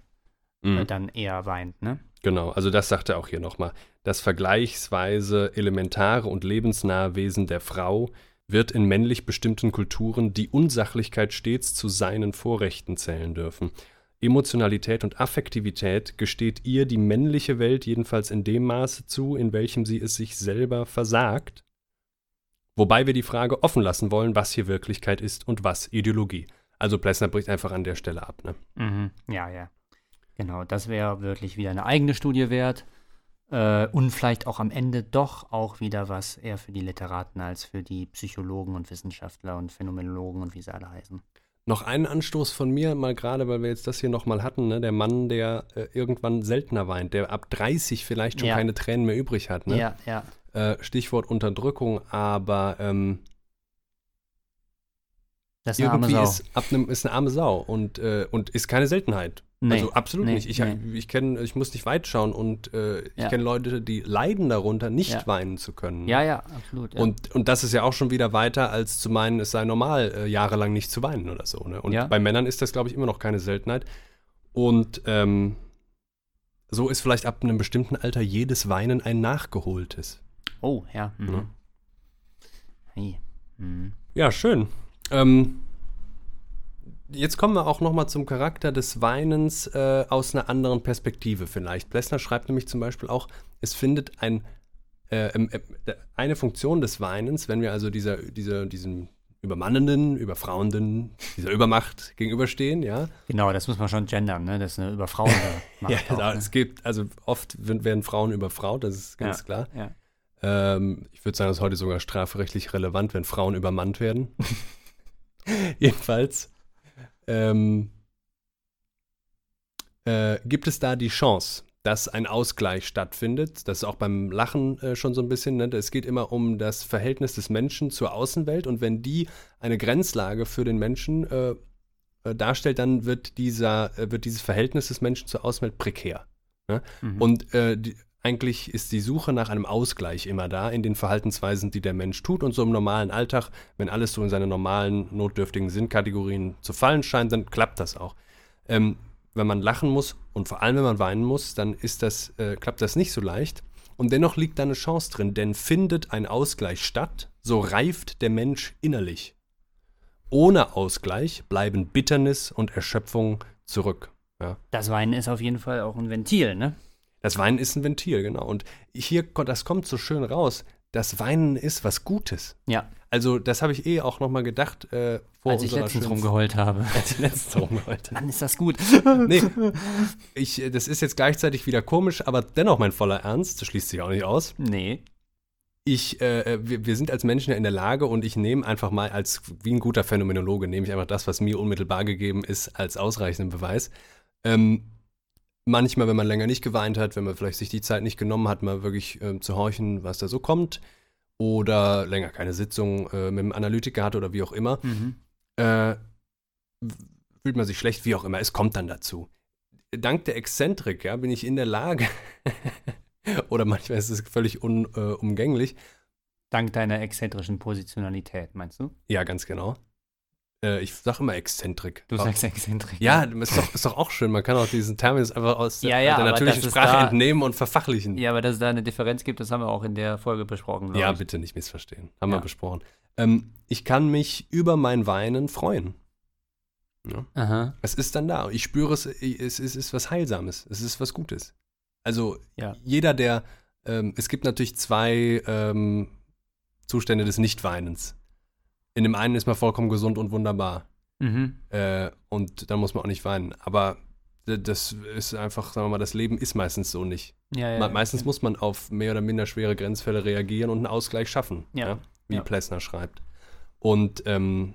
Mhm. 0.63 0.77
äh, 0.79 0.85
dann 0.85 1.09
eher 1.09 1.47
weint, 1.47 1.81
ne? 1.81 1.99
Genau, 2.23 2.51
also 2.51 2.69
das 2.69 2.91
sagt 2.91 3.09
er 3.09 3.17
auch 3.17 3.29
hier 3.29 3.41
nochmal. 3.41 3.73
Das 4.03 4.21
vergleichsweise 4.21 5.53
elementare 5.57 6.29
und 6.29 6.45
lebensnahe 6.45 7.15
Wesen 7.15 7.47
der 7.47 7.61
Frau 7.61 8.11
wird 8.53 8.70
in 8.70 8.84
männlich 8.84 9.26
bestimmten 9.26 9.72
Kulturen 9.72 10.32
die 10.32 10.48
Unsachlichkeit 10.48 11.32
stets 11.32 11.74
zu 11.74 11.88
seinen 11.88 12.32
Vorrechten 12.32 12.96
zählen 12.96 13.34
dürfen. 13.34 13.70
Emotionalität 14.20 15.03
und 15.03 15.18
Affektivität 15.20 16.18
gesteht 16.18 16.66
ihr 16.66 16.84
die 16.84 16.98
männliche 16.98 17.59
Welt 17.59 17.86
jedenfalls 17.86 18.30
in 18.30 18.44
dem 18.44 18.64
Maße 18.64 19.07
zu, 19.07 19.34
in 19.36 19.53
welchem 19.53 19.86
sie 19.86 19.98
es 19.98 20.14
sich 20.14 20.36
selber 20.36 20.84
versagt. 20.84 21.64
Wobei 22.76 23.07
wir 23.07 23.14
die 23.14 23.22
Frage 23.22 23.62
offen 23.62 23.82
lassen 23.82 24.11
wollen, 24.11 24.34
was 24.34 24.53
hier 24.53 24.66
Wirklichkeit 24.66 25.20
ist 25.20 25.48
und 25.48 25.64
was 25.64 25.90
Ideologie. 25.92 26.46
Also 26.78 26.98
Plessner 26.98 27.28
bricht 27.28 27.48
einfach 27.48 27.72
an 27.72 27.84
der 27.84 27.94
Stelle 27.94 28.26
ab. 28.26 28.42
Ne? 28.44 28.55
Mhm. 28.74 29.11
Ja, 29.28 29.48
ja. 29.48 29.70
Genau, 30.36 30.64
das 30.64 30.88
wäre 30.88 31.20
wirklich 31.20 31.57
wieder 31.57 31.70
eine 31.70 31.84
eigene 31.84 32.14
Studie 32.14 32.48
wert. 32.48 32.86
Äh, 33.51 33.88
und 33.88 34.11
vielleicht 34.11 34.46
auch 34.46 34.61
am 34.61 34.70
Ende 34.70 35.03
doch 35.03 35.51
auch 35.53 35.80
wieder 35.80 36.09
was 36.09 36.36
eher 36.36 36.57
für 36.59 36.72
die 36.72 36.80
Literaten 36.80 37.40
als 37.40 37.64
für 37.64 37.82
die 37.82 38.07
Psychologen 38.07 38.74
und 38.76 38.90
Wissenschaftler 38.90 39.57
und 39.57 39.72
Phänomenologen 39.72 40.42
und 40.42 40.55
wie 40.55 40.62
sie 40.62 40.72
alle 40.72 40.90
heißen. 40.90 41.20
Noch 41.66 41.82
einen 41.82 42.07
Anstoß 42.07 42.53
von 42.53 42.70
mir, 42.70 42.94
mal 42.94 43.14
gerade, 43.14 43.46
weil 43.48 43.61
wir 43.62 43.68
jetzt 43.68 43.86
das 43.86 44.01
hier 44.01 44.09
nochmal 44.09 44.42
hatten, 44.42 44.68
ne? 44.68 44.80
der 44.80 44.92
Mann, 44.92 45.28
der 45.28 45.64
äh, 45.74 45.86
irgendwann 45.92 46.42
seltener 46.42 46.88
weint, 46.88 47.12
der 47.12 47.30
ab 47.30 47.51
30 47.51 48.05
vielleicht 48.05 48.40
schon 48.40 48.48
Ja. 48.48 48.55
keine 48.57 48.72
Tränen 48.74 49.05
mehr 49.05 49.16
übrig 49.16 49.51
hat. 49.51 49.66
Ne? 49.66 49.78
Ja, 49.78 49.96
ja. 50.07 50.22
Äh, 50.53 50.82
Stichwort 50.82 51.28
Unterdrückung, 51.30 52.01
aber 52.11 52.76
ähm, 52.80 53.20
Das 55.64 55.78
ist 55.78 55.84
eine 55.84 55.92
arme 55.92 56.07
irgendwie 56.07 56.24
Sau. 56.24 56.30
ist, 56.30 56.44
ab 56.57 56.64
einem, 56.70 56.88
ist 56.88 57.07
eine 57.07 57.14
arme 57.14 57.30
Sau 57.30 57.57
und, 57.59 57.98
äh, 57.98 58.26
und 58.30 58.51
ist 58.51 58.66
keine 58.68 58.86
Seltenheit. 58.86 59.42
Nee, 59.63 59.75
also 59.75 59.93
absolut 59.93 60.25
nee, 60.27 60.35
nicht. 60.35 60.49
Ich, 60.49 60.59
nee. 60.59 60.79
ich 60.95 61.07
kenne, 61.07 61.39
ich 61.41 61.55
muss 61.55 61.75
nicht 61.75 61.85
weit 61.85 62.07
schauen 62.07 62.33
und 62.33 62.73
äh, 62.73 63.01
ich 63.01 63.13
Ja. 63.17 63.29
kenne 63.29 63.43
Leute, 63.45 63.83
die 63.83 64.01
leiden 64.01 64.49
darunter, 64.49 64.89
nicht 64.89 65.11
Ja. 65.13 65.27
weinen 65.27 65.59
zu 65.59 65.75
können. 65.75 66.09
Ja, 66.09 66.23
ja, 66.23 66.39
absolut. 66.39 66.95
Ja. 66.95 67.01
Und, 67.01 67.35
und 67.35 67.47
das 67.47 67.63
ist 67.63 67.75
ja 67.75 67.83
auch 67.83 67.93
schon 67.93 68.11
wieder 68.11 68.33
weiter, 68.33 68.71
als 68.71 68.99
zu 68.99 69.11
meinen, 69.11 69.39
es 69.39 69.51
sei 69.51 69.67
normal, 69.67 70.13
äh, 70.17 70.27
jahrelang 70.27 70.73
nicht 70.73 70.91
zu 70.91 71.03
weinen 71.03 71.29
oder 71.29 71.45
so. 71.45 71.59
Ne? 71.69 71.83
Und 71.83 71.93
bei 72.09 72.19
Männern 72.19 72.47
ist 72.47 72.63
das, 72.63 72.73
glaube 72.73 72.89
ich, 72.89 72.95
immer 72.95 73.05
noch 73.05 73.19
keine 73.19 73.39
Seltenheit. 73.39 73.85
Und 74.55 75.03
ähm, 75.05 75.57
so 76.71 76.89
ist 76.89 77.03
vielleicht 77.03 77.27
ab 77.27 77.43
einem 77.45 77.59
bestimmten 77.59 77.97
Alter 77.97 78.23
jedes 78.23 78.69
Weinen 78.71 79.03
ein 79.03 79.21
nachgeholtes. 79.21 80.21
oh, 80.63 80.85
ja. 80.95 81.13
Mhm. 81.19 81.33
Ja. 81.35 81.45
Hey. 82.95 83.19
Mhm. 83.59 83.93
Ja, 84.15 84.33
schön. 84.33 84.69
Ähm, 85.11 85.61
jetzt 87.13 87.37
kommen 87.37 87.55
wir 87.55 87.67
auch 87.67 87.81
noch 87.81 87.93
mal 87.93 88.07
zum 88.07 88.27
Charakter 88.27 88.73
des 88.73 89.01
Weinens 89.01 89.67
äh, 89.69 90.05
aus 90.09 90.35
einer 90.35 90.49
anderen 90.49 90.83
Perspektive 90.83 91.47
vielleicht. 91.47 91.91
Blessner 91.91 92.19
schreibt 92.19 92.49
nämlich 92.49 92.69
zum 92.69 92.81
Beispiel 92.81 93.09
auch, 93.09 93.29
es 93.61 93.75
findet 93.75 94.21
ein, 94.23 94.45
äh, 95.11 95.27
äh, 95.27 95.61
eine 96.15 96.37
Funktion 96.37 96.81
des 96.81 97.01
Weinens, 97.01 97.49
wenn 97.49 97.63
wir 97.63 97.73
also 97.73 97.91
dieser, 97.91 98.17
dieser, 98.17 98.67
diesem 98.67 99.09
übermannenden, 99.43 100.17
überfrauenden, 100.17 101.13
dieser 101.37 101.51
Übermacht 101.51 102.13
gegenüberstehen, 102.17 102.83
ja. 102.83 103.09
Genau, 103.27 103.53
das 103.53 103.69
muss 103.69 103.79
man 103.79 103.89
schon 103.89 104.07
gendern, 104.07 104.45
ne? 104.45 104.59
Das 104.59 104.73
ist 104.73 104.79
eine 104.79 104.93
über 104.93 105.09
Frauen 105.09 105.33
Macht 105.81 105.93
ja 105.93 105.99
auch, 105.99 106.11
also, 106.19 106.23
ne? 106.23 106.39
es 106.39 106.51
gibt, 106.51 106.85
also 106.85 107.05
oft 107.25 107.57
werden 107.59 107.85
werden 107.85 108.03
Frauen 108.03 108.33
überfraut, 108.33 108.85
das 108.85 108.95
ist 108.97 109.19
ganz 109.19 109.39
Ja. 109.39 109.45
klar. 109.45 109.69
Ja. 109.75 109.91
Ähm, 110.43 111.07
ich 111.13 111.25
würde 111.25 111.37
sagen, 111.37 111.49
das 111.49 111.59
ist 111.59 111.63
heute 111.63 111.77
sogar 111.77 112.01
strafrechtlich 112.01 112.73
relevant, 112.73 113.15
wenn 113.15 113.25
Frauen 113.25 113.55
übermannt 113.55 114.01
werden. 114.01 114.29
Jedenfalls 115.79 116.51
ähm, 117.31 117.91
äh, 120.05 120.39
gibt 120.45 120.66
es 120.66 120.81
da 120.81 120.97
die 120.97 121.09
Chance, 121.09 121.62
dass 121.83 122.09
ein 122.09 122.26
Ausgleich 122.26 122.87
stattfindet. 122.87 123.68
Das 123.68 123.78
ist 123.78 123.85
auch 123.85 123.95
beim 123.95 124.31
Lachen 124.31 124.78
äh, 124.81 124.97
schon 124.97 125.14
so 125.14 125.22
ein 125.22 125.28
bisschen. 125.28 125.57
Ne? 125.57 125.70
Es 125.72 125.91
geht 125.91 126.05
immer 126.05 126.33
um 126.33 126.59
das 126.59 126.83
Verhältnis 126.83 127.35
des 127.35 127.49
Menschen 127.49 127.91
zur 127.91 128.12
Außenwelt 128.12 128.66
und 128.66 128.81
wenn 128.81 129.03
die 129.03 129.28
eine 129.61 129.78
Grenzlage 129.78 130.45
für 130.45 130.64
den 130.64 130.78
Menschen 130.78 131.31
äh, 131.31 131.55
äh, 132.24 132.35
darstellt, 132.35 132.78
dann 132.78 133.05
wird, 133.05 133.39
dieser, 133.39 133.97
äh, 133.99 134.11
wird 134.11 134.24
dieses 134.24 134.43
Verhältnis 134.43 134.89
des 134.89 135.01
Menschen 135.01 135.28
zur 135.28 135.45
Außenwelt 135.45 135.78
prekär. 135.78 136.26
Ne? 136.68 136.83
Mhm. 137.01 137.22
Und 137.22 137.55
äh, 137.55 137.78
die, 137.78 137.97
eigentlich 138.23 138.73
ist 138.75 138.93
die 138.93 139.01
Suche 139.01 139.33
nach 139.33 139.49
einem 139.49 139.64
Ausgleich 139.64 140.27
immer 140.27 140.49
da 140.49 140.68
in 140.68 140.83
den 140.83 140.95
Verhaltensweisen, 140.95 141.71
die 141.71 141.81
der 141.81 141.95
Mensch 141.95 142.23
tut. 142.23 142.43
Und 142.43 142.53
so 142.53 142.62
im 142.62 142.71
normalen 142.71 143.11
Alltag, 143.11 143.51
wenn 143.79 143.89
alles 143.89 144.12
so 144.12 144.23
in 144.23 144.29
seine 144.29 144.47
normalen, 144.47 145.09
notdürftigen 145.11 145.71
Sinnkategorien 145.71 146.55
zu 146.61 146.73
fallen 146.73 147.03
scheint, 147.03 147.33
dann 147.33 147.47
klappt 147.47 147.81
das 147.81 147.97
auch. 147.97 148.14
Ähm, 148.68 148.99
wenn 149.35 149.47
man 149.47 149.62
lachen 149.62 149.89
muss 149.89 150.16
und 150.33 150.49
vor 150.49 150.62
allem 150.62 150.77
wenn 150.77 150.83
man 150.83 150.99
weinen 150.99 151.25
muss, 151.25 151.55
dann 151.55 151.75
ist 151.75 152.03
das, 152.03 152.35
äh, 152.37 152.57
klappt 152.57 152.83
das 152.83 152.97
nicht 152.97 153.12
so 153.12 153.21
leicht. 153.21 153.62
Und 153.97 154.12
dennoch 154.12 154.37
liegt 154.37 154.59
da 154.59 154.64
eine 154.64 154.75
Chance 154.75 155.11
drin, 155.11 155.35
denn 155.35 155.55
findet 155.55 156.11
ein 156.11 156.27
Ausgleich 156.27 156.85
statt, 156.85 157.31
so 157.43 157.61
reift 157.61 158.23
der 158.23 158.31
Mensch 158.31 158.75
innerlich. 158.81 159.35
Ohne 160.31 160.77
Ausgleich 160.77 161.45
bleiben 161.49 161.87
Bitternis 161.87 162.53
und 162.53 162.77
Erschöpfung 162.77 163.45
zurück. 163.64 164.12
Ja. 164.41 164.57
Das 164.71 164.91
Weinen 164.91 165.12
ist 165.12 165.29
auf 165.29 165.41
jeden 165.41 165.59
Fall 165.59 165.81
auch 165.81 165.97
ein 165.97 166.09
Ventil, 166.09 166.55
ne? 166.55 166.77
Das 167.21 167.39
Weinen 167.39 167.59
ist 167.59 167.77
ein 167.77 167.85
Ventil, 167.85 168.23
genau. 168.23 168.45
Und 168.45 168.64
hier, 168.95 169.23
das 169.23 169.64
kommt 169.64 169.87
so 169.87 169.97
schön 169.99 170.25
raus. 170.25 170.64
Das 170.93 171.21
Weinen 171.21 171.57
ist 171.57 171.85
was 171.85 172.05
Gutes. 172.05 172.57
Ja, 172.66 172.89
Also, 173.11 173.39
das 173.39 173.62
habe 173.62 173.73
ich 173.73 173.87
eh 173.87 174.01
auch 174.01 174.18
nochmal 174.18 174.43
gedacht 174.43 174.93
äh, 174.93 175.21
vor 175.41 175.53
als 175.53 175.62
ich 175.62 175.73
letztens 175.73 176.09
rumgeheult 176.09 176.57
habe. 176.57 176.85
Als 176.95 177.12
ich 177.12 177.18
letztens 177.18 177.57
rumgeheult 177.62 178.11
habe. 178.11 178.14
Mann, 178.14 178.29
ist 178.29 178.43
das 178.43 178.57
gut. 178.57 178.77
Nee, 179.27 179.43
ich, 180.35 180.61
äh, 180.61 180.71
das 180.71 180.89
ist 180.89 181.01
jetzt 181.01 181.16
gleichzeitig 181.16 181.66
wieder 181.66 181.81
komisch, 181.81 182.27
aber 182.27 182.43
dennoch 182.43 182.79
mein 182.79 182.93
voller 182.93 183.21
Ernst. 183.21 183.61
Das 183.61 183.68
schließt 183.68 183.89
sich 183.89 184.03
auch 184.03 184.11
nicht 184.11 184.25
aus. 184.25 184.55
Nee. 184.59 185.03
Ich, 185.85 186.21
äh, 186.21 186.59
wir, 186.62 186.85
wir 186.85 186.97
sind 186.97 187.11
als 187.11 187.25
Menschen 187.25 187.51
ja 187.51 187.57
in 187.57 187.62
der 187.62 187.73
Lage 187.73 188.07
und 188.07 188.25
ich 188.25 188.37
nehme 188.37 188.66
einfach 188.66 188.91
mal 188.91 189.11
als, 189.11 189.43
wie 189.62 189.73
ein 189.73 189.81
guter 189.81 190.05
Phänomenologe, 190.05 190.68
nehme 190.68 190.87
ich 190.87 190.93
einfach 190.93 191.07
das, 191.07 191.27
was 191.27 191.41
mir 191.41 191.59
unmittelbar 191.59 192.05
gegeben 192.05 192.45
ist, 192.45 192.79
als 192.79 192.97
ausreichenden 192.97 193.49
Beweis. 193.49 193.91
Ähm, 194.45 194.85
manchmal, 195.71 196.09
wenn 196.09 196.16
man 196.16 196.27
länger 196.27 196.47
nicht 196.47 196.62
geweint 196.62 196.99
hat, 196.99 197.16
wenn 197.16 197.25
man 197.25 197.37
vielleicht 197.37 197.59
sich 197.59 197.68
die 197.68 197.81
Zeit 197.81 198.03
nicht 198.03 198.18
genommen 198.18 198.49
hat, 198.49 198.62
mal 198.62 198.83
wirklich 198.83 199.21
ähm, 199.23 199.41
zu 199.41 199.57
horchen, 199.57 200.03
was 200.03 200.18
da 200.18 200.29
so 200.29 200.39
kommt, 200.39 200.81
oder 201.39 202.07
länger 202.07 202.29
keine 202.29 202.53
Sitzung 202.53 203.09
äh, 203.11 203.31
mit 203.31 203.45
dem 203.45 203.53
Analytiker 203.53 204.05
hat 204.05 204.16
oder 204.16 204.33
wie 204.33 204.43
auch 204.43 204.53
immer, 204.53 204.79
Mhm. 204.83 205.16
äh, 205.57 205.97
fühlt 207.43 207.57
man 207.57 207.64
sich 207.64 207.79
schlecht, 207.79 208.05
wie 208.05 208.14
auch 208.14 208.25
immer. 208.25 208.41
Es 208.41 208.53
kommt 208.53 208.77
dann 208.77 208.87
dazu. 208.87 209.31
Dank 209.93 210.25
der 210.27 210.37
Exzentrik 210.37 211.05
ja, 211.05 211.16
bin 211.16 211.31
ich 211.31 211.47
in 211.47 211.57
der 211.57 211.66
Lage, 211.66 212.07
oder 213.49 213.64
manchmal 213.64 213.99
ist 213.99 214.11
es 214.11 214.21
völlig 214.21 214.62
unumgänglich, 214.62 215.73
äh, 215.75 215.79
Dank 216.51 216.73
deiner 216.73 217.01
exzentrischen 217.01 217.61
Positionalität, 217.61 218.57
meinst 218.57 218.81
du? 218.81 218.91
Ja, 219.09 219.23
ganz 219.23 219.47
genau. 219.47 219.77
Äh, 220.63 220.81
ich 220.81 220.95
sag 220.95 221.21
immer 221.21 221.35
Exzentrik. 221.35 222.05
Du 222.09 222.17
sagst 222.17 222.45
Exzentrik. 222.45 223.01
Ja, 223.01 223.23
ist 223.23 223.57
doch, 223.57 223.75
ist 223.75 223.85
doch 223.87 223.97
auch 223.97 224.11
schön. 224.11 224.31
Man 224.31 224.43
kann 224.43 224.57
auch 224.57 224.67
diesen 224.67 224.97
Terminus 224.99 225.33
einfach 225.33 225.57
aus 225.57 225.81
der, 225.81 225.91
Ja, 225.91 226.01
ja, 226.01 226.17
der 226.17 226.27
natürlichen 226.27 226.63
Sprache 226.63 226.93
da- 226.93 227.05
entnehmen 227.05 227.43
und 227.43 227.55
verfachlichen. 227.55 228.19
Ja, 228.19 228.31
aber 228.31 228.43
dass 228.43 228.55
es 228.55 228.59
da 228.59 228.69
eine 228.69 228.83
Differenz 228.83 229.25
gibt, 229.25 229.41
das 229.41 229.51
haben 229.51 229.63
wir 229.63 229.69
auch 229.69 229.85
in 229.85 229.95
der 229.95 230.19
Folge 230.19 230.45
besprochen. 230.45 230.95
Ja, 230.95 231.13
ich. 231.13 231.19
bitte 231.19 231.39
nicht 231.39 231.55
missverstehen. 231.57 232.11
Haben 232.21 232.33
wir 232.33 232.41
besprochen. 232.41 232.83
Ähm, 233.17 233.53
ich 233.69 233.85
kann 233.85 234.09
mich 234.09 234.47
über 234.51 234.77
mein 234.77 235.07
Weinen 235.07 235.49
freuen. 235.49 235.95
Ja. 237.07 237.25
Aha. 237.35 237.75
Es 237.81 237.95
ist 237.95 238.15
dann 238.15 238.29
da. 238.29 238.51
Ich 238.51 238.63
spüre 238.63 238.93
es, 238.93 239.07
es 239.07 239.23
ist, 239.23 239.59
es 239.61 239.77
ist 239.77 239.95
was 239.95 240.11
Heilsames. 240.11 240.67
Es 240.69 240.83
ist 240.83 241.01
was 241.01 241.15
Gutes. 241.15 241.55
Also 242.05 242.39
jeder, 242.83 243.15
der, 243.15 243.45
ähm, 243.87 244.13
es 244.17 244.29
gibt 244.29 244.45
natürlich 244.45 244.77
zwei 244.77 245.43
ähm, 245.47 246.09
Zustände 246.87 247.25
des 247.25 247.39
Nichtweinens. 247.39 248.17
In 248.95 249.05
dem 249.05 249.14
einen 249.14 249.34
ist 249.34 249.47
man 249.47 249.55
vollkommen 249.57 249.88
gesund 249.88 250.18
und 250.18 250.30
wunderbar. 250.30 250.86
Mhm. 251.20 251.57
Äh, 251.70 252.11
und 252.28 252.70
dann 252.70 252.80
muss 252.80 252.95
man 252.95 253.03
auch 253.05 253.09
nicht 253.09 253.24
weinen. 253.24 253.55
Aber 253.61 253.97
das 254.47 254.93
ist 255.16 255.34
einfach, 255.34 255.72
sagen 255.72 255.86
wir 255.86 255.91
mal, 255.91 255.99
das 255.99 256.14
Leben 256.14 256.38
ist 256.38 256.55
meistens 256.55 256.91
so 256.91 257.05
nicht. 257.05 257.34
Ja, 257.55 257.70
ja. 257.72 257.78
Me- 257.78 257.88
meistens 257.93 258.24
muss 258.24 258.43
man 258.43 258.57
auf 258.57 258.91
mehr 258.91 259.12
oder 259.12 259.20
minder 259.20 259.47
schwere 259.47 259.76
Grenzfälle 259.76 260.24
reagieren 260.24 260.70
und 260.70 260.78
einen 260.78 260.86
Ausgleich 260.86 261.28
schaffen. 261.28 261.64
Ja. 261.72 261.99
Wie 262.28 262.36
Ja. 262.36 262.43
Plessner 262.43 262.80
schreibt. 262.80 263.22
Und 263.78 264.22
ähm, 264.26 264.74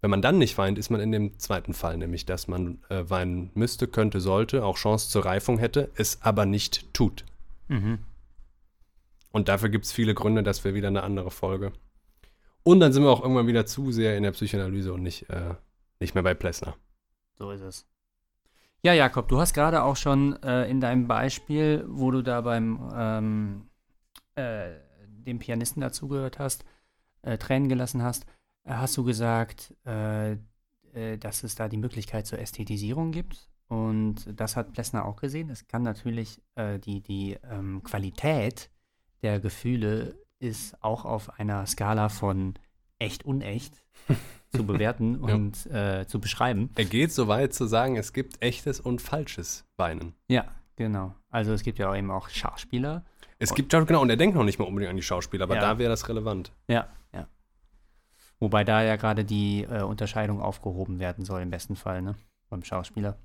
wenn 0.00 0.10
man 0.10 0.22
dann 0.22 0.38
nicht 0.38 0.58
weint, 0.58 0.78
ist 0.78 0.90
man 0.90 1.00
in 1.00 1.12
dem 1.12 1.38
zweiten 1.38 1.74
Fall, 1.74 1.96
nämlich 1.96 2.26
dass 2.26 2.46
man 2.48 2.78
äh, 2.88 3.08
weinen 3.08 3.50
müsste, 3.54 3.86
könnte, 3.88 4.20
sollte, 4.20 4.64
auch 4.64 4.76
Chance 4.76 5.08
zur 5.10 5.24
Reifung 5.24 5.58
hätte, 5.58 5.90
es 5.96 6.20
aber 6.22 6.44
nicht 6.44 6.92
tut. 6.92 7.24
Mhm. 7.68 7.98
Und 9.32 9.48
dafür 9.48 9.68
gibt 9.70 9.84
es 9.86 9.92
viele 9.92 10.14
Gründe, 10.14 10.42
das 10.42 10.62
wäre 10.64 10.74
wieder 10.74 10.88
eine 10.88 11.02
andere 11.02 11.30
Folge. 11.30 11.72
Und 12.64 12.80
dann 12.80 12.92
sind 12.92 13.02
wir 13.02 13.10
auch 13.10 13.22
irgendwann 13.22 13.46
wieder 13.46 13.66
zu 13.66 13.92
sehr 13.92 14.16
in 14.16 14.22
der 14.22 14.32
Psychoanalyse 14.32 14.92
und 14.92 15.02
nicht, 15.02 15.28
äh, 15.30 15.54
nicht 16.00 16.14
mehr 16.14 16.24
bei 16.24 16.34
Plessner. 16.34 16.74
So 17.34 17.50
ist 17.50 17.60
es. 17.60 17.86
Ja, 18.82 18.92
Jakob, 18.92 19.28
du 19.28 19.38
hast 19.38 19.54
gerade 19.54 19.82
auch 19.82 19.96
schon 19.96 20.42
äh, 20.42 20.68
in 20.68 20.80
deinem 20.80 21.06
Beispiel, 21.06 21.84
wo 21.88 22.10
du 22.10 22.22
da 22.22 22.40
beim 22.40 22.90
ähm, 22.94 23.70
äh, 24.34 24.72
dem 25.06 25.38
Pianisten 25.38 25.80
dazugehört 25.80 26.38
hast, 26.38 26.64
äh, 27.22 27.38
Tränen 27.38 27.68
gelassen 27.68 28.02
hast, 28.02 28.24
äh, 28.64 28.72
hast 28.72 28.96
du 28.96 29.04
gesagt, 29.04 29.74
äh, 29.86 30.32
äh, 30.32 31.18
dass 31.18 31.42
es 31.44 31.54
da 31.54 31.68
die 31.68 31.76
Möglichkeit 31.76 32.26
zur 32.26 32.38
Ästhetisierung 32.38 33.12
gibt. 33.12 33.48
Und 33.68 34.26
das 34.38 34.56
hat 34.56 34.72
Plessner 34.72 35.04
auch 35.04 35.16
gesehen. 35.16 35.50
Es 35.50 35.66
kann 35.66 35.82
natürlich 35.82 36.42
äh, 36.54 36.78
die, 36.78 37.00
die 37.00 37.38
ähm, 37.50 37.82
Qualität 37.82 38.70
der 39.22 39.40
Gefühle 39.40 40.14
ist 40.44 40.82
auch 40.82 41.04
auf 41.04 41.38
einer 41.40 41.66
Skala 41.66 42.08
von 42.08 42.54
echt 42.98 43.24
unecht 43.24 43.82
zu 44.54 44.64
bewerten 44.64 45.26
Ja. 45.26 45.34
und 45.34 45.66
äh, 45.66 46.06
zu 46.06 46.20
beschreiben. 46.20 46.70
Er 46.76 46.84
geht 46.84 47.12
so 47.12 47.26
weit 47.28 47.54
zu 47.54 47.66
sagen, 47.66 47.96
es 47.96 48.12
gibt 48.12 48.40
echtes 48.42 48.80
und 48.80 49.00
falsches 49.02 49.64
Weinen. 49.76 50.14
Ja, 50.28 50.44
genau. 50.76 51.14
Also 51.30 51.52
es 51.52 51.62
gibt 51.62 51.78
ja 51.78 51.90
auch 51.90 51.96
eben 51.96 52.10
auch 52.10 52.28
Schauspieler. 52.28 53.04
Es 53.38 53.52
gibt, 53.54 53.70
genau, 53.72 54.00
und 54.00 54.10
er 54.10 54.16
denkt 54.16 54.36
noch 54.36 54.44
nicht 54.44 54.58
mal 54.58 54.64
unbedingt 54.66 54.90
an 54.90 54.96
die 54.96 55.02
Schauspieler, 55.02 55.44
aber 55.44 55.56
Ja. 55.56 55.60
da 55.60 55.78
wäre 55.78 55.90
das 55.90 56.08
relevant. 56.08 56.52
Ja, 56.68 56.86
ja. 57.12 57.26
Wobei 58.38 58.62
da 58.64 58.82
ja 58.82 58.96
gerade 58.96 59.24
die 59.24 59.64
äh, 59.64 59.82
Unterscheidung 59.82 60.40
aufgehoben 60.40 60.98
werden 61.00 61.24
soll, 61.24 61.42
im 61.42 61.50
besten 61.50 61.76
Fall, 61.76 62.02
ne? 62.02 62.14
Beim 62.50 62.62
Schauspieler. 62.62 63.16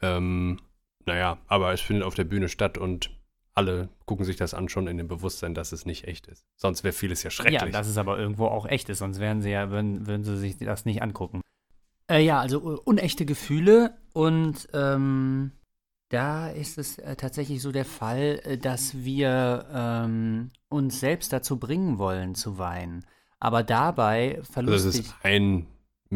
Ähm, 0.00 0.58
naja, 1.06 1.38
aber 1.48 1.72
es 1.72 1.80
findet 1.80 2.04
auf 2.04 2.14
der 2.14 2.24
Bühne 2.24 2.48
statt 2.48 2.78
und 2.78 3.10
alle 3.54 3.88
gucken 4.06 4.24
sich 4.24 4.36
das 4.36 4.54
an, 4.54 4.68
schon 4.68 4.86
in 4.86 4.96
dem 4.96 5.08
Bewusstsein, 5.08 5.54
dass 5.54 5.72
es 5.72 5.84
nicht 5.84 6.06
echt 6.06 6.26
ist. 6.26 6.46
Sonst 6.56 6.84
wäre 6.84 6.92
vieles 6.92 7.22
ja 7.22 7.30
schrecklich. 7.30 7.60
Ja, 7.60 7.68
dass 7.68 7.86
es 7.86 7.98
aber 7.98 8.18
irgendwo 8.18 8.46
auch 8.46 8.66
echt 8.66 8.88
ist, 8.88 8.98
sonst 8.98 9.20
wären 9.20 9.42
sie 9.42 9.50
ja, 9.50 9.70
würden, 9.70 10.06
würden 10.06 10.24
sie 10.24 10.38
sich 10.38 10.56
das 10.58 10.84
nicht 10.84 11.02
angucken. 11.02 11.42
Äh, 12.08 12.24
ja, 12.24 12.40
also 12.40 12.62
uh, 12.62 12.78
unechte 12.84 13.26
Gefühle 13.26 13.96
und 14.12 14.68
ähm, 14.72 15.52
da 16.08 16.48
ist 16.48 16.76
es 16.78 16.98
äh, 16.98 17.16
tatsächlich 17.16 17.62
so 17.62 17.72
der 17.72 17.84
Fall, 17.84 18.40
äh, 18.44 18.58
dass 18.58 19.02
wir 19.04 19.66
ähm, 19.72 20.50
uns 20.68 21.00
selbst 21.00 21.32
dazu 21.32 21.58
bringen 21.58 21.98
wollen 21.98 22.34
zu 22.34 22.58
weinen. 22.58 23.04
Aber 23.38 23.62
dabei 23.62 24.40
verlustig. 24.42 24.86
Also 24.86 24.98
das 24.98 24.98
ist 24.98 25.14
ein, 25.22 25.66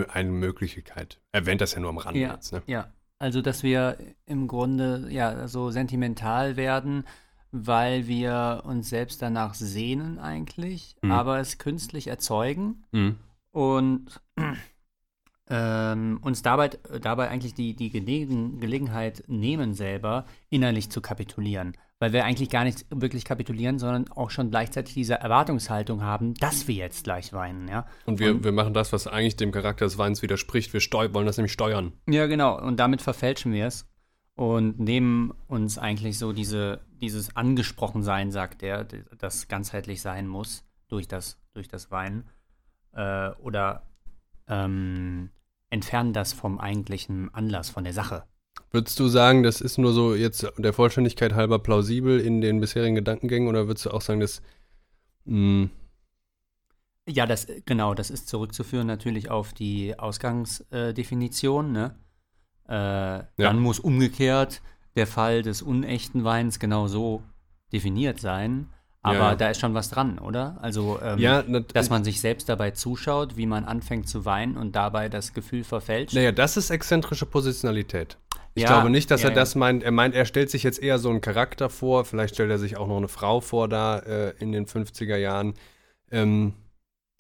eine 0.09 0.31
Möglichkeit. 0.31 1.21
Erwähnt 1.33 1.61
das 1.61 1.73
ja 1.73 1.81
nur 1.81 1.91
am 1.91 1.99
Rand 1.99 2.17
ja, 2.17 2.35
jetzt, 2.35 2.53
ne? 2.53 2.63
Ja, 2.67 2.93
also 3.19 3.41
dass 3.41 3.63
wir 3.63 3.97
im 4.27 4.49
Grunde 4.49 5.07
ja 5.11 5.49
so 5.49 5.71
sentimental 5.71 6.57
werden, 6.57 7.05
weil 7.65 8.07
wir 8.09 8.63
uns 8.65 8.89
selbst 8.91 9.23
danach 9.23 9.55
sehnen 9.55 10.19
eigentlich, 10.19 10.97
Mhm. 11.03 11.13
aber 11.13 11.39
es 11.39 11.59
künstlich 11.59 12.09
erzeugen 12.09 12.85
Mhm. 12.93 13.17
und 13.53 14.21
ähm, 15.49 16.19
uns 16.23 16.43
dabei, 16.43 16.71
dabei 17.01 17.29
eigentlich 17.29 17.55
die, 17.55 17.75
die 17.75 17.91
Gelegen, 17.91 18.59
Gelegenheit 18.59 19.23
nehmen, 19.29 19.75
selber 19.75 20.25
innerlich 20.51 20.91
zu 20.91 21.01
kapitulieren. 21.01 21.77
Weil 21.99 22.13
wir 22.13 22.25
eigentlich 22.27 22.51
gar 22.51 22.65
nicht 22.65 22.85
wirklich 22.91 23.25
kapitulieren, 23.25 23.79
sondern 23.79 24.11
auch 24.11 24.29
schon 24.31 24.51
gleichzeitig 24.51 24.93
diese 24.93 25.15
Erwartungshaltung 25.15 26.03
haben, 26.03 26.35
dass 26.35 26.69
wir 26.69 26.75
jetzt 26.75 27.05
gleich 27.05 27.33
weinen, 27.33 27.69
ja. 27.69 27.87
Und 28.05 28.19
wir, 28.19 28.45
wir 28.45 28.53
machen 28.53 28.75
das, 28.75 28.93
was 28.93 29.07
eigentlich 29.07 29.37
dem 29.37 29.51
Charakter 29.51 29.87
des 29.87 29.97
Weins 29.97 30.21
widerspricht. 30.21 30.75
Wir 30.75 30.81
wollen 31.15 31.25
das 31.27 31.39
nämlich 31.39 31.53
steuern. 31.53 31.93
Ja, 32.07 32.27
genau. 32.27 32.61
Und 32.61 32.79
damit 32.79 33.01
verfälschen 33.01 33.53
wir 33.53 33.67
es 33.67 33.87
und 34.37 34.79
nehmen 34.79 35.33
uns 35.49 35.79
eigentlich 35.79 36.19
so 36.19 36.33
diese, 36.33 36.81
dieses 37.01 37.35
Angesprochensein, 37.37 38.31
sagt 38.31 38.63
er, 38.63 38.85
das 38.85 39.49
ganzheitlich 39.49 40.03
sein 40.03 40.29
muss 40.29 40.65
durch 40.89 41.09
das, 41.09 41.39
durch 41.55 41.69
das 41.69 41.91
Weinen. 41.91 42.25
Äh, 42.93 43.31
oder 43.41 43.83
ähm, 44.47 45.31
entfernen 45.71 46.13
das 46.13 46.33
vom 46.33 46.59
eigentlichen 46.59 47.33
Anlass, 47.35 47.71
von 47.71 47.85
der 47.85 47.93
Sache. 47.95 48.25
Würdest 48.71 48.99
du 49.01 49.09
sagen, 49.09 49.43
das 49.43 49.61
ist 49.61 49.79
nur 49.79 49.93
so 49.93 50.15
jetzt 50.15 50.47
der 50.59 50.73
Vollständigkeit 50.73 51.35
halber 51.35 51.59
plausibel 51.59 52.21
in 52.21 52.41
den 52.41 52.61
bisherigen 52.61 52.95
Gedankengängen 52.95 53.49
oder 53.49 53.67
würdest 53.69 53.87
du 53.87 53.91
auch 53.91 54.03
sagen, 54.03 54.21
dass 54.21 54.43
mh, 55.25 55.69
Ja, 57.09 57.25
das, 57.27 57.47
genau, 57.67 57.95
das 57.95 58.11
ist 58.11 58.29
zurückzuführen 58.29 58.87
natürlich 58.87 59.31
auf 59.31 59.53
die 59.53 59.99
Ausgangsdefinition, 59.99 61.73
ne? 61.73 61.95
Äh, 62.69 63.25
Dann 63.37 63.59
muss 63.61 63.79
umgekehrt 63.81 64.61
der 64.97 65.07
Fall 65.07 65.43
des 65.43 65.63
unechten 65.63 66.25
Weins 66.25 66.59
genau 66.59 66.89
so 66.89 67.23
definiert 67.73 68.21
sein. 68.21 68.69
Aber 69.03 69.19
Ja, 69.19 69.31
ja. 69.31 69.35
da 69.37 69.51
ist 69.51 69.61
schon 69.61 69.75
was 69.75 69.89
dran, 69.91 70.19
oder? 70.19 70.57
Also, 70.63 70.99
ähm, 71.01 71.19
ja, 71.19 71.43
dass 71.43 71.91
man 71.91 72.03
sich 72.03 72.21
selbst 72.21 72.49
dabei 72.49 72.73
zuschaut, 72.73 73.37
wie 73.37 73.47
man 73.47 73.65
anfängt 73.65 74.09
zu 74.09 74.25
weinen 74.25 74.57
und 74.57 74.75
dabei 74.75 75.09
das 75.09 75.33
Gefühl 75.33 75.63
verfälscht. 75.63 76.15
Naja, 76.15 76.33
das 76.33 76.57
ist 76.57 76.71
exzentrische 76.71 77.27
Positionalität. 77.27 78.19
Ich 78.55 78.63
Ja, 78.65 78.69
glaube 78.71 78.91
nicht, 78.91 79.11
dass 79.11 79.23
ja, 79.23 79.29
er 79.29 79.35
ja. 79.35 79.41
das 79.41 79.55
meint. 79.55 79.85
Er 79.85 79.93
meint, 79.93 80.15
er 80.15 80.25
stellt 80.25 80.51
sich 80.51 80.63
jetzt 80.65 80.83
eher 80.83 80.99
so 80.99 81.11
einen 81.11 81.21
Charakter 81.21 81.69
vor. 81.71 82.05
Vielleicht 82.05 82.35
stellt 82.35 82.51
er 82.51 82.59
sich 82.59 82.77
auch 82.79 82.89
noch 82.89 82.97
eine 82.97 83.07
Frau 83.09 83.41
vor 83.41 83.69
da 83.69 83.99
äh, 83.99 84.31
in 84.41 84.51
den 84.51 84.67
50er 84.67 85.17
Jahren, 85.17 85.55
ähm, 86.11 86.55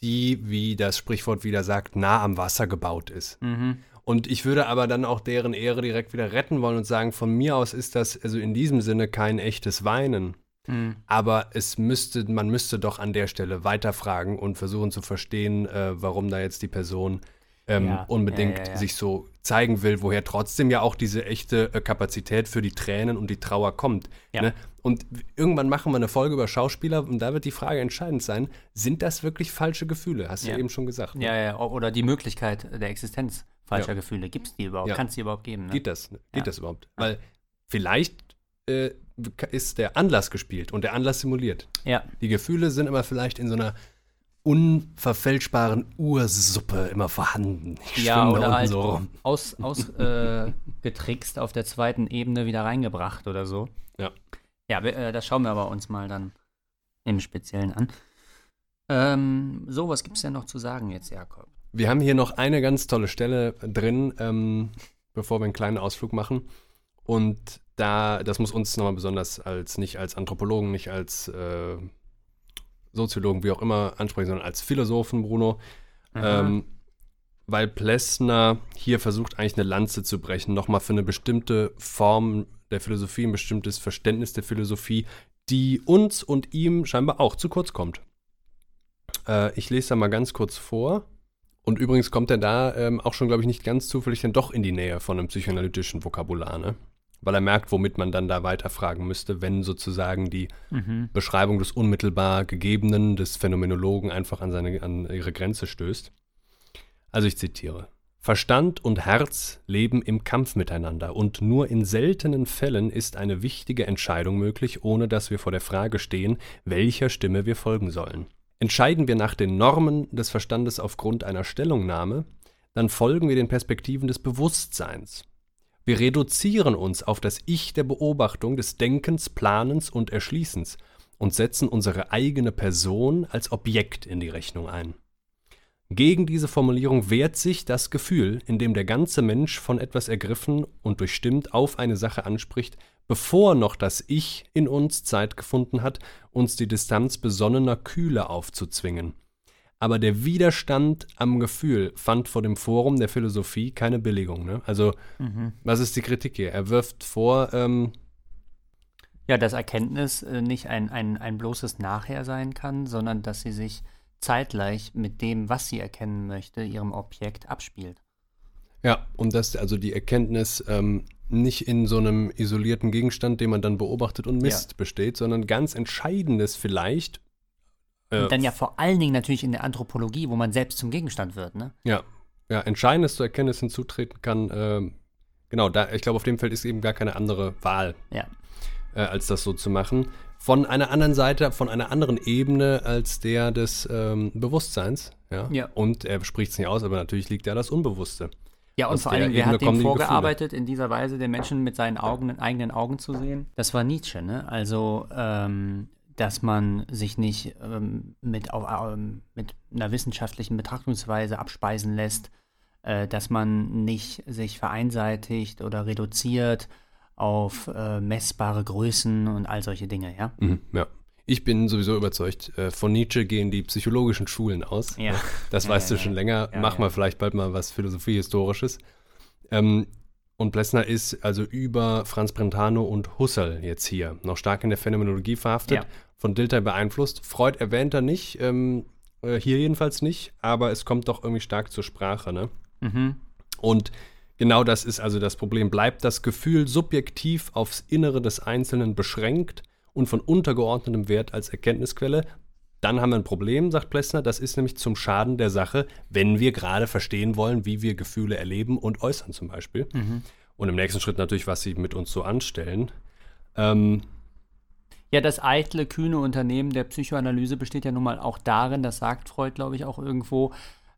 die, 0.01 0.41
wie 0.49 0.77
das 0.77 0.97
Sprichwort 0.99 1.45
wieder 1.45 1.63
sagt, 1.63 1.95
nah 1.95 2.23
am 2.23 2.37
Wasser 2.37 2.67
gebaut 2.67 3.11
ist. 3.11 3.41
Mhm. 3.43 3.79
Und 4.09 4.29
ich 4.29 4.45
würde 4.45 4.67
aber 4.67 4.87
dann 4.87 5.05
auch 5.05 5.21
deren 5.21 5.53
Ehre 5.53 5.83
direkt 5.83 6.13
wieder 6.13 6.31
retten 6.31 6.63
wollen 6.63 6.77
und 6.77 6.87
sagen, 6.87 7.11
von 7.11 7.31
mir 7.31 7.57
aus 7.57 7.75
ist 7.75 7.97
das 7.97 8.23
also 8.23 8.39
in 8.39 8.55
diesem 8.55 8.81
Sinne 8.81 9.09
kein 9.09 9.41
echtes 9.41 9.85
Weinen. 9.85 10.37
Mhm. 10.69 10.97
Aber 11.07 11.51
es 11.55 11.77
müsste, 11.77 12.25
man 12.31 12.49
müsste 12.49 12.79
doch 12.79 13.01
an 13.01 13.13
der 13.13 13.27
Stelle 13.27 13.65
weiterfragen 13.65 14.39
und 14.39 14.59
versuchen 14.59 14.93
zu 14.93 15.03
verstehen, 15.03 15.67
äh, 15.67 16.01
warum 16.01 16.31
da 16.31 16.39
jetzt 16.39 16.63
die 16.63 16.69
Person 16.69 17.21
ähm, 17.69 17.89
Ja, 17.89 18.03
unbedingt 18.05 18.59
ja, 18.59 18.65
ja, 18.69 18.77
sich 18.77 18.95
so 18.95 19.29
zeigen 19.43 19.83
will, 19.83 20.03
woher 20.03 20.25
trotzdem 20.25 20.71
ja 20.71 20.81
auch 20.81 20.95
diese 20.95 21.25
echte 21.25 21.71
äh, 21.73 21.81
Kapazität 21.81 22.49
für 22.49 22.63
die 22.63 22.73
Tränen 22.73 23.17
und 23.17 23.29
die 23.31 23.39
Trauer 23.41 23.77
kommt. 23.77 24.09
Ne? 24.33 24.53
Und 24.83 25.07
irgendwann 25.37 25.69
machen 25.69 25.93
wir 25.93 25.97
eine 25.97 26.09
Folge 26.09 26.35
über 26.35 26.47
Schauspieler 26.49 27.03
und 27.05 27.19
da 27.19 27.33
wird 27.33 27.45
die 27.45 27.51
Frage 27.51 27.81
entscheidend 27.81 28.23
sein, 28.23 28.49
sind 28.75 29.03
das 29.03 29.23
wirklich 29.23 29.51
falsche 29.51 29.87
Gefühle? 29.87 30.29
Hast 30.29 30.45
du 30.47 30.51
Ja. 30.51 30.59
eben 30.59 30.69
schon 30.69 30.87
gesagt. 30.87 31.15
ne? 31.17 31.25
Ja, 31.25 31.35
ja, 31.37 31.59
oder 31.59 31.91
die 31.91 32.03
Möglichkeit 32.05 32.69
der 32.81 32.89
Existenz 32.91 33.47
falscher. 33.65 33.95
Gefühle. 33.97 34.29
Gibt 34.31 34.47
es 34.49 34.57
die 34.57 34.65
überhaupt? 34.65 34.95
Kann 34.95 35.09
es 35.09 35.15
die 35.15 35.21
überhaupt 35.23 35.43
geben? 35.45 35.67
Ne? 35.67 35.73
Geht 35.73 35.87
das? 35.89 36.11
Geht 36.11 36.21
Ja. 36.37 36.43
das 36.43 36.59
überhaupt? 36.59 36.89
Weil 36.97 37.19
vielleicht 37.67 38.37
äh, 38.69 38.91
ist 39.51 39.79
der 39.79 39.97
Anlass 39.97 40.31
gespielt 40.31 40.73
und 40.73 40.83
der 40.85 40.93
Anlass 40.93 41.21
simuliert. 41.21 41.69
Ja, 41.85 42.05
Die 42.21 42.29
Gefühle 42.29 42.71
sind 42.71 42.87
immer 42.87 43.03
vielleicht 43.03 43.39
in 43.39 43.49
so 43.49 43.55
einer 43.55 43.75
unverfälschbaren 44.47 45.87
Ursuppe 45.99 46.87
immer 46.93 47.09
vorhanden. 47.09 47.75
Die 47.97 48.05
ja 48.05 48.31
oder 48.31 48.53
halt 48.53 48.69
so 48.69 48.81
rum. 48.81 49.09
aus, 49.25 49.57
aus 49.61 49.89
äh, 49.99 50.53
getrickst 50.83 51.41
auf 51.41 51.53
der 51.53 51.65
zweiten 51.65 52.07
Ebene 52.07 52.47
wieder 52.47 52.63
reingebracht 52.63 53.27
oder 53.27 53.45
so. 53.45 53.69
Ja. 53.99 54.13
Ja, 54.71 54.81
äh, 54.85 55.11
das 55.11 55.27
schauen 55.27 55.43
wir 55.43 55.51
aber 55.51 55.69
uns 55.69 55.89
mal 55.89 56.07
dann 56.07 56.31
im 57.05 57.19
Speziellen 57.19 57.73
an. 57.73 57.89
Ähm, 58.89 59.65
so, 59.67 59.89
was 59.89 60.05
gibt 60.05 60.15
es 60.15 60.23
denn 60.23 60.35
noch 60.35 60.45
zu 60.45 60.59
sagen 60.59 60.91
jetzt, 60.91 61.11
Jakob? 61.11 61.49
Wir 61.73 61.89
haben 61.89 62.01
hier 62.01 62.15
noch 62.15 62.31
eine 62.31 62.61
ganz 62.61 62.87
tolle 62.87 63.09
Stelle 63.09 63.55
drin, 63.55 64.15
ähm, 64.21 64.71
bevor 65.13 65.41
wir 65.41 65.45
einen 65.45 65.55
kleinen 65.55 65.79
Ausflug 65.79 66.13
machen. 66.13 66.49
Und 67.03 67.61
da, 67.75 68.23
das 68.23 68.39
muss 68.39 68.53
uns 68.53 68.77
nochmal 68.77 68.95
besonders 68.95 69.41
als, 69.41 69.77
nicht 69.77 69.99
als 69.99 70.17
Anthropologen, 70.17 70.71
nicht 70.71 70.93
als 70.93 71.27
äh, 71.27 71.79
Soziologen, 72.97 73.43
wie 73.43 73.51
auch 73.51 73.63
immer 73.63 73.95
ansprechen, 73.99 74.29
sondern 74.29 74.47
als 74.47 74.61
Philosophen, 74.61 75.23
Bruno. 75.23 75.61
Ähm, 76.15 76.65
weil 77.47 77.69
Plessner 77.69 78.59
hier 78.75 78.99
versucht, 78.99 79.39
eigentlich 79.39 79.57
eine 79.57 79.69
Lanze 79.69 80.03
zu 80.03 80.19
brechen, 80.19 80.55
nochmal 80.55 80.81
für 80.81 80.93
eine 80.93 81.03
bestimmte 81.03 81.73
Form 81.77 82.47
der 82.71 82.81
Philosophie, 82.81 83.27
ein 83.27 83.33
bestimmtes 83.33 83.79
Verständnis 83.79 84.33
der 84.33 84.43
Philosophie, 84.43 85.07
die 85.49 85.81
uns 85.85 86.23
und 86.23 86.53
ihm 86.53 86.87
scheinbar 86.87 87.21
auch 87.21 87.37
zu 87.37 87.49
kurz 87.49 87.73
kommt. 87.73 88.01
Äh, 89.29 89.57
ich 89.59 89.71
lese 89.71 89.91
da 89.91 89.97
mal 89.97 90.09
ganz 90.09 90.33
kurz 90.33 90.57
vor. 90.57 91.05
Und 91.63 91.81
übrigens 91.81 92.13
kommt 92.13 92.31
er 92.31 92.39
da 92.39 92.75
ähm, 92.77 93.01
auch 93.01 93.15
schon, 93.15 93.27
glaube 93.27 93.43
ich, 93.43 93.47
nicht 93.47 93.65
ganz 93.65 93.89
zufällig 93.89 94.21
dann 94.21 94.33
doch 94.33 94.53
in 94.53 94.63
die 94.63 94.73
Nähe 94.73 95.01
von 95.01 95.19
einem 95.19 95.29
psychoanalytischen 95.29 96.05
Vokabular, 96.05 96.59
ne? 96.59 96.77
Weil 97.27 97.35
er 97.35 97.41
merkt, 97.41 97.73
womit 97.73 97.99
man 97.99 98.13
dann 98.13 98.29
da 98.29 98.45
weiterfragen 98.45 99.05
müsste, 99.05 99.43
wenn 99.43 99.65
sozusagen 99.65 100.31
die 100.31 100.47
Mhm. 100.71 101.11
Beschreibung 101.13 101.59
des 101.59 101.73
unmittelbar 101.73 102.45
Gegebenen, 102.45 103.17
des 103.17 103.37
Phänomenologen 103.37 104.13
einfach 104.13 104.41
an, 104.41 104.53
seine, 104.53 104.81
an 104.81 105.11
ihre 105.11 105.33
Grenze 105.33 105.67
stößt. 105.67 106.13
Also 107.11 107.27
ich 107.27 107.37
zitiere. 107.37 107.89
Verstand 108.21 108.85
und 108.85 109.05
Herz 109.05 109.61
leben 109.67 110.03
im 110.03 110.23
Kampf 110.23 110.55
miteinander 110.55 111.17
und 111.17 111.43
nur 111.43 111.69
in 111.69 111.85
seltenen 111.85 112.47
Fällen 112.47 112.91
ist 112.91 113.17
eine 113.17 113.43
wichtige 113.43 113.87
Entscheidung 113.89 114.39
möglich, 114.39 114.85
ohne 114.85 115.09
dass 115.09 115.31
wir 115.31 115.41
vor 115.41 115.53
der 115.53 115.61
Frage 115.61 115.99
stehen, 115.99 116.39
welcher 116.65 117.09
Stimme 117.09 117.45
wir 117.45 117.57
folgen 117.57 117.91
sollen. 117.91 118.27
Entscheiden 118.61 119.09
wir 119.09 119.17
nach 119.17 119.35
den 119.35 119.57
Normen 119.57 120.09
des 120.15 120.31
Verstandes 120.31 120.79
aufgrund 120.79 121.25
einer 121.25 121.43
Stellungnahme, 121.43 122.25
dann 122.75 122.89
folgen 122.89 123.29
wir 123.29 123.37
den 123.37 123.49
Perspektiven 123.49 124.07
des 124.07 124.21
Bewusstseins. 124.21 125.25
Wir 125.87 126.01
reduzieren 126.01 126.75
uns 126.75 127.05
auf 127.05 127.21
das 127.21 127.39
Ich 127.47 127.73
der 127.73 127.85
Beobachtung, 127.85 128.57
des 128.57 128.77
Denkens, 128.77 129.31
Planens 129.31 129.89
und 129.89 130.11
Erschließens 130.11 130.79
und 131.17 131.33
setzen 131.33 131.69
unsere 131.69 132.11
eigene 132.11 132.51
Person 132.51 133.25
als 133.25 133.53
Objekt 133.53 134.05
in 134.05 134.19
die 134.19 134.29
Rechnung 134.29 134.69
ein. 134.69 134.95
Gegen 135.89 136.27
diese 136.27 136.49
Formulierung 136.49 137.09
wehrt 137.09 137.37
sich 137.37 137.65
das 137.65 137.91
Gefühl, 137.91 138.43
in 138.47 138.59
dem 138.59 138.75
der 138.75 138.85
ganze 138.85 139.23
Mensch 139.23 139.61
von 139.61 139.79
etwas 139.79 140.09
ergriffen 140.09 140.67
und 140.83 140.99
durchstimmt 140.99 141.55
auf 141.55 141.79
eine 141.79 141.97
Sache 141.97 142.27
anspricht, 142.27 142.77
bevor 143.07 143.55
noch 143.55 143.77
das 143.77 144.03
Ich 144.09 144.45
in 144.53 144.67
uns 144.67 145.05
Zeit 145.05 145.37
gefunden 145.37 145.83
hat, 145.83 146.01
uns 146.33 146.57
die 146.57 146.67
Distanz 146.67 147.17
besonnener 147.17 147.77
Kühle 147.77 148.29
aufzuzwingen. 148.29 149.15
Aber 149.79 149.99
der 149.99 150.25
Widerstand 150.25 151.07
am 151.17 151.39
Gefühl 151.39 151.93
fand 151.97 152.29
vor 152.29 152.41
dem 152.43 152.57
Forum 152.57 152.99
der 152.99 153.09
Philosophie 153.11 153.73
keine 153.73 153.99
Billigung. 153.99 154.45
Ne? 154.47 154.63
Also, 154.65 154.93
Mhm. 155.19 155.53
was 155.65 155.81
ist 155.81 155.97
die 155.97 156.03
Kritik 156.03 156.37
hier? 156.37 156.51
Er 156.53 156.69
wirft 156.69 157.05
vor, 157.05 157.53
ähm, 157.53 157.93
Ja, 159.29 159.37
dass 159.39 159.53
Erkenntnis 159.53 160.23
äh, 160.23 160.41
nicht 160.41 160.69
ein, 160.69 160.89
ein, 160.89 161.17
ein 161.19 161.37
bloßes 161.37 161.79
Nachher 161.79 162.25
sein 162.25 162.55
kann, 162.55 162.87
sondern 162.87 163.23
dass 163.23 163.43
sie 163.43 163.53
sich 163.53 163.83
zeitgleich 164.21 164.95
mit 164.95 165.21
dem, 165.21 165.49
was 165.49 165.69
sie 165.69 165.81
erkennen 165.81 166.27
möchte, 166.27 166.63
ihrem 166.63 166.93
Objekt 166.93 167.49
abspielt. 167.51 168.01
Ja, 168.83 169.07
und 169.17 169.35
dass 169.35 169.57
also 169.57 169.77
die 169.77 169.93
Erkenntnis 169.93 170.65
ähm, 170.69 171.05
nicht 171.29 171.67
in 171.67 171.87
so 171.87 171.99
einem 171.99 172.31
isolierten 172.35 172.93
Gegenstand, 172.93 173.41
den 173.41 173.51
man 173.51 173.63
dann 173.63 173.79
beobachtet 173.79 174.27
und 174.29 174.41
misst, 174.41 174.77
besteht, 174.77 175.17
sondern 175.17 175.47
ganz 175.47 175.75
Entscheidendes 175.75 176.55
vielleicht. 176.57 177.21
Äh, 178.11 178.23
Und 178.23 178.33
dann 178.33 178.43
ja 178.43 178.51
vor 178.53 178.79
allen 178.79 179.01
Dingen 179.01 179.13
natürlich 179.13 179.43
in 179.45 179.53
der 179.53 179.65
Anthropologie, 179.65 180.29
wo 180.29 180.37
man 180.37 180.53
selbst 180.53 180.79
zum 180.79 180.91
Gegenstand 180.91 181.37
wird, 181.37 181.55
ne? 181.55 181.73
ja, 181.85 182.03
ja, 182.49 182.61
Entscheidendes 182.61 183.17
zur 183.17 183.27
Erkenntnis 183.27 183.59
hinzutreten 183.61 184.23
kann, 184.23 184.51
ähm, 184.55 184.95
genau, 185.49 185.69
da, 185.69 185.91
ich 185.93 186.03
glaube, 186.03 186.17
auf 186.17 186.23
dem 186.23 186.39
Feld 186.39 186.53
ist 186.53 186.65
eben 186.65 186.81
gar 186.81 186.93
keine 186.93 187.17
andere 187.17 187.55
Wahl, 187.63 187.95
Ja. 188.11 188.25
äh, 188.95 189.01
als 189.01 189.27
das 189.27 189.43
so 189.43 189.53
zu 189.53 189.69
machen. 189.71 190.09
Von 190.39 190.65
einer 190.67 190.91
anderen 190.91 191.15
Seite, 191.15 191.51
von 191.51 191.69
einer 191.69 191.91
anderen 191.91 192.19
Ebene 192.19 192.83
als 192.85 193.19
der 193.21 193.51
des 193.51 193.89
ähm, 193.91 194.31
Bewusstseins. 194.35 195.11
Ja? 195.31 195.49
Ja. 195.51 195.69
Und 195.75 196.05
er 196.05 196.25
spricht 196.25 196.53
es 196.53 196.59
nicht 196.59 196.69
aus, 196.69 196.85
aber 196.85 196.97
natürlich 196.97 197.29
liegt 197.31 197.47
da 197.49 197.55
das 197.55 197.71
Unbewusste. 197.71 198.31
Ja, 198.79 198.89
und 198.89 198.95
Aus 198.95 199.03
vor 199.05 199.13
Dingen, 199.13 199.33
wer 199.33 199.47
hat 199.47 199.63
dem 199.63 199.81
vorgearbeitet, 199.81 200.53
in 200.53 200.67
dieser 200.67 200.91
Weise 200.91 201.17
den 201.17 201.31
Menschen 201.31 201.65
mit 201.65 201.75
seinen 201.75 201.97
Augen, 201.97 202.39
eigenen 202.39 202.71
Augen 202.71 202.99
zu 202.99 203.15
sehen? 203.15 203.47
Das 203.57 203.73
war 203.73 203.83
Nietzsche, 203.83 204.21
ne? 204.21 204.47
Also, 204.49 205.09
ähm, 205.17 205.89
dass 206.17 206.43
man 206.43 206.87
sich 206.91 207.19
nicht 207.19 207.57
ähm, 207.63 208.17
mit, 208.21 208.53
auf, 208.53 208.93
ähm, 208.93 209.23
mit 209.35 209.55
einer 209.75 209.93
wissenschaftlichen 209.93 210.57
Betrachtungsweise 210.57 211.39
abspeisen 211.39 211.95
lässt, 211.95 212.31
äh, 212.83 213.07
dass 213.07 213.31
man 213.31 213.85
nicht 213.85 214.23
sich 214.27 214.59
vereinseitigt 214.59 215.61
oder 215.61 215.87
reduziert 215.87 216.69
auf 217.15 217.69
äh, 217.75 218.01
messbare 218.01 218.63
Größen 218.65 219.29
und 219.29 219.47
all 219.47 219.63
solche 219.63 219.89
Dinge, 219.89 220.15
ja? 220.17 220.33
Mhm, 220.39 220.61
ja. 220.73 220.87
Ich 221.29 221.43
bin 221.43 221.69
sowieso 221.69 221.97
überzeugt, 221.97 222.57
äh, 222.57 222.71
von 222.71 222.93
Nietzsche 222.93 223.27
gehen 223.27 223.51
die 223.51 223.63
psychologischen 223.65 224.29
Schulen 224.29 224.63
aus. 224.63 224.97
Ja. 224.97 225.15
Das 225.51 225.65
Ja, 225.65 225.71
weißt 225.71 225.91
ja, 225.91 225.97
du 225.97 226.03
schon 226.03 226.13
länger. 226.13 226.51
Mach 226.55 226.79
mal 226.79 226.89
vielleicht 226.91 227.19
bald 227.19 227.35
mal 227.35 227.53
was 227.53 227.73
Philosophie-Historisches. 227.73 228.79
Ähm, 229.51 229.87
und 230.37 230.51
Plessner 230.51 230.87
ist 230.87 231.25
also 231.25 231.43
über 231.43 232.05
Franz 232.05 232.33
Brentano 232.33 232.83
und 232.85 233.19
Husserl 233.19 233.65
jetzt 233.65 233.87
hier 233.87 234.19
noch 234.23 234.37
stark 234.37 234.63
in 234.65 234.71
der 234.71 234.77
Phänomenologie 234.77 235.37
verhaftet, 235.37 235.79
Ja. 235.79 235.85
Von 236.27 236.35
Dilthey 236.35 236.61
beeinflusst. 236.61 237.25
Freud 237.25 237.61
erwähnt 237.61 237.95
er 237.95 238.03
nicht, 238.03 238.41
ähm, 238.41 238.87
äh, 239.23 239.39
hier 239.39 239.59
jedenfalls 239.59 240.03
nicht, 240.03 240.33
aber 240.41 240.73
es 240.73 240.85
kommt 240.85 241.07
doch 241.07 241.23
irgendwie 241.23 241.41
stark 241.41 241.71
zur 241.71 241.85
Sprache. 241.85 242.33
Ne? 242.33 242.49
Mhm. 242.81 243.15
Und 243.59 243.93
genau 244.37 244.65
das 244.65 244.85
ist 244.85 244.99
also 244.99 245.21
das 245.21 245.37
Problem. 245.37 245.71
Bleibt 245.71 246.03
das 246.03 246.23
Gefühl 246.23 246.67
subjektiv 246.67 247.51
aufs 247.53 247.85
Innere 247.87 248.21
des 248.21 248.41
Einzelnen 248.41 248.97
beschränkt 248.97 249.63
und 249.93 250.09
von 250.09 250.19
untergeordnetem 250.19 251.09
Wert 251.09 251.33
als 251.33 251.49
Erkenntnisquelle, 251.51 252.27
dann 252.81 253.01
haben 253.01 253.11
wir 253.11 253.17
ein 253.17 253.25
Problem, 253.25 253.71
sagt 253.71 253.89
Plessner. 253.89 254.21
Das 254.21 254.41
ist 254.41 254.57
nämlich 254.57 254.77
zum 254.77 254.97
Schaden 254.97 255.39
der 255.39 255.51
Sache, 255.51 255.87
wenn 256.11 256.41
wir 256.41 256.51
gerade 256.51 256.89
verstehen 256.89 257.37
wollen, 257.37 257.65
wie 257.65 257.83
wir 257.83 257.95
Gefühle 257.95 258.37
erleben 258.37 258.79
und 258.79 259.01
äußern 259.01 259.33
zum 259.33 259.47
Beispiel. 259.47 259.87
Und 260.57 260.69
im 260.69 260.75
nächsten 260.75 261.01
Schritt 261.01 261.19
natürlich, 261.19 261.47
was 261.47 261.63
sie 261.63 261.75
mit 261.75 261.95
uns 261.95 262.11
so 262.11 262.23
anstellen. 262.23 262.91
Ähm, 263.57 264.03
Ja, 265.17 265.23
das 265.23 265.43
eitle, 265.43 265.87
kühne 265.87 266.19
Unternehmen 266.19 266.75
der 266.75 266.85
Psychoanalyse 266.85 267.57
besteht 267.57 267.87
ja 267.87 267.91
nun 267.91 268.03
mal 268.03 268.19
auch 268.19 268.37
darin, 268.37 268.83
das 268.83 268.99
sagt 268.99 269.31
Freud, 269.31 269.55
glaube 269.55 269.75
ich, 269.75 269.87
auch 269.87 269.99
irgendwo, 269.99 270.53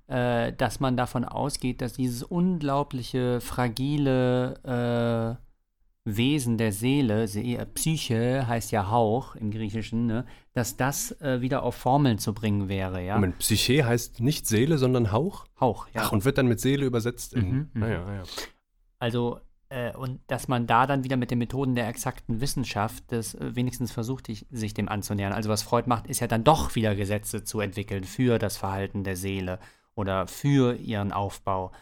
äh, 0.09 0.53
dass 0.55 0.81
man 0.81 0.97
davon 0.97 1.25
ausgeht, 1.25 1.81
dass 1.81 1.93
dieses 1.93 2.25
unglaubliche, 2.25 3.41
fragile 3.41 5.39
äh, 5.39 5.45
Wesen 6.05 6.59
der 6.59 6.73
Seele, 6.73 7.29
Se 7.29 7.43
äh, 7.43 7.65
Psyche 7.65 8.49
heißt 8.49 8.73
ja 8.73 8.91
Hauch 8.91 9.37
im 9.37 9.53
Griechischen, 9.53 10.07
ne, 10.07 10.25
dass 10.53 10.77
das 10.77 11.13
äh, 11.21 11.41
wieder 11.41 11.63
auf 11.63 11.77
Formeln 11.77 12.19
zu 12.19 12.35
bringen 12.35 12.69
wäre, 12.69 13.01
ja. 13.01 13.15
Moment, 13.15 13.39
Psyche 13.39 13.87
heißt 13.87 14.19
nicht 14.19 14.49
Seele, 14.49 14.79
sondern 14.79 15.13
Hauch? 15.13 15.47
Hauch, 15.61 15.87
ja. 15.95 16.01
Ach, 16.03 16.11
und 16.11 16.25
wird 16.25 16.39
dann 16.39 16.49
mit 16.49 16.59
Seele 16.59 16.87
übersetzt. 16.87 17.35
In, 17.35 17.49
Mhm, 17.49 17.71
mhm. 17.73 17.81
Naja, 17.81 18.15
ja. 18.15 18.23
Also, 18.99 19.39
äh, 19.71 19.95
und 19.95 20.21
dass 20.29 20.49
man 20.49 20.67
da 20.67 20.87
dann 20.87 21.05
wieder 21.05 21.17
mit 21.17 21.31
den 21.31 21.39
Methoden 21.39 21.75
der 21.75 21.89
exakten 21.89 22.41
Wissenschaft 22.41 23.05
das 23.09 23.35
äh, 23.35 23.55
wenigstens 23.55 23.93
versucht, 23.93 24.29
ich, 24.29 24.47
sich 24.51 24.75
dem 24.75 24.89
anzunähern. 24.89 25.33
Also, 25.33 25.51
was 25.51 25.63
Freud 25.63 25.89
macht, 25.89 26.07
ist 26.07 26.21
ja 26.21 26.27
dann 26.27 26.45
doch 26.45 26.75
wieder 26.75 26.95
Gesetze 26.95 27.45
zu 27.45 27.61
entwickeln 27.61 28.05
für 28.05 28.39
das 28.39 28.57
Verhalten 28.57 29.05
der 29.05 29.17
Seele 29.17 29.59
oder 29.95 30.27
für 30.27 30.75
ihren 30.75 31.13
Aufbau. 31.13 31.73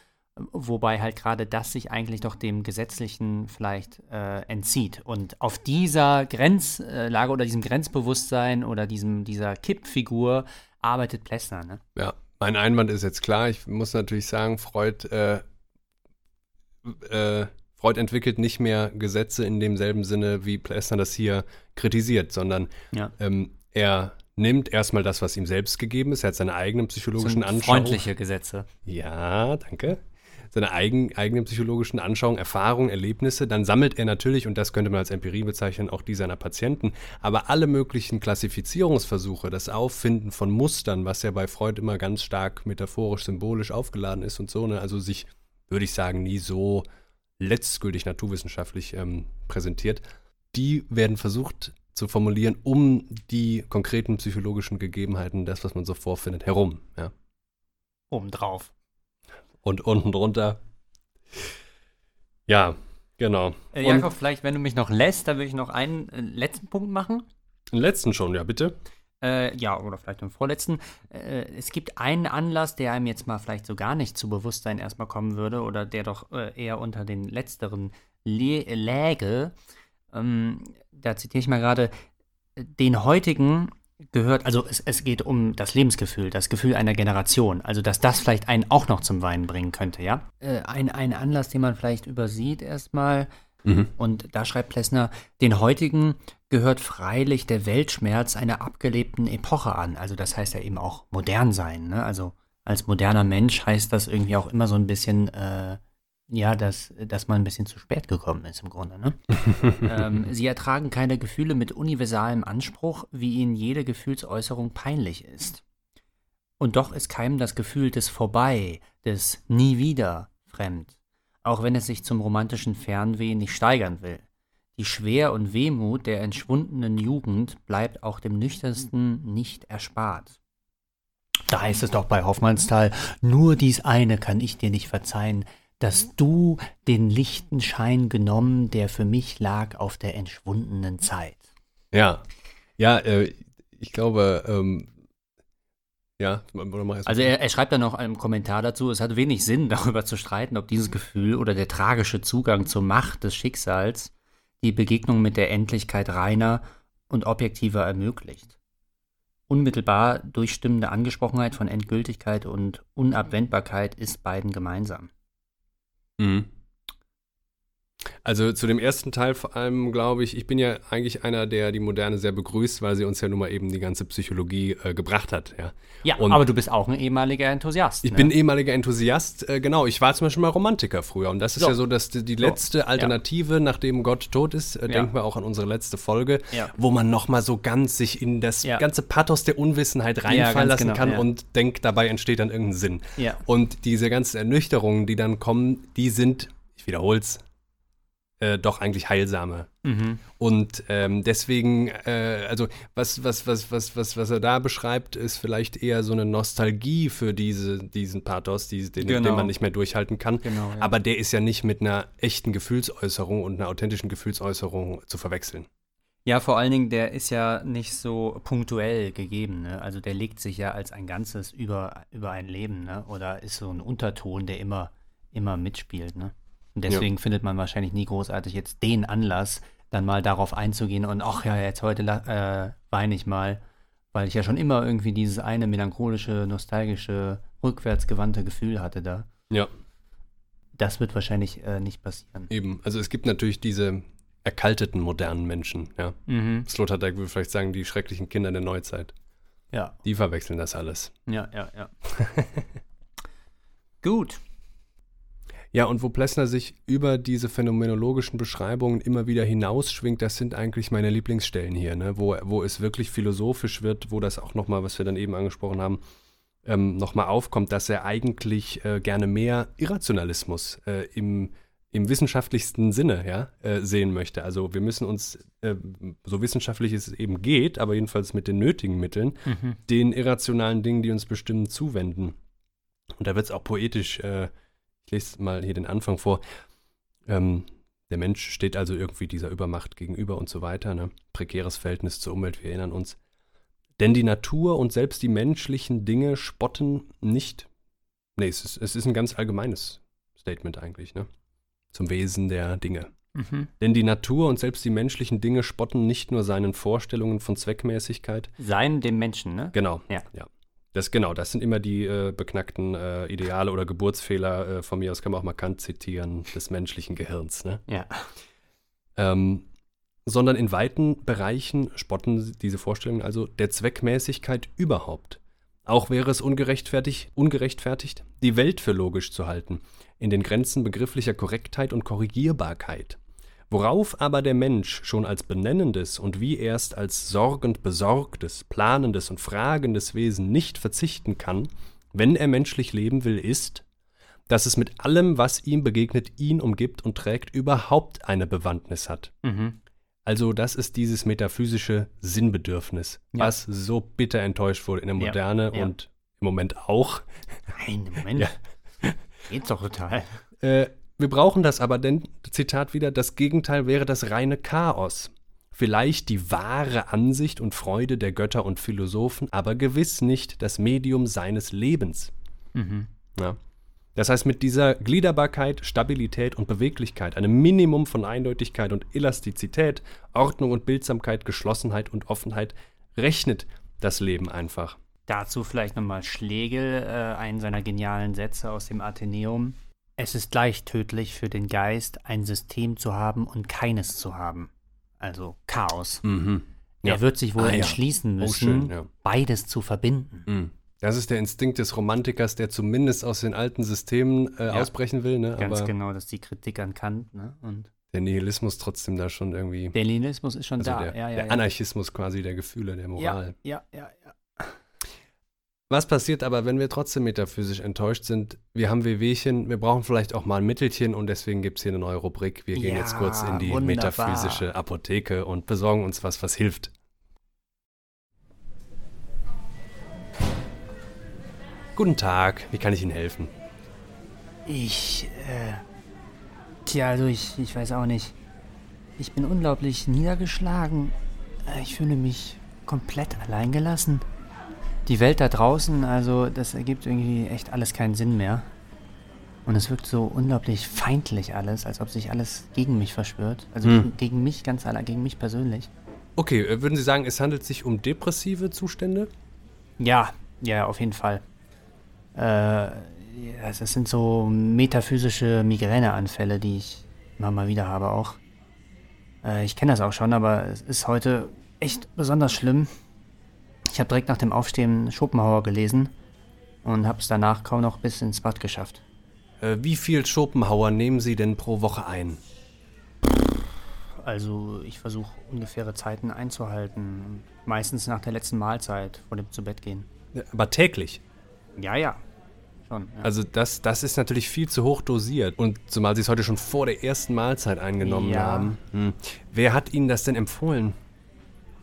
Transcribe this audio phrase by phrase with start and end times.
[0.52, 5.00] Wobei halt gerade das sich eigentlich doch dem Gesetzlichen vielleicht äh, entzieht.
[5.04, 10.44] Und auf dieser Grenzlage oder diesem Grenzbewusstsein oder diesem, dieser Kippfigur
[10.82, 11.64] arbeitet Plessner.
[11.64, 11.80] Ne?
[11.96, 13.48] Ja, mein Einwand ist jetzt klar.
[13.48, 15.40] Ich muss natürlich sagen, Freud, äh,
[17.10, 17.46] äh,
[17.76, 23.12] Freud entwickelt nicht mehr Gesetze in demselben Sinne, wie Plessner das hier kritisiert, sondern Ja.
[23.20, 26.24] ähm, er nimmt erstmal das, was ihm selbst gegeben ist.
[26.24, 27.84] Er hat seine eigenen psychologischen Anschauungen.
[27.86, 28.64] freundliche Gesetze.
[28.84, 29.98] Ja, danke.
[30.50, 33.46] Seine eigen, eigenen psychologischen Anschauungen, Erfahrungen, Erlebnisse.
[33.46, 36.92] Dann sammelt er natürlich, und das könnte man als Empirie bezeichnen, auch die seiner Patienten.
[37.20, 42.64] Aber alle möglichen Klassifizierungsversuche, das Auffinden von Mustern, was ja bei Freud immer ganz stark
[42.64, 44.80] metaphorisch, symbolisch aufgeladen ist und so, ne?
[44.80, 45.26] also sich,
[45.68, 46.84] würde ich sagen, nie so
[47.38, 50.02] letztgültig naturwissenschaftlich ähm, präsentiert,
[50.54, 56.46] die werden versucht zu formulieren, um die konkreten psychologischen Gegebenheiten, das, was man so vorfindet,
[56.46, 56.80] herum.
[56.96, 57.12] Ja
[58.10, 58.72] Obendrauf.
[59.62, 60.60] und unten drunter.
[62.46, 62.76] Ja,
[63.16, 63.52] genau.
[63.72, 66.20] Äh, und Jakob, vielleicht, wenn du mich noch lässt, dann würde ich noch einen äh,
[66.20, 67.24] letzten Punkt machen.
[67.72, 68.76] den letzten schon, ja, bitte.
[69.22, 70.78] Äh, ja, oder vielleicht den vorletzten.
[71.08, 74.78] Äh, es gibt einen Anlass, der einem jetzt mal vielleicht so gar nicht zu Bewusstsein
[74.78, 77.92] erstmal kommen würde oder der doch äh, eher unter den letzteren
[78.24, 79.52] lä läge.
[80.12, 81.90] Ähm, da zitiere ich mal gerade,
[82.56, 83.70] den heutigen
[84.12, 88.20] gehört, also es, es geht um das Lebensgefühl, das Gefühl einer Generation, also dass das
[88.20, 90.30] vielleicht einen auch noch zum Weinen bringen könnte, ja?
[90.38, 93.28] Äh, ein, ein Anlass, den man vielleicht übersieht erstmal,
[93.96, 95.10] und da schreibt Plessner,
[95.40, 96.14] den heutigen
[96.48, 99.96] gehört freilich der Weltschmerz einer abgelebten Epoche an.
[99.96, 101.88] Also das heißt ja eben auch modern sein.
[101.88, 102.02] Ne?
[102.02, 102.32] Also
[102.64, 105.78] als moderner Mensch heißt das irgendwie auch immer so ein bisschen, äh,
[106.28, 108.98] ja, dass, dass man ein bisschen zu spät gekommen ist im Grunde.
[108.98, 109.14] Ne?
[109.82, 115.64] ähm, sie ertragen keine Gefühle mit universalem Anspruch, wie ihnen jede Gefühlsäußerung peinlich ist.
[116.58, 120.95] Und doch ist keinem das Gefühl des Vorbei, des Nie wieder fremd
[121.46, 124.18] auch wenn es sich zum romantischen Fernweh nicht steigern will.
[124.78, 130.40] Die Schwer und Wehmut der entschwundenen Jugend bleibt auch dem Nüchternsten nicht erspart.
[131.48, 132.90] Da heißt es doch bei Hoffmannsthal,
[133.20, 135.44] nur dies eine kann ich dir nicht verzeihen,
[135.78, 136.56] dass du
[136.88, 141.36] den lichten Schein genommen, der für mich lag auf der entschwundenen Zeit.
[141.92, 142.22] Ja.
[142.76, 143.32] Ja, äh,
[143.78, 144.88] ich glaube, ähm,
[146.18, 146.42] ja,
[147.06, 150.16] Also er, er schreibt dann noch einen Kommentar dazu, es hat wenig Sinn, darüber zu
[150.16, 154.12] streiten, ob dieses Gefühl oder der tragische Zugang zur Macht des Schicksals
[154.64, 156.62] die Begegnung mit der Endlichkeit reiner
[157.08, 158.58] und objektiver ermöglicht.
[159.48, 165.10] Unmittelbar durchstimmende Angesprochenheit von Endgültigkeit und Unabwendbarkeit ist beiden gemeinsam.
[166.18, 166.46] Mhm.
[168.26, 171.70] Also zu dem ersten Teil vor allem glaube ich, ich bin ja eigentlich einer, der
[171.70, 174.94] die Moderne sehr begrüßt, weil sie uns ja nun mal eben die ganze Psychologie äh,
[174.94, 175.54] gebracht hat.
[175.56, 175.72] Ja,
[176.02, 178.04] Ja, Und aber du bist auch ein ehemaliger Enthusiast.
[178.04, 178.16] ich ne?
[178.16, 179.86] bin ehemaliger Enthusiast, äh, genau.
[179.86, 181.30] Ich war zum Beispiel mal Romantiker früher.
[181.30, 181.68] Und das ist So.
[181.68, 185.36] ja so, dass die, die letzte Alternative, nachdem Gott tot ist, äh, denken wir auch
[185.36, 186.68] an unsere letzte Folge, Ja.
[186.76, 188.78] wo man nochmal so ganz sich in das Ja.
[188.78, 191.18] ganze Pathos der Unwissenheit Ja, reinfallen lassen genau, kann ja.
[191.18, 193.00] und denkt, dabei entsteht dann irgendein Sinn.
[193.16, 193.36] Ja.
[193.46, 197.38] Und diese ganzen Ernüchterungen, die dann kommen, die sind, ich wiederhol's,
[198.46, 199.66] äh, doch eigentlich heilsame.
[199.82, 200.18] Mhm.
[200.38, 205.36] Und ähm, deswegen, äh, also was, was, was, was, was, was er da beschreibt, ist
[205.38, 209.28] vielleicht eher so eine Nostalgie für diese, diesen Pathos, die, den, Genau.
[209.28, 210.38] den man nicht mehr durchhalten kann.
[210.38, 210.76] Genau, ja.
[210.80, 215.66] Aber der ist ja nicht mit einer echten Gefühlsäußerung und einer authentischen Gefühlsäußerung zu verwechseln.
[216.24, 219.62] Ja, vor allen Dingen, der ist ja nicht so punktuell gegeben.
[219.62, 219.80] Ne?
[219.80, 222.84] Also der legt sich ja als ein Ganzes über, über ein Leben.
[222.84, 223.04] Ne?
[223.06, 224.90] Oder ist so ein Unterton, der immer,
[225.30, 226.16] immer mitspielt.
[226.16, 226.34] Ne?
[226.76, 231.22] Und deswegen findet man wahrscheinlich nie großartig jetzt den Anlass, dann mal darauf einzugehen und
[231.22, 233.60] ach ja, jetzt heute äh, weine ich mal,
[234.12, 239.26] weil ich ja schon immer irgendwie dieses eine melancholische, nostalgische, rückwärtsgewandte Gefühl hatte da.
[239.50, 239.68] Ja,
[240.76, 242.46] Das wird wahrscheinlich äh, nicht passieren.
[242.50, 242.80] eben.
[242.84, 244.02] Also es gibt natürlich diese
[244.44, 246.12] erkalteten modernen Menschen, ja.
[246.26, 246.64] Mhm.
[246.68, 249.14] Sloterdijk würde vielleicht sagen, die schrecklichen Kinder der Neuzeit.
[249.72, 251.12] Ja, Die verwechseln das alles.
[251.26, 251.88] ja, ja, ja.
[254.02, 254.40] Gut.
[255.76, 260.90] Ja, und wo Plessner sich über diese phänomenologischen Beschreibungen immer wieder hinausschwingt, das sind eigentlich
[260.90, 262.16] meine Lieblingsstellen hier, ne?
[262.16, 265.82] wo, wo es wirklich philosophisch wird, wo das auch nochmal, was wir dann eben angesprochen
[265.82, 266.00] haben,
[266.64, 271.50] ähm, nochmal aufkommt, dass er eigentlich äh, gerne mehr Irrationalismus äh, im,
[271.92, 274.44] im wissenschaftlichsten Sinne ja, äh, sehen möchte.
[274.44, 275.74] Also wir müssen uns, äh,
[276.24, 279.76] so wissenschaftlich es eben geht, aber jedenfalls mit den nötigen Mitteln, Mhm.
[279.90, 282.32] den irrationalen Dingen, die uns bestimmen, zuwenden.
[283.18, 284.48] Und da wird es auch poetisch, äh,
[285.06, 286.40] ich lese mal hier den Anfang vor.
[287.28, 287.64] Ähm,
[288.10, 290.94] der Mensch steht also irgendwie dieser Übermacht gegenüber und so weiter.
[290.94, 291.10] Ne?
[291.32, 293.16] Prekäres Verhältnis zur Umwelt, wir erinnern uns.
[294.00, 297.68] Denn die Natur und selbst die menschlichen Dinge spotten nicht.
[298.36, 300.00] Nee, es ist, es ist ein ganz allgemeines
[300.36, 301.26] Statement eigentlich, ne?
[301.92, 303.10] Zum Wesen der Dinge.
[303.32, 303.68] Mhm.
[303.80, 308.50] Denn die Natur und selbst die menschlichen Dinge spotten nicht nur seinen Vorstellungen von Zweckmäßigkeit,
[308.58, 309.70] Sein dem Menschen, ne?
[309.72, 310.02] Genau.
[310.10, 310.22] Ja.
[310.34, 310.46] ja.
[310.96, 314.78] Das, genau, das sind immer die äh, beknackten äh, Ideale oder Geburtsfehler.
[314.78, 317.66] Äh, von mir aus kann man auch mal Kant zitieren, des menschlichen Gehirns.
[317.66, 317.80] Ne?
[317.86, 318.06] Ja.
[319.18, 319.66] Ähm,
[320.24, 325.38] sondern in weiten Bereichen spotten diese Vorstellungen also der Zweckmäßigkeit überhaupt.
[325.84, 329.82] Auch wäre es ungerechtfertigt, ungerechtfertigt, die Welt für logisch zu halten,
[330.18, 333.18] in den Grenzen begrifflicher Korrektheit und Korrigierbarkeit.
[333.68, 339.40] Worauf aber der Mensch schon als benennendes und wie erst als sorgend besorgtes, planendes und
[339.40, 341.68] fragendes Wesen nicht verzichten kann,
[342.12, 343.84] wenn er menschlich leben will, ist,
[344.48, 349.32] dass es mit allem, was ihm begegnet, ihn umgibt und trägt, überhaupt eine Bewandtnis hat.
[349.42, 349.80] Mhm.
[350.24, 353.46] Also das ist dieses metaphysische Sinnbedürfnis, Ja.
[353.46, 355.82] was so bitter enttäuscht wurde in der Ja, Moderne ja.
[355.84, 356.10] und
[356.40, 357.22] im Moment auch.
[357.86, 358.40] Nein, Moment.
[359.02, 359.12] Ja.
[359.50, 360.22] Geht's doch total.
[360.60, 360.86] Äh,
[361.18, 365.30] wir brauchen das aber, denn, Zitat wieder, das Gegenteil wäre das reine Chaos.
[365.70, 371.26] Vielleicht die wahre Ansicht und Freude der Götter und Philosophen, aber gewiss nicht das Medium
[371.26, 372.32] seines Lebens.
[372.72, 373.08] Mhm.
[373.38, 373.56] Ja.
[374.14, 380.02] Das heißt, mit dieser Gliederbarkeit, Stabilität und Beweglichkeit, einem Minimum von Eindeutigkeit und Elastizität,
[380.32, 382.74] Ordnung und Bildsamkeit, Geschlossenheit und Offenheit,
[383.18, 383.66] rechnet
[384.00, 384.96] das Leben einfach.
[385.26, 389.74] Dazu vielleicht nochmal Schlegel, äh, einen seiner genialen Sätze aus dem Athenäum.
[390.16, 394.70] Es ist leicht tödlich für den Geist, ein System zu haben und keines zu haben.
[395.18, 396.20] Also Chaos.
[396.22, 396.62] Mhm.
[397.02, 397.74] Er wird sich wohl Ah, ja.
[397.74, 399.06] entschließen Oh, müssen, schön, ja.
[399.22, 400.42] beides zu verbinden.
[400.46, 400.70] Mhm.
[401.00, 404.72] Das ist der Instinkt des Romantikers, der zumindest aus den alten Systemen äh, Ja.
[404.80, 405.56] ausbrechen will, ne?
[405.60, 407.32] Ganz aber genau, das ist die Kritik an Kant.
[407.34, 407.54] Ne?
[407.60, 411.02] Und der Nihilismus trotzdem da schon irgendwie, der Leninismus ist schon also da.
[411.02, 411.50] der, ja, ja, der ja.
[411.52, 413.54] Anarchismus quasi der Gefühle, der Moral.
[413.62, 414.32] Ja, ja, ja, ja.
[415.88, 418.58] Was passiert aber, wenn wir trotzdem metaphysisch enttäuscht sind?
[418.74, 421.92] Wir haben Wehwehchen, wir brauchen vielleicht auch mal ein Mittelchen und deswegen gibt es hier
[421.92, 422.66] eine neue Rubrik.
[422.66, 423.82] Wir gehen Ja, jetzt kurz in die wunderbar.
[424.26, 426.90] metaphysische Apotheke und besorgen uns was, was hilft.
[431.94, 433.46] Guten Tag, wie kann ich Ihnen helfen?
[434.66, 435.72] Ich, äh.
[436.84, 438.34] Tja, also ich, ich weiß auch nicht.
[439.18, 441.12] Ich bin unglaublich niedergeschlagen.
[441.66, 442.56] Äh, Ich fühle mich
[442.86, 444.20] komplett alleingelassen.
[445.08, 448.62] Die Welt da draußen, also das ergibt irgendwie echt alles keinen Sinn mehr.
[449.64, 453.66] Und es wirkt so unglaublich feindlich alles, als ob sich alles gegen mich verschwört.
[453.74, 454.12] Also Hm.
[454.16, 455.88] gegen, mich ganz allein, gegen mich persönlich.
[456.36, 459.28] Okay, äh, würden Sie sagen, es handelt sich um depressive Zustände?
[459.98, 461.40] Ja, ja, auf jeden Fall.
[462.34, 462.88] Äh,
[463.62, 467.04] das sind so metaphysische Migräneanfälle, die ich
[467.38, 468.34] immer mal wieder habe auch.
[469.44, 471.48] Äh, ich kenne das auch schon, aber es ist heute
[471.80, 472.86] echt besonders schlimm.
[473.96, 476.10] Ich habe direkt nach dem Aufstehen Schopenhauer gelesen
[476.84, 479.00] und habe es danach kaum noch bis ins Bad geschafft.
[479.62, 482.36] Äh, wie viel Schopenhauer nehmen Sie denn pro Woche ein?
[484.22, 487.42] Also ich versuche ungefähre Zeiten einzuhalten.
[487.64, 490.04] Meistens nach der letzten Mahlzeit vor dem Zubettgehen.
[490.52, 491.22] Aber täglich.
[491.80, 492.16] Ja, ja.
[492.88, 493.08] Schon.
[493.16, 493.22] Ja.
[493.22, 495.58] Also das, das ist natürlich viel zu hoch dosiert.
[495.58, 498.40] Und zumal Sie es heute schon vor der ersten Mahlzeit eingenommen Ja.
[498.44, 498.76] haben.
[498.92, 499.14] Hm.
[499.52, 500.92] Wer hat Ihnen das denn empfohlen?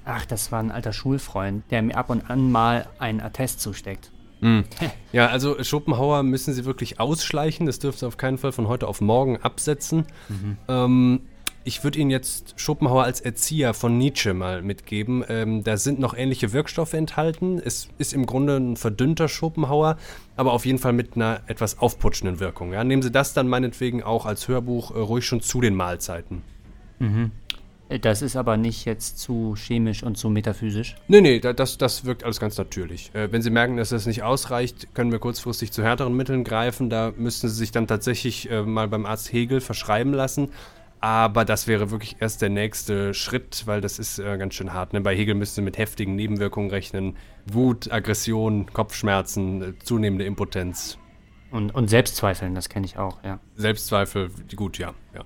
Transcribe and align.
Ach, 0.06 0.26
das 0.26 0.52
war 0.52 0.60
ein 0.60 0.72
alter 0.72 0.94
Schulfreund, 0.94 1.64
der 1.72 1.82
mir 1.82 1.96
ab 1.96 2.10
und 2.10 2.30
an 2.30 2.52
mal 2.52 2.88
einen 3.00 3.22
Attest 3.22 3.62
zusteckt. 3.62 4.12
Ja, 5.14 5.28
also 5.28 5.64
Schopenhauer 5.64 6.24
müssen 6.24 6.54
Sie 6.54 6.66
wirklich 6.66 7.00
ausschleichen. 7.00 7.66
Das 7.66 7.80
dürfen 7.80 8.00
Sie 8.00 8.06
auf 8.06 8.18
keinen 8.18 8.38
Fall 8.38 8.52
von 8.52 8.68
heute 8.68 8.88
auf 8.88 9.00
morgen 9.00 9.38
absetzen. 9.38 10.06
Ähm, 10.68 11.22
ich 11.64 11.82
würde 11.84 11.98
Ihnen 12.00 12.10
jetzt 12.10 12.60
Schopenhauer 12.60 13.06
als 13.06 13.22
Erzieher 13.22 13.74
von 13.74 13.98
Nietzsche 13.98 14.34
mal 14.34 14.62
mitgeben. 14.62 15.24
Ähm, 15.30 15.64
da 15.64 15.78
sind 15.78 15.98
noch 15.98 16.14
ähnliche 16.14 16.52
Wirkstoffe 16.52 16.94
enthalten. 16.94 17.62
Es 17.64 17.88
ist 17.98 18.14
im 18.14 18.26
Grunde 18.26 18.58
ein 18.58 18.76
verdünnter 18.76 19.30
Schopenhauer, 19.30 19.98
aber 20.36 20.52
auf 20.52 20.66
jeden 20.66 20.80
Fall 20.80 20.92
mit 20.92 21.16
einer 21.16 21.40
etwas 21.48 21.80
aufputschenden 21.80 22.42
Wirkung. 22.42 22.74
Ja? 22.74 22.84
Nehmen 22.84 23.02
Sie 23.02 23.12
das 23.12 23.34
dann 23.34 23.48
meinetwegen 23.48 24.04
auch 24.04 24.26
als 24.26 24.50
Hörbuch 24.50 24.92
äh, 24.92 25.00
ruhig 25.00 25.26
schon 25.26 25.40
zu 25.40 25.62
den 25.62 25.76
Mahlzeiten. 25.76 26.42
Äh, 27.00 27.43
Das 28.02 28.22
ist 28.24 28.36
aber 28.36 28.58
nicht 28.58 28.86
jetzt 28.86 29.20
zu 29.20 29.56
chemisch 29.56 30.02
und 30.04 30.18
zu 30.18 30.30
metaphysisch. 30.30 30.96
Nee, 31.08 31.22
nee, 31.22 31.40
da- 31.40 31.54
das, 31.54 31.78
das 31.78 32.06
wirkt 32.06 32.24
alles 32.24 32.40
ganz 32.40 32.58
natürlich. 32.58 33.14
Äh, 33.14 33.32
wenn 33.32 33.42
Sie 33.42 33.50
merken, 33.52 33.78
dass 33.78 33.90
das 33.90 34.06
nicht 34.08 34.24
ausreicht, 34.24 34.96
können 34.96 35.12
wir 35.12 35.20
kurzfristig 35.20 35.72
zu 35.72 35.84
härteren 35.84 36.16
Mitteln 36.16 36.44
greifen. 36.44 36.90
Da 36.90 37.12
müssten 37.16 37.50
Sie 37.50 37.56
sich 37.56 37.72
dann 37.72 37.86
tatsächlich 37.86 38.50
äh, 38.50 38.64
mal 38.64 38.88
beim 38.88 39.06
Arzt 39.06 39.32
Hegel 39.32 39.62
verschreiben 39.62 40.14
lassen. 40.14 40.50
Aber 41.02 41.44
das 41.44 41.68
wäre 41.68 41.92
wirklich 41.92 42.16
erst 42.20 42.42
der 42.42 42.50
nächste 42.50 43.14
Schritt, 43.14 43.64
weil 43.66 43.82
das 43.82 44.00
ist 44.00 44.18
äh, 44.20 44.38
ganz 44.38 44.54
schön 44.56 44.72
hart. 44.74 44.94
Ne? 44.94 45.02
Bei 45.02 45.14
Hegel 45.16 45.36
müssen 45.36 45.56
Sie 45.56 45.62
mit 45.62 45.78
heftigen 45.78 46.16
Nebenwirkungen 46.16 46.70
rechnen. 46.70 47.18
Wut, 47.46 47.92
Aggression, 47.92 48.72
Kopfschmerzen, 48.72 49.76
zunehmende 49.84 50.24
Impotenz, 50.26 50.98
Und, 51.52 51.76
und 51.76 51.90
Selbstzweifeln, 51.90 52.56
das 52.56 52.70
kenne 52.70 52.86
ich 52.86 52.98
auch, 52.98 53.22
ja. 53.24 53.40
Selbstzweifel, 53.56 54.32
gut, 54.56 54.78
ja. 54.78 54.94
Ja, 55.14 55.26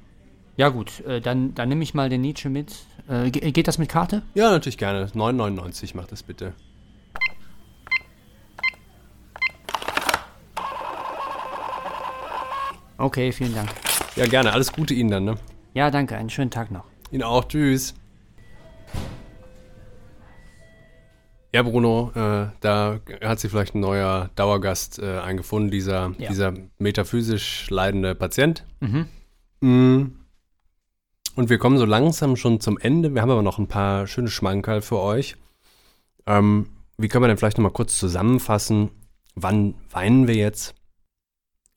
Ja 0.58 0.70
gut, 0.70 1.00
äh, 1.06 1.22
dann, 1.22 1.54
dann 1.56 1.70
nehme 1.70 1.84
ich 1.84 1.94
mal 1.94 2.10
den 2.10 2.22
Nietzsche 2.22 2.50
mit. 2.50 2.74
Äh, 3.08 3.30
ge- 3.30 3.52
geht 3.52 3.68
das 3.68 3.78
mit 3.78 3.90
Karte? 3.90 4.24
ja 4.34 4.50
natürlich 4.52 4.78
gerne. 4.78 5.06
9,99 5.14 5.96
macht 5.96 6.12
das 6.12 6.24
bitte. 6.24 6.54
Okay, 12.98 13.32
vielen 13.32 13.54
Dank. 13.54 13.70
Ja, 14.16 14.26
gerne. 14.26 14.54
Alles 14.54 14.72
Gute 14.74 14.94
Ihnen 14.94 15.12
dann, 15.12 15.24
ne? 15.26 15.36
Ja, 15.74 15.92
danke, 15.92 16.16
einen 16.16 16.30
schönen 16.30 16.50
Tag 16.50 16.72
noch. 16.72 16.86
Ihnen 17.12 17.24
auch. 17.24 17.46
Tschüss. 17.46 17.94
Ja, 21.54 21.64
Bruno, 21.64 22.12
äh, 22.16 22.48
da 22.60 23.00
hat 23.24 23.40
sich 23.40 23.50
vielleicht 23.52 23.74
ein 23.76 23.80
neuer 23.80 24.30
Dauergast 24.36 25.00
äh, 25.00 25.20
eingefunden, 25.20 25.72
dieser, 25.72 26.14
Ja. 26.18 26.28
dieser 26.30 26.54
metaphysisch 26.78 27.70
leidende 27.70 28.16
Patient. 28.16 28.66
Mhm. 28.80 29.08
Mm. 29.62 30.12
Und 31.38 31.52
wir 31.52 31.60
kommen 31.60 31.78
so 31.78 31.86
langsam 31.86 32.36
schon 32.36 32.60
zum 32.60 32.80
Ende. 32.80 33.14
Wir 33.14 33.22
haben 33.22 33.30
aber 33.30 33.44
noch 33.44 33.60
ein 33.60 33.68
paar 33.68 34.08
schöne 34.08 34.28
Schmankerl 34.28 34.82
für 34.82 34.98
euch. 34.98 35.36
Ähm, 36.26 36.72
wie 36.98 37.10
können 37.10 37.24
wir 37.24 37.28
denn 37.28 37.38
vielleicht 37.38 37.60
nochmal 37.60 37.74
kurz 37.74 38.00
zusammenfassen? 38.00 38.90
Wann 39.36 39.76
weinen 39.92 40.28
wir 40.28 40.34
jetzt? 40.34 40.74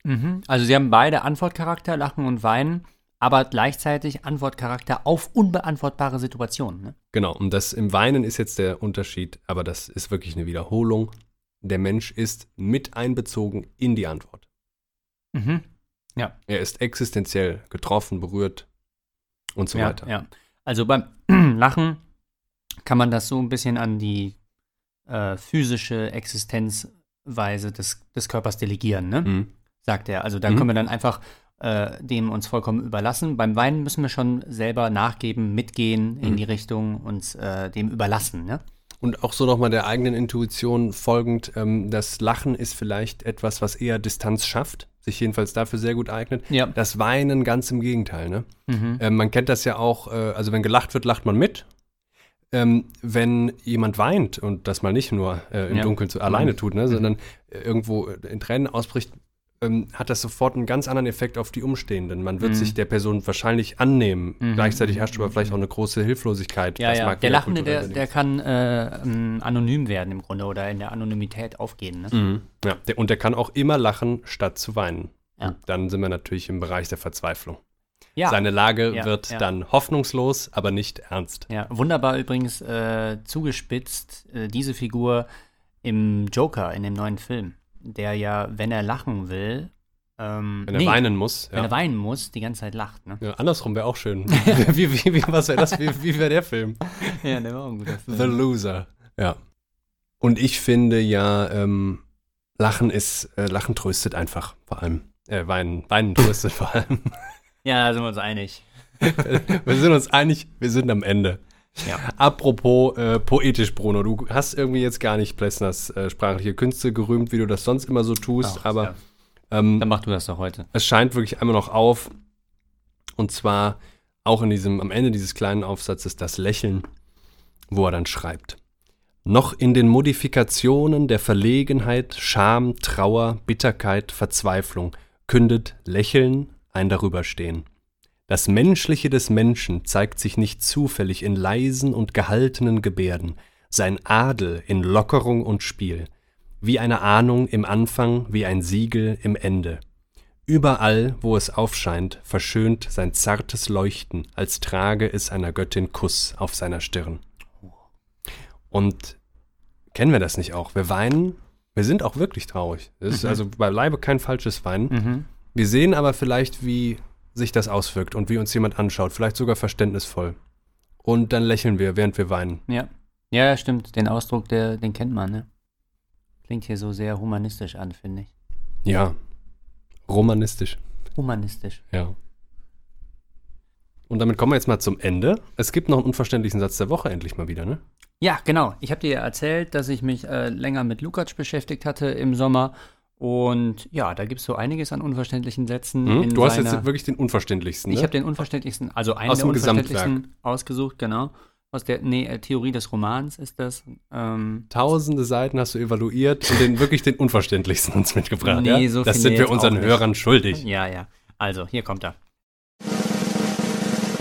Mhm. 0.02 0.40
Also 0.46 0.64
sie 0.64 0.74
haben 0.74 0.88
beide 0.88 1.20
Antwortcharakter, 1.20 1.98
Lachen 1.98 2.24
und 2.24 2.42
Weinen, 2.42 2.86
aber 3.18 3.44
gleichzeitig 3.44 4.24
Antwortcharakter 4.24 5.06
auf 5.06 5.28
unbeantwortbare 5.34 6.18
Situationen. 6.18 6.80
Ne? 6.80 6.94
Genau, 7.12 7.36
und 7.36 7.52
das 7.52 7.74
im 7.74 7.92
Weinen 7.92 8.24
ist 8.24 8.38
jetzt 8.38 8.58
der 8.58 8.82
Unterschied, 8.82 9.40
aber 9.46 9.62
das 9.62 9.90
ist 9.90 10.10
wirklich 10.10 10.36
eine 10.36 10.46
Wiederholung. 10.46 11.10
Der 11.60 11.78
Mensch 11.78 12.12
ist 12.12 12.48
mit 12.56 12.94
einbezogen 12.94 13.66
in 13.76 13.94
die 13.94 14.06
Antwort. 14.06 14.48
Mhm. 15.34 15.60
Er 16.46 16.60
ist 16.60 16.80
existenziell 16.80 17.62
getroffen, 17.68 18.20
berührt 18.20 18.69
und 19.54 19.68
so 19.68 19.78
ja, 19.78 19.88
weiter. 19.88 20.08
ja. 20.08 20.26
Also 20.64 20.86
beim 20.86 21.04
Lachen 21.28 21.96
kann 22.84 22.98
man 22.98 23.10
das 23.10 23.28
so 23.28 23.40
ein 23.40 23.48
bisschen 23.48 23.76
an 23.76 23.98
die 23.98 24.36
äh, 25.08 25.36
physische 25.36 26.12
Existenzweise 26.12 27.72
des, 27.72 28.00
des 28.14 28.28
Körpers 28.28 28.56
delegieren, 28.58 29.08
ne? 29.08 29.22
Mhm. 29.22 29.52
sagt 29.82 30.08
er. 30.08 30.24
Also 30.24 30.38
da 30.38 30.50
Mhm. 30.50 30.56
können 30.56 30.70
wir 30.70 30.74
dann 30.74 30.88
einfach 30.88 31.20
äh, 31.62 32.02
dem 32.02 32.30
uns 32.30 32.46
vollkommen 32.46 32.80
überlassen. 32.84 33.36
Beim 33.36 33.54
Weinen 33.56 33.82
müssen 33.82 34.00
wir 34.02 34.08
schon 34.08 34.42
selber 34.48 34.88
nachgeben, 34.88 35.54
mitgehen 35.54 36.16
in 36.18 36.32
Mhm. 36.32 36.36
die 36.36 36.44
Richtung, 36.44 36.98
uns 37.02 37.34
äh, 37.34 37.70
dem 37.70 37.90
überlassen. 37.90 38.44
Ne? 38.46 38.60
Und 39.00 39.22
auch 39.24 39.32
so 39.34 39.44
nochmal 39.46 39.70
der 39.70 39.86
eigenen 39.86 40.14
Intuition 40.14 40.92
folgend, 40.92 41.52
ähm, 41.56 41.90
das 41.90 42.20
Lachen 42.20 42.54
ist 42.54 42.74
vielleicht 42.74 43.24
etwas, 43.24 43.60
was 43.60 43.74
eher 43.74 43.98
Distanz 43.98 44.46
schafft, 44.46 44.88
sich 45.10 45.20
jedenfalls 45.20 45.52
dafür 45.52 45.78
sehr 45.78 45.94
gut 45.94 46.10
eignet. 46.10 46.44
Ja. 46.50 46.66
Das 46.66 46.98
Weinen 46.98 47.44
ganz 47.44 47.70
im 47.70 47.80
Gegenteil. 47.80 48.28
Ne? 48.28 48.44
Mhm. 48.66 48.98
Ähm, 49.00 49.16
man 49.16 49.30
kennt 49.30 49.48
das 49.48 49.64
ja 49.64 49.76
auch, 49.76 50.12
äh, 50.12 50.14
also 50.14 50.52
wenn 50.52 50.62
gelacht 50.62 50.94
wird, 50.94 51.04
lacht 51.04 51.26
man 51.26 51.36
mit. 51.36 51.66
Ähm, 52.52 52.86
wenn 53.00 53.52
jemand 53.62 53.96
weint 53.96 54.38
und 54.40 54.66
das 54.66 54.82
mal 54.82 54.92
nicht 54.92 55.12
nur 55.12 55.40
äh, 55.52 55.70
im 55.70 55.76
Ja. 55.76 55.82
Dunkeln 55.84 56.10
zu, 56.10 56.20
alleine 56.20 56.56
tut, 56.56 56.74
ne, 56.74 56.88
sondern 56.88 57.16
äh, 57.48 57.58
irgendwo 57.58 58.08
äh, 58.08 58.16
in 58.28 58.40
Tränen 58.40 58.66
ausbricht, 58.66 59.12
ähm, 59.62 59.88
hat 59.92 60.08
das 60.10 60.22
sofort 60.22 60.56
einen 60.56 60.66
ganz 60.66 60.88
anderen 60.88 61.06
Effekt 61.06 61.36
auf 61.36 61.50
die 61.52 61.62
Umstehenden. 61.62 62.22
Man 62.22 62.40
wird 62.40 62.52
Mhm. 62.52 62.56
sich 62.56 62.74
der 62.74 62.86
Person 62.86 63.26
wahrscheinlich 63.26 63.78
annehmen. 63.78 64.36
Mhm. 64.38 64.54
Gleichzeitig 64.54 64.96
herrscht 64.96 65.16
aber 65.16 65.30
vielleicht 65.30 65.52
auch 65.52 65.56
eine 65.56 65.68
große 65.68 66.02
Hilflosigkeit. 66.02 66.78
Ja, 66.78 66.94
ja. 66.94 67.14
Der 67.14 67.30
Lachende, 67.30 67.62
der, 67.62 67.86
der 67.88 68.06
kann 68.06 68.40
äh, 68.40 69.02
ähm, 69.02 69.40
anonym 69.42 69.88
werden 69.88 70.12
im 70.12 70.22
Grunde 70.22 70.46
oder 70.46 70.70
in 70.70 70.78
der 70.78 70.92
Anonymität 70.92 71.60
aufgehen. 71.60 72.02
Ne? 72.02 72.08
Mhm. 72.12 72.40
Ja, 72.64 72.76
der, 72.88 72.98
und 72.98 73.10
der 73.10 73.16
kann 73.18 73.34
auch 73.34 73.50
immer 73.50 73.76
lachen, 73.76 74.20
statt 74.24 74.58
zu 74.58 74.76
weinen. 74.76 75.10
Ja. 75.38 75.54
Dann 75.66 75.88
sind 75.90 76.00
wir 76.00 76.08
natürlich 76.08 76.48
im 76.48 76.60
Bereich 76.60 76.88
der 76.88 76.98
Verzweiflung. 76.98 77.58
Ja. 78.14 78.28
Seine 78.30 78.50
Lage 78.50 78.94
Ja, 78.94 79.04
wird 79.04 79.30
ja. 79.30 79.38
dann 79.38 79.70
hoffnungslos, 79.70 80.52
aber 80.52 80.70
nicht 80.70 80.98
ernst. 80.98 81.46
Ja, 81.50 81.66
wunderbar 81.70 82.16
übrigens 82.18 82.60
äh, 82.60 83.18
zugespitzt, 83.24 84.26
äh, 84.34 84.48
diese 84.48 84.74
Figur 84.74 85.26
im 85.82 86.26
Joker, 86.28 86.72
in 86.74 86.82
dem 86.82 86.92
neuen 86.92 87.16
Film, 87.18 87.54
der 87.80 88.14
ja, 88.14 88.48
wenn 88.50 88.70
er 88.72 88.82
lachen 88.82 89.28
will, 89.28 89.70
ähm, 90.18 90.64
Wenn 90.66 90.74
er 90.74 90.80
nee, 90.80 90.86
weinen 90.86 91.16
muss. 91.16 91.48
wenn 91.50 91.60
Ja. 91.60 91.64
er 91.64 91.70
weinen 91.70 91.96
muss, 91.96 92.30
die 92.30 92.40
ganze 92.40 92.60
Zeit 92.60 92.74
lacht. 92.74 93.06
Ne? 93.06 93.16
Ja, 93.20 93.32
andersrum 93.34 93.74
wäre 93.74 93.86
auch 93.86 93.96
schön. 93.96 94.28
wie, 94.68 94.92
wie, 94.92 95.14
wie, 95.14 95.24
was 95.28 95.46
das? 95.46 95.78
Wie, 95.78 95.90
wie 96.02 96.18
wäre 96.18 96.28
der 96.28 96.42
Film? 96.42 96.76
Ja, 97.22 97.40
der 97.40 97.54
war 97.54 97.64
auch 97.64 97.72
ein 97.72 97.78
guter 97.78 97.98
The 98.06 98.24
Loser. 98.24 98.86
Ja. 99.18 99.36
Und 100.18 100.38
ich 100.38 100.60
finde 100.60 101.00
ja, 101.00 101.50
ähm, 101.50 102.00
Lachen 102.58 102.90
ist, 102.90 103.30
äh, 103.38 103.46
Lachen 103.46 103.74
tröstet 103.74 104.14
einfach, 104.14 104.54
vor 104.66 104.82
allem. 104.82 105.00
Äh, 105.28 105.46
Weinen, 105.46 105.88
Weinen 105.88 106.14
tröstet 106.14 106.52
vor 106.52 106.74
allem. 106.74 107.00
Ja, 107.64 107.88
da 107.88 107.94
sind 107.94 108.02
wir 108.02 108.08
uns 108.08 108.18
einig. 108.18 108.62
wir 109.64 109.76
sind 109.76 109.92
uns 109.92 110.08
einig, 110.08 110.48
wir 110.58 110.70
sind 110.70 110.90
am 110.90 111.02
Ende. 111.02 111.38
Ja. 111.88 111.98
Apropos 112.16 112.96
äh, 112.98 113.18
poetisch, 113.20 113.74
Bruno, 113.74 114.02
du 114.02 114.26
hast 114.28 114.54
irgendwie 114.54 114.82
jetzt 114.82 115.00
gar 115.00 115.16
nicht 115.16 115.36
Plessners 115.36 115.90
äh, 115.90 116.10
sprachliche 116.10 116.54
Künste 116.54 116.92
gerühmt, 116.92 117.32
wie 117.32 117.38
du 117.38 117.46
das 117.46 117.64
sonst 117.64 117.86
immer 117.86 118.04
so 118.04 118.14
tust, 118.14 118.58
Ach, 118.60 118.64
aber 118.66 118.84
ja. 118.84 118.94
ähm, 119.58 119.80
Dann 119.80 119.88
mach 119.88 120.00
du 120.00 120.10
das 120.10 120.26
doch 120.26 120.38
heute. 120.38 120.66
es 120.72 120.84
scheint 120.84 121.14
wirklich 121.14 121.40
einmal 121.40 121.54
noch 121.54 121.68
auf. 121.68 122.10
Und 123.16 123.30
zwar 123.30 123.78
auch 124.24 124.42
in 124.42 124.50
diesem, 124.50 124.80
am 124.80 124.90
Ende 124.90 125.10
dieses 125.10 125.34
kleinen 125.34 125.64
Aufsatzes 125.64 126.16
das 126.16 126.38
Lächeln, 126.38 126.82
wo 127.68 127.86
er 127.86 127.90
dann 127.92 128.06
schreibt. 128.06 128.56
Noch 129.24 129.52
in 129.52 129.74
den 129.74 129.88
Modifikationen 129.88 131.06
der 131.06 131.18
Verlegenheit, 131.18 132.16
Scham, 132.18 132.76
Trauer, 132.76 133.38
Bitterkeit, 133.46 134.12
Verzweiflung 134.12 134.96
kündet 135.26 135.76
Lächeln 135.84 136.54
ein 136.72 136.88
Darüberstehen. 136.88 137.64
Das 138.30 138.46
Menschliche 138.46 139.10
des 139.10 139.28
Menschen 139.28 139.84
zeigt 139.84 140.20
sich 140.20 140.36
nicht 140.36 140.62
zufällig 140.62 141.24
in 141.24 141.34
leisen 141.34 141.92
und 141.92 142.14
gehaltenen 142.14 142.80
Gebärden, 142.80 143.34
sein 143.70 143.98
Adel 144.04 144.62
in 144.68 144.84
Lockerung 144.84 145.44
und 145.44 145.64
Spiel, 145.64 146.04
wie 146.60 146.78
eine 146.78 147.00
Ahnung 147.00 147.48
im 147.48 147.64
Anfang, 147.64 148.26
wie 148.28 148.46
ein 148.46 148.62
Siegel 148.62 149.18
im 149.24 149.34
Ende. 149.34 149.80
Überall, 150.46 151.16
wo 151.20 151.36
es 151.36 151.50
aufscheint, 151.50 152.20
verschönt 152.22 152.86
sein 152.88 153.14
zartes 153.14 153.68
Leuchten, 153.68 154.28
als 154.36 154.60
trage 154.60 155.12
es 155.12 155.30
einer 155.30 155.52
Göttin 155.52 155.90
Kuss 155.90 156.36
auf 156.38 156.54
seiner 156.54 156.80
Stirn. 156.80 157.18
Und 158.68 159.18
kennen 159.92 160.12
wir 160.12 160.20
das 160.20 160.36
nicht 160.36 160.54
auch? 160.54 160.76
Wir 160.76 160.88
weinen, 160.88 161.34
wir 161.74 161.82
sind 161.82 162.04
auch 162.04 162.14
wirklich 162.14 162.46
traurig. 162.46 162.92
Das 163.00 163.12
ist 163.12 163.24
Mhm. 163.24 163.28
also 163.28 163.46
beileibe 163.46 163.98
kein 163.98 164.20
falsches 164.20 164.64
Weinen. 164.64 164.88
Mhm. 164.88 165.24
Wir 165.52 165.66
sehen 165.66 165.94
aber 165.94 166.12
vielleicht, 166.14 166.64
wie 166.64 166.98
sich 167.34 167.52
das 167.52 167.68
auswirkt 167.68 168.14
und 168.14 168.28
wie 168.28 168.38
uns 168.38 168.52
jemand 168.54 168.78
anschaut, 168.78 169.12
vielleicht 169.12 169.36
sogar 169.36 169.56
verständnisvoll. 169.56 170.34
Und 170.98 171.32
dann 171.32 171.42
lächeln 171.42 171.78
wir, 171.78 171.96
während 171.96 172.18
wir 172.18 172.30
weinen. 172.30 172.60
Ja. 172.68 172.88
Ja, 173.30 173.56
stimmt. 173.56 173.94
Den 173.96 174.08
Ausdruck, 174.08 174.48
der, 174.48 174.76
den 174.76 174.92
kennt 174.92 175.12
man, 175.12 175.30
ne? 175.30 175.46
Klingt 176.44 176.64
hier 176.64 176.76
so 176.76 176.92
sehr 176.92 177.20
humanistisch 177.20 177.76
an, 177.76 177.92
finde 177.92 178.22
ich. 178.22 178.34
Ja. 178.82 179.14
Romanistisch. 180.08 180.78
Humanistisch. 181.16 181.84
Ja. 181.92 182.14
Und 184.08 184.18
damit 184.18 184.36
kommen 184.36 184.50
wir 184.50 184.56
jetzt 184.56 184.66
mal 184.66 184.80
zum 184.80 184.98
Ende. 184.98 185.40
Es 185.56 185.70
gibt 185.70 185.88
noch 185.88 185.98
einen 185.98 186.06
unverständlichen 186.06 186.58
Satz 186.58 186.76
der 186.78 186.88
Woche 186.88 187.10
endlich 187.10 187.36
mal 187.36 187.46
wieder, 187.46 187.64
ne? 187.64 187.78
Ja, 188.18 188.40
genau. 188.44 188.74
Ich 188.80 188.90
habe 188.90 189.00
dir 189.00 189.10
ja 189.12 189.20
erzählt, 189.20 189.74
dass 189.74 189.88
ich 189.88 190.02
mich 190.02 190.26
äh, 190.26 190.48
länger 190.48 190.82
mit 190.82 191.00
Lukacs 191.00 191.34
beschäftigt 191.34 191.86
hatte 191.86 192.06
im 192.06 192.34
Sommer. 192.34 192.74
Und 193.20 193.86
ja, 193.92 194.14
da 194.14 194.24
gibt 194.24 194.40
es 194.40 194.46
so 194.46 194.54
einiges 194.54 194.94
an 194.94 195.02
unverständlichen 195.02 195.66
Sätzen. 195.66 196.08
Hm? 196.08 196.34
Du 196.34 196.42
hast 196.42 196.56
seiner- 196.56 196.72
jetzt 196.72 196.86
wirklich 196.86 197.04
den 197.04 197.16
unverständlichsten. 197.16 197.92
Ne? 197.92 197.98
Ich 197.98 198.02
habe 198.02 198.12
den 198.12 198.24
unverständlichsten, 198.24 198.90
also 198.96 199.12
einen 199.12 199.30
Aus 199.30 199.38
der 199.40 199.46
unverständlichsten 199.46 200.34
ausgesucht, 200.40 200.98
genau. 200.98 201.30
Aus 201.70 201.84
der 201.84 202.00
nee, 202.00 202.24
äh, 202.24 202.38
Theorie 202.38 202.72
des 202.72 202.90
Romans 202.92 203.38
ist 203.38 203.60
das. 203.60 203.84
Ähm, 204.10 204.64
Tausende 204.70 205.26
Seiten 205.26 205.60
hast 205.60 205.74
du 205.74 205.78
evaluiert 205.78 206.50
und 206.50 206.60
den 206.60 206.78
wirklich 206.78 207.02
den 207.02 207.16
unverständlichsten 207.16 207.92
uns 207.92 208.14
mitgebracht. 208.14 208.62
Nee, 208.62 208.84
ja? 208.84 208.88
so 208.88 209.04
das 209.04 209.20
sind 209.20 209.36
wir 209.36 209.50
unseren. 209.50 209.78
Hörern 209.78 210.14
schuldig. 210.14 210.64
ja, 210.64 210.86
ja. 210.86 211.06
Also, 211.36 211.66
hier 211.66 211.82
kommt 211.82 212.04
er. 212.04 212.14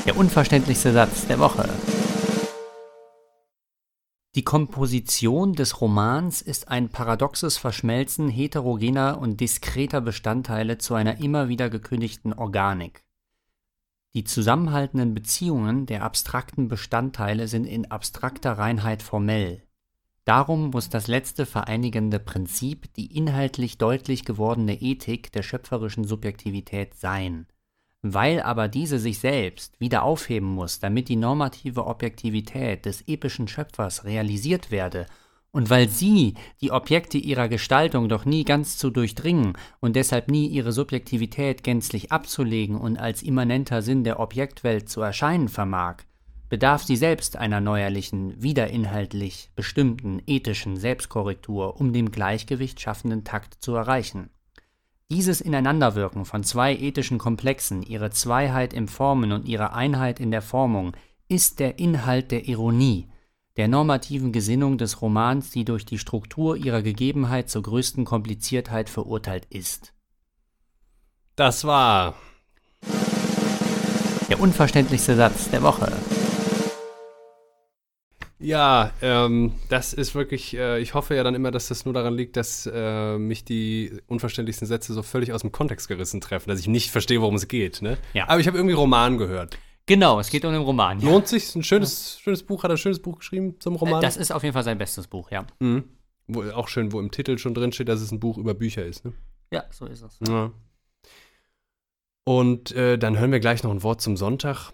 Der 0.05 0.17
unverständlichste 0.17 0.91
Satz 0.91 1.25
der 1.25 1.39
Woche. 1.39 1.69
Die 4.39 4.45
Komposition 4.45 5.51
des 5.51 5.81
Romans 5.81 6.41
ist 6.41 6.69
ein 6.69 6.87
paradoxes 6.87 7.57
Verschmelzen 7.57 8.29
heterogener 8.29 9.19
und 9.19 9.41
diskreter 9.41 9.99
Bestandteile 9.99 10.77
zu 10.77 10.93
einer 10.93 11.19
immer 11.19 11.49
wieder 11.49 11.69
gekündigten 11.69 12.31
Organik. 12.31 13.03
Die 14.13 14.23
zusammenhaltenden 14.23 15.13
Beziehungen 15.13 15.87
der 15.87 16.03
abstrakten 16.03 16.69
Bestandteile 16.69 17.49
sind 17.49 17.65
in 17.65 17.91
abstrakter 17.91 18.53
Reinheit 18.53 19.03
formell. 19.03 19.61
Darum 20.23 20.69
muss 20.69 20.87
das 20.87 21.07
letzte 21.07 21.45
vereinigende 21.45 22.21
Prinzip 22.21 22.93
die 22.93 23.13
inhaltlich 23.17 23.77
deutlich 23.77 24.23
gewordene 24.23 24.81
Ethik 24.81 25.33
der 25.33 25.43
schöpferischen 25.43 26.05
Subjektivität 26.05 26.95
sein. 26.95 27.45
Weil 28.01 28.41
aber 28.41 28.67
diese 28.67 28.97
sich 28.97 29.19
selbst 29.19 29.79
wieder 29.79 30.03
aufheben 30.03 30.47
muss, 30.47 30.79
damit 30.79 31.09
die 31.09 31.17
normative 31.17 31.85
Objektivität 31.85 32.85
des 32.85 33.01
epischen 33.07 33.47
Schöpfers 33.47 34.05
realisiert 34.05 34.71
werde, 34.71 35.05
und 35.51 35.69
weil 35.69 35.89
sie 35.89 36.35
die 36.61 36.71
Objekte 36.71 37.17
ihrer 37.17 37.49
Gestaltung 37.49 38.07
doch 38.07 38.25
nie 38.25 38.43
ganz 38.43 38.77
zu 38.77 38.89
durchdringen 38.89 39.53
und 39.79 39.95
deshalb 39.95 40.29
nie 40.29 40.47
ihre 40.47 40.71
Subjektivität 40.71 41.63
gänzlich 41.63 42.11
abzulegen 42.11 42.77
und 42.77 42.97
als 42.97 43.23
immanenter 43.23 43.81
Sinn 43.81 44.03
der 44.03 44.19
Objektwelt 44.19 44.89
zu 44.89 45.01
erscheinen 45.01 45.49
vermag, 45.49 45.97
bedarf 46.49 46.83
sie 46.83 46.95
selbst 46.95 47.35
einer 47.35 47.61
neuerlichen, 47.61 48.41
wiederinhaltlich 48.41 49.49
bestimmten 49.55 50.21
ethischen 50.27 50.77
Selbstkorrektur, 50.77 51.79
um 51.79 51.93
den 51.93 52.11
Gleichgewicht 52.11 52.79
schaffenden 52.79 53.23
Takt 53.23 53.55
zu 53.59 53.73
erreichen. 53.73 54.29
Dieses 55.11 55.41
Ineinanderwirken 55.41 56.23
von 56.23 56.43
zwei 56.43 56.75
ethischen 56.75 57.17
Komplexen, 57.17 57.81
ihre 57.81 58.11
Zweiheit 58.11 58.73
im 58.73 58.87
Formen 58.87 59.31
und 59.31 59.47
ihre 59.47 59.73
Einheit 59.73 60.19
in 60.19 60.29
der 60.29 60.43
Formung, 60.43 60.95
ist 61.27 61.59
der 61.59 61.79
Inhalt 61.79 62.29
der 62.29 62.47
Ironie, 62.47 63.07
der 63.57 63.67
normativen 63.67 64.31
Gesinnung 64.31 64.77
des 64.77 65.01
Romans, 65.01 65.49
die 65.49 65.65
durch 65.65 65.83
die 65.83 65.97
Struktur 65.97 66.57
ihrer 66.57 66.83
Gegebenheit 66.83 67.49
zur 67.49 67.63
größten 67.63 68.05
Kompliziertheit 68.05 68.87
verurteilt 68.87 69.47
ist. 69.49 69.93
Das 71.35 71.65
war 71.65 72.13
Der 74.29 74.39
unverständlichste 74.39 75.15
Satz 75.15 75.49
der 75.49 75.63
Woche. 75.63 75.91
Ja, 78.41 78.93
ähm, 79.01 79.53
das 79.67 79.93
ist 79.93 80.15
wirklich, 80.15 80.55
äh, 80.55 80.79
ich 80.79 80.93
hoffe 80.93 81.13
ja 81.13 81.23
dann 81.23 81.35
immer, 81.35 81.51
dass 81.51 81.67
das 81.67 81.83
nur 81.83 81.93
daran 81.93 82.13
liegt, 82.13 82.37
dass 82.37 82.69
äh, 82.71 83.17
mich 83.17 83.43
die 83.43 83.91
unverständlichsten 84.07 84.65
Sätze 84.65 84.93
so 84.93 85.03
völlig 85.03 85.33
aus 85.33 85.41
dem 85.41 85.51
Kontext 85.51 85.89
gerissen 85.89 86.21
treffen, 86.21 86.49
dass 86.49 86.59
ich 86.59 86.67
nicht 86.67 86.89
verstehe, 86.89 87.19
worum 87.19 87.35
es 87.35 87.49
geht. 87.49 87.81
Ne? 87.81 87.97
Ja. 88.13 88.29
Aber 88.29 88.39
ich 88.39 88.47
habe 88.47 88.57
irgendwie 88.57 88.75
Roman 88.75 89.17
gehört. 89.17 89.57
Genau, 89.87 90.19
es 90.19 90.29
geht 90.29 90.45
um 90.45 90.53
den 90.53 90.61
Roman. 90.61 90.99
Ja. 90.99 91.09
Lohnt 91.09 91.27
sich? 91.27 91.53
Ein 91.53 91.63
schönes, 91.63 92.19
schönes 92.21 92.43
Buch, 92.43 92.63
hat 92.63 92.71
er 92.71 92.75
ein 92.75 92.77
schönes 92.77 93.01
Buch 93.01 93.17
geschrieben 93.17 93.59
zum 93.59 93.75
Roman? 93.75 93.99
Äh, 93.99 94.05
Das 94.05 94.15
ist 94.15 94.31
auf 94.31 94.43
jeden 94.43 94.53
Fall 94.53 94.63
sein 94.63 94.77
bestes 94.77 95.07
Buch, 95.07 95.31
ja. 95.31 95.45
mhm. 95.59 95.83
wo, 96.27 96.43
auch 96.43 96.69
schön, 96.69 96.93
wo 96.93 96.99
im 97.01 97.11
Titel 97.11 97.37
schon 97.39 97.53
drin 97.53 97.73
steht, 97.73 97.89
dass 97.89 97.99
es 97.99 98.11
ein 98.11 98.19
Buch 98.21 98.37
über 98.37 98.53
Bücher 98.53 98.85
ist. 98.85 99.03
Ne? 99.03 99.13
Ja, 99.51 99.65
so 99.71 99.85
ist 99.85 100.03
es. 100.03 100.19
Ja. 100.25 100.51
Und 102.23 102.71
äh, 102.71 102.97
dann 102.97 103.17
hören 103.17 103.31
wir 103.31 103.39
gleich 103.39 103.63
noch 103.63 103.71
ein 103.71 103.83
Wort 103.83 103.99
zum 103.99 104.15
Sonntag. 104.15 104.71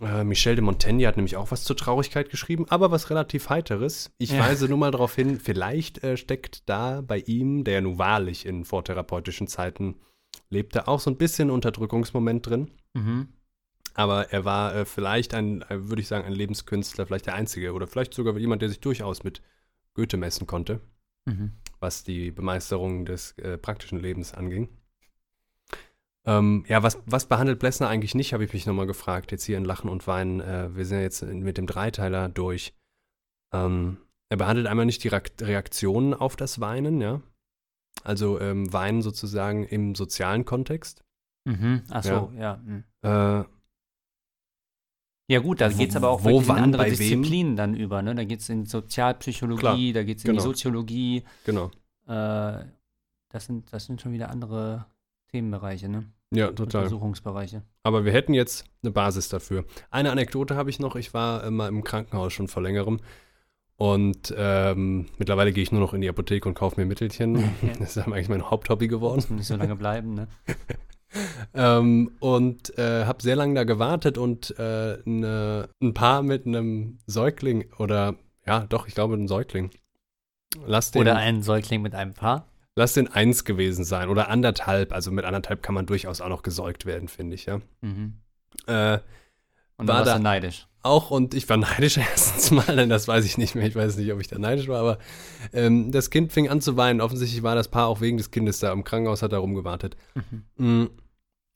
Äh, 0.00 0.22
Michel 0.24 0.54
de 0.54 0.64
Montaigne 0.64 1.06
hat 1.08 1.16
nämlich 1.16 1.36
auch 1.36 1.50
was 1.50 1.64
zur 1.64 1.76
Traurigkeit 1.76 2.30
geschrieben, 2.30 2.66
aber 2.68 2.90
was 2.90 3.10
relativ 3.10 3.48
Heiteres. 3.50 4.12
Ich 4.18 4.30
Ja. 4.30 4.40
weise 4.40 4.68
nur 4.68 4.78
mal 4.78 4.90
darauf 4.92 5.14
hin, 5.14 5.38
vielleicht 5.40 6.04
äh, 6.04 6.16
steckt 6.16 6.68
da 6.68 7.00
bei 7.00 7.18
ihm, 7.18 7.64
der 7.64 7.74
ja 7.74 7.80
nun 7.80 7.98
wahrlich 7.98 8.46
in 8.46 8.64
vortherapeutischen 8.64 9.48
Zeiten 9.48 9.96
lebte, 10.50 10.86
auch 10.88 11.00
so 11.00 11.10
ein 11.10 11.16
bisschen 11.16 11.50
Unterdrückungsmoment 11.50 12.46
drin. 12.46 12.70
Mhm. 12.94 13.28
Aber 13.94 14.30
er 14.32 14.44
war 14.44 14.74
äh, 14.76 14.84
vielleicht 14.84 15.34
ein, 15.34 15.62
äh, 15.62 15.88
würde 15.88 16.00
ich 16.00 16.06
sagen, 16.08 16.24
ein 16.24 16.32
Lebenskünstler, 16.32 17.06
vielleicht 17.06 17.26
der 17.26 17.34
einzige 17.34 17.72
oder 17.72 17.88
vielleicht 17.88 18.14
sogar 18.14 18.36
jemand, 18.38 18.62
der 18.62 18.68
sich 18.68 18.80
durchaus 18.80 19.24
mit 19.24 19.42
Goethe 19.94 20.16
messen 20.16 20.46
konnte 20.46 20.80
Mhm. 21.26 21.52
was 21.80 22.04
die 22.04 22.30
Bemeisterung 22.30 23.04
des 23.04 23.32
äh, 23.38 23.58
praktischen 23.58 24.00
Lebens 24.00 24.32
anging. 24.32 24.68
Ähm, 26.28 26.64
ja, 26.68 26.82
was, 26.82 26.98
was 27.06 27.26
behandelt 27.26 27.58
Blessner 27.58 27.88
eigentlich 27.88 28.14
nicht, 28.14 28.32
habe 28.34 28.44
ich 28.44 28.52
mich 28.52 28.66
nochmal 28.66 28.86
gefragt, 28.86 29.32
jetzt 29.32 29.44
hier 29.44 29.56
in 29.56 29.64
Lachen 29.64 29.88
und 29.88 30.06
Weinen. 30.06 30.40
Äh, 30.40 30.74
wir 30.76 30.84
sind 30.84 30.98
ja 30.98 31.02
jetzt 31.02 31.22
in- 31.22 31.40
mit 31.42 31.56
dem 31.56 31.66
Dreiteiler 31.66 32.28
durch. 32.28 32.74
Ähm, 33.54 33.96
er 34.28 34.36
behandelt 34.36 34.66
einmal 34.66 34.84
nicht 34.84 35.02
die 35.04 35.08
Reak- 35.08 35.40
Reaktionen 35.40 36.12
auf 36.12 36.36
das 36.36 36.60
Weinen, 36.60 37.00
ja. 37.00 37.22
Also 38.04 38.38
ähm, 38.40 38.70
Weinen 38.72 39.00
sozusagen 39.00 39.64
im 39.64 39.94
sozialen 39.94 40.44
Kontext. 40.44 41.02
Mhm. 41.46 41.82
Ach 41.88 42.04
so, 42.04 42.30
ja. 42.36 42.56
mhm. 42.58 42.84
Äh, 43.02 43.44
Ja 45.30 45.40
gut, 45.40 45.60
da 45.62 45.68
geht 45.70 45.90
es 45.90 45.96
aber 45.96 46.10
auch 46.10 46.20
wo, 46.20 46.26
wirklich 46.26 46.42
in 46.42 46.48
wann, 46.48 46.62
andere 46.62 46.82
bei 46.82 46.90
wem? 46.90 47.22
Disziplinen 47.22 47.56
dann 47.56 47.74
über. 47.74 48.02
Ne? 48.02 48.14
Da 48.14 48.24
geht 48.24 48.40
es 48.40 48.48
in 48.50 48.66
Sozialpsychologie, 48.66 49.60
Klar, 49.92 50.02
da 50.02 50.02
geht 50.04 50.18
es 50.18 50.24
in 50.24 50.30
genau. 50.32 50.42
die 50.42 50.46
Soziologie. 50.46 51.24
genau. 51.44 51.70
Äh, 52.06 52.64
das, 53.30 53.46
sind, 53.46 53.72
das 53.72 53.86
sind 53.86 54.00
schon 54.02 54.12
wieder 54.12 54.28
andere 54.30 54.86
Themenbereiche, 55.30 55.88
ne? 55.88 56.10
Ja, 56.30 56.48
total. 56.48 56.82
Untersuchungsbereiche. 56.84 57.62
Aber 57.82 58.04
wir 58.04 58.12
hätten 58.12 58.34
jetzt 58.34 58.66
eine 58.82 58.92
Basis 58.92 59.28
dafür. 59.28 59.64
Eine 59.90 60.10
Anekdote 60.10 60.56
habe 60.56 60.70
ich 60.70 60.78
noch. 60.78 60.96
Ich 60.96 61.14
war 61.14 61.44
äh, 61.44 61.50
mal 61.50 61.68
im 61.68 61.84
Krankenhaus 61.84 62.32
schon 62.32 62.48
vor 62.48 62.62
längerem. 62.62 63.00
Und 63.76 64.34
ähm, 64.36 65.06
mittlerweile 65.18 65.52
gehe 65.52 65.62
ich 65.62 65.70
nur 65.70 65.80
noch 65.80 65.94
in 65.94 66.00
die 66.00 66.08
Apotheke 66.08 66.48
und 66.48 66.54
kaufe 66.54 66.80
mir 66.80 66.86
Mittelchen. 66.86 67.36
Ja. 67.62 67.72
Das 67.78 67.96
ist 67.96 67.98
eigentlich 67.98 68.28
mein 68.28 68.50
Haupthobby 68.50 68.88
geworden. 68.88 69.16
Muss 69.16 69.30
nicht 69.30 69.46
so 69.46 69.56
lange 69.56 69.76
bleiben, 69.76 70.14
ne? 70.14 70.28
Ähm, 71.54 72.10
und 72.20 72.76
äh, 72.78 73.06
habe 73.06 73.22
sehr 73.22 73.34
lange 73.34 73.54
da 73.54 73.64
gewartet 73.64 74.18
und 74.18 74.54
äh, 74.58 74.98
ne, 75.06 75.70
ein 75.82 75.94
Paar 75.94 76.22
mit 76.22 76.44
einem 76.44 76.98
Säugling 77.06 77.64
oder 77.78 78.16
ja, 78.46 78.66
doch, 78.68 78.86
ich 78.86 78.94
glaube 78.94 79.14
ein 79.14 79.26
Säugling. 79.26 79.70
Lass 80.66 80.90
den, 80.90 81.02
Oder 81.02 81.16
ein 81.16 81.42
Säugling 81.42 81.82
mit 81.82 81.94
einem 81.94 82.14
Paar. 82.14 82.47
Lass 82.78 82.94
den 82.94 83.08
eins 83.08 83.44
gewesen 83.44 83.84
sein 83.84 84.08
oder 84.08 84.28
anderthalb. 84.28 84.92
Also 84.92 85.10
mit 85.10 85.24
anderthalb 85.26 85.62
kann 85.62 85.74
man 85.74 85.84
durchaus 85.86 86.20
auch 86.22 86.28
noch 86.30 86.42
gesäugt 86.42 86.86
werden, 86.86 87.08
finde 87.08 87.34
ich, 87.34 87.46
ja. 87.46 87.60
Mhm. 87.82 88.14
Äh, 88.66 88.98
Und 89.76 89.86
War 89.86 89.86
dann 89.86 89.88
warst 89.88 90.06
da- 90.08 90.16
du 90.16 90.22
neidisch. 90.22 90.66
auch 90.82 91.10
und 91.10 91.34
ich 91.34 91.48
war 91.48 91.56
neidisch 91.68 91.98
erstens 91.98 92.50
mal, 92.50 92.74
denn 92.76 92.88
das 92.88 93.06
weiß 93.08 93.24
ich 93.24 93.36
nicht 93.38 93.54
mehr. 93.54 93.66
Ich 93.66 93.76
weiß 93.76 93.96
nicht, 93.96 94.12
ob 94.12 94.20
ich 94.20 94.28
da 94.28 94.38
neidisch 94.38 94.68
war, 94.68 94.80
aber 94.80 94.98
ähm, 95.52 95.90
das 95.92 96.08
Kind 96.10 96.32
fing 96.32 96.48
an 96.48 96.60
zu 96.60 96.76
weinen. 96.76 97.00
Offensichtlich 97.00 97.42
war 97.42 97.54
das 97.54 97.68
Paar 97.68 97.86
auch 97.88 98.00
wegen 98.00 98.16
des 98.16 98.30
Kindes 98.30 98.58
da 98.60 98.72
im 98.72 98.84
Krankenhaus, 98.84 99.22
hat 99.22 99.32
da 99.32 99.38
rumgewartet. 99.38 99.96
Mhm. 100.14 100.66
Mm. 100.84 100.90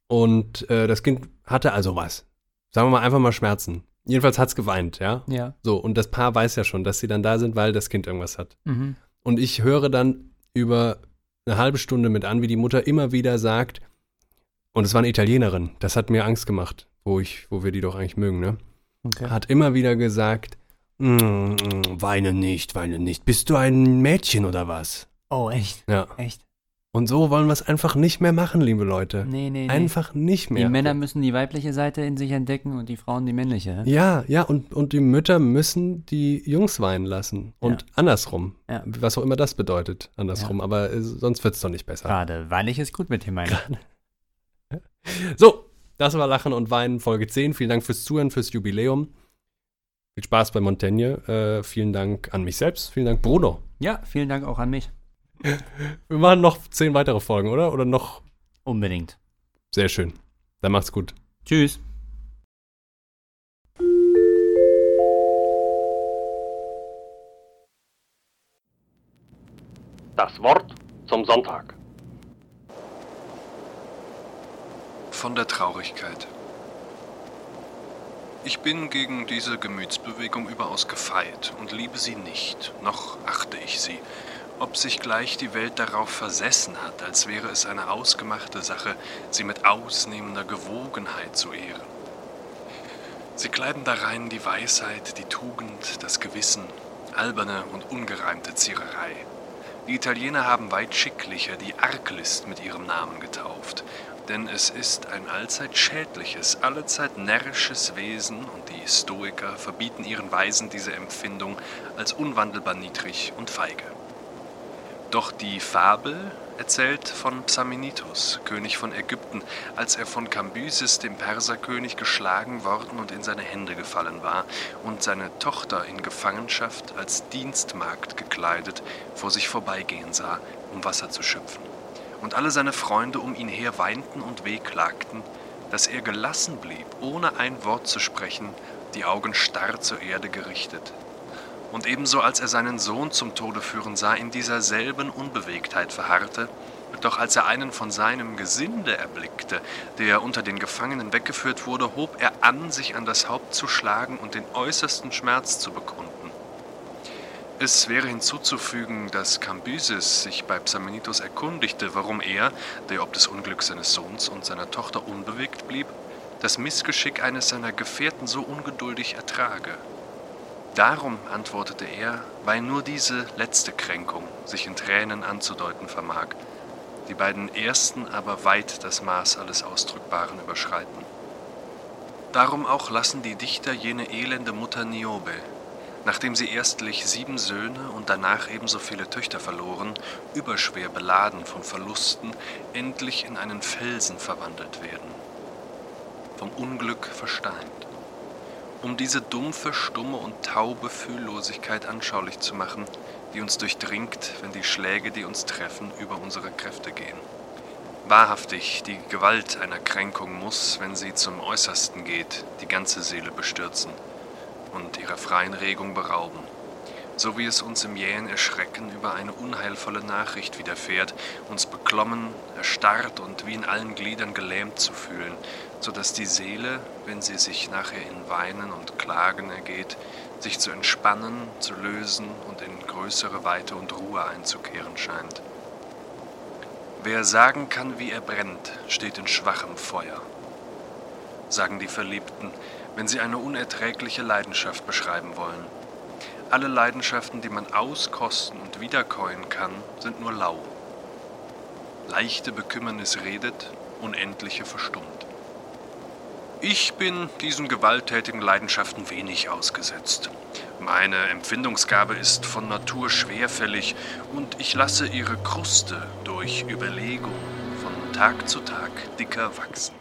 Und 0.09 0.69
äh, 0.71 0.87
das 0.87 1.03
Kind 1.03 1.29
hatte 1.45 1.73
also 1.73 1.97
was. 1.97 2.27
Sagen 2.71 2.87
wir 2.89 2.91
mal 2.93 3.01
einfach 3.01 3.19
mal 3.19 3.33
Schmerzen. 3.33 3.85
Jedenfalls 4.05 4.39
hat's 4.39 4.55
geweint, 4.57 4.99
ja. 4.99 5.23
Ja. 5.29 5.55
So, 5.63 5.77
und 5.77 5.97
das 5.97 6.09
Paar 6.11 6.35
weiß 6.35 6.57
ja 6.57 6.65
schon, 6.65 6.85
dass 6.85 6.99
sie 6.99 7.07
dann 7.07 7.23
da 7.23 7.39
sind, 7.39 7.55
weil 7.57 7.73
das 7.73 7.89
Kind 7.89 8.07
irgendwas 8.07 8.37
hat. 8.39 8.57
Mhm. 8.65 8.97
Und 9.23 9.39
ich 9.39 9.63
höre 9.63 9.89
dann 9.89 10.33
über 10.55 10.99
eine 11.47 11.57
halbe 11.57 11.79
Stunde 11.79 12.09
mit 12.09 12.25
an, 12.25 12.43
wie 12.43 12.47
die 12.47 12.57
Mutter 12.57 12.87
immer 12.87 13.13
wieder 13.13 13.39
sagt, 13.39 13.81
und 14.73 14.85
es 14.85 14.95
war 14.95 15.01
eine 15.01 15.09
Italienerin, 15.09 15.71
das 15.81 15.97
hat 15.97 16.11
mir 16.11 16.25
Angst 16.25 16.47
gemacht, 16.47 16.89
wo 17.05 17.21
ich, 17.21 17.47
wo 17.51 17.63
wir 17.65 17.73
die 17.73 17.81
doch 17.81 17.95
eigentlich 17.95 18.17
mögen, 18.17 18.41
ne? 18.41 18.59
Okay. 19.05 19.29
hat 19.29 19.47
immer 19.47 19.75
wieder 19.75 19.97
gesagt, 19.97 20.57
"Mm, 20.99 21.17
mm, 21.17 21.57
weine 22.01 22.33
nicht, 22.33 22.77
weine 22.77 23.01
nicht. 23.01 23.25
Bist 23.25 23.51
du 23.51 23.57
ein 23.57 24.01
Mädchen 24.01 24.45
oder 24.45 24.69
was? 24.69 25.09
Oh, 25.29 25.51
echt? 25.51 25.83
Ja. 25.89 26.07
Echt? 26.17 26.43
Und 26.95 27.07
so 27.07 27.31
wollen 27.31 27.47
wir 27.47 27.55
es 27.55 27.63
einfach 27.63 27.95
nicht 27.95 28.21
mehr 28.21 28.35
machen, 28.35 28.61
liebe 28.61 28.85
Leute. 28.85 29.25
Nee, 29.27 29.49
nee, 29.49 29.63
nee. 29.67 29.69
Einfach 29.71 30.13
nicht 30.13 30.51
die 30.51 30.55
mehr. 30.55 30.69
Männer 30.69 30.93
müssen 30.93 31.23
die 31.23 31.33
weibliche 31.33 31.73
Seite 31.73 32.03
in 32.03 32.19
sich 32.19 32.31
entdecken 32.33 32.79
und 32.79 32.91
die 32.91 32.99
Frauen 32.99 33.25
die 33.25 33.33
männliche. 33.33 33.83
ja, 33.87 34.25
ja, 34.29 34.43
und, 34.43 34.75
und 34.75 34.93
die 34.93 35.01
Mütter 35.01 35.39
müssen 35.39 36.05
die 36.05 36.43
Jungs 36.49 36.81
weinen 36.81 37.07
lassen. 37.07 37.55
Und 37.61 37.81
Ja. 37.83 37.89
andersrum. 37.95 38.57
Ja. 38.69 38.83
Was 38.85 39.17
auch 39.17 39.23
immer 39.23 39.37
das 39.37 39.55
bedeutet, 39.55 40.11
andersrum. 40.17 40.61
Aber 40.61 40.93
äh, 40.93 41.01
sonst 41.01 41.43
wird 41.45 41.55
es 41.55 41.63
doch 41.63 41.71
nicht 41.71 41.87
besser. 41.87 42.09
Gerade, 42.11 42.51
weil 42.51 42.69
ich 42.69 42.79
es 42.79 42.93
gut 42.93 43.09
mit 43.09 43.25
dir 43.25 43.33
meine. 43.33 43.59
So, 45.37 45.65
Das 45.97 46.15
war 46.15 46.27
Lachen 46.27 46.53
und 46.53 46.71
Weinen 46.71 47.01
Folge 47.01 47.27
10. 47.27 47.55
Vielen 47.55 47.71
Dank 47.71 47.83
fürs 47.83 48.05
Zuhören, 48.05 48.31
fürs 48.31 48.53
Jubiläum. 48.53 49.09
Viel 50.15 50.25
Spaß 50.25 50.53
bei 50.53 50.61
Montaigne. 50.61 51.27
Äh, 51.27 51.63
vielen 51.63 51.93
Dank 51.93 52.33
an 52.35 52.45
mich 52.45 52.57
selbst. 52.57 52.91
Vielen 52.93 53.07
Dank, 53.07 53.23
Bruno. 53.23 53.63
Ja, 53.81 54.01
vielen 54.05 54.29
Dank 54.29 54.45
auch 54.45 54.59
an 54.59 54.71
mich. 54.71 54.91
Wir 55.43 56.19
machen 56.19 56.41
noch 56.41 56.59
zehn 56.71 56.95
weitere 56.95 57.19
Folgen, 57.19 57.49
oder? 57.49 57.73
Oder 57.73 57.85
noch? 57.85 58.23
Unbedingt. 58.63 59.19
Sehr 59.75 59.89
schön. 59.89 60.13
Dann 60.61 60.71
macht's 60.71 60.93
gut. 60.93 61.15
Tschüss. 61.45 61.81
Das 70.15 70.41
Wort 70.41 70.73
zum 71.09 71.25
Sonntag. 71.25 71.75
Von 75.11 75.35
der 75.35 75.49
Traurigkeit. 75.49 76.29
Ich 78.45 78.61
bin 78.61 78.91
gegen 78.91 79.27
diese 79.27 79.59
Gemütsbewegung 79.59 80.49
überaus 80.49 80.87
gefeit 80.87 81.53
und 81.59 81.73
liebe 81.73 81.99
sie 81.99 82.17
nicht, 82.17 82.73
noch 82.83 83.19
achte 83.25 83.57
ich 83.65 83.81
sie, 83.81 83.99
ob 84.63 84.77
sich 84.77 85.01
gleich 85.01 85.37
die 85.37 85.55
Welt 85.55 85.81
darauf 85.81 86.09
versessen 86.09 86.81
hat, 86.83 87.03
als 87.03 87.27
wäre 87.27 87.49
es 87.49 87.67
eine 87.67 87.91
ausgemachte 87.91 88.63
Sache, 88.63 88.95
sie 89.33 89.43
mit 89.43 89.65
ausnehmender 89.65 90.45
Gewogenheit 90.45 91.37
zu 91.37 91.53
ehren. 91.53 91.83
Sie 93.35 93.49
kleiden 93.49 93.83
darein 93.83 94.29
die 94.29 94.45
Weisheit, 94.45 95.19
die 95.19 95.25
Tugend, 95.25 96.05
das 96.05 96.21
Gewissen, 96.21 96.63
alberne 97.17 97.65
und 97.73 97.91
ungereimte 97.91 98.55
Ziererei. 98.55 99.17
Die 99.89 99.97
Italiener 99.97 100.47
haben 100.47 100.71
weit 100.71 100.95
schicklicher 100.95 101.57
die 101.57 101.75
Arglist 101.81 102.47
mit 102.47 102.65
ihrem 102.65 102.87
Namen 102.87 103.19
getauft, 103.19 103.83
denn 104.29 104.47
es 104.47 104.71
ist 104.71 105.07
ein 105.07 105.29
allzeit 105.29 105.77
schädliches, 105.77 106.63
allezeit 106.63 107.19
närrisches 107.19 107.97
Wesen 107.97 108.39
und 108.39 108.69
die 108.69 108.89
Stoiker 108.89 109.57
verbieten 109.57 110.05
ihren 110.05 110.31
Weisen 110.31 110.71
diese 110.71 110.93
Empfindung 110.93 111.57
als 111.97 112.13
unwandelbar 112.13 112.75
niedrig 112.75 113.33
und 113.37 113.51
feige. 113.51 114.02
Doch 115.13 115.31
die 115.31 115.61
Fabel 115.61 116.17
erzählt 116.57 117.07
von 117.07 117.43
Psamenitos, 117.43 118.41
König 118.47 118.79
von 118.79 118.95
Ägypten, 118.95 119.43
als 119.77 119.97
er 119.97 120.07
von 120.07 120.31
Kambyses, 120.31 121.01
dem 121.01 121.17
Perserkönig, 121.17 121.99
geschlagen 121.99 122.65
worden 122.65 122.99
und 122.99 123.13
in 123.13 123.23
seine 123.23 123.43
Hände 123.43 123.75
gefallen 123.75 124.23
war 124.23 124.47
und 124.85 125.03
seine 125.03 125.31
Tochter 125.39 125.85
in 125.85 126.01
Gefangenschaft 126.01 126.97
als 126.97 127.29
Dienstmagd 127.29 128.17
gekleidet 128.17 128.83
vor 129.15 129.31
sich 129.31 129.49
vorbeigehen 129.49 130.15
sah, 130.15 130.41
um 130.73 130.83
Wasser 130.83 131.11
zu 131.11 131.23
schöpfen. 131.23 131.63
Und 132.23 132.33
alle 132.33 132.51
seine 132.51 132.73
Freunde 132.73 133.21
um 133.21 133.35
ihn 133.35 133.49
her 133.49 133.77
weinten 133.77 134.23
und 134.23 134.47
wehklagten, 134.47 135.23
dass 135.71 135.89
er 135.89 136.01
gelassen 136.01 136.57
blieb, 136.57 136.87
ohne 137.03 137.37
ein 137.37 137.63
Wort 137.67 137.87
zu 137.87 137.99
sprechen, 137.99 138.49
die 138.95 139.05
Augen 139.05 139.35
starr 139.35 139.79
zur 139.79 140.01
Erde 140.01 140.31
gerichtet. 140.31 140.95
Und 141.73 141.87
ebenso 141.87 142.21
als 142.21 142.41
er 142.41 142.49
seinen 142.49 142.79
Sohn 142.79 143.11
zum 143.11 143.35
Tode 143.35 143.63
führen 143.63 143.97
sah, 143.97 144.15
in 144.15 144.31
dieser 144.31 144.61
selben 144.61 145.09
Unbewegtheit 145.11 145.93
verharrte, 145.93 146.49
doch 147.01 147.19
als 147.19 147.35
er 147.35 147.47
einen 147.47 147.73
von 147.73 147.91
seinem 147.91 148.37
Gesinde 148.37 148.97
erblickte, 148.97 149.61
der 149.99 150.23
unter 150.23 150.43
den 150.43 150.59
Gefangenen 150.59 151.13
weggeführt 151.13 151.67
wurde, 151.67 151.97
hob 151.97 152.21
er 152.21 152.33
an, 152.43 152.71
sich 152.71 152.95
an 152.95 153.07
das 153.07 153.29
Haupt 153.29 153.55
zu 153.55 153.67
schlagen 153.67 154.19
und 154.19 154.35
den 154.35 154.45
äußersten 154.55 155.13
Schmerz 155.13 155.59
zu 155.59 155.73
bekunden. 155.73 156.13
Es 157.59 157.89
wäre 157.89 158.09
hinzuzufügen, 158.09 159.11
dass 159.11 159.41
Kambyses 159.41 160.25
sich 160.25 160.45
bei 160.45 160.59
Psamenitos 160.59 161.21
erkundigte, 161.21 161.95
warum 161.95 162.21
er, 162.21 162.53
der 162.89 163.03
ob 163.03 163.13
des 163.13 163.29
Unglücks 163.29 163.69
seines 163.69 163.93
Sohns 163.93 164.29
und 164.29 164.45
seiner 164.45 164.71
Tochter 164.71 165.07
unbewegt 165.07 165.69
blieb, 165.69 165.87
das 166.41 166.59
Missgeschick 166.59 167.23
eines 167.23 167.49
seiner 167.49 167.73
Gefährten 167.73 168.27
so 168.27 168.43
ungeduldig 168.43 169.15
ertrage. 169.15 169.79
Darum, 170.75 171.19
antwortete 171.31 171.85
er, 171.85 172.25
weil 172.47 172.63
nur 172.63 172.83
diese 172.83 173.27
letzte 173.37 173.73
Kränkung 173.73 174.27
sich 174.47 174.67
in 174.67 174.75
Tränen 174.75 175.23
anzudeuten 175.23 175.87
vermag, 175.87 176.29
die 177.09 177.15
beiden 177.15 177.55
ersten 177.55 178.09
aber 178.09 178.45
weit 178.45 178.83
das 178.83 179.03
Maß 179.03 179.37
alles 179.37 179.63
Ausdrückbaren 179.63 180.41
überschreiten. 180.41 181.05
Darum 182.33 182.65
auch 182.65 182.89
lassen 182.89 183.21
die 183.21 183.35
Dichter 183.35 183.75
jene 183.75 184.11
elende 184.11 184.55
Mutter 184.55 184.87
Niobe, 184.87 185.35
nachdem 186.07 186.35
sie 186.35 186.49
erstlich 186.49 187.05
sieben 187.05 187.37
Söhne 187.37 187.91
und 187.95 188.09
danach 188.09 188.51
ebenso 188.51 188.79
viele 188.79 189.11
Töchter 189.11 189.41
verloren, 189.41 189.93
überschwer 190.33 190.89
beladen 190.89 191.45
von 191.45 191.63
Verlusten, 191.63 192.31
endlich 192.73 193.27
in 193.27 193.37
einen 193.37 193.61
Felsen 193.61 194.19
verwandelt 194.19 194.83
werden, 194.83 195.11
vom 196.39 196.49
Unglück 196.57 197.05
versteint 197.05 197.92
um 198.83 198.97
diese 198.97 199.23
dumpfe, 199.23 199.73
stumme 199.73 200.17
und 200.17 200.43
taube 200.45 200.91
Fühllosigkeit 200.91 201.87
anschaulich 201.87 202.41
zu 202.41 202.55
machen, 202.55 202.85
die 203.33 203.41
uns 203.41 203.59
durchdringt, 203.59 204.33
wenn 204.43 204.53
die 204.53 204.65
Schläge, 204.65 205.11
die 205.11 205.25
uns 205.25 205.45
treffen, 205.47 205.91
über 205.99 206.21
unsere 206.21 206.51
Kräfte 206.51 206.93
gehen. 206.93 207.17
Wahrhaftig, 208.09 208.83
die 208.83 208.99
Gewalt 209.09 209.59
einer 209.61 209.79
Kränkung 209.79 210.33
muss, 210.33 210.81
wenn 210.81 210.97
sie 210.97 211.15
zum 211.15 211.41
Äußersten 211.41 212.05
geht, 212.05 212.45
die 212.61 212.67
ganze 212.67 213.03
Seele 213.03 213.31
bestürzen 213.31 213.93
und 214.73 214.99
ihrer 214.99 215.17
freien 215.17 215.55
Regung 215.55 215.95
berauben 215.95 216.41
so 217.17 217.39
wie 217.39 217.45
es 217.45 217.63
uns 217.63 217.85
im 217.85 217.97
jähen 217.97 218.29
Erschrecken 218.29 218.91
über 218.91 219.15
eine 219.15 219.33
unheilvolle 219.33 220.03
Nachricht 220.03 220.59
widerfährt, 220.59 221.15
uns 221.49 221.67
beklommen, 221.67 222.29
erstarrt 222.57 223.21
und 223.21 223.47
wie 223.47 223.55
in 223.55 223.65
allen 223.65 223.95
Gliedern 223.95 224.35
gelähmt 224.35 224.81
zu 224.81 224.93
fühlen, 224.93 225.35
so 225.83 225.91
dass 225.91 226.13
die 226.13 226.27
Seele, 226.27 226.81
wenn 227.07 227.21
sie 227.23 227.39
sich 227.39 227.69
nachher 227.71 228.03
in 228.03 228.29
Weinen 228.29 228.73
und 228.73 228.99
Klagen 229.01 229.51
ergeht, 229.51 229.97
sich 230.39 230.61
zu 230.61 230.71
entspannen, 230.71 231.49
zu 231.59 231.75
lösen 231.75 232.29
und 232.49 232.63
in 232.63 232.87
größere 232.87 233.43
Weite 233.43 233.75
und 233.75 233.93
Ruhe 233.93 234.25
einzukehren 234.25 234.97
scheint. 234.97 235.43
Wer 237.03 237.25
sagen 237.25 237.69
kann, 237.69 237.99
wie 237.99 238.13
er 238.13 238.21
brennt, 238.21 238.73
steht 238.87 239.19
in 239.19 239.27
schwachem 239.27 239.77
Feuer, 239.77 240.21
sagen 241.49 241.81
die 241.81 241.89
Verliebten, 241.89 242.53
wenn 242.95 243.09
sie 243.09 243.19
eine 243.19 243.39
unerträgliche 243.39 244.23
Leidenschaft 244.23 244.87
beschreiben 244.87 245.37
wollen. 245.37 245.67
Alle 246.51 246.69
Leidenschaften, 246.69 247.41
die 247.41 247.49
man 247.49 247.73
auskosten 247.73 248.61
und 248.61 248.79
wiederkäuen 248.79 249.49
kann, 249.49 249.73
sind 249.99 250.21
nur 250.21 250.33
lau. 250.33 250.59
Leichte 252.09 252.53
Bekümmernis 252.53 253.19
redet, 253.25 253.71
unendliche 254.01 254.65
verstummt. 254.65 255.22
Ich 256.65 256.93
bin 256.95 257.29
diesen 257.41 257.67
gewalttätigen 257.67 258.41
Leidenschaften 258.41 259.11
wenig 259.11 259.49
ausgesetzt. 259.49 260.31
Meine 260.79 261.17
Empfindungsgabe 261.17 262.15
ist 262.15 262.47
von 262.47 262.69
Natur 262.69 263.11
schwerfällig 263.11 263.97
und 264.33 264.61
ich 264.61 264.73
lasse 264.75 265.09
ihre 265.09 265.37
Kruste 265.39 266.07
durch 266.23 266.65
Überlegung 266.69 267.35
von 267.83 268.13
Tag 268.13 268.49
zu 268.49 268.61
Tag 268.61 268.93
dicker 269.19 269.51
wachsen. 269.57 269.97